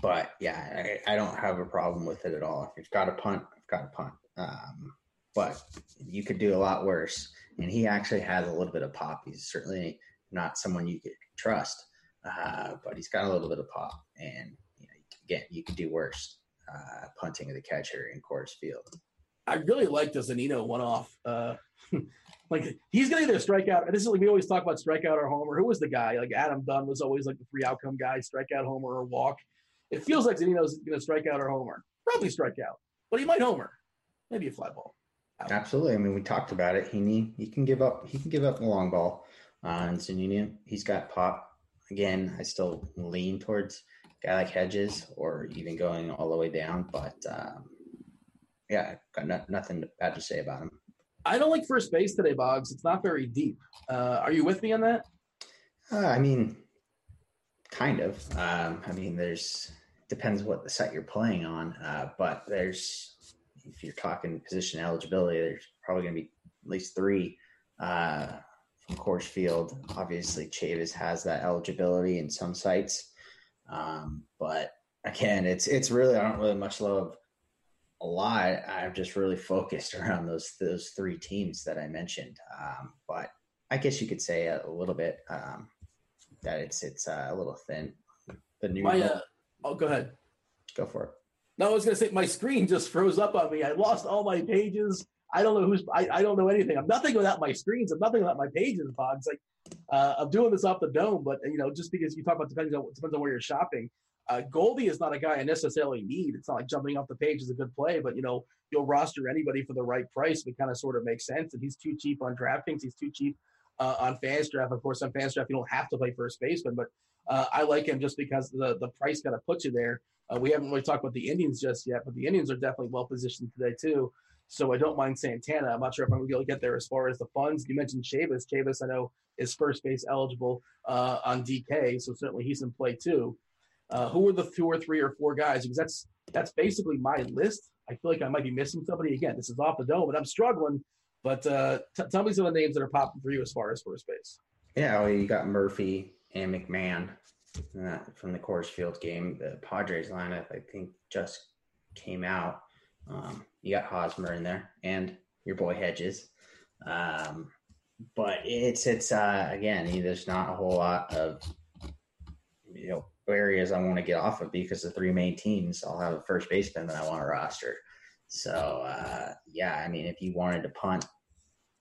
but 0.00 0.32
yeah, 0.40 0.98
I, 1.06 1.12
I, 1.12 1.16
don't 1.16 1.36
have 1.36 1.58
a 1.58 1.64
problem 1.64 2.06
with 2.06 2.24
it 2.24 2.34
at 2.34 2.42
all. 2.42 2.72
If 2.76 2.78
you've 2.78 2.90
got 2.90 3.08
a 3.08 3.12
punt, 3.12 3.42
I've 3.54 3.66
got 3.66 3.84
a 3.84 3.96
punt. 3.96 4.12
Um, 4.36 4.94
but 5.34 5.60
you 6.04 6.24
could 6.24 6.38
do 6.38 6.54
a 6.54 6.56
lot 6.56 6.84
worse. 6.84 7.28
And 7.58 7.70
he 7.70 7.86
actually 7.86 8.20
has 8.20 8.48
a 8.48 8.52
little 8.52 8.72
bit 8.72 8.82
of 8.82 8.92
pop. 8.92 9.22
He's 9.26 9.50
certainly 9.50 9.98
not 10.32 10.58
someone 10.58 10.86
you 10.86 11.00
could 11.00 11.12
trust, 11.36 11.76
uh, 12.24 12.74
but 12.84 12.96
he's 12.96 13.08
got 13.08 13.24
a 13.24 13.28
little 13.28 13.48
bit 13.48 13.58
of 13.58 13.68
pop. 13.68 13.92
And 14.18 14.52
you 14.78 14.86
know, 14.86 14.92
again, 15.24 15.42
you 15.50 15.62
could 15.62 15.76
do 15.76 15.90
worse 15.90 16.38
uh, 16.72 17.06
punting 17.18 17.52
the 17.52 17.60
catcher 17.60 18.10
in 18.14 18.20
Coors 18.20 18.50
Field. 18.60 18.88
I 19.46 19.54
really 19.54 19.86
like 19.86 20.12
the 20.12 20.20
Zunino 20.20 20.66
one 20.66 20.80
off. 20.80 21.14
Uh, 21.24 21.54
like 22.50 22.78
he's 22.92 23.10
gonna 23.10 23.22
either 23.22 23.38
strike 23.38 23.68
out. 23.68 23.90
This 23.90 24.02
is 24.02 24.08
like 24.08 24.20
we 24.20 24.28
always 24.28 24.46
talk 24.46 24.62
about 24.62 24.76
strikeout 24.76 25.16
or 25.16 25.28
homer. 25.28 25.58
Who 25.58 25.66
was 25.66 25.80
the 25.80 25.88
guy? 25.88 26.18
Like 26.18 26.32
Adam 26.32 26.62
Dunn 26.66 26.86
was 26.86 27.00
always 27.00 27.26
like 27.26 27.38
the 27.38 27.46
free 27.50 27.64
outcome 27.64 27.96
guy: 27.96 28.18
strikeout, 28.18 28.64
homer, 28.64 28.88
or 28.88 29.04
walk. 29.04 29.38
It 29.90 30.04
feels 30.04 30.26
like 30.26 30.38
Zunino's 30.38 30.78
gonna 30.78 31.00
strike 31.00 31.26
out 31.26 31.40
or 31.40 31.48
homer. 31.48 31.82
Probably 32.06 32.30
strike 32.30 32.58
out, 32.58 32.78
but 33.10 33.20
he 33.20 33.26
might 33.26 33.42
homer. 33.42 33.72
Maybe 34.30 34.46
a 34.48 34.52
fly 34.52 34.68
ball. 34.70 34.94
Absolutely. 35.48 35.94
I 35.94 35.98
mean, 35.98 36.14
we 36.14 36.22
talked 36.22 36.52
about 36.52 36.76
it. 36.76 36.88
He 36.88 37.00
need, 37.00 37.34
he 37.36 37.46
can 37.46 37.64
give 37.64 37.80
up. 37.80 38.06
He 38.08 38.18
can 38.18 38.30
give 38.30 38.44
up 38.44 38.58
the 38.58 38.66
long 38.66 38.90
ball. 38.90 39.26
Uh, 39.64 39.86
and 39.88 39.98
Zunino, 39.98 40.52
he's 40.64 40.84
got 40.84 41.10
pop. 41.10 41.46
Again, 41.90 42.36
I 42.38 42.42
still 42.42 42.88
lean 42.96 43.38
towards 43.38 43.82
guy 44.22 44.34
like 44.34 44.50
Hedges 44.50 45.06
or 45.16 45.48
even 45.52 45.76
going 45.76 46.10
all 46.10 46.30
the 46.30 46.36
way 46.36 46.48
down. 46.50 46.86
But 46.92 47.16
um, 47.28 47.64
yeah, 48.68 48.96
got 49.14 49.26
no, 49.26 49.40
nothing 49.48 49.84
bad 49.98 50.14
to 50.14 50.20
say 50.20 50.40
about 50.40 50.62
him. 50.62 50.70
I 51.24 51.38
don't 51.38 51.50
like 51.50 51.66
first 51.66 51.92
base 51.92 52.14
today, 52.14 52.32
Boggs. 52.32 52.70
It's 52.70 52.84
not 52.84 53.02
very 53.02 53.26
deep. 53.26 53.58
Uh, 53.88 54.20
are 54.22 54.32
you 54.32 54.44
with 54.44 54.62
me 54.62 54.72
on 54.72 54.80
that? 54.82 55.04
Uh, 55.92 56.06
I 56.06 56.18
mean, 56.18 56.56
kind 57.70 58.00
of. 58.00 58.24
Um, 58.38 58.82
I 58.86 58.92
mean, 58.92 59.16
there's 59.16 59.72
depends 60.08 60.42
what 60.42 60.64
the 60.64 60.70
set 60.70 60.92
you're 60.92 61.02
playing 61.02 61.44
on, 61.44 61.74
uh, 61.76 62.10
but 62.18 62.44
there's 62.48 63.16
if 63.66 63.82
you're 63.82 63.92
talking 63.94 64.40
position 64.40 64.80
eligibility, 64.80 65.38
there's 65.38 65.66
probably 65.82 66.04
going 66.04 66.14
to 66.14 66.20
be 66.20 66.30
at 66.64 66.70
least 66.70 66.94
three 66.94 67.36
uh, 67.80 68.28
from 68.86 68.96
Coors 68.96 69.22
Field. 69.22 69.78
Obviously, 69.96 70.46
Chavis 70.46 70.92
has 70.92 71.22
that 71.24 71.42
eligibility 71.42 72.18
in 72.18 72.30
some 72.30 72.54
sites, 72.54 73.12
um, 73.70 74.22
but 74.38 74.72
again, 75.04 75.46
it's 75.46 75.66
it's 75.66 75.90
really 75.90 76.16
I 76.16 76.28
don't 76.28 76.40
really 76.40 76.54
much 76.54 76.80
love 76.80 77.16
a 78.02 78.06
lot. 78.06 78.62
I'm 78.68 78.94
just 78.94 79.16
really 79.16 79.36
focused 79.36 79.94
around 79.98 80.26
those 80.26 80.54
those 80.60 80.90
three 80.96 81.18
teams 81.18 81.64
that 81.64 81.78
I 81.78 81.88
mentioned. 81.88 82.38
Um, 82.60 82.92
but 83.08 83.30
I 83.70 83.78
guess 83.78 84.00
you 84.00 84.08
could 84.08 84.22
say 84.22 84.46
a, 84.46 84.66
a 84.66 84.70
little 84.70 84.94
bit 84.94 85.18
um, 85.28 85.68
that 86.42 86.60
it's 86.60 86.82
it's 86.82 87.08
uh, 87.08 87.28
a 87.30 87.34
little 87.34 87.56
thin. 87.66 87.92
The 88.60 88.68
new 88.68 88.82
my, 88.82 89.00
uh, 89.00 89.20
oh, 89.64 89.74
go 89.74 89.86
ahead. 89.86 90.12
Go 90.76 90.86
for 90.86 91.04
it. 91.04 91.10
No, 91.60 91.72
I 91.72 91.74
was 91.74 91.84
going 91.84 91.94
to 91.94 92.02
say 92.02 92.10
my 92.10 92.24
screen 92.24 92.66
just 92.66 92.88
froze 92.88 93.18
up 93.18 93.34
on 93.34 93.52
me. 93.52 93.62
I 93.62 93.72
lost 93.72 94.06
all 94.06 94.24
my 94.24 94.40
pages. 94.40 95.06
I 95.34 95.42
don't 95.42 95.60
know 95.60 95.66
who's. 95.66 95.84
I, 95.94 96.08
I 96.10 96.22
don't 96.22 96.38
know 96.38 96.48
anything. 96.48 96.78
I'm 96.78 96.86
nothing 96.86 97.14
without 97.14 97.38
my 97.38 97.52
screens. 97.52 97.92
I'm 97.92 97.98
nothing 97.98 98.22
without 98.22 98.38
my 98.38 98.46
pages. 98.54 98.90
Pods. 98.96 99.28
Like 99.28 99.40
uh, 99.92 100.14
I'm 100.20 100.30
doing 100.30 100.52
this 100.52 100.64
off 100.64 100.80
the 100.80 100.88
dome, 100.88 101.22
but 101.22 101.38
you 101.44 101.58
know, 101.58 101.70
just 101.70 101.92
because 101.92 102.16
you 102.16 102.24
talk 102.24 102.36
about 102.36 102.48
depends 102.48 102.74
on 102.74 102.86
depends 102.94 103.14
on 103.14 103.20
where 103.20 103.30
you're 103.30 103.42
shopping. 103.42 103.90
Uh, 104.26 104.40
Goldie 104.50 104.86
is 104.86 105.00
not 105.00 105.14
a 105.14 105.18
guy 105.18 105.34
I 105.34 105.42
necessarily 105.42 106.00
need. 106.00 106.34
It's 106.34 106.48
not 106.48 106.54
like 106.54 106.66
jumping 106.66 106.96
off 106.96 107.08
the 107.08 107.16
page 107.16 107.42
is 107.42 107.50
a 107.50 107.54
good 107.54 107.74
play, 107.76 108.00
but 108.00 108.16
you 108.16 108.22
know 108.22 108.46
you'll 108.72 108.86
roster 108.86 109.28
anybody 109.28 109.62
for 109.62 109.74
the 109.74 109.82
right 109.82 110.10
price. 110.16 110.42
It 110.46 110.56
kind 110.56 110.70
of 110.70 110.78
sort 110.78 110.96
of 110.96 111.04
makes 111.04 111.26
sense. 111.26 111.52
And 111.52 111.62
he's 111.62 111.76
too 111.76 111.94
cheap 112.00 112.22
on 112.22 112.36
DraftKings. 112.36 112.80
He's 112.80 112.94
too 112.94 113.10
cheap 113.12 113.36
uh, 113.78 113.96
on 114.00 114.16
FantasyDraft. 114.24 114.72
Of 114.72 114.82
course, 114.82 115.02
on 115.02 115.12
FantasyDraft 115.12 115.50
you 115.50 115.56
don't 115.56 115.70
have 115.70 115.90
to 115.90 115.98
play 115.98 116.14
first 116.16 116.40
baseman, 116.40 116.74
but 116.74 116.86
uh, 117.28 117.44
I 117.52 117.64
like 117.64 117.86
him 117.86 118.00
just 118.00 118.16
because 118.16 118.50
the 118.50 118.78
the 118.80 118.88
price 118.98 119.20
kind 119.20 119.36
of 119.36 119.44
puts 119.44 119.66
you 119.66 119.72
there. 119.72 120.00
Uh, 120.30 120.38
we 120.38 120.50
haven't 120.50 120.68
really 120.68 120.82
talked 120.82 121.02
about 121.02 121.12
the 121.12 121.28
Indians 121.28 121.60
just 121.60 121.86
yet, 121.86 122.02
but 122.04 122.14
the 122.14 122.26
Indians 122.26 122.50
are 122.50 122.56
definitely 122.56 122.88
well 122.88 123.04
positioned 123.04 123.50
today 123.52 123.74
too. 123.80 124.12
So 124.48 124.72
I 124.72 124.78
don't 124.78 124.96
mind 124.96 125.18
Santana. 125.18 125.68
I'm 125.68 125.80
not 125.80 125.94
sure 125.94 126.04
if 126.04 126.12
I'm 126.12 126.18
going 126.18 126.28
to 126.28 126.32
be 126.32 126.34
able 126.34 126.44
to 126.44 126.52
get 126.52 126.60
there 126.60 126.76
as 126.76 126.86
far 126.86 127.08
as 127.08 127.18
the 127.18 127.26
funds. 127.32 127.64
You 127.68 127.76
mentioned 127.76 128.04
Chavis. 128.04 128.44
Chavis, 128.52 128.82
I 128.82 128.86
know, 128.86 129.12
is 129.38 129.54
first 129.54 129.82
base 129.84 130.04
eligible 130.08 130.62
uh, 130.88 131.18
on 131.24 131.44
DK, 131.44 132.00
so 132.00 132.14
certainly 132.14 132.44
he's 132.44 132.62
in 132.62 132.72
play 132.72 132.96
too. 133.00 133.36
Uh, 133.90 134.08
who 134.08 134.28
are 134.28 134.32
the 134.32 134.50
two 134.54 134.66
or 134.66 134.78
three 134.78 135.00
or 135.00 135.14
four 135.18 135.34
guys? 135.34 135.62
Because 135.62 135.76
that's 135.76 136.08
that's 136.32 136.52
basically 136.52 136.96
my 136.96 137.22
list. 137.32 137.70
I 137.88 137.94
feel 137.94 138.10
like 138.12 138.22
I 138.22 138.28
might 138.28 138.44
be 138.44 138.50
missing 138.50 138.84
somebody. 138.84 139.14
Again, 139.14 139.36
this 139.36 139.50
is 139.50 139.58
off 139.58 139.78
the 139.78 139.84
dome, 139.84 140.06
but 140.06 140.16
I'm 140.16 140.24
struggling. 140.24 140.82
But 141.24 141.46
uh, 141.46 141.80
t- 141.96 142.04
tell 142.10 142.22
me 142.22 142.32
some 142.32 142.46
of 142.46 142.54
the 142.54 142.60
names 142.60 142.74
that 142.74 142.82
are 142.82 142.88
popping 142.88 143.20
for 143.20 143.30
you 143.30 143.42
as 143.42 143.52
far 143.52 143.72
as 143.72 143.82
first 143.82 144.06
base. 144.06 144.38
Yeah, 144.76 145.00
well, 145.00 145.10
you 145.10 145.26
got 145.26 145.46
Murphy 145.46 146.12
and 146.34 146.54
McMahon 146.54 147.08
uh, 147.56 147.98
from 148.14 148.32
the 148.32 148.38
Coors 148.38 148.66
Field 148.66 149.00
game. 149.00 149.38
The 149.38 149.58
Padres 149.62 150.10
lineup, 150.10 150.46
I 150.52 150.58
think, 150.72 150.90
just 151.10 151.38
came 151.94 152.24
out. 152.24 152.62
Um, 153.08 153.44
you 153.62 153.74
got 153.74 153.84
Hosmer 153.84 154.34
in 154.34 154.42
there 154.42 154.70
and 154.84 155.16
your 155.44 155.56
boy 155.56 155.74
Hedges. 155.74 156.30
Um, 156.86 157.50
but 158.16 158.38
it's 158.44 158.86
it's 158.86 159.12
uh, 159.12 159.48
again, 159.50 159.86
there's 160.02 160.26
not 160.26 160.50
a 160.50 160.56
whole 160.56 160.76
lot 160.76 161.12
of 161.14 161.42
you 162.72 162.88
know 162.88 163.04
areas 163.28 163.70
I 163.70 163.80
want 163.80 163.96
to 163.96 164.02
get 164.02 164.18
off 164.18 164.40
of 164.40 164.50
because 164.50 164.82
the 164.82 164.90
three 164.90 165.12
main 165.12 165.36
teams 165.36 165.84
I'll 165.84 166.00
have 166.00 166.14
a 166.14 166.22
first 166.22 166.48
baseman 166.50 166.86
that 166.88 167.02
I 167.02 167.08
want 167.08 167.20
to 167.20 167.26
roster. 167.26 167.76
So 168.28 168.84
uh, 168.86 169.34
yeah, 169.46 169.82
I 169.84 169.88
mean, 169.88 170.06
if 170.06 170.20
you 170.20 170.32
wanted 170.34 170.62
to 170.62 170.68
punt, 170.70 171.04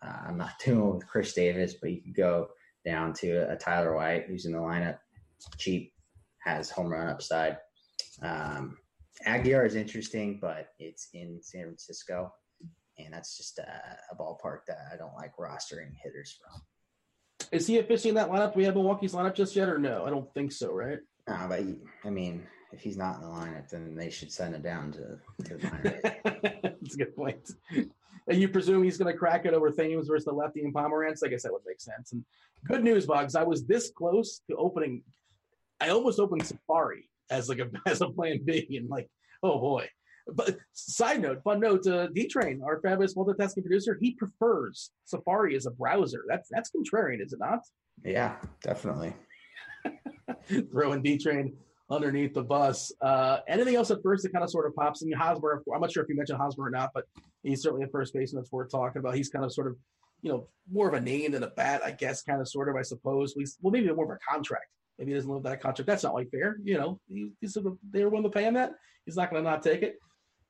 uh, 0.05 0.27
I'm 0.27 0.37
not 0.37 0.59
doing 0.65 0.89
it 0.89 0.95
with 0.95 1.07
Chris 1.07 1.33
Davis, 1.33 1.75
but 1.81 1.91
you 1.91 2.01
could 2.01 2.15
go 2.15 2.49
down 2.85 3.13
to 3.13 3.49
a 3.51 3.55
Tyler 3.55 3.95
White 3.95 4.25
who's 4.27 4.45
in 4.45 4.53
the 4.53 4.59
lineup, 4.59 4.97
cheap, 5.57 5.93
has 6.39 6.69
home 6.69 6.87
run 6.87 7.07
upside. 7.07 7.57
Um, 8.21 8.77
Aguilar 9.25 9.65
is 9.65 9.75
interesting, 9.75 10.39
but 10.41 10.69
it's 10.79 11.09
in 11.13 11.39
San 11.41 11.63
Francisco, 11.63 12.33
and 12.97 13.13
that's 13.13 13.37
just 13.37 13.59
a, 13.59 13.97
a 14.11 14.15
ballpark 14.15 14.59
that 14.67 14.77
I 14.93 14.97
don't 14.97 15.15
like 15.15 15.35
rostering 15.37 15.91
hitters 16.01 16.37
from. 16.39 16.61
Is 17.51 17.67
he 17.67 17.79
officially 17.79 18.09
in 18.09 18.15
that 18.15 18.29
lineup? 18.29 18.53
Do 18.53 18.59
we 18.59 18.65
have 18.65 18.75
Milwaukee's 18.75 19.13
lineup 19.13 19.35
just 19.35 19.55
yet, 19.55 19.69
or 19.69 19.77
no? 19.77 20.05
I 20.05 20.09
don't 20.09 20.31
think 20.33 20.51
so, 20.51 20.71
right? 20.71 20.99
No, 21.27 21.45
but 21.49 21.63
I 22.05 22.09
mean, 22.09 22.45
if 22.71 22.81
he's 22.81 22.97
not 22.97 23.17
in 23.17 23.21
the 23.21 23.27
lineup, 23.27 23.69
then 23.69 23.95
they 23.95 24.09
should 24.09 24.31
send 24.31 24.55
it 24.55 24.63
down 24.63 24.91
to, 24.93 25.19
to. 25.45 25.57
That's 26.63 26.93
a 26.93 26.97
good 26.97 27.15
point. 27.15 27.51
And 28.27 28.39
you 28.39 28.47
presume 28.47 28.83
he's 28.83 28.97
going 28.97 29.11
to 29.11 29.17
crack 29.17 29.45
it 29.45 29.53
over 29.53 29.71
Thames 29.71 30.07
versus 30.07 30.25
the 30.25 30.31
lefty 30.31 30.61
and 30.61 30.73
Pomeranz? 30.73 31.23
I 31.23 31.29
guess 31.29 31.43
that 31.43 31.51
would 31.51 31.63
make 31.65 31.81
sense. 31.81 32.11
And 32.11 32.23
good 32.67 32.83
news, 32.83 33.07
Boggs. 33.07 33.35
I 33.35 33.43
was 33.43 33.65
this 33.65 33.91
close 33.95 34.41
to 34.49 34.55
opening. 34.55 35.01
I 35.79 35.89
almost 35.89 36.19
opened 36.19 36.45
Safari 36.45 37.09
as 37.29 37.49
like 37.49 37.59
a 37.59 37.69
as 37.89 38.01
a 38.01 38.09
plan 38.09 38.41
B, 38.43 38.67
and 38.77 38.89
like, 38.89 39.09
oh 39.43 39.59
boy. 39.59 39.87
But 40.31 40.57
side 40.73 41.21
note, 41.21 41.41
fun 41.43 41.59
note: 41.59 41.87
uh, 41.87 42.07
D 42.07 42.27
Train, 42.27 42.61
our 42.63 42.79
fabulous 42.81 43.15
multitasking 43.15 43.63
producer, 43.63 43.97
he 43.99 44.11
prefers 44.11 44.91
Safari 45.05 45.55
as 45.55 45.65
a 45.65 45.71
browser. 45.71 46.23
That's 46.27 46.49
that's 46.51 46.71
contrarian, 46.71 47.23
is 47.23 47.33
it 47.33 47.39
not? 47.39 47.59
Yeah, 48.03 48.35
definitely. 48.61 49.13
Throwing 50.71 51.01
D 51.01 51.17
Train 51.17 51.55
underneath 51.89 52.35
the 52.35 52.43
bus. 52.43 52.91
Uh, 53.01 53.39
anything 53.47 53.75
else 53.75 53.89
at 53.89 54.03
first 54.03 54.21
that 54.23 54.31
kind 54.31 54.43
of 54.43 54.51
sort 54.51 54.67
of 54.67 54.75
pops 54.75 55.01
in? 55.01 55.11
Hosmer, 55.11 55.63
I'm 55.73 55.81
not 55.81 55.91
sure 55.91 56.03
if 56.03 56.09
you 56.09 56.15
mentioned 56.15 56.37
Hosmer 56.37 56.65
or 56.65 56.69
not, 56.69 56.91
but 56.93 57.05
he's 57.41 57.63
certainly 57.63 57.85
a 57.85 57.87
first 57.87 58.13
baseman 58.13 58.43
that's 58.43 58.51
worth 58.51 58.69
talking 58.69 58.99
about. 58.99 59.15
He's 59.15 59.29
kind 59.29 59.43
of 59.43 59.51
sort 59.51 59.67
of, 59.67 59.77
you 60.21 60.31
know, 60.31 60.47
more 60.71 60.87
of 60.87 60.93
a 60.93 61.01
name 61.01 61.31
than 61.31 61.41
a 61.41 61.49
bat, 61.49 61.81
I 61.83 61.91
guess, 61.91 62.21
kind 62.21 62.39
of 62.39 62.47
sort 62.47 62.69
of, 62.69 62.75
I 62.75 62.83
suppose. 62.83 63.31
At 63.31 63.37
least, 63.37 63.57
well, 63.61 63.71
maybe 63.71 63.91
more 63.91 64.05
of 64.05 64.11
a 64.11 64.31
contract 64.31 64.67
Maybe 64.99 65.11
he 65.11 65.15
doesn't 65.15 65.31
live 65.31 65.43
that 65.43 65.61
contract. 65.61 65.87
That's 65.87 66.03
not 66.03 66.13
like 66.13 66.29
fair. 66.29 66.57
You 66.61 66.77
know, 66.77 66.99
he, 67.07 67.31
he's, 67.39 67.57
they 67.91 68.03
were 68.03 68.09
willing 68.09 68.23
to 68.23 68.29
pay 68.29 68.43
him 68.43 68.53
that. 68.55 68.73
He's 69.05 69.15
not 69.15 69.31
going 69.31 69.41
to 69.41 69.49
not 69.49 69.63
take 69.63 69.81
it. 69.81 69.95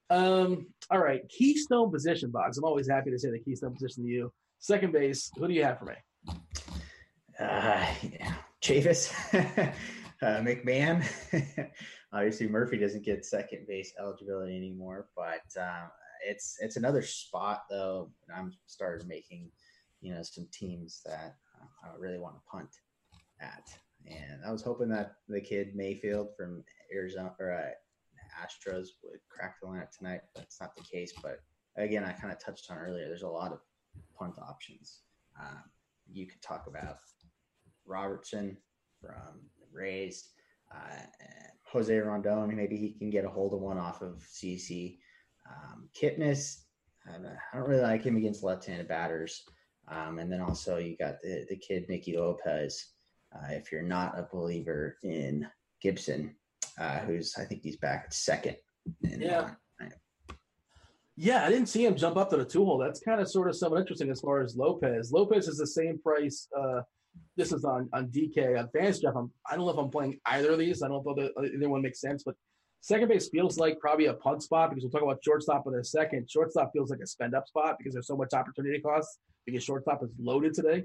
Um, 0.10 0.66
all 0.90 1.00
right, 1.00 1.22
keystone 1.30 1.92
position, 1.92 2.32
Boggs. 2.32 2.58
I'm 2.58 2.64
always 2.64 2.90
happy 2.90 3.12
to 3.12 3.20
say 3.20 3.30
the 3.30 3.40
keystone 3.40 3.74
position 3.74 4.04
to 4.04 4.10
you. 4.10 4.34
Second 4.58 4.92
base, 4.92 5.30
who 5.38 5.48
do 5.48 5.54
you 5.54 5.64
have 5.64 5.78
for 5.78 5.86
me? 5.86 5.94
Uh, 7.40 7.86
yeah. 8.02 8.34
Chavis, 8.62 9.14
uh, 10.22 10.42
McMahon. 10.42 11.06
Obviously, 12.14 12.48
Murphy 12.48 12.78
doesn't 12.78 13.06
get 13.06 13.24
second 13.24 13.68
base 13.68 13.94
eligibility 14.00 14.58
anymore, 14.58 15.08
but 15.16 15.44
um, 15.62 15.90
it's 16.26 16.58
it's 16.60 16.76
another 16.76 17.02
spot 17.02 17.64
though. 17.70 18.12
I'm 18.36 18.52
started 18.66 19.08
making, 19.08 19.52
you 20.02 20.14
know, 20.14 20.24
some 20.24 20.48
teams 20.52 21.02
that 21.06 21.36
uh, 21.56 21.88
I 21.88 21.98
really 21.98 22.20
want 22.20 22.36
to 22.36 22.42
punt 22.52 22.70
at, 23.40 23.70
and 24.08 24.44
I 24.46 24.52
was 24.52 24.62
hoping 24.62 24.90
that 24.90 25.16
the 25.28 25.42
kid 25.42 25.76
Mayfield 25.76 26.30
from 26.38 26.64
Arizona 26.94 27.34
or 27.40 27.52
uh, 27.52 27.72
Astros 28.44 28.88
would 29.04 29.20
crack 29.30 29.56
the 29.62 29.68
lineup 29.68 29.96
tonight. 29.96 30.22
That's 30.36 30.60
not 30.62 30.76
the 30.76 30.84
case, 30.84 31.14
but 31.22 31.40
again, 31.78 32.04
I 32.04 32.14
kind 32.14 32.32
of 32.32 32.40
touched 32.40 32.70
on 32.72 32.78
earlier. 32.78 33.08
There's 33.08 33.24
a 33.24 33.28
lot 33.28 33.52
of 33.52 33.60
punt 34.18 34.36
options. 34.40 35.02
Um, 35.40 35.64
you 36.12 36.26
could 36.28 36.42
talk 36.42 36.66
about 36.68 36.98
Robertson 37.86 38.58
from 39.02 39.40
the 39.60 39.68
Rays, 39.72 40.30
uh, 40.74 41.04
Jose 41.72 41.96
Rondon. 41.98 42.56
Maybe 42.56 42.78
he 42.78 42.94
can 42.94 43.10
get 43.10 43.26
a 43.26 43.30
hold 43.30 43.54
of 43.54 43.60
one 43.60 43.78
off 43.78 44.02
of 44.02 44.24
CC. 44.24 44.98
Um, 45.50 45.90
Kipnis, 46.00 46.64
I 47.08 47.14
don't 47.58 47.68
really 47.68 47.82
like 47.82 48.04
him 48.04 48.18
against 48.18 48.44
left-handed 48.44 48.88
batters. 48.88 49.44
Um, 49.88 50.20
and 50.20 50.32
then 50.32 50.42
also 50.42 50.78
you 50.78 50.96
got 50.98 51.22
the, 51.22 51.46
the 51.50 51.56
kid 51.56 51.86
Nicky 51.90 52.16
Lopez. 52.16 52.94
Uh, 53.36 53.52
if 53.52 53.72
you're 53.72 53.82
not 53.82 54.18
a 54.18 54.28
believer 54.32 54.98
in 55.04 55.48
Gibson, 55.82 56.36
uh, 56.80 57.00
who's 57.00 57.36
I 57.38 57.46
think 57.46 57.62
he's 57.64 57.78
back 57.78 58.06
at 58.06 58.14
second. 58.14 58.56
yeah. 59.02 59.52
Yeah, 61.22 61.46
I 61.46 61.50
didn't 61.50 61.68
see 61.68 61.86
him 61.86 61.98
jump 61.98 62.16
up 62.16 62.30
to 62.30 62.38
the 62.38 62.46
two 62.46 62.64
hole. 62.64 62.78
That's 62.78 63.02
kind 63.02 63.20
of 63.20 63.30
sort 63.30 63.50
of 63.50 63.56
somewhat 63.58 63.82
interesting 63.82 64.10
as 64.10 64.22
far 64.22 64.42
as 64.42 64.56
Lopez. 64.56 65.12
Lopez 65.12 65.50
is 65.50 65.58
the 65.58 65.68
same 65.68 66.00
price. 66.00 66.48
Uh, 66.58 66.80
this 67.36 67.52
is 67.52 67.66
on 67.66 67.90
on 67.94 68.08
DK 68.08 68.58
on 68.58 68.70
Fantasy 68.70 69.06
I'm, 69.06 69.30
I 69.46 69.58
don't 69.58 69.66
know 69.66 69.72
if 69.72 69.78
I'm 69.78 69.90
playing 69.90 70.18
either 70.26 70.52
of 70.52 70.60
these. 70.60 70.82
I 70.82 70.88
don't 70.88 71.06
know 71.06 71.16
if 71.18 71.54
either 71.54 71.70
one 71.70 71.82
makes 71.82 72.00
sense, 72.00 72.24
but 72.24 72.36
second 72.80 73.10
base 73.10 73.28
feels 73.28 73.58
like 73.58 73.80
probably 73.80 74.06
a 74.06 74.14
punt 74.14 74.44
spot 74.44 74.70
because 74.70 74.84
we'll 74.84 74.92
talk 74.92 75.02
about 75.02 75.20
shortstop 75.22 75.68
in 75.68 75.76
a 75.76 75.84
second. 75.84 76.30
Shortstop 76.30 76.72
feels 76.72 76.90
like 76.90 77.00
a 77.04 77.08
spend 77.08 77.36
up 77.36 77.48
spot 77.50 77.76
because 77.78 77.94
there's 77.94 78.08
so 78.08 78.16
much 78.16 78.34
opportunity 78.34 78.80
cost 78.80 79.20
because 79.46 79.62
shortstop 79.62 80.02
is 80.04 80.12
loaded 80.20 80.54
today. 80.54 80.84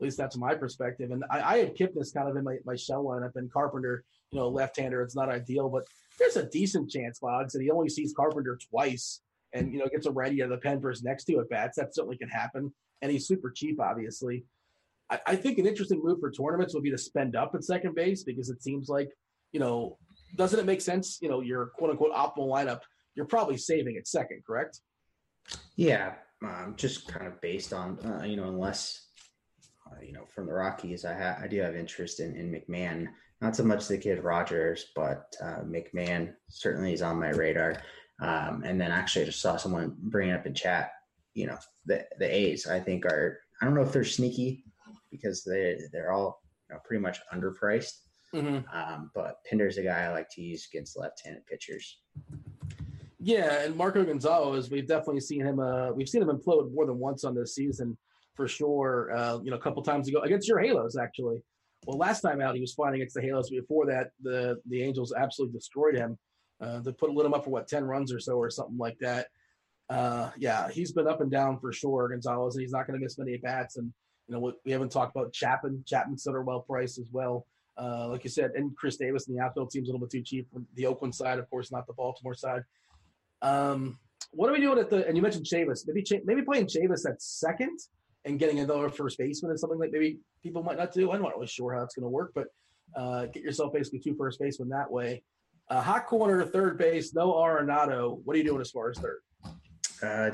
At 0.00 0.04
least 0.04 0.18
that's 0.18 0.36
my 0.36 0.54
perspective. 0.54 1.10
And 1.10 1.24
I, 1.30 1.54
I 1.54 1.58
had 1.58 1.76
Kipnis 1.76 2.12
kind 2.12 2.28
of 2.28 2.36
in 2.36 2.44
my, 2.44 2.56
my 2.64 2.74
shell 2.74 3.04
lineup 3.04 3.36
and 3.36 3.52
Carpenter 3.52 4.04
you 4.32 4.40
know, 4.40 4.48
left-hander. 4.48 5.02
It's 5.02 5.14
not 5.14 5.28
ideal, 5.28 5.68
but 5.68 5.86
there's 6.18 6.36
a 6.36 6.48
decent 6.48 6.90
chance, 6.90 7.20
Boggs, 7.20 7.52
that 7.52 7.62
he 7.62 7.70
only 7.70 7.88
sees 7.88 8.12
Carpenter 8.12 8.58
twice 8.70 9.20
and 9.54 9.72
you 9.72 9.78
know 9.78 9.86
gets 9.86 10.06
a 10.06 10.10
ready 10.10 10.40
of 10.40 10.50
the 10.50 10.58
pen 10.58 10.80
for 10.80 10.90
his 10.90 11.02
next 11.02 11.24
two 11.24 11.40
at 11.40 11.48
bats. 11.48 11.76
That 11.76 11.94
certainly 11.94 12.18
can 12.18 12.28
happen, 12.28 12.72
and 13.00 13.10
he's 13.10 13.26
super 13.26 13.50
cheap, 13.50 13.80
obviously. 13.80 14.44
I, 15.08 15.20
I, 15.26 15.36
think 15.36 15.58
an 15.58 15.66
interesting 15.66 16.00
move 16.02 16.18
for 16.20 16.30
tournaments 16.30 16.74
would 16.74 16.82
be 16.82 16.90
to 16.90 16.98
spend 16.98 17.36
up 17.36 17.54
at 17.54 17.62
second 17.62 17.94
base 17.94 18.24
because 18.24 18.50
it 18.50 18.62
seems 18.62 18.88
like 18.88 19.10
you 19.52 19.60
know, 19.60 19.96
doesn't 20.36 20.58
it 20.58 20.66
make 20.66 20.80
sense? 20.80 21.18
You 21.22 21.28
know, 21.28 21.40
your 21.40 21.66
quote 21.66 21.90
unquote 21.90 22.12
optimal 22.12 22.48
lineup, 22.48 22.80
you're 23.14 23.26
probably 23.26 23.56
saving 23.56 23.96
at 23.96 24.08
second, 24.08 24.42
correct? 24.44 24.80
Yeah, 25.76 26.14
um, 26.42 26.74
just 26.76 27.06
kind 27.06 27.26
of 27.26 27.40
based 27.40 27.72
on 27.72 27.98
uh, 28.00 28.24
you 28.24 28.36
know, 28.36 28.48
unless 28.48 29.06
uh, 29.86 30.00
you 30.02 30.12
know 30.12 30.26
from 30.34 30.46
the 30.46 30.52
Rockies, 30.52 31.04
I 31.04 31.14
ha- 31.14 31.38
I 31.42 31.48
do 31.48 31.60
have 31.60 31.76
interest 31.76 32.20
in 32.20 32.36
in 32.36 32.50
McMahon 32.50 33.08
not 33.40 33.56
so 33.56 33.64
much 33.64 33.88
the 33.88 33.98
kid 33.98 34.24
Rodgers, 34.24 34.86
but 34.94 35.34
uh, 35.42 35.60
McMahon 35.64 36.32
certainly 36.48 36.94
is 36.94 37.02
on 37.02 37.20
my 37.20 37.30
radar. 37.30 37.82
Um, 38.22 38.62
and 38.64 38.80
then 38.80 38.90
actually, 38.90 39.22
I 39.22 39.26
just 39.26 39.40
saw 39.40 39.56
someone 39.56 39.94
bring 39.98 40.30
it 40.30 40.34
up 40.34 40.46
in 40.46 40.54
chat. 40.54 40.92
You 41.34 41.48
know, 41.48 41.58
the 41.84 42.06
the 42.18 42.32
A's 42.32 42.66
I 42.66 42.80
think 42.80 43.04
are 43.04 43.40
I 43.60 43.64
don't 43.64 43.74
know 43.74 43.82
if 43.82 43.92
they're 43.92 44.04
sneaky 44.04 44.64
because 45.10 45.44
they 45.44 45.78
they're 45.92 46.12
all 46.12 46.42
you 46.68 46.74
know, 46.74 46.80
pretty 46.84 47.02
much 47.02 47.18
underpriced. 47.32 47.92
Mm-hmm. 48.34 48.76
Um, 48.76 49.10
but 49.14 49.36
Pinder's 49.48 49.76
a 49.76 49.82
guy 49.82 50.04
I 50.04 50.08
like 50.10 50.28
to 50.30 50.42
use 50.42 50.66
against 50.72 50.98
left-handed 50.98 51.46
pitchers. 51.46 51.98
Yeah, 53.20 53.62
and 53.62 53.76
Marco 53.76 54.04
Gonzales, 54.04 54.70
we've 54.70 54.88
definitely 54.88 55.20
seen 55.20 55.42
him. 55.42 55.60
Uh, 55.60 55.92
we've 55.92 56.08
seen 56.08 56.22
him 56.22 56.28
implode 56.28 56.72
more 56.72 56.84
than 56.84 56.98
once 56.98 57.24
on 57.24 57.34
this 57.34 57.54
season, 57.54 57.96
for 58.34 58.48
sure. 58.48 59.14
Uh, 59.14 59.38
you 59.42 59.50
know, 59.50 59.56
a 59.56 59.60
couple 59.60 59.82
times 59.82 60.08
ago 60.08 60.20
against 60.20 60.48
your 60.48 60.60
Halos, 60.60 60.96
actually. 60.96 61.42
Well, 61.86 61.98
last 61.98 62.20
time 62.20 62.40
out, 62.40 62.54
he 62.54 62.60
was 62.60 62.74
fighting 62.74 62.96
against 62.96 63.14
the 63.14 63.22
Halos. 63.22 63.50
Before 63.50 63.86
that, 63.86 64.10
the 64.22 64.60
the 64.68 64.82
Angels 64.82 65.12
absolutely 65.16 65.58
destroyed 65.58 65.96
him. 65.96 66.18
Uh, 66.60 66.80
they 66.80 66.92
put 66.92 67.10
lit 67.10 67.26
him 67.26 67.34
up 67.34 67.44
for 67.44 67.50
what 67.50 67.68
ten 67.68 67.84
runs 67.84 68.12
or 68.12 68.20
so, 68.20 68.34
or 68.34 68.50
something 68.50 68.78
like 68.78 68.98
that. 69.00 69.26
Uh, 69.90 70.30
yeah, 70.38 70.68
he's 70.70 70.92
been 70.92 71.06
up 71.06 71.20
and 71.20 71.30
down 71.30 71.58
for 71.60 71.72
sure, 71.72 72.08
Gonzales, 72.08 72.56
and 72.56 72.62
he's 72.62 72.72
not 72.72 72.86
going 72.86 72.98
to 72.98 73.04
miss 73.04 73.18
many 73.18 73.36
bats. 73.36 73.76
And 73.76 73.92
you 74.28 74.34
know, 74.34 74.52
we 74.64 74.72
haven't 74.72 74.90
talked 74.90 75.14
about 75.14 75.32
Chapman. 75.32 75.84
Chapman's 75.86 76.22
still 76.22 76.40
well 76.42 76.60
priced 76.60 76.98
as 76.98 77.06
well. 77.12 77.46
Uh, 77.76 78.08
like 78.08 78.24
you 78.24 78.30
said, 78.30 78.52
and 78.54 78.74
Khris 78.76 78.96
Davis 78.96 79.28
in 79.28 79.34
the 79.34 79.42
outfield 79.42 79.72
seems 79.72 79.88
a 79.88 79.92
little 79.92 80.06
bit 80.06 80.12
too 80.12 80.22
cheap. 80.22 80.48
The 80.76 80.86
Oakland 80.86 81.14
side, 81.14 81.38
of 81.38 81.50
course, 81.50 81.72
not 81.72 81.86
the 81.86 81.92
Baltimore 81.92 82.34
side. 82.34 82.62
Um, 83.42 83.98
what 84.30 84.48
are 84.48 84.52
we 84.52 84.60
doing 84.60 84.78
at 84.78 84.90
the? 84.90 85.06
And 85.06 85.16
you 85.16 85.22
mentioned 85.22 85.44
Chavis. 85.44 85.86
Maybe 85.86 86.04
maybe 86.24 86.42
playing 86.42 86.66
Chavis 86.66 87.08
at 87.08 87.20
second 87.20 87.78
and 88.24 88.38
getting 88.38 88.60
another 88.60 88.88
first 88.88 89.18
baseman 89.18 89.52
is 89.52 89.60
something 89.60 89.78
that 89.78 89.92
maybe 89.92 90.18
people 90.42 90.62
might 90.62 90.78
not 90.78 90.92
do. 90.92 91.12
I'm 91.12 91.22
not 91.22 91.34
really 91.34 91.46
sure 91.46 91.74
how 91.74 91.82
it's 91.82 91.94
going 91.94 92.04
to 92.04 92.08
work, 92.08 92.32
but 92.34 92.46
uh, 92.96 93.26
get 93.26 93.42
yourself 93.42 93.72
basically 93.72 93.98
two 93.98 94.14
first 94.16 94.40
basemen 94.40 94.68
that 94.70 94.90
way. 94.90 95.22
Uh, 95.70 95.80
hot 95.80 96.06
corner, 96.06 96.44
third 96.44 96.78
base, 96.78 97.14
no 97.14 97.32
Arenado. 97.32 98.20
What 98.24 98.34
are 98.34 98.38
you 98.38 98.44
doing 98.44 98.60
as 98.60 98.70
far 98.70 98.90
as 98.90 98.98
third? 98.98 99.20
Uh, 100.02 100.30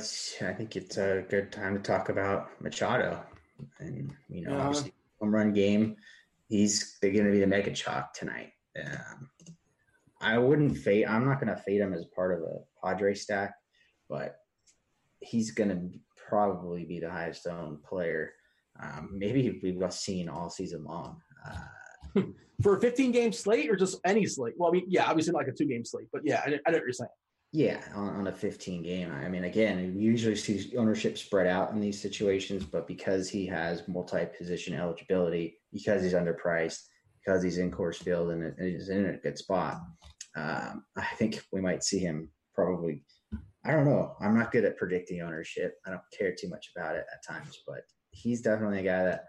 I 0.46 0.52
think 0.52 0.76
it's 0.76 0.96
a 0.96 1.24
good 1.28 1.52
time 1.52 1.76
to 1.76 1.82
talk 1.82 2.08
about 2.08 2.60
Machado, 2.60 3.22
and 3.78 4.12
you 4.28 4.42
know, 4.42 4.52
uh-huh. 4.52 4.68
obviously 4.68 4.92
home 5.20 5.32
run 5.32 5.52
game. 5.52 5.96
He's 6.48 6.98
they're 7.00 7.12
going 7.12 7.26
to 7.26 7.30
be 7.30 7.40
the 7.40 7.46
mega 7.46 7.70
chalk 7.72 8.12
tonight. 8.14 8.50
Um, 8.82 9.30
I 10.20 10.38
wouldn't 10.38 10.76
fade. 10.76 11.06
I'm 11.06 11.24
not 11.24 11.40
going 11.40 11.54
to 11.54 11.62
fade 11.62 11.80
him 11.80 11.92
as 11.92 12.04
part 12.06 12.36
of 12.36 12.42
a 12.42 12.86
Padre 12.86 13.14
stack, 13.14 13.54
but 14.08 14.36
he's 15.20 15.52
going 15.52 15.70
to 15.70 15.98
probably 16.30 16.84
be 16.84 17.00
the 17.00 17.10
highest 17.10 17.46
owned 17.46 17.82
player. 17.82 18.32
Um, 18.82 19.10
maybe 19.12 19.60
we've 19.62 19.92
seen 19.92 20.28
all 20.28 20.48
season 20.48 20.84
long. 20.84 21.20
Uh, 21.46 22.22
For 22.62 22.76
a 22.76 22.80
15 22.80 23.12
game 23.12 23.32
slate 23.32 23.70
or 23.70 23.76
just 23.76 24.00
any 24.04 24.26
slate? 24.26 24.54
Well, 24.56 24.70
I 24.70 24.72
mean, 24.72 24.84
yeah, 24.88 25.08
obviously 25.08 25.32
not 25.32 25.40
like 25.40 25.48
a 25.48 25.52
two 25.52 25.66
game 25.66 25.84
slate, 25.84 26.08
but 26.12 26.22
yeah, 26.24 26.42
I, 26.44 26.48
I 26.66 26.70
know 26.70 26.78
what 26.78 26.82
you're 26.82 26.92
saying. 26.92 27.10
Yeah, 27.52 27.80
on, 27.94 28.08
on, 28.10 28.26
a 28.28 28.32
15 28.32 28.82
game. 28.82 29.10
I 29.10 29.28
mean, 29.28 29.44
again, 29.44 29.94
we 29.96 30.02
usually 30.02 30.36
see 30.36 30.76
ownership 30.76 31.18
spread 31.18 31.48
out 31.48 31.72
in 31.72 31.80
these 31.80 32.00
situations, 32.00 32.64
but 32.64 32.86
because 32.86 33.28
he 33.28 33.44
has 33.46 33.88
multi 33.88 34.24
position 34.38 34.74
eligibility, 34.74 35.58
because 35.72 36.02
he's 36.02 36.12
underpriced, 36.12 36.78
because 37.18 37.42
he's 37.42 37.58
in 37.58 37.72
Coors 37.72 37.96
Field 37.96 38.30
and 38.30 38.54
is 38.58 38.88
in 38.88 39.06
a 39.06 39.16
good 39.16 39.36
spot, 39.36 39.80
um, 40.36 40.84
I 40.96 41.06
think 41.16 41.42
we 41.50 41.60
might 41.60 41.82
see 41.82 41.98
him 41.98 42.30
probably 42.54 43.02
I 43.64 43.72
don't 43.72 43.84
know. 43.84 44.14
I'm 44.20 44.36
not 44.38 44.52
good 44.52 44.64
at 44.64 44.78
predicting 44.78 45.20
ownership. 45.20 45.74
I 45.86 45.90
don't 45.90 46.00
care 46.16 46.34
too 46.34 46.48
much 46.48 46.70
about 46.74 46.96
it 46.96 47.04
at 47.12 47.24
times, 47.26 47.58
but 47.66 47.82
he's 48.10 48.40
definitely 48.40 48.80
a 48.80 48.84
guy 48.84 49.04
that 49.04 49.24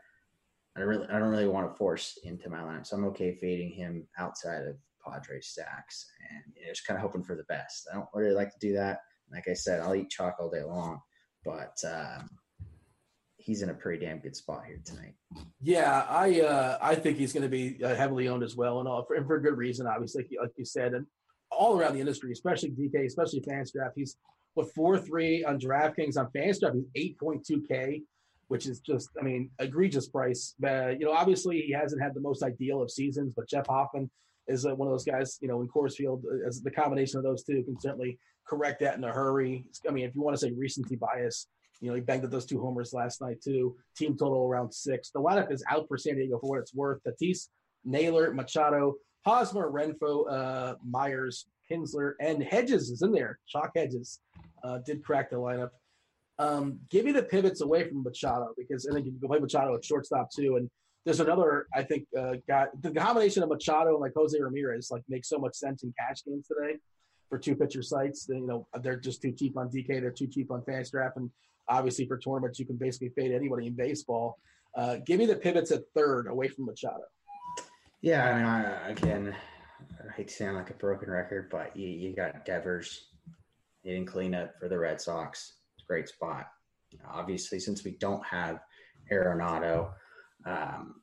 I 0.77 0.81
really 0.81 1.05
I 1.09 1.19
don't 1.19 1.29
really 1.29 1.47
want 1.47 1.69
to 1.69 1.77
force 1.77 2.17
into 2.23 2.49
my 2.49 2.59
lineup. 2.59 2.87
So 2.87 2.95
I'm 2.95 3.05
okay 3.05 3.35
fading 3.35 3.71
him 3.71 4.07
outside 4.17 4.63
of 4.63 4.77
Padres 5.05 5.47
stacks 5.47 6.05
and 6.29 6.53
you 6.55 6.65
know, 6.65 6.71
just 6.71 6.87
kind 6.87 6.97
of 6.97 7.01
hoping 7.01 7.23
for 7.23 7.35
the 7.35 7.43
best. 7.43 7.89
I 7.91 7.95
don't 7.95 8.07
really 8.13 8.33
like 8.33 8.51
to 8.51 8.59
do 8.59 8.73
that. 8.73 8.99
Like 9.31 9.47
I 9.49 9.53
said, 9.53 9.81
I'll 9.81 9.95
eat 9.95 10.09
chalk 10.09 10.37
all 10.39 10.49
day 10.49 10.63
long, 10.63 11.01
but 11.43 11.77
um, 11.85 12.29
he's 13.37 13.61
in 13.61 13.69
a 13.69 13.73
pretty 13.73 14.05
damn 14.05 14.19
good 14.19 14.35
spot 14.35 14.65
here 14.65 14.81
tonight. 14.83 15.15
Yeah, 15.61 16.05
I 16.09 16.41
uh, 16.41 16.77
I 16.81 16.95
think 16.95 17.17
he's 17.17 17.33
going 17.33 17.43
to 17.43 17.49
be 17.49 17.83
uh, 17.83 17.95
heavily 17.95 18.27
owned 18.27 18.43
as 18.43 18.55
well, 18.55 18.79
and, 18.79 18.87
all, 18.87 19.03
for, 19.05 19.15
and 19.15 19.25
for 19.25 19.39
good 19.39 19.57
reason, 19.57 19.87
obviously, 19.87 20.27
like 20.39 20.51
you 20.57 20.65
said. 20.65 20.93
And 20.93 21.05
all 21.51 21.77
around 21.77 21.93
the 21.93 21.99
industry, 21.99 22.31
especially 22.31 22.71
DK, 22.71 23.05
especially 23.05 23.41
FantasyDraft. 23.41 23.91
He's 23.95 24.17
what 24.53 24.73
four 24.73 24.97
three 24.99 25.43
on 25.43 25.59
DraftKings 25.59 26.17
on 26.17 26.27
FantasyDraft. 26.35 26.75
He's 26.75 26.87
eight 26.95 27.19
point 27.19 27.45
two 27.45 27.63
k, 27.67 28.01
which 28.47 28.65
is 28.65 28.79
just 28.79 29.09
I 29.19 29.23
mean 29.23 29.49
egregious 29.59 30.07
price. 30.07 30.55
Uh, 30.65 30.89
you 30.89 31.05
know, 31.05 31.11
obviously 31.11 31.61
he 31.61 31.73
hasn't 31.73 32.01
had 32.01 32.13
the 32.13 32.21
most 32.21 32.43
ideal 32.43 32.81
of 32.81 32.91
seasons, 32.91 33.33
but 33.35 33.47
Jeff 33.47 33.67
Hoffman 33.67 34.09
is 34.47 34.65
uh, 34.65 34.75
one 34.75 34.87
of 34.87 34.93
those 34.93 35.05
guys. 35.05 35.37
You 35.41 35.47
know, 35.47 35.61
in 35.61 35.67
Coors 35.67 35.95
Field, 35.95 36.23
uh, 36.25 36.47
as 36.47 36.61
the 36.61 36.71
combination 36.71 37.17
of 37.17 37.23
those 37.23 37.43
two 37.43 37.63
can 37.63 37.79
certainly 37.79 38.17
correct 38.47 38.79
that 38.81 38.97
in 38.97 39.03
a 39.03 39.11
hurry. 39.11 39.65
I 39.87 39.91
mean, 39.91 40.05
if 40.05 40.15
you 40.15 40.21
want 40.21 40.37
to 40.37 40.45
say 40.45 40.51
recency 40.53 40.95
bias. 40.95 41.47
You 41.79 41.89
know, 41.89 41.95
he 41.95 42.01
banged 42.01 42.23
at 42.23 42.29
those 42.29 42.45
two 42.45 42.61
homers 42.61 42.93
last 42.93 43.21
night 43.21 43.41
too. 43.43 43.75
Team 43.97 44.15
total 44.15 44.45
around 44.45 44.71
six. 44.71 45.09
The 45.09 45.19
lineup 45.19 45.51
is 45.51 45.63
out 45.67 45.87
for 45.87 45.97
San 45.97 46.15
Diego 46.15 46.37
for 46.37 46.51
what 46.51 46.59
it's 46.59 46.75
worth. 46.75 47.01
Tatis, 47.03 47.47
Naylor, 47.83 48.31
Machado, 48.35 48.97
Hosmer, 49.25 49.71
Renfroe, 49.71 50.31
uh, 50.31 50.75
Myers, 50.87 51.45
Kinsler, 51.69 52.13
and 52.19 52.43
Hedges 52.43 52.89
is 52.89 53.01
in 53.01 53.11
there. 53.11 53.39
Shock 53.45 53.71
Hedges 53.75 54.19
uh, 54.63 54.79
did 54.85 55.03
crack 55.03 55.29
the 55.29 55.37
lineup. 55.37 55.69
Um, 56.39 56.79
give 56.89 57.05
me 57.05 57.11
the 57.11 57.23
pivots 57.23 57.61
away 57.61 57.87
from 57.87 58.03
Machado 58.03 58.53
because 58.57 58.87
I 58.87 58.93
think 58.93 59.05
you 59.05 59.11
can 59.11 59.27
play 59.27 59.39
Machado 59.39 59.75
at 59.75 59.85
shortstop 59.85 60.29
too. 60.31 60.55
And 60.57 60.69
there's 61.05 61.19
another, 61.19 61.67
I 61.73 61.83
think, 61.83 62.05
uh, 62.17 62.33
guy. 62.47 62.67
The 62.81 62.91
combination 62.91 63.43
of 63.43 63.49
Machado 63.49 63.91
and 63.91 63.99
like 63.99 64.13
Jose 64.15 64.39
Ramirez 64.39 64.89
like 64.91 65.03
makes 65.07 65.29
so 65.29 65.37
much 65.37 65.55
sense 65.55 65.83
in 65.83 65.93
cash 65.99 66.23
games 66.25 66.47
today 66.47 66.77
for 67.29 67.37
two 67.37 67.55
pitcher 67.55 67.83
sites. 67.83 68.27
You 68.27 68.47
know, 68.47 68.67
they're 68.81 68.99
just 68.99 69.21
too 69.21 69.31
cheap 69.31 69.57
on 69.57 69.69
DK. 69.69 70.01
They're 70.01 70.11
too 70.11 70.27
cheap 70.27 70.51
on 70.51 70.61
Fangraphs, 70.61 71.15
and 71.15 71.29
obviously 71.67 72.07
for 72.07 72.17
tournaments, 72.17 72.59
you 72.59 72.65
can 72.65 72.75
basically 72.75 73.09
fade 73.09 73.31
anybody 73.31 73.67
in 73.67 73.73
baseball. 73.73 74.39
Uh, 74.75 74.97
give 75.05 75.19
me 75.19 75.25
the 75.25 75.35
pivots 75.35 75.71
at 75.71 75.81
third 75.95 76.27
away 76.27 76.47
from 76.47 76.65
Machado. 76.65 77.03
Yeah, 78.01 78.27
I 78.27 78.35
mean, 78.35 78.45
I, 78.45 78.89
again, 78.89 79.35
I 79.99 80.11
hate 80.13 80.29
to 80.29 80.33
sound 80.33 80.57
like 80.57 80.71
a 80.71 80.75
broken 80.75 81.11
record, 81.11 81.49
but 81.51 81.75
you, 81.77 81.87
you 81.87 82.15
got 82.15 82.45
Devers 82.45 83.09
hitting 83.83 84.05
cleanup 84.05 84.57
for 84.59 84.67
the 84.67 84.79
Red 84.79 84.99
Sox. 84.99 85.53
It's 85.75 85.85
a 85.85 85.87
great 85.87 86.09
spot. 86.09 86.47
Obviously, 87.07 87.59
since 87.59 87.83
we 87.83 87.91
don't 87.91 88.25
have 88.25 88.59
Arenado, 89.11 89.91
um, 90.45 90.95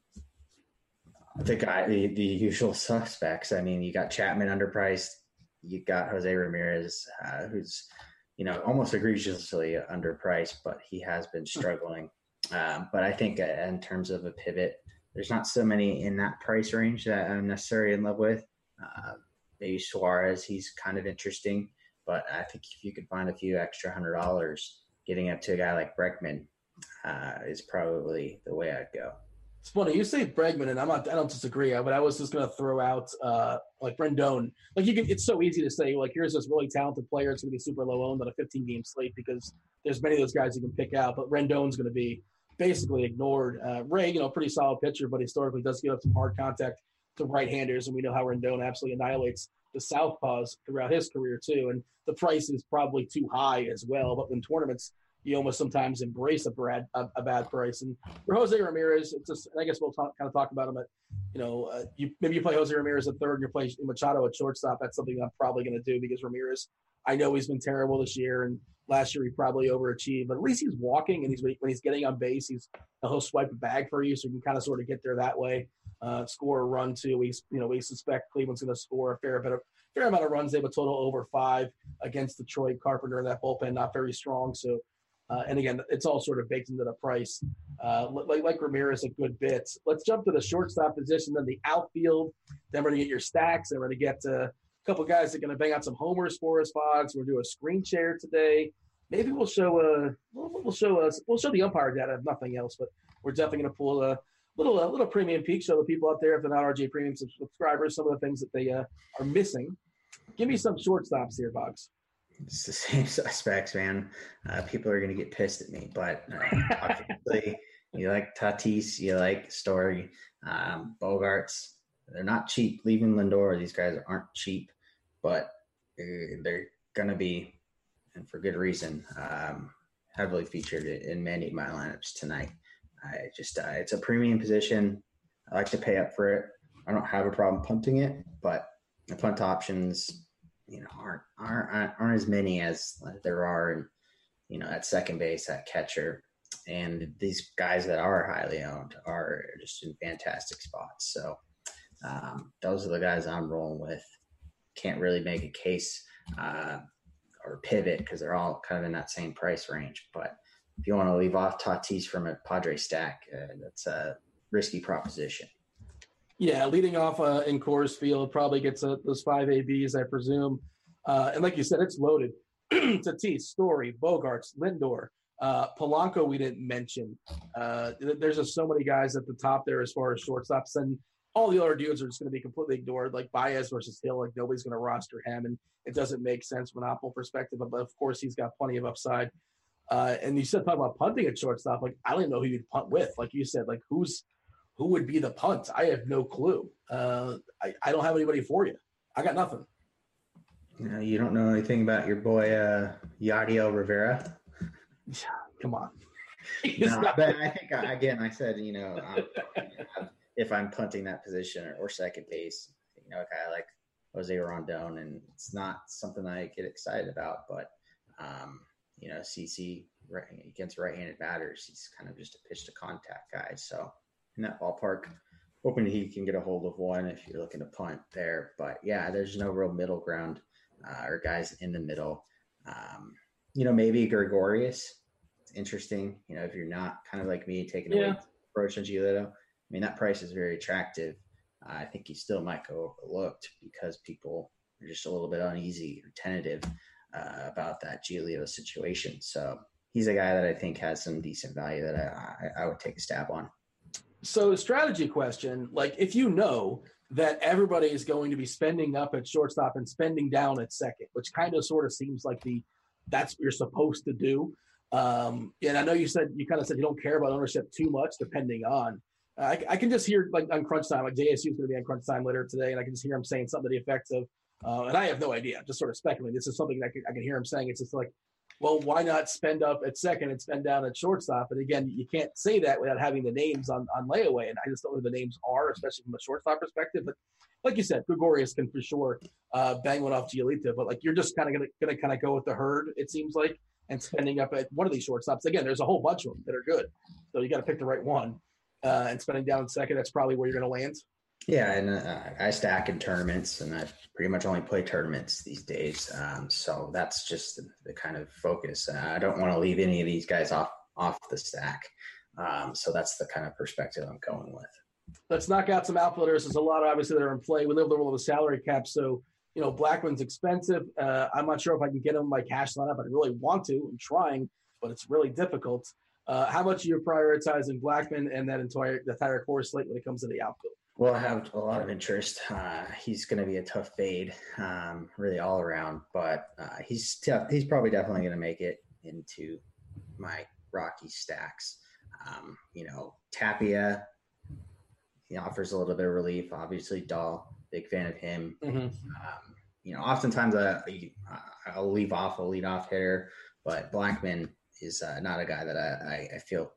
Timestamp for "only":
304.45-304.61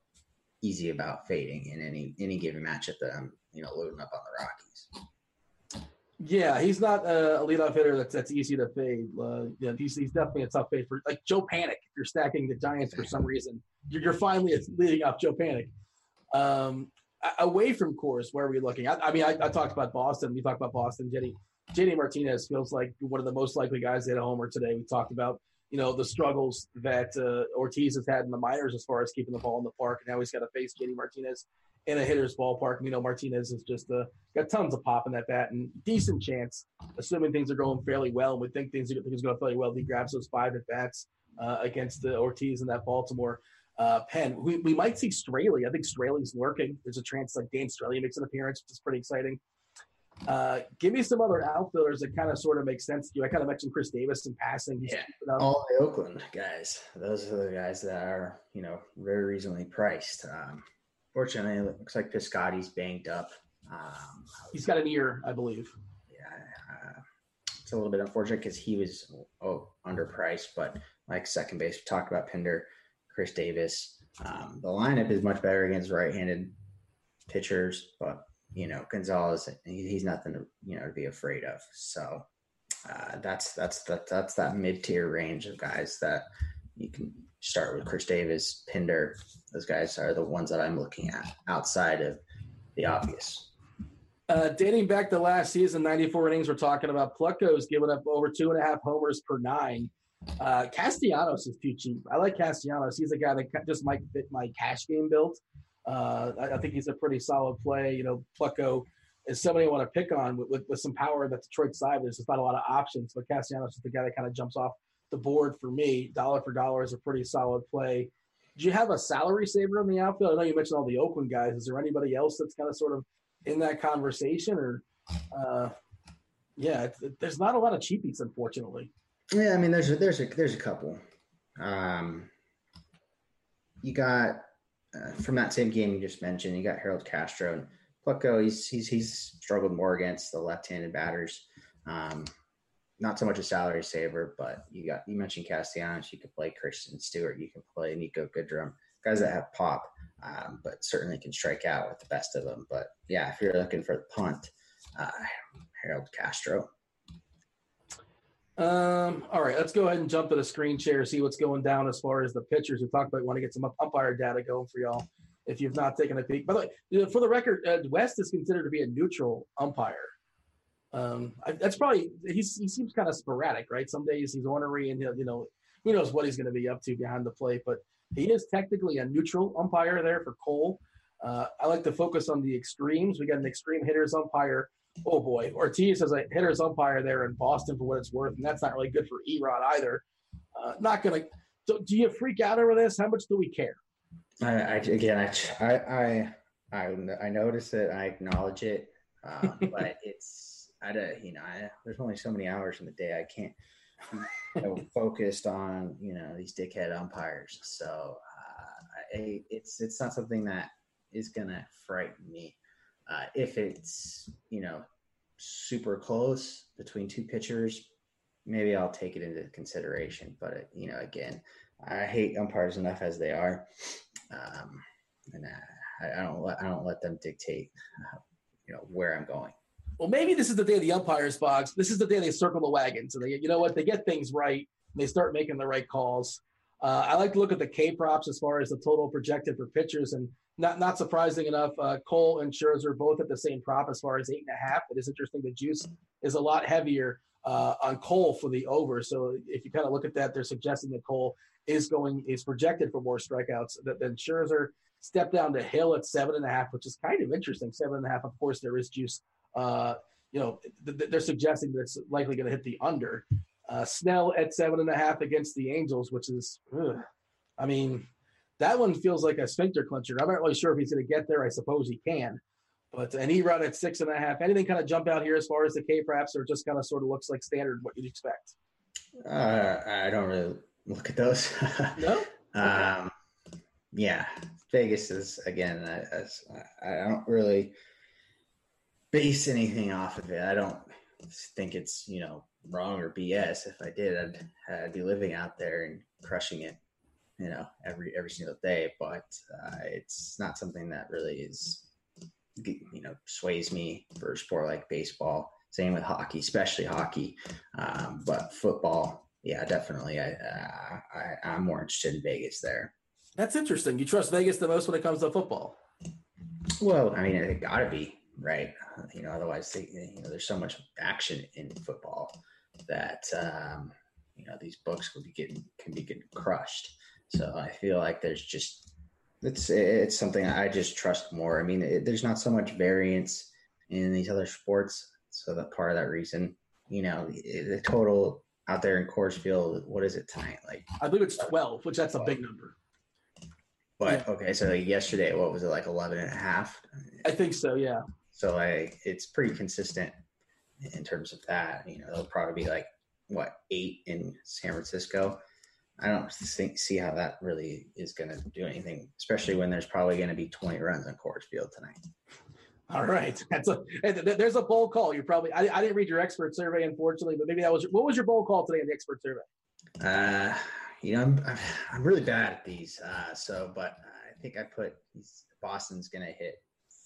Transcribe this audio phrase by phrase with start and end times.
[0.62, 4.20] easy about fading in any any given matchup that I'm you know loading up on
[4.26, 5.88] the Rockies.
[6.24, 9.08] Yeah, he's not a leadoff hitter that's that's easy to fade.
[9.20, 11.72] Uh, yeah, he's, he's definitely a tough fade for like Joe Panik.
[11.72, 15.70] If you're stacking the Giants for some reason, you're, you're finally leading off Joe Panik.
[16.36, 16.92] Um,
[17.40, 18.88] away from Coors, where are we looking?
[18.88, 20.34] I, I mean, I, I, talked about Boston.
[20.34, 21.10] We talked about Boston.
[21.12, 21.34] Jenny
[21.74, 24.76] JD Martinez feels like one of the most likely guys to hit a homer today.
[24.76, 25.40] We talked about
[25.72, 29.12] you know the struggles that uh, Ortiz has had in the minors as far as
[29.14, 31.48] keeping the ball in the park, and now he's got to face JD Martinez
[31.88, 32.78] in a hitter's ballpark.
[32.78, 34.04] And, you know Martinez has just uh,
[34.36, 36.66] got tons of pop in that bat and decent chance,
[37.00, 38.34] assuming things are going fairly well.
[38.34, 39.74] And we think things are, things are going fairly well.
[39.74, 41.08] He grabs those five at bats
[41.42, 43.40] uh, against the Ortiz in that Baltimore
[43.80, 44.36] uh, pen.
[44.38, 45.68] We, we might see Straily.
[45.68, 46.78] I think Straily's lurking.
[46.84, 49.40] There's a chance like Dan Straily makes an appearance, which is pretty exciting.
[50.28, 53.26] Uh, give me some other outfielders that kind of sort of make sense to you.
[53.26, 54.80] I kind of mentioned Khris Davis in passing.
[54.82, 56.80] He's yeah, all the Oakland guys.
[56.96, 60.26] Those are the guys that are you know very reasonably priced.
[60.26, 60.64] Um,
[61.14, 63.30] fortunately, it looks like Piscotty's banged up.
[63.72, 65.72] Um, He's got an ear, I believe.
[66.12, 67.02] Yeah, uh,
[67.62, 69.12] it's a little bit unfortunate because he was
[69.42, 70.78] oh underpriced, but
[71.08, 72.66] like second base, we talked about Pinder,
[73.14, 73.98] Khris Davis.
[74.24, 76.52] Um, the lineup is much better against right-handed
[77.30, 81.62] pitchers, but you know, Gonzales, he's nothing to you know to be afraid of.
[81.74, 82.24] So
[82.90, 86.24] uh, that's that's that that's that mid tier range of guys that
[86.76, 87.86] you can start with.
[87.86, 89.16] Khris Davis, Pinder,
[89.54, 92.20] those guys are the ones that I'm looking at outside of
[92.76, 93.52] the obvious.
[94.30, 98.30] Uh, dating back to last season, 94 innings, we're talking about Plutko's giving up over
[98.30, 99.90] two and a half homers per nine.
[100.40, 102.02] Uh, Castellanos is too cheap.
[102.10, 102.98] I like Castellanos.
[102.98, 105.38] He's a guy that just might fit my cash game build.
[105.88, 107.96] Uh, I, I, think he's a pretty solid play.
[107.96, 108.84] You know, Plutko
[109.28, 112.02] is somebody I want to pick on with, with, with some power that Detroit side.
[112.04, 114.34] There's just not a lot of options, but Castellanos is the guy that kind of
[114.34, 114.72] jumps off
[115.12, 116.12] the board for me.
[116.14, 118.10] Dollar for dollar is a pretty solid play.
[118.58, 120.34] Do you have a salary saver in the outfield?
[120.34, 121.54] I know you mentioned all the Oakland guys.
[121.54, 123.04] Is there anybody else that's kind of sort of
[123.46, 124.84] in that conversation, or
[125.36, 125.70] uh,
[126.58, 126.88] yeah,
[127.20, 128.92] there's not a lot of cheapies, unfortunately.
[129.34, 130.98] Yeah, I mean, there's a, there's a there's a couple.
[131.60, 132.30] Um,
[133.82, 134.42] you got
[134.96, 137.68] uh, from that same game you just mentioned, you got Harold Castro and
[138.06, 138.44] Plutko.
[138.44, 141.48] He's he's he's struggled more against the left-handed batters.
[141.88, 142.26] Um,
[143.00, 146.12] not so much a salary saver, but you got you mentioned Castellanos.
[146.12, 147.40] You could play Christin Stewart.
[147.40, 148.74] You can play Niko Goodrum.
[149.04, 149.84] Guys that have pop,
[150.24, 152.68] um, but certainly can strike out with the best of them.
[152.70, 154.52] But yeah, if you're looking for the punt,
[155.00, 155.10] uh,
[155.84, 156.70] Harold Castro.
[158.58, 161.64] Um, all right, let's go ahead and jump to the screen share, see what's going
[161.64, 162.82] down as far as the pitchers.
[162.82, 165.08] We talked about want to get some umpire data going for y'all
[165.48, 166.46] if you've not taken a peek.
[166.46, 169.96] By the way, for the record, uh, West is considered to be a neutral umpire.
[170.94, 173.90] Um, I, that's probably he seems kind of sporadic, right?
[173.90, 175.48] Some days he's ornery and you know
[175.84, 177.78] who knows what he's going to be up to behind the plate, but
[178.16, 180.80] he is technically a neutral umpire there for Cole.
[181.24, 183.20] Uh, I like to focus on the extremes.
[183.20, 184.70] We got an extreme hitters umpire
[185.06, 188.46] oh boy, Ortiz has a hitter's umpire there in Boston for what it's worth, and
[188.46, 190.04] that's not really good for Erod either.
[190.62, 191.24] Uh, not gonna.
[191.68, 192.98] So, do you freak out over this?
[192.98, 193.76] How much do we care?
[194.42, 195.18] I, I again,
[195.60, 196.34] I, I,
[196.74, 197.92] I, I notice it.
[197.92, 198.90] I acknowledge it,
[199.24, 201.24] um, but it's I, don't.
[201.24, 203.14] you know, I, there's only so many hours in the day.
[203.14, 203.54] I can't
[204.56, 207.60] you know, focused on you know these dickhead umpires.
[207.64, 210.70] So uh, I, it's it's not something that
[211.14, 212.56] is gonna frighten me.
[213.12, 214.82] Uh, if it's you know
[215.38, 217.90] super close between two pitchers,
[218.46, 220.36] maybe I'll take it into consideration.
[220.40, 221.42] But you know, again,
[221.88, 223.68] I hate umpires enough as they are,
[224.32, 224.82] um,
[225.34, 227.72] and I, I, don't let I don't let them dictate,
[228.14, 228.20] uh,
[228.68, 229.52] you know, where I'm going.
[230.00, 231.74] Well, maybe this is the day of the umpires box.
[231.74, 234.06] This is the day they circle the wagons, and they, you know what, they get
[234.06, 234.68] things right.
[234.94, 236.42] And they start making the right calls.
[236.82, 239.58] Uh, I like to look at the K props as far as the total projected
[239.58, 240.30] for pitchers, and
[240.62, 244.18] not not surprising enough, uh, Cole and Scherzer both at the same prop as far
[244.18, 244.84] as eight and a half.
[244.90, 245.42] It is interesting.
[245.44, 245.88] The juice
[246.24, 249.02] is a lot heavier uh, on Cole for the over.
[249.02, 251.36] So if you kind of look at that, they're suggesting that Cole
[251.68, 254.68] is going is projected for more strikeouts than Scherzer.
[255.02, 257.72] Step down to Hill at seven and a half, which is kind of interesting.
[257.74, 258.24] Seven and a half.
[258.24, 259.22] Of course, there is juice.
[259.56, 259.96] Uh,
[260.32, 263.26] you know, th- they're suggesting that it's likely going to hit the under.
[263.68, 266.98] Uh, Snell at seven and a half against the Angels, which is, ugh,
[267.58, 268.08] I mean,
[268.62, 270.18] that one feels like a sphincter clincher.
[270.22, 271.44] I'm not really sure if he's going to get there.
[271.44, 272.40] I suppose he can.
[272.94, 274.42] But an E-run at six and a half.
[274.42, 276.78] Anything kind of jump out here as far as the K perhaps, or just kind
[276.78, 278.54] of sort of looks like standard what you'd expect?
[279.28, 280.56] Uh, I don't really
[280.86, 281.52] look at those.
[282.00, 282.22] no.
[282.54, 283.10] Um,
[283.94, 284.26] yeah,
[284.72, 285.84] Vegas is again.
[285.86, 287.74] I, I don't really
[289.12, 290.42] base anything off of it.
[290.42, 290.78] I don't
[291.56, 293.68] think it's you know wrong or BS.
[293.68, 296.76] If I did, I'd, I'd be living out there and crushing it,
[297.42, 298.94] you know, every every single day.
[299.00, 299.26] But
[299.66, 301.84] uh, it's not something that really is,
[302.64, 305.52] you know, sways me for a sport like baseball.
[305.72, 307.38] Same with hockey, especially hockey.
[307.78, 310.20] Um, but football, yeah, definitely.
[310.20, 312.94] I, uh, I I'm more interested in Vegas there.
[313.38, 313.98] That's interesting.
[313.98, 315.78] You trust Vegas the most when it comes to football.
[316.82, 318.74] Well, I mean, it got to be right.
[319.14, 322.32] You know, otherwise, they, you know, there's so much action in football
[322.88, 323.92] that um,
[324.36, 326.98] you know these books can be getting can be getting crushed.
[327.36, 328.92] So I feel like there's just
[329.42, 331.60] it's it's something I just trust more.
[331.60, 333.50] I mean, it, there's not so much variance
[333.90, 336.56] in these other sports, so that part of that reason,
[336.90, 340.60] you know, the, the total out there in Coors Field, what is it tonight?
[340.68, 342.76] Like I believe it's twelve, which that's a big number.
[344.02, 346.82] But okay, so like yesterday, what was it like 11 and a half?
[347.24, 348.02] I think so, yeah.
[348.32, 350.12] So like it's pretty consistent
[350.96, 351.88] in terms of that.
[351.88, 352.88] You know, it'll probably be like
[353.28, 355.40] what eight in San Francisco.
[356.02, 359.86] I don't think see how that really is going to do anything, especially when there's
[359.86, 361.98] probably going to be 20 runs on Coors Field tonight.
[362.90, 365.14] All right, that's a there's a bold call.
[365.14, 368.04] You probably I, I didn't read your expert survey unfortunately, but maybe that was what
[368.04, 369.42] was your bold call today in the expert survey?
[370.04, 370.54] Uh,
[371.02, 371.58] you know, I'm
[371.92, 373.00] I'm really bad at these.
[373.00, 374.96] Uh, so, but I think I put
[375.62, 376.56] Boston's going to hit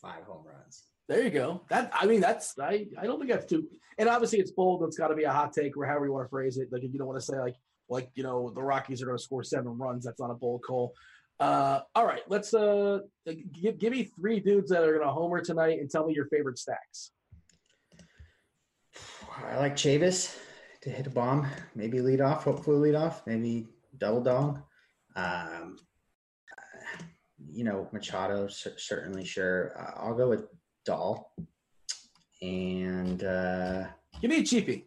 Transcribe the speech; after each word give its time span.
five 0.02 0.24
home 0.24 0.46
runs. 0.46 0.84
There 1.08 1.22
you 1.22 1.30
go. 1.30 1.62
That 1.70 1.92
I 1.94 2.06
mean, 2.06 2.22
that's 2.22 2.58
I. 2.60 2.88
I 2.98 3.06
don't 3.06 3.20
think 3.20 3.32
that's 3.32 3.46
too. 3.46 3.68
And 3.98 4.10
obviously, 4.10 4.40
it's 4.40 4.52
bold. 4.52 4.84
It's 4.84 4.98
got 4.98 5.10
to 5.10 5.16
be 5.16 5.24
a 5.24 5.32
hot 5.32 5.54
take, 5.54 5.78
or 5.78 5.86
however 5.86 6.06
you 6.06 6.14
want 6.14 6.26
to 6.26 6.30
phrase 6.30 6.58
it. 6.58 6.70
Like 6.72 6.84
if 6.84 6.92
you 6.92 6.98
don't 6.98 7.08
want 7.08 7.20
to 7.20 7.26
say 7.26 7.38
like 7.38 7.56
like 7.90 8.10
you 8.16 8.24
know 8.24 8.50
the 8.50 8.62
Rockies 8.64 9.02
are 9.02 9.06
going 9.06 9.18
to 9.18 9.24
score 9.24 9.44
seven 9.44 9.78
runs, 9.78 10.06
that's 10.06 10.20
not 10.20 10.32
a 10.32 10.36
bold 10.36 10.64
call. 10.64 10.94
Uh, 11.40 11.82
all 11.94 12.06
right, 12.06 12.22
let's 12.28 12.54
uh 12.54 13.00
give 13.52 13.78
give 13.78 13.92
me 13.92 14.10
three 14.20 14.40
dudes 14.40 14.70
that 14.70 14.84
are 14.84 14.94
going 14.94 15.06
to 15.06 15.12
homer 15.12 15.42
tonight, 15.42 15.80
and 15.80 15.90
tell 15.90 16.06
me 16.06 16.14
your 16.14 16.28
favorite 16.28 16.58
stacks. 16.58 17.12
I 19.44 19.58
like 19.58 19.76
Chavis 19.76 20.38
to 20.82 20.90
hit 20.90 21.08
a 21.08 21.10
bomb, 21.10 21.48
maybe 21.76 22.00
lead 22.00 22.22
off, 22.22 22.46
hopefully 22.46 22.78
lead 22.92 22.96
off, 22.96 23.24
maybe 23.26 23.68
double 23.98 24.22
dong. 24.22 24.64
Um, 25.16 25.78
you 27.50 27.64
know, 27.64 27.88
Machado 27.92 28.48
certainly 28.48 29.26
sure. 29.26 29.74
Uh, 29.78 30.06
I'll 30.06 30.16
go 30.16 30.30
with 30.30 30.46
Dahl. 30.86 31.34
And 32.42 33.24
uh, 33.24 33.86
give 34.22 34.30
me 34.30 34.38
a 34.38 34.44
cheapie. 34.44 34.84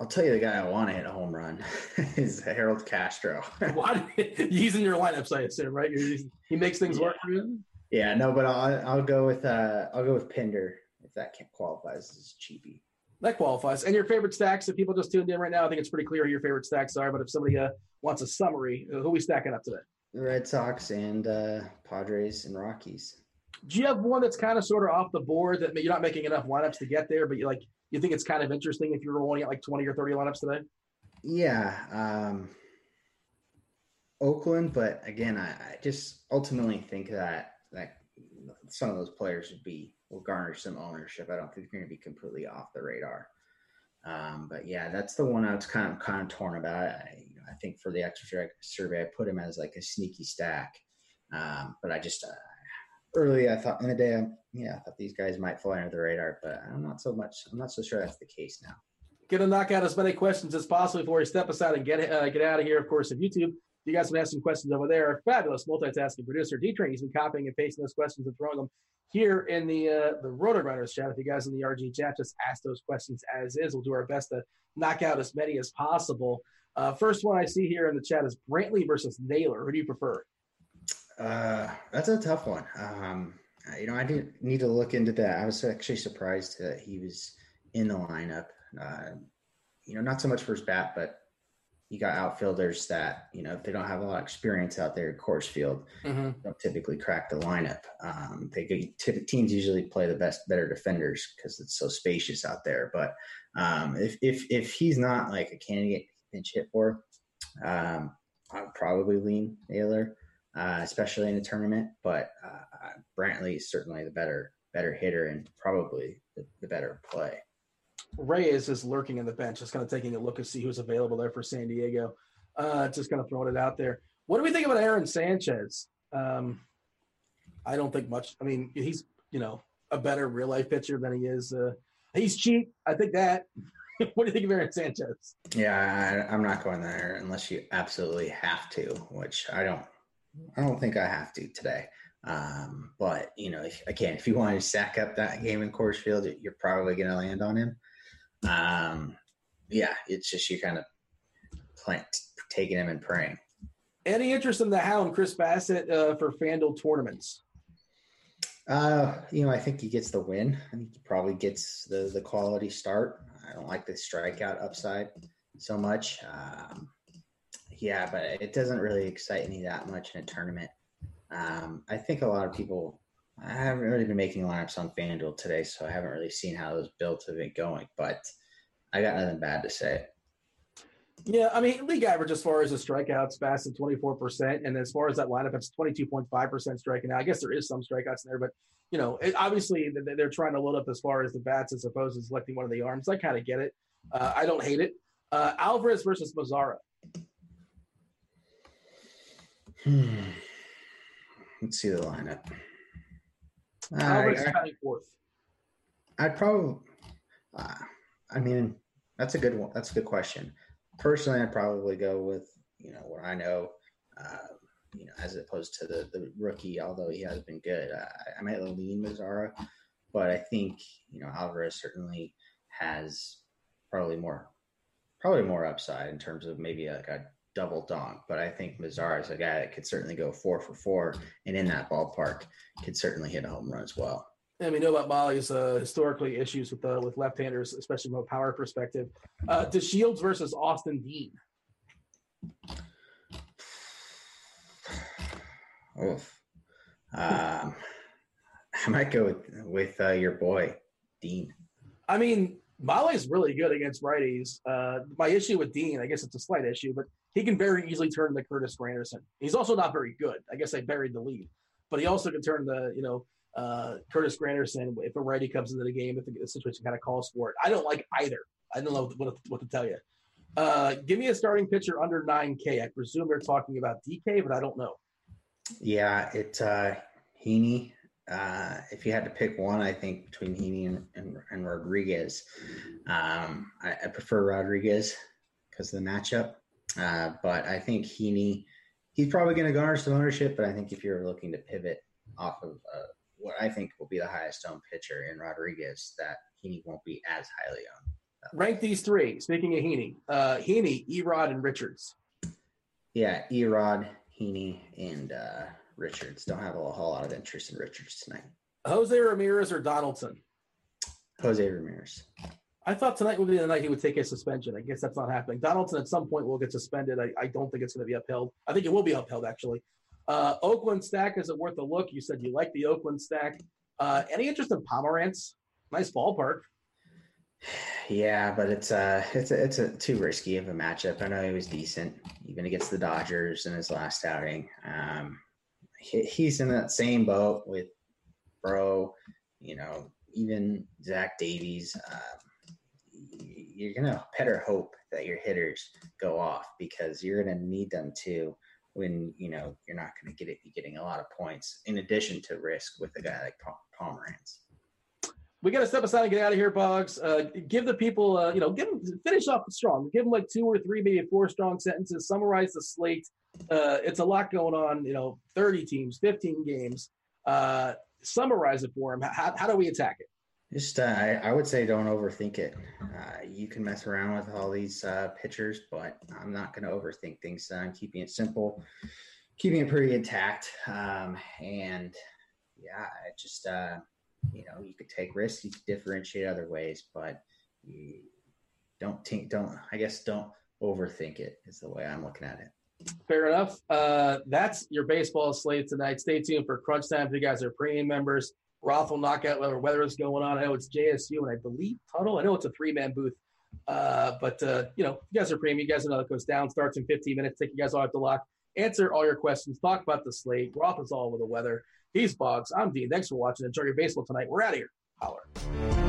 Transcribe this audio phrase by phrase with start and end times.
[0.00, 1.62] I'll tell you the guy I want to hit a home run
[2.16, 3.42] is Harold Castro.
[3.74, 5.90] Why he's in your lineups, I assume, right?
[5.90, 7.04] Using, he makes things yeah.
[7.04, 7.58] work for you.
[7.90, 12.16] Yeah, no, but I'll I'll go with uh I'll go with Pinder if that qualifies
[12.16, 12.80] as cheapie.
[13.20, 13.84] That qualifies.
[13.84, 16.06] And your favorite stacks, if people just tuned in right now, I think it's pretty
[16.06, 17.12] clear who your favorite stacks are.
[17.12, 17.68] But if somebody uh,
[18.00, 19.82] wants a summary, uh, who are we stacking up today?
[20.14, 23.20] The Red Sox and uh, Padres and Rockies
[23.66, 26.02] do you have one that's kind of sort of off the board that you're not
[26.02, 27.60] making enough lineups to get there, but you like
[27.90, 30.40] you think it's kind of interesting if you're rolling at like 20 or 30 lineups
[30.40, 30.64] today?
[31.22, 31.76] Yeah.
[31.92, 32.48] Um,
[34.20, 37.98] Oakland, but again, I, I just ultimately think that that
[38.68, 41.30] some of those players would be will garner some ownership.
[41.30, 43.28] I don't think they're going to be completely off the radar.
[44.04, 46.88] Um, but yeah, that's the one I was kind of kind of torn about.
[46.88, 50.74] I, I think for the extra survey, I put him as like a sneaky stack.
[51.32, 52.32] Um, but I just uh,
[53.14, 55.90] early I thought in the day, I'm, yeah, I thought these guys might fly under
[55.90, 57.36] the radar, but I'm not so much.
[57.52, 58.74] I'm not so sure that's the case now.
[59.28, 62.28] Gonna knock out as many questions as possible before we step aside and get uh,
[62.30, 62.78] get out of here.
[62.80, 63.52] Of course, of YouTube.
[63.84, 65.22] You guys can ask some questions over there.
[65.24, 66.90] Fabulous multitasking producer D Train.
[66.90, 68.68] He's been copying and pasting those questions and throwing them
[69.12, 71.10] here in the uh, the RotoGrinders chat.
[71.10, 73.92] If you guys in the RG chat just ask those questions as is, we'll do
[73.92, 74.42] our best to
[74.76, 76.40] knock out as many as possible.
[76.76, 79.64] Uh, first one I see here in the chat is Brantley versus Naylor.
[79.64, 80.24] Who do you prefer?
[81.20, 82.64] Uh, that's a tough one.
[82.78, 83.34] Um,
[83.78, 85.38] you know, I didn't need to look into that.
[85.38, 87.34] I was actually surprised that he was
[87.74, 88.46] in the lineup.
[88.80, 89.16] Uh,
[89.86, 91.16] you know, not so much for his bat, but
[91.90, 94.94] you got outfielders that you know if they don't have a lot of experience out
[94.94, 96.30] there at Coors Field, Mm-hmm.
[96.44, 97.80] don't typically crack the lineup.
[98.02, 98.64] Um, they
[98.98, 102.90] t- teams usually play the best, better defenders because it's so spacious out there.
[102.94, 103.14] But
[103.56, 107.02] um, if if if he's not like a candidate pinch hit for,
[107.64, 108.12] um,
[108.52, 110.16] I'd probably lean Naylor,
[110.56, 111.90] uh, especially in a tournament.
[112.02, 117.38] But uh, Brantley is certainly the better better hitter and probably the, the better play.
[118.16, 120.60] Reyes is just lurking in the bench, just kind of taking a look to see
[120.60, 122.14] who's available there for San Diego.
[122.56, 124.00] Uh, just kind of throwing it out there.
[124.26, 125.88] What do we think about Aaron Sanchez?
[126.12, 126.60] Um,
[127.64, 128.36] I don't think much.
[128.40, 131.52] I mean, he's you know a better real life pitcher than he is.
[131.52, 131.72] Uh,
[132.14, 132.72] he's cheap.
[132.86, 133.44] I think that.
[134.14, 135.36] what do you think of Aaron Sanchez?
[135.54, 139.82] Yeah, I, I'm not going there unless you absolutely have to, which I don't.
[140.56, 141.86] I don't think I have to today.
[142.26, 145.72] Um, but you know, if, again, if you want to sack up that game in
[145.72, 147.76] Coors Field, you're probably going to land on him.
[148.48, 149.16] Um,
[149.68, 150.84] yeah, it's just you kind of
[151.76, 152.04] plant
[152.50, 153.38] taking him and praying.
[154.06, 157.44] Any interest in the Hound, Chris Bassitt, uh, for FanDuel tournaments?
[158.68, 160.56] Uh, you know, I think he gets the win.
[160.72, 163.22] I think he probably gets the the quality start.
[163.48, 165.08] I don't like the strikeout upside
[165.58, 166.18] so much.
[166.24, 166.88] Um,
[167.80, 170.70] yeah, but it doesn't really excite me that much in a tournament.
[171.30, 173.00] Um, I think a lot of people.
[173.42, 176.74] I haven't really been making lineups on FanDuel today, so I haven't really seen how
[176.74, 177.86] those builds have been going.
[177.96, 178.20] But
[178.92, 180.04] I got nothing bad to say.
[181.24, 184.92] Yeah, I mean, league average as far as the strikeouts, twenty four percent, and as
[184.92, 187.20] far as that lineup, it's twenty two point five percent striking out.
[187.20, 188.50] I guess there is some strikeouts in there, but
[188.90, 191.72] you know, it, obviously they- they're trying to load up as far as the bats
[191.72, 193.08] as opposed to selecting one of the arms.
[193.08, 193.72] I kind of get it.
[194.12, 194.94] Uh, I don't hate it.
[195.32, 196.74] Uh, Alvarez versus Mazara.
[199.84, 200.20] Hmm.
[201.62, 202.40] Let's see the lineup.
[203.98, 206.24] I, I-.
[206.24, 206.76] I'd probably.
[207.56, 207.74] Uh,
[208.30, 208.76] I mean,
[209.18, 209.70] that's a good one.
[209.74, 210.52] That's a good question.
[210.98, 213.70] Personally, I'd probably go with you know what I know,
[214.18, 214.54] uh,
[214.94, 216.80] you know, as opposed to the the rookie.
[216.80, 218.04] Although he has been good, uh,
[218.38, 219.50] I might lean Mazara,
[220.12, 220.78] but I think
[221.10, 222.34] you know Alvarez certainly
[222.68, 223.38] has
[223.90, 224.48] probably more,
[225.20, 227.26] probably more upside in terms of maybe like a
[227.60, 228.20] double donk.
[228.26, 231.14] But I think Mazara is a guy that could certainly go four for four,
[231.44, 232.44] and in that ballpark,
[232.82, 234.26] could certainly hit a home run as well.
[234.60, 238.24] And we know about Mahle's uh, historically issues with uh, with left-handers, especially from a
[238.24, 239.08] power perspective.
[239.46, 241.32] Uh, DeShields versus Austin Dean.
[246.02, 246.40] Oof.
[247.12, 247.74] Um,
[248.86, 250.76] I might go with with uh, your boy
[251.20, 251.52] Dean.
[252.08, 254.60] I mean, Mahle's really good against righties.
[254.66, 257.04] Uh, my issue with Dean, I guess it's a slight issue, but
[257.34, 259.20] he can very easily turn the Curtis Granderson.
[259.38, 260.38] He's also not very good.
[260.52, 261.48] I guess I buried the lead,
[261.90, 263.26] but he also can turn the you know
[263.56, 267.00] uh, Curtis Granderson if a righty comes into the game if the situation kind of
[267.00, 267.56] calls for it.
[267.64, 268.38] I don't like either.
[268.74, 269.96] I don't know what, what to tell you.
[270.56, 272.82] Uh, give me a starting pitcher under 9K.
[272.82, 274.94] I presume they're talking about DK, but I don't know.
[275.80, 276.94] Yeah, it uh,
[277.44, 277.92] Heaney.
[278.30, 282.44] Uh, if you had to pick one, I think between Heaney and, and, and Rodriguez,
[283.08, 285.16] um, I, I prefer Rodriguez
[285.70, 286.54] because of the matchup.
[286.98, 288.64] Uh, but I think Heaney,
[289.12, 290.56] he's probably going to garner some ownership.
[290.56, 292.02] But I think if you're looking to pivot
[292.38, 293.06] off of uh,
[293.36, 297.22] what I think will be the highest owned pitcher in Rodriguez, that Heaney won't be
[297.28, 298.14] as highly owned.
[298.54, 299.38] Rank these three.
[299.40, 302.14] Speaking of Heaney, uh, Heaney, Erod, and Richards.
[303.14, 304.08] Yeah, Erod,
[304.40, 305.64] Heaney, and uh,
[305.96, 306.44] Richards.
[306.44, 308.44] Don't have a whole lot of interest in Richards tonight.
[308.86, 310.36] Jose Ramirez or Donaldson.
[311.40, 312.22] Jose Ramirez.
[312.90, 314.74] I thought tonight would be the night he would take a suspension.
[314.76, 315.60] I guess that's not happening.
[315.60, 317.20] Donaldson at some point will get suspended.
[317.20, 318.50] I, I don't think it's going to be upheld.
[318.66, 319.80] I think it will be upheld actually.
[320.26, 322.12] Uh, Oakland stack is it worth a look?
[322.12, 323.60] You said you like the Oakland stack.
[324.00, 325.52] Uh, any interest in Pomeranz?
[325.92, 326.62] Nice ballpark.
[328.08, 331.22] Yeah, but it's uh it's a, it's a too risky of a matchup.
[331.22, 332.14] I know he was decent
[332.44, 334.68] even against the Dodgers in his last outing.
[334.84, 335.38] Um,
[336.00, 337.86] he, he's in that same boat with
[338.64, 339.14] Bro,
[339.60, 341.94] you know, even Zach Davies.
[342.10, 342.49] Um,
[343.80, 345.90] you're gonna better hope that your hitters
[346.20, 348.54] go off because you're gonna need them to
[348.94, 351.98] when you know you're not gonna get it be getting a lot of points in
[351.98, 353.54] addition to risk with a guy like
[353.98, 354.58] Pomeranz
[355.62, 357.18] we got to step aside and get out of here, Boggs.
[357.18, 360.08] Uh, give the people, uh, you know, give them finish off strong.
[360.10, 362.26] Give them like two or three, maybe four strong sentences.
[362.26, 363.28] Summarize the slate.
[363.70, 365.04] Uh, it's a lot going on.
[365.04, 367.10] You know, thirty teams, fifteen games.
[367.46, 367.92] Uh,
[368.22, 369.28] summarize it for them.
[369.30, 370.28] How, how do we attack it?
[370.72, 372.76] Just, uh, I, I would say don't overthink it.
[373.02, 376.94] Uh, you can mess around with all these uh, pitchers, but I'm not going to
[376.94, 377.72] overthink things.
[377.74, 378.82] I'm keeping it simple,
[379.58, 380.70] keeping it pretty intact.
[380.86, 382.14] Um, and
[382.78, 383.96] yeah, I just, uh,
[384.52, 387.42] you know, you could take risks, you could differentiate other ways, but
[389.00, 391.58] don't think, don't, I guess, don't overthink it.
[391.66, 393.10] Is the way I'm looking at it.
[393.26, 393.78] Fair enough.
[393.88, 396.20] Uh, that's your baseball slate tonight.
[396.20, 397.26] Stay tuned for Crunch Time.
[397.26, 398.52] If you guys are premium members,
[398.82, 400.58] Roth will knock out weather is going on.
[400.58, 402.38] I know it's JSU and I believe Tuttle.
[402.38, 403.34] I know it's a three man booth.
[403.86, 405.86] Uh, but, uh, you know, you guys are premium.
[405.86, 407.58] You guys know that goes down, starts in 15 minutes.
[407.58, 408.42] Take you guys all have to lock,
[408.76, 410.72] answer all your questions, talk about the slate.
[410.74, 411.82] Roth is all over the weather.
[412.12, 412.72] He's Boggs.
[412.76, 413.08] I'm Dean.
[413.08, 413.66] Thanks for watching.
[413.66, 414.48] Enjoy your baseball tonight.
[414.48, 414.90] We're out of here.
[415.20, 415.99] Holler.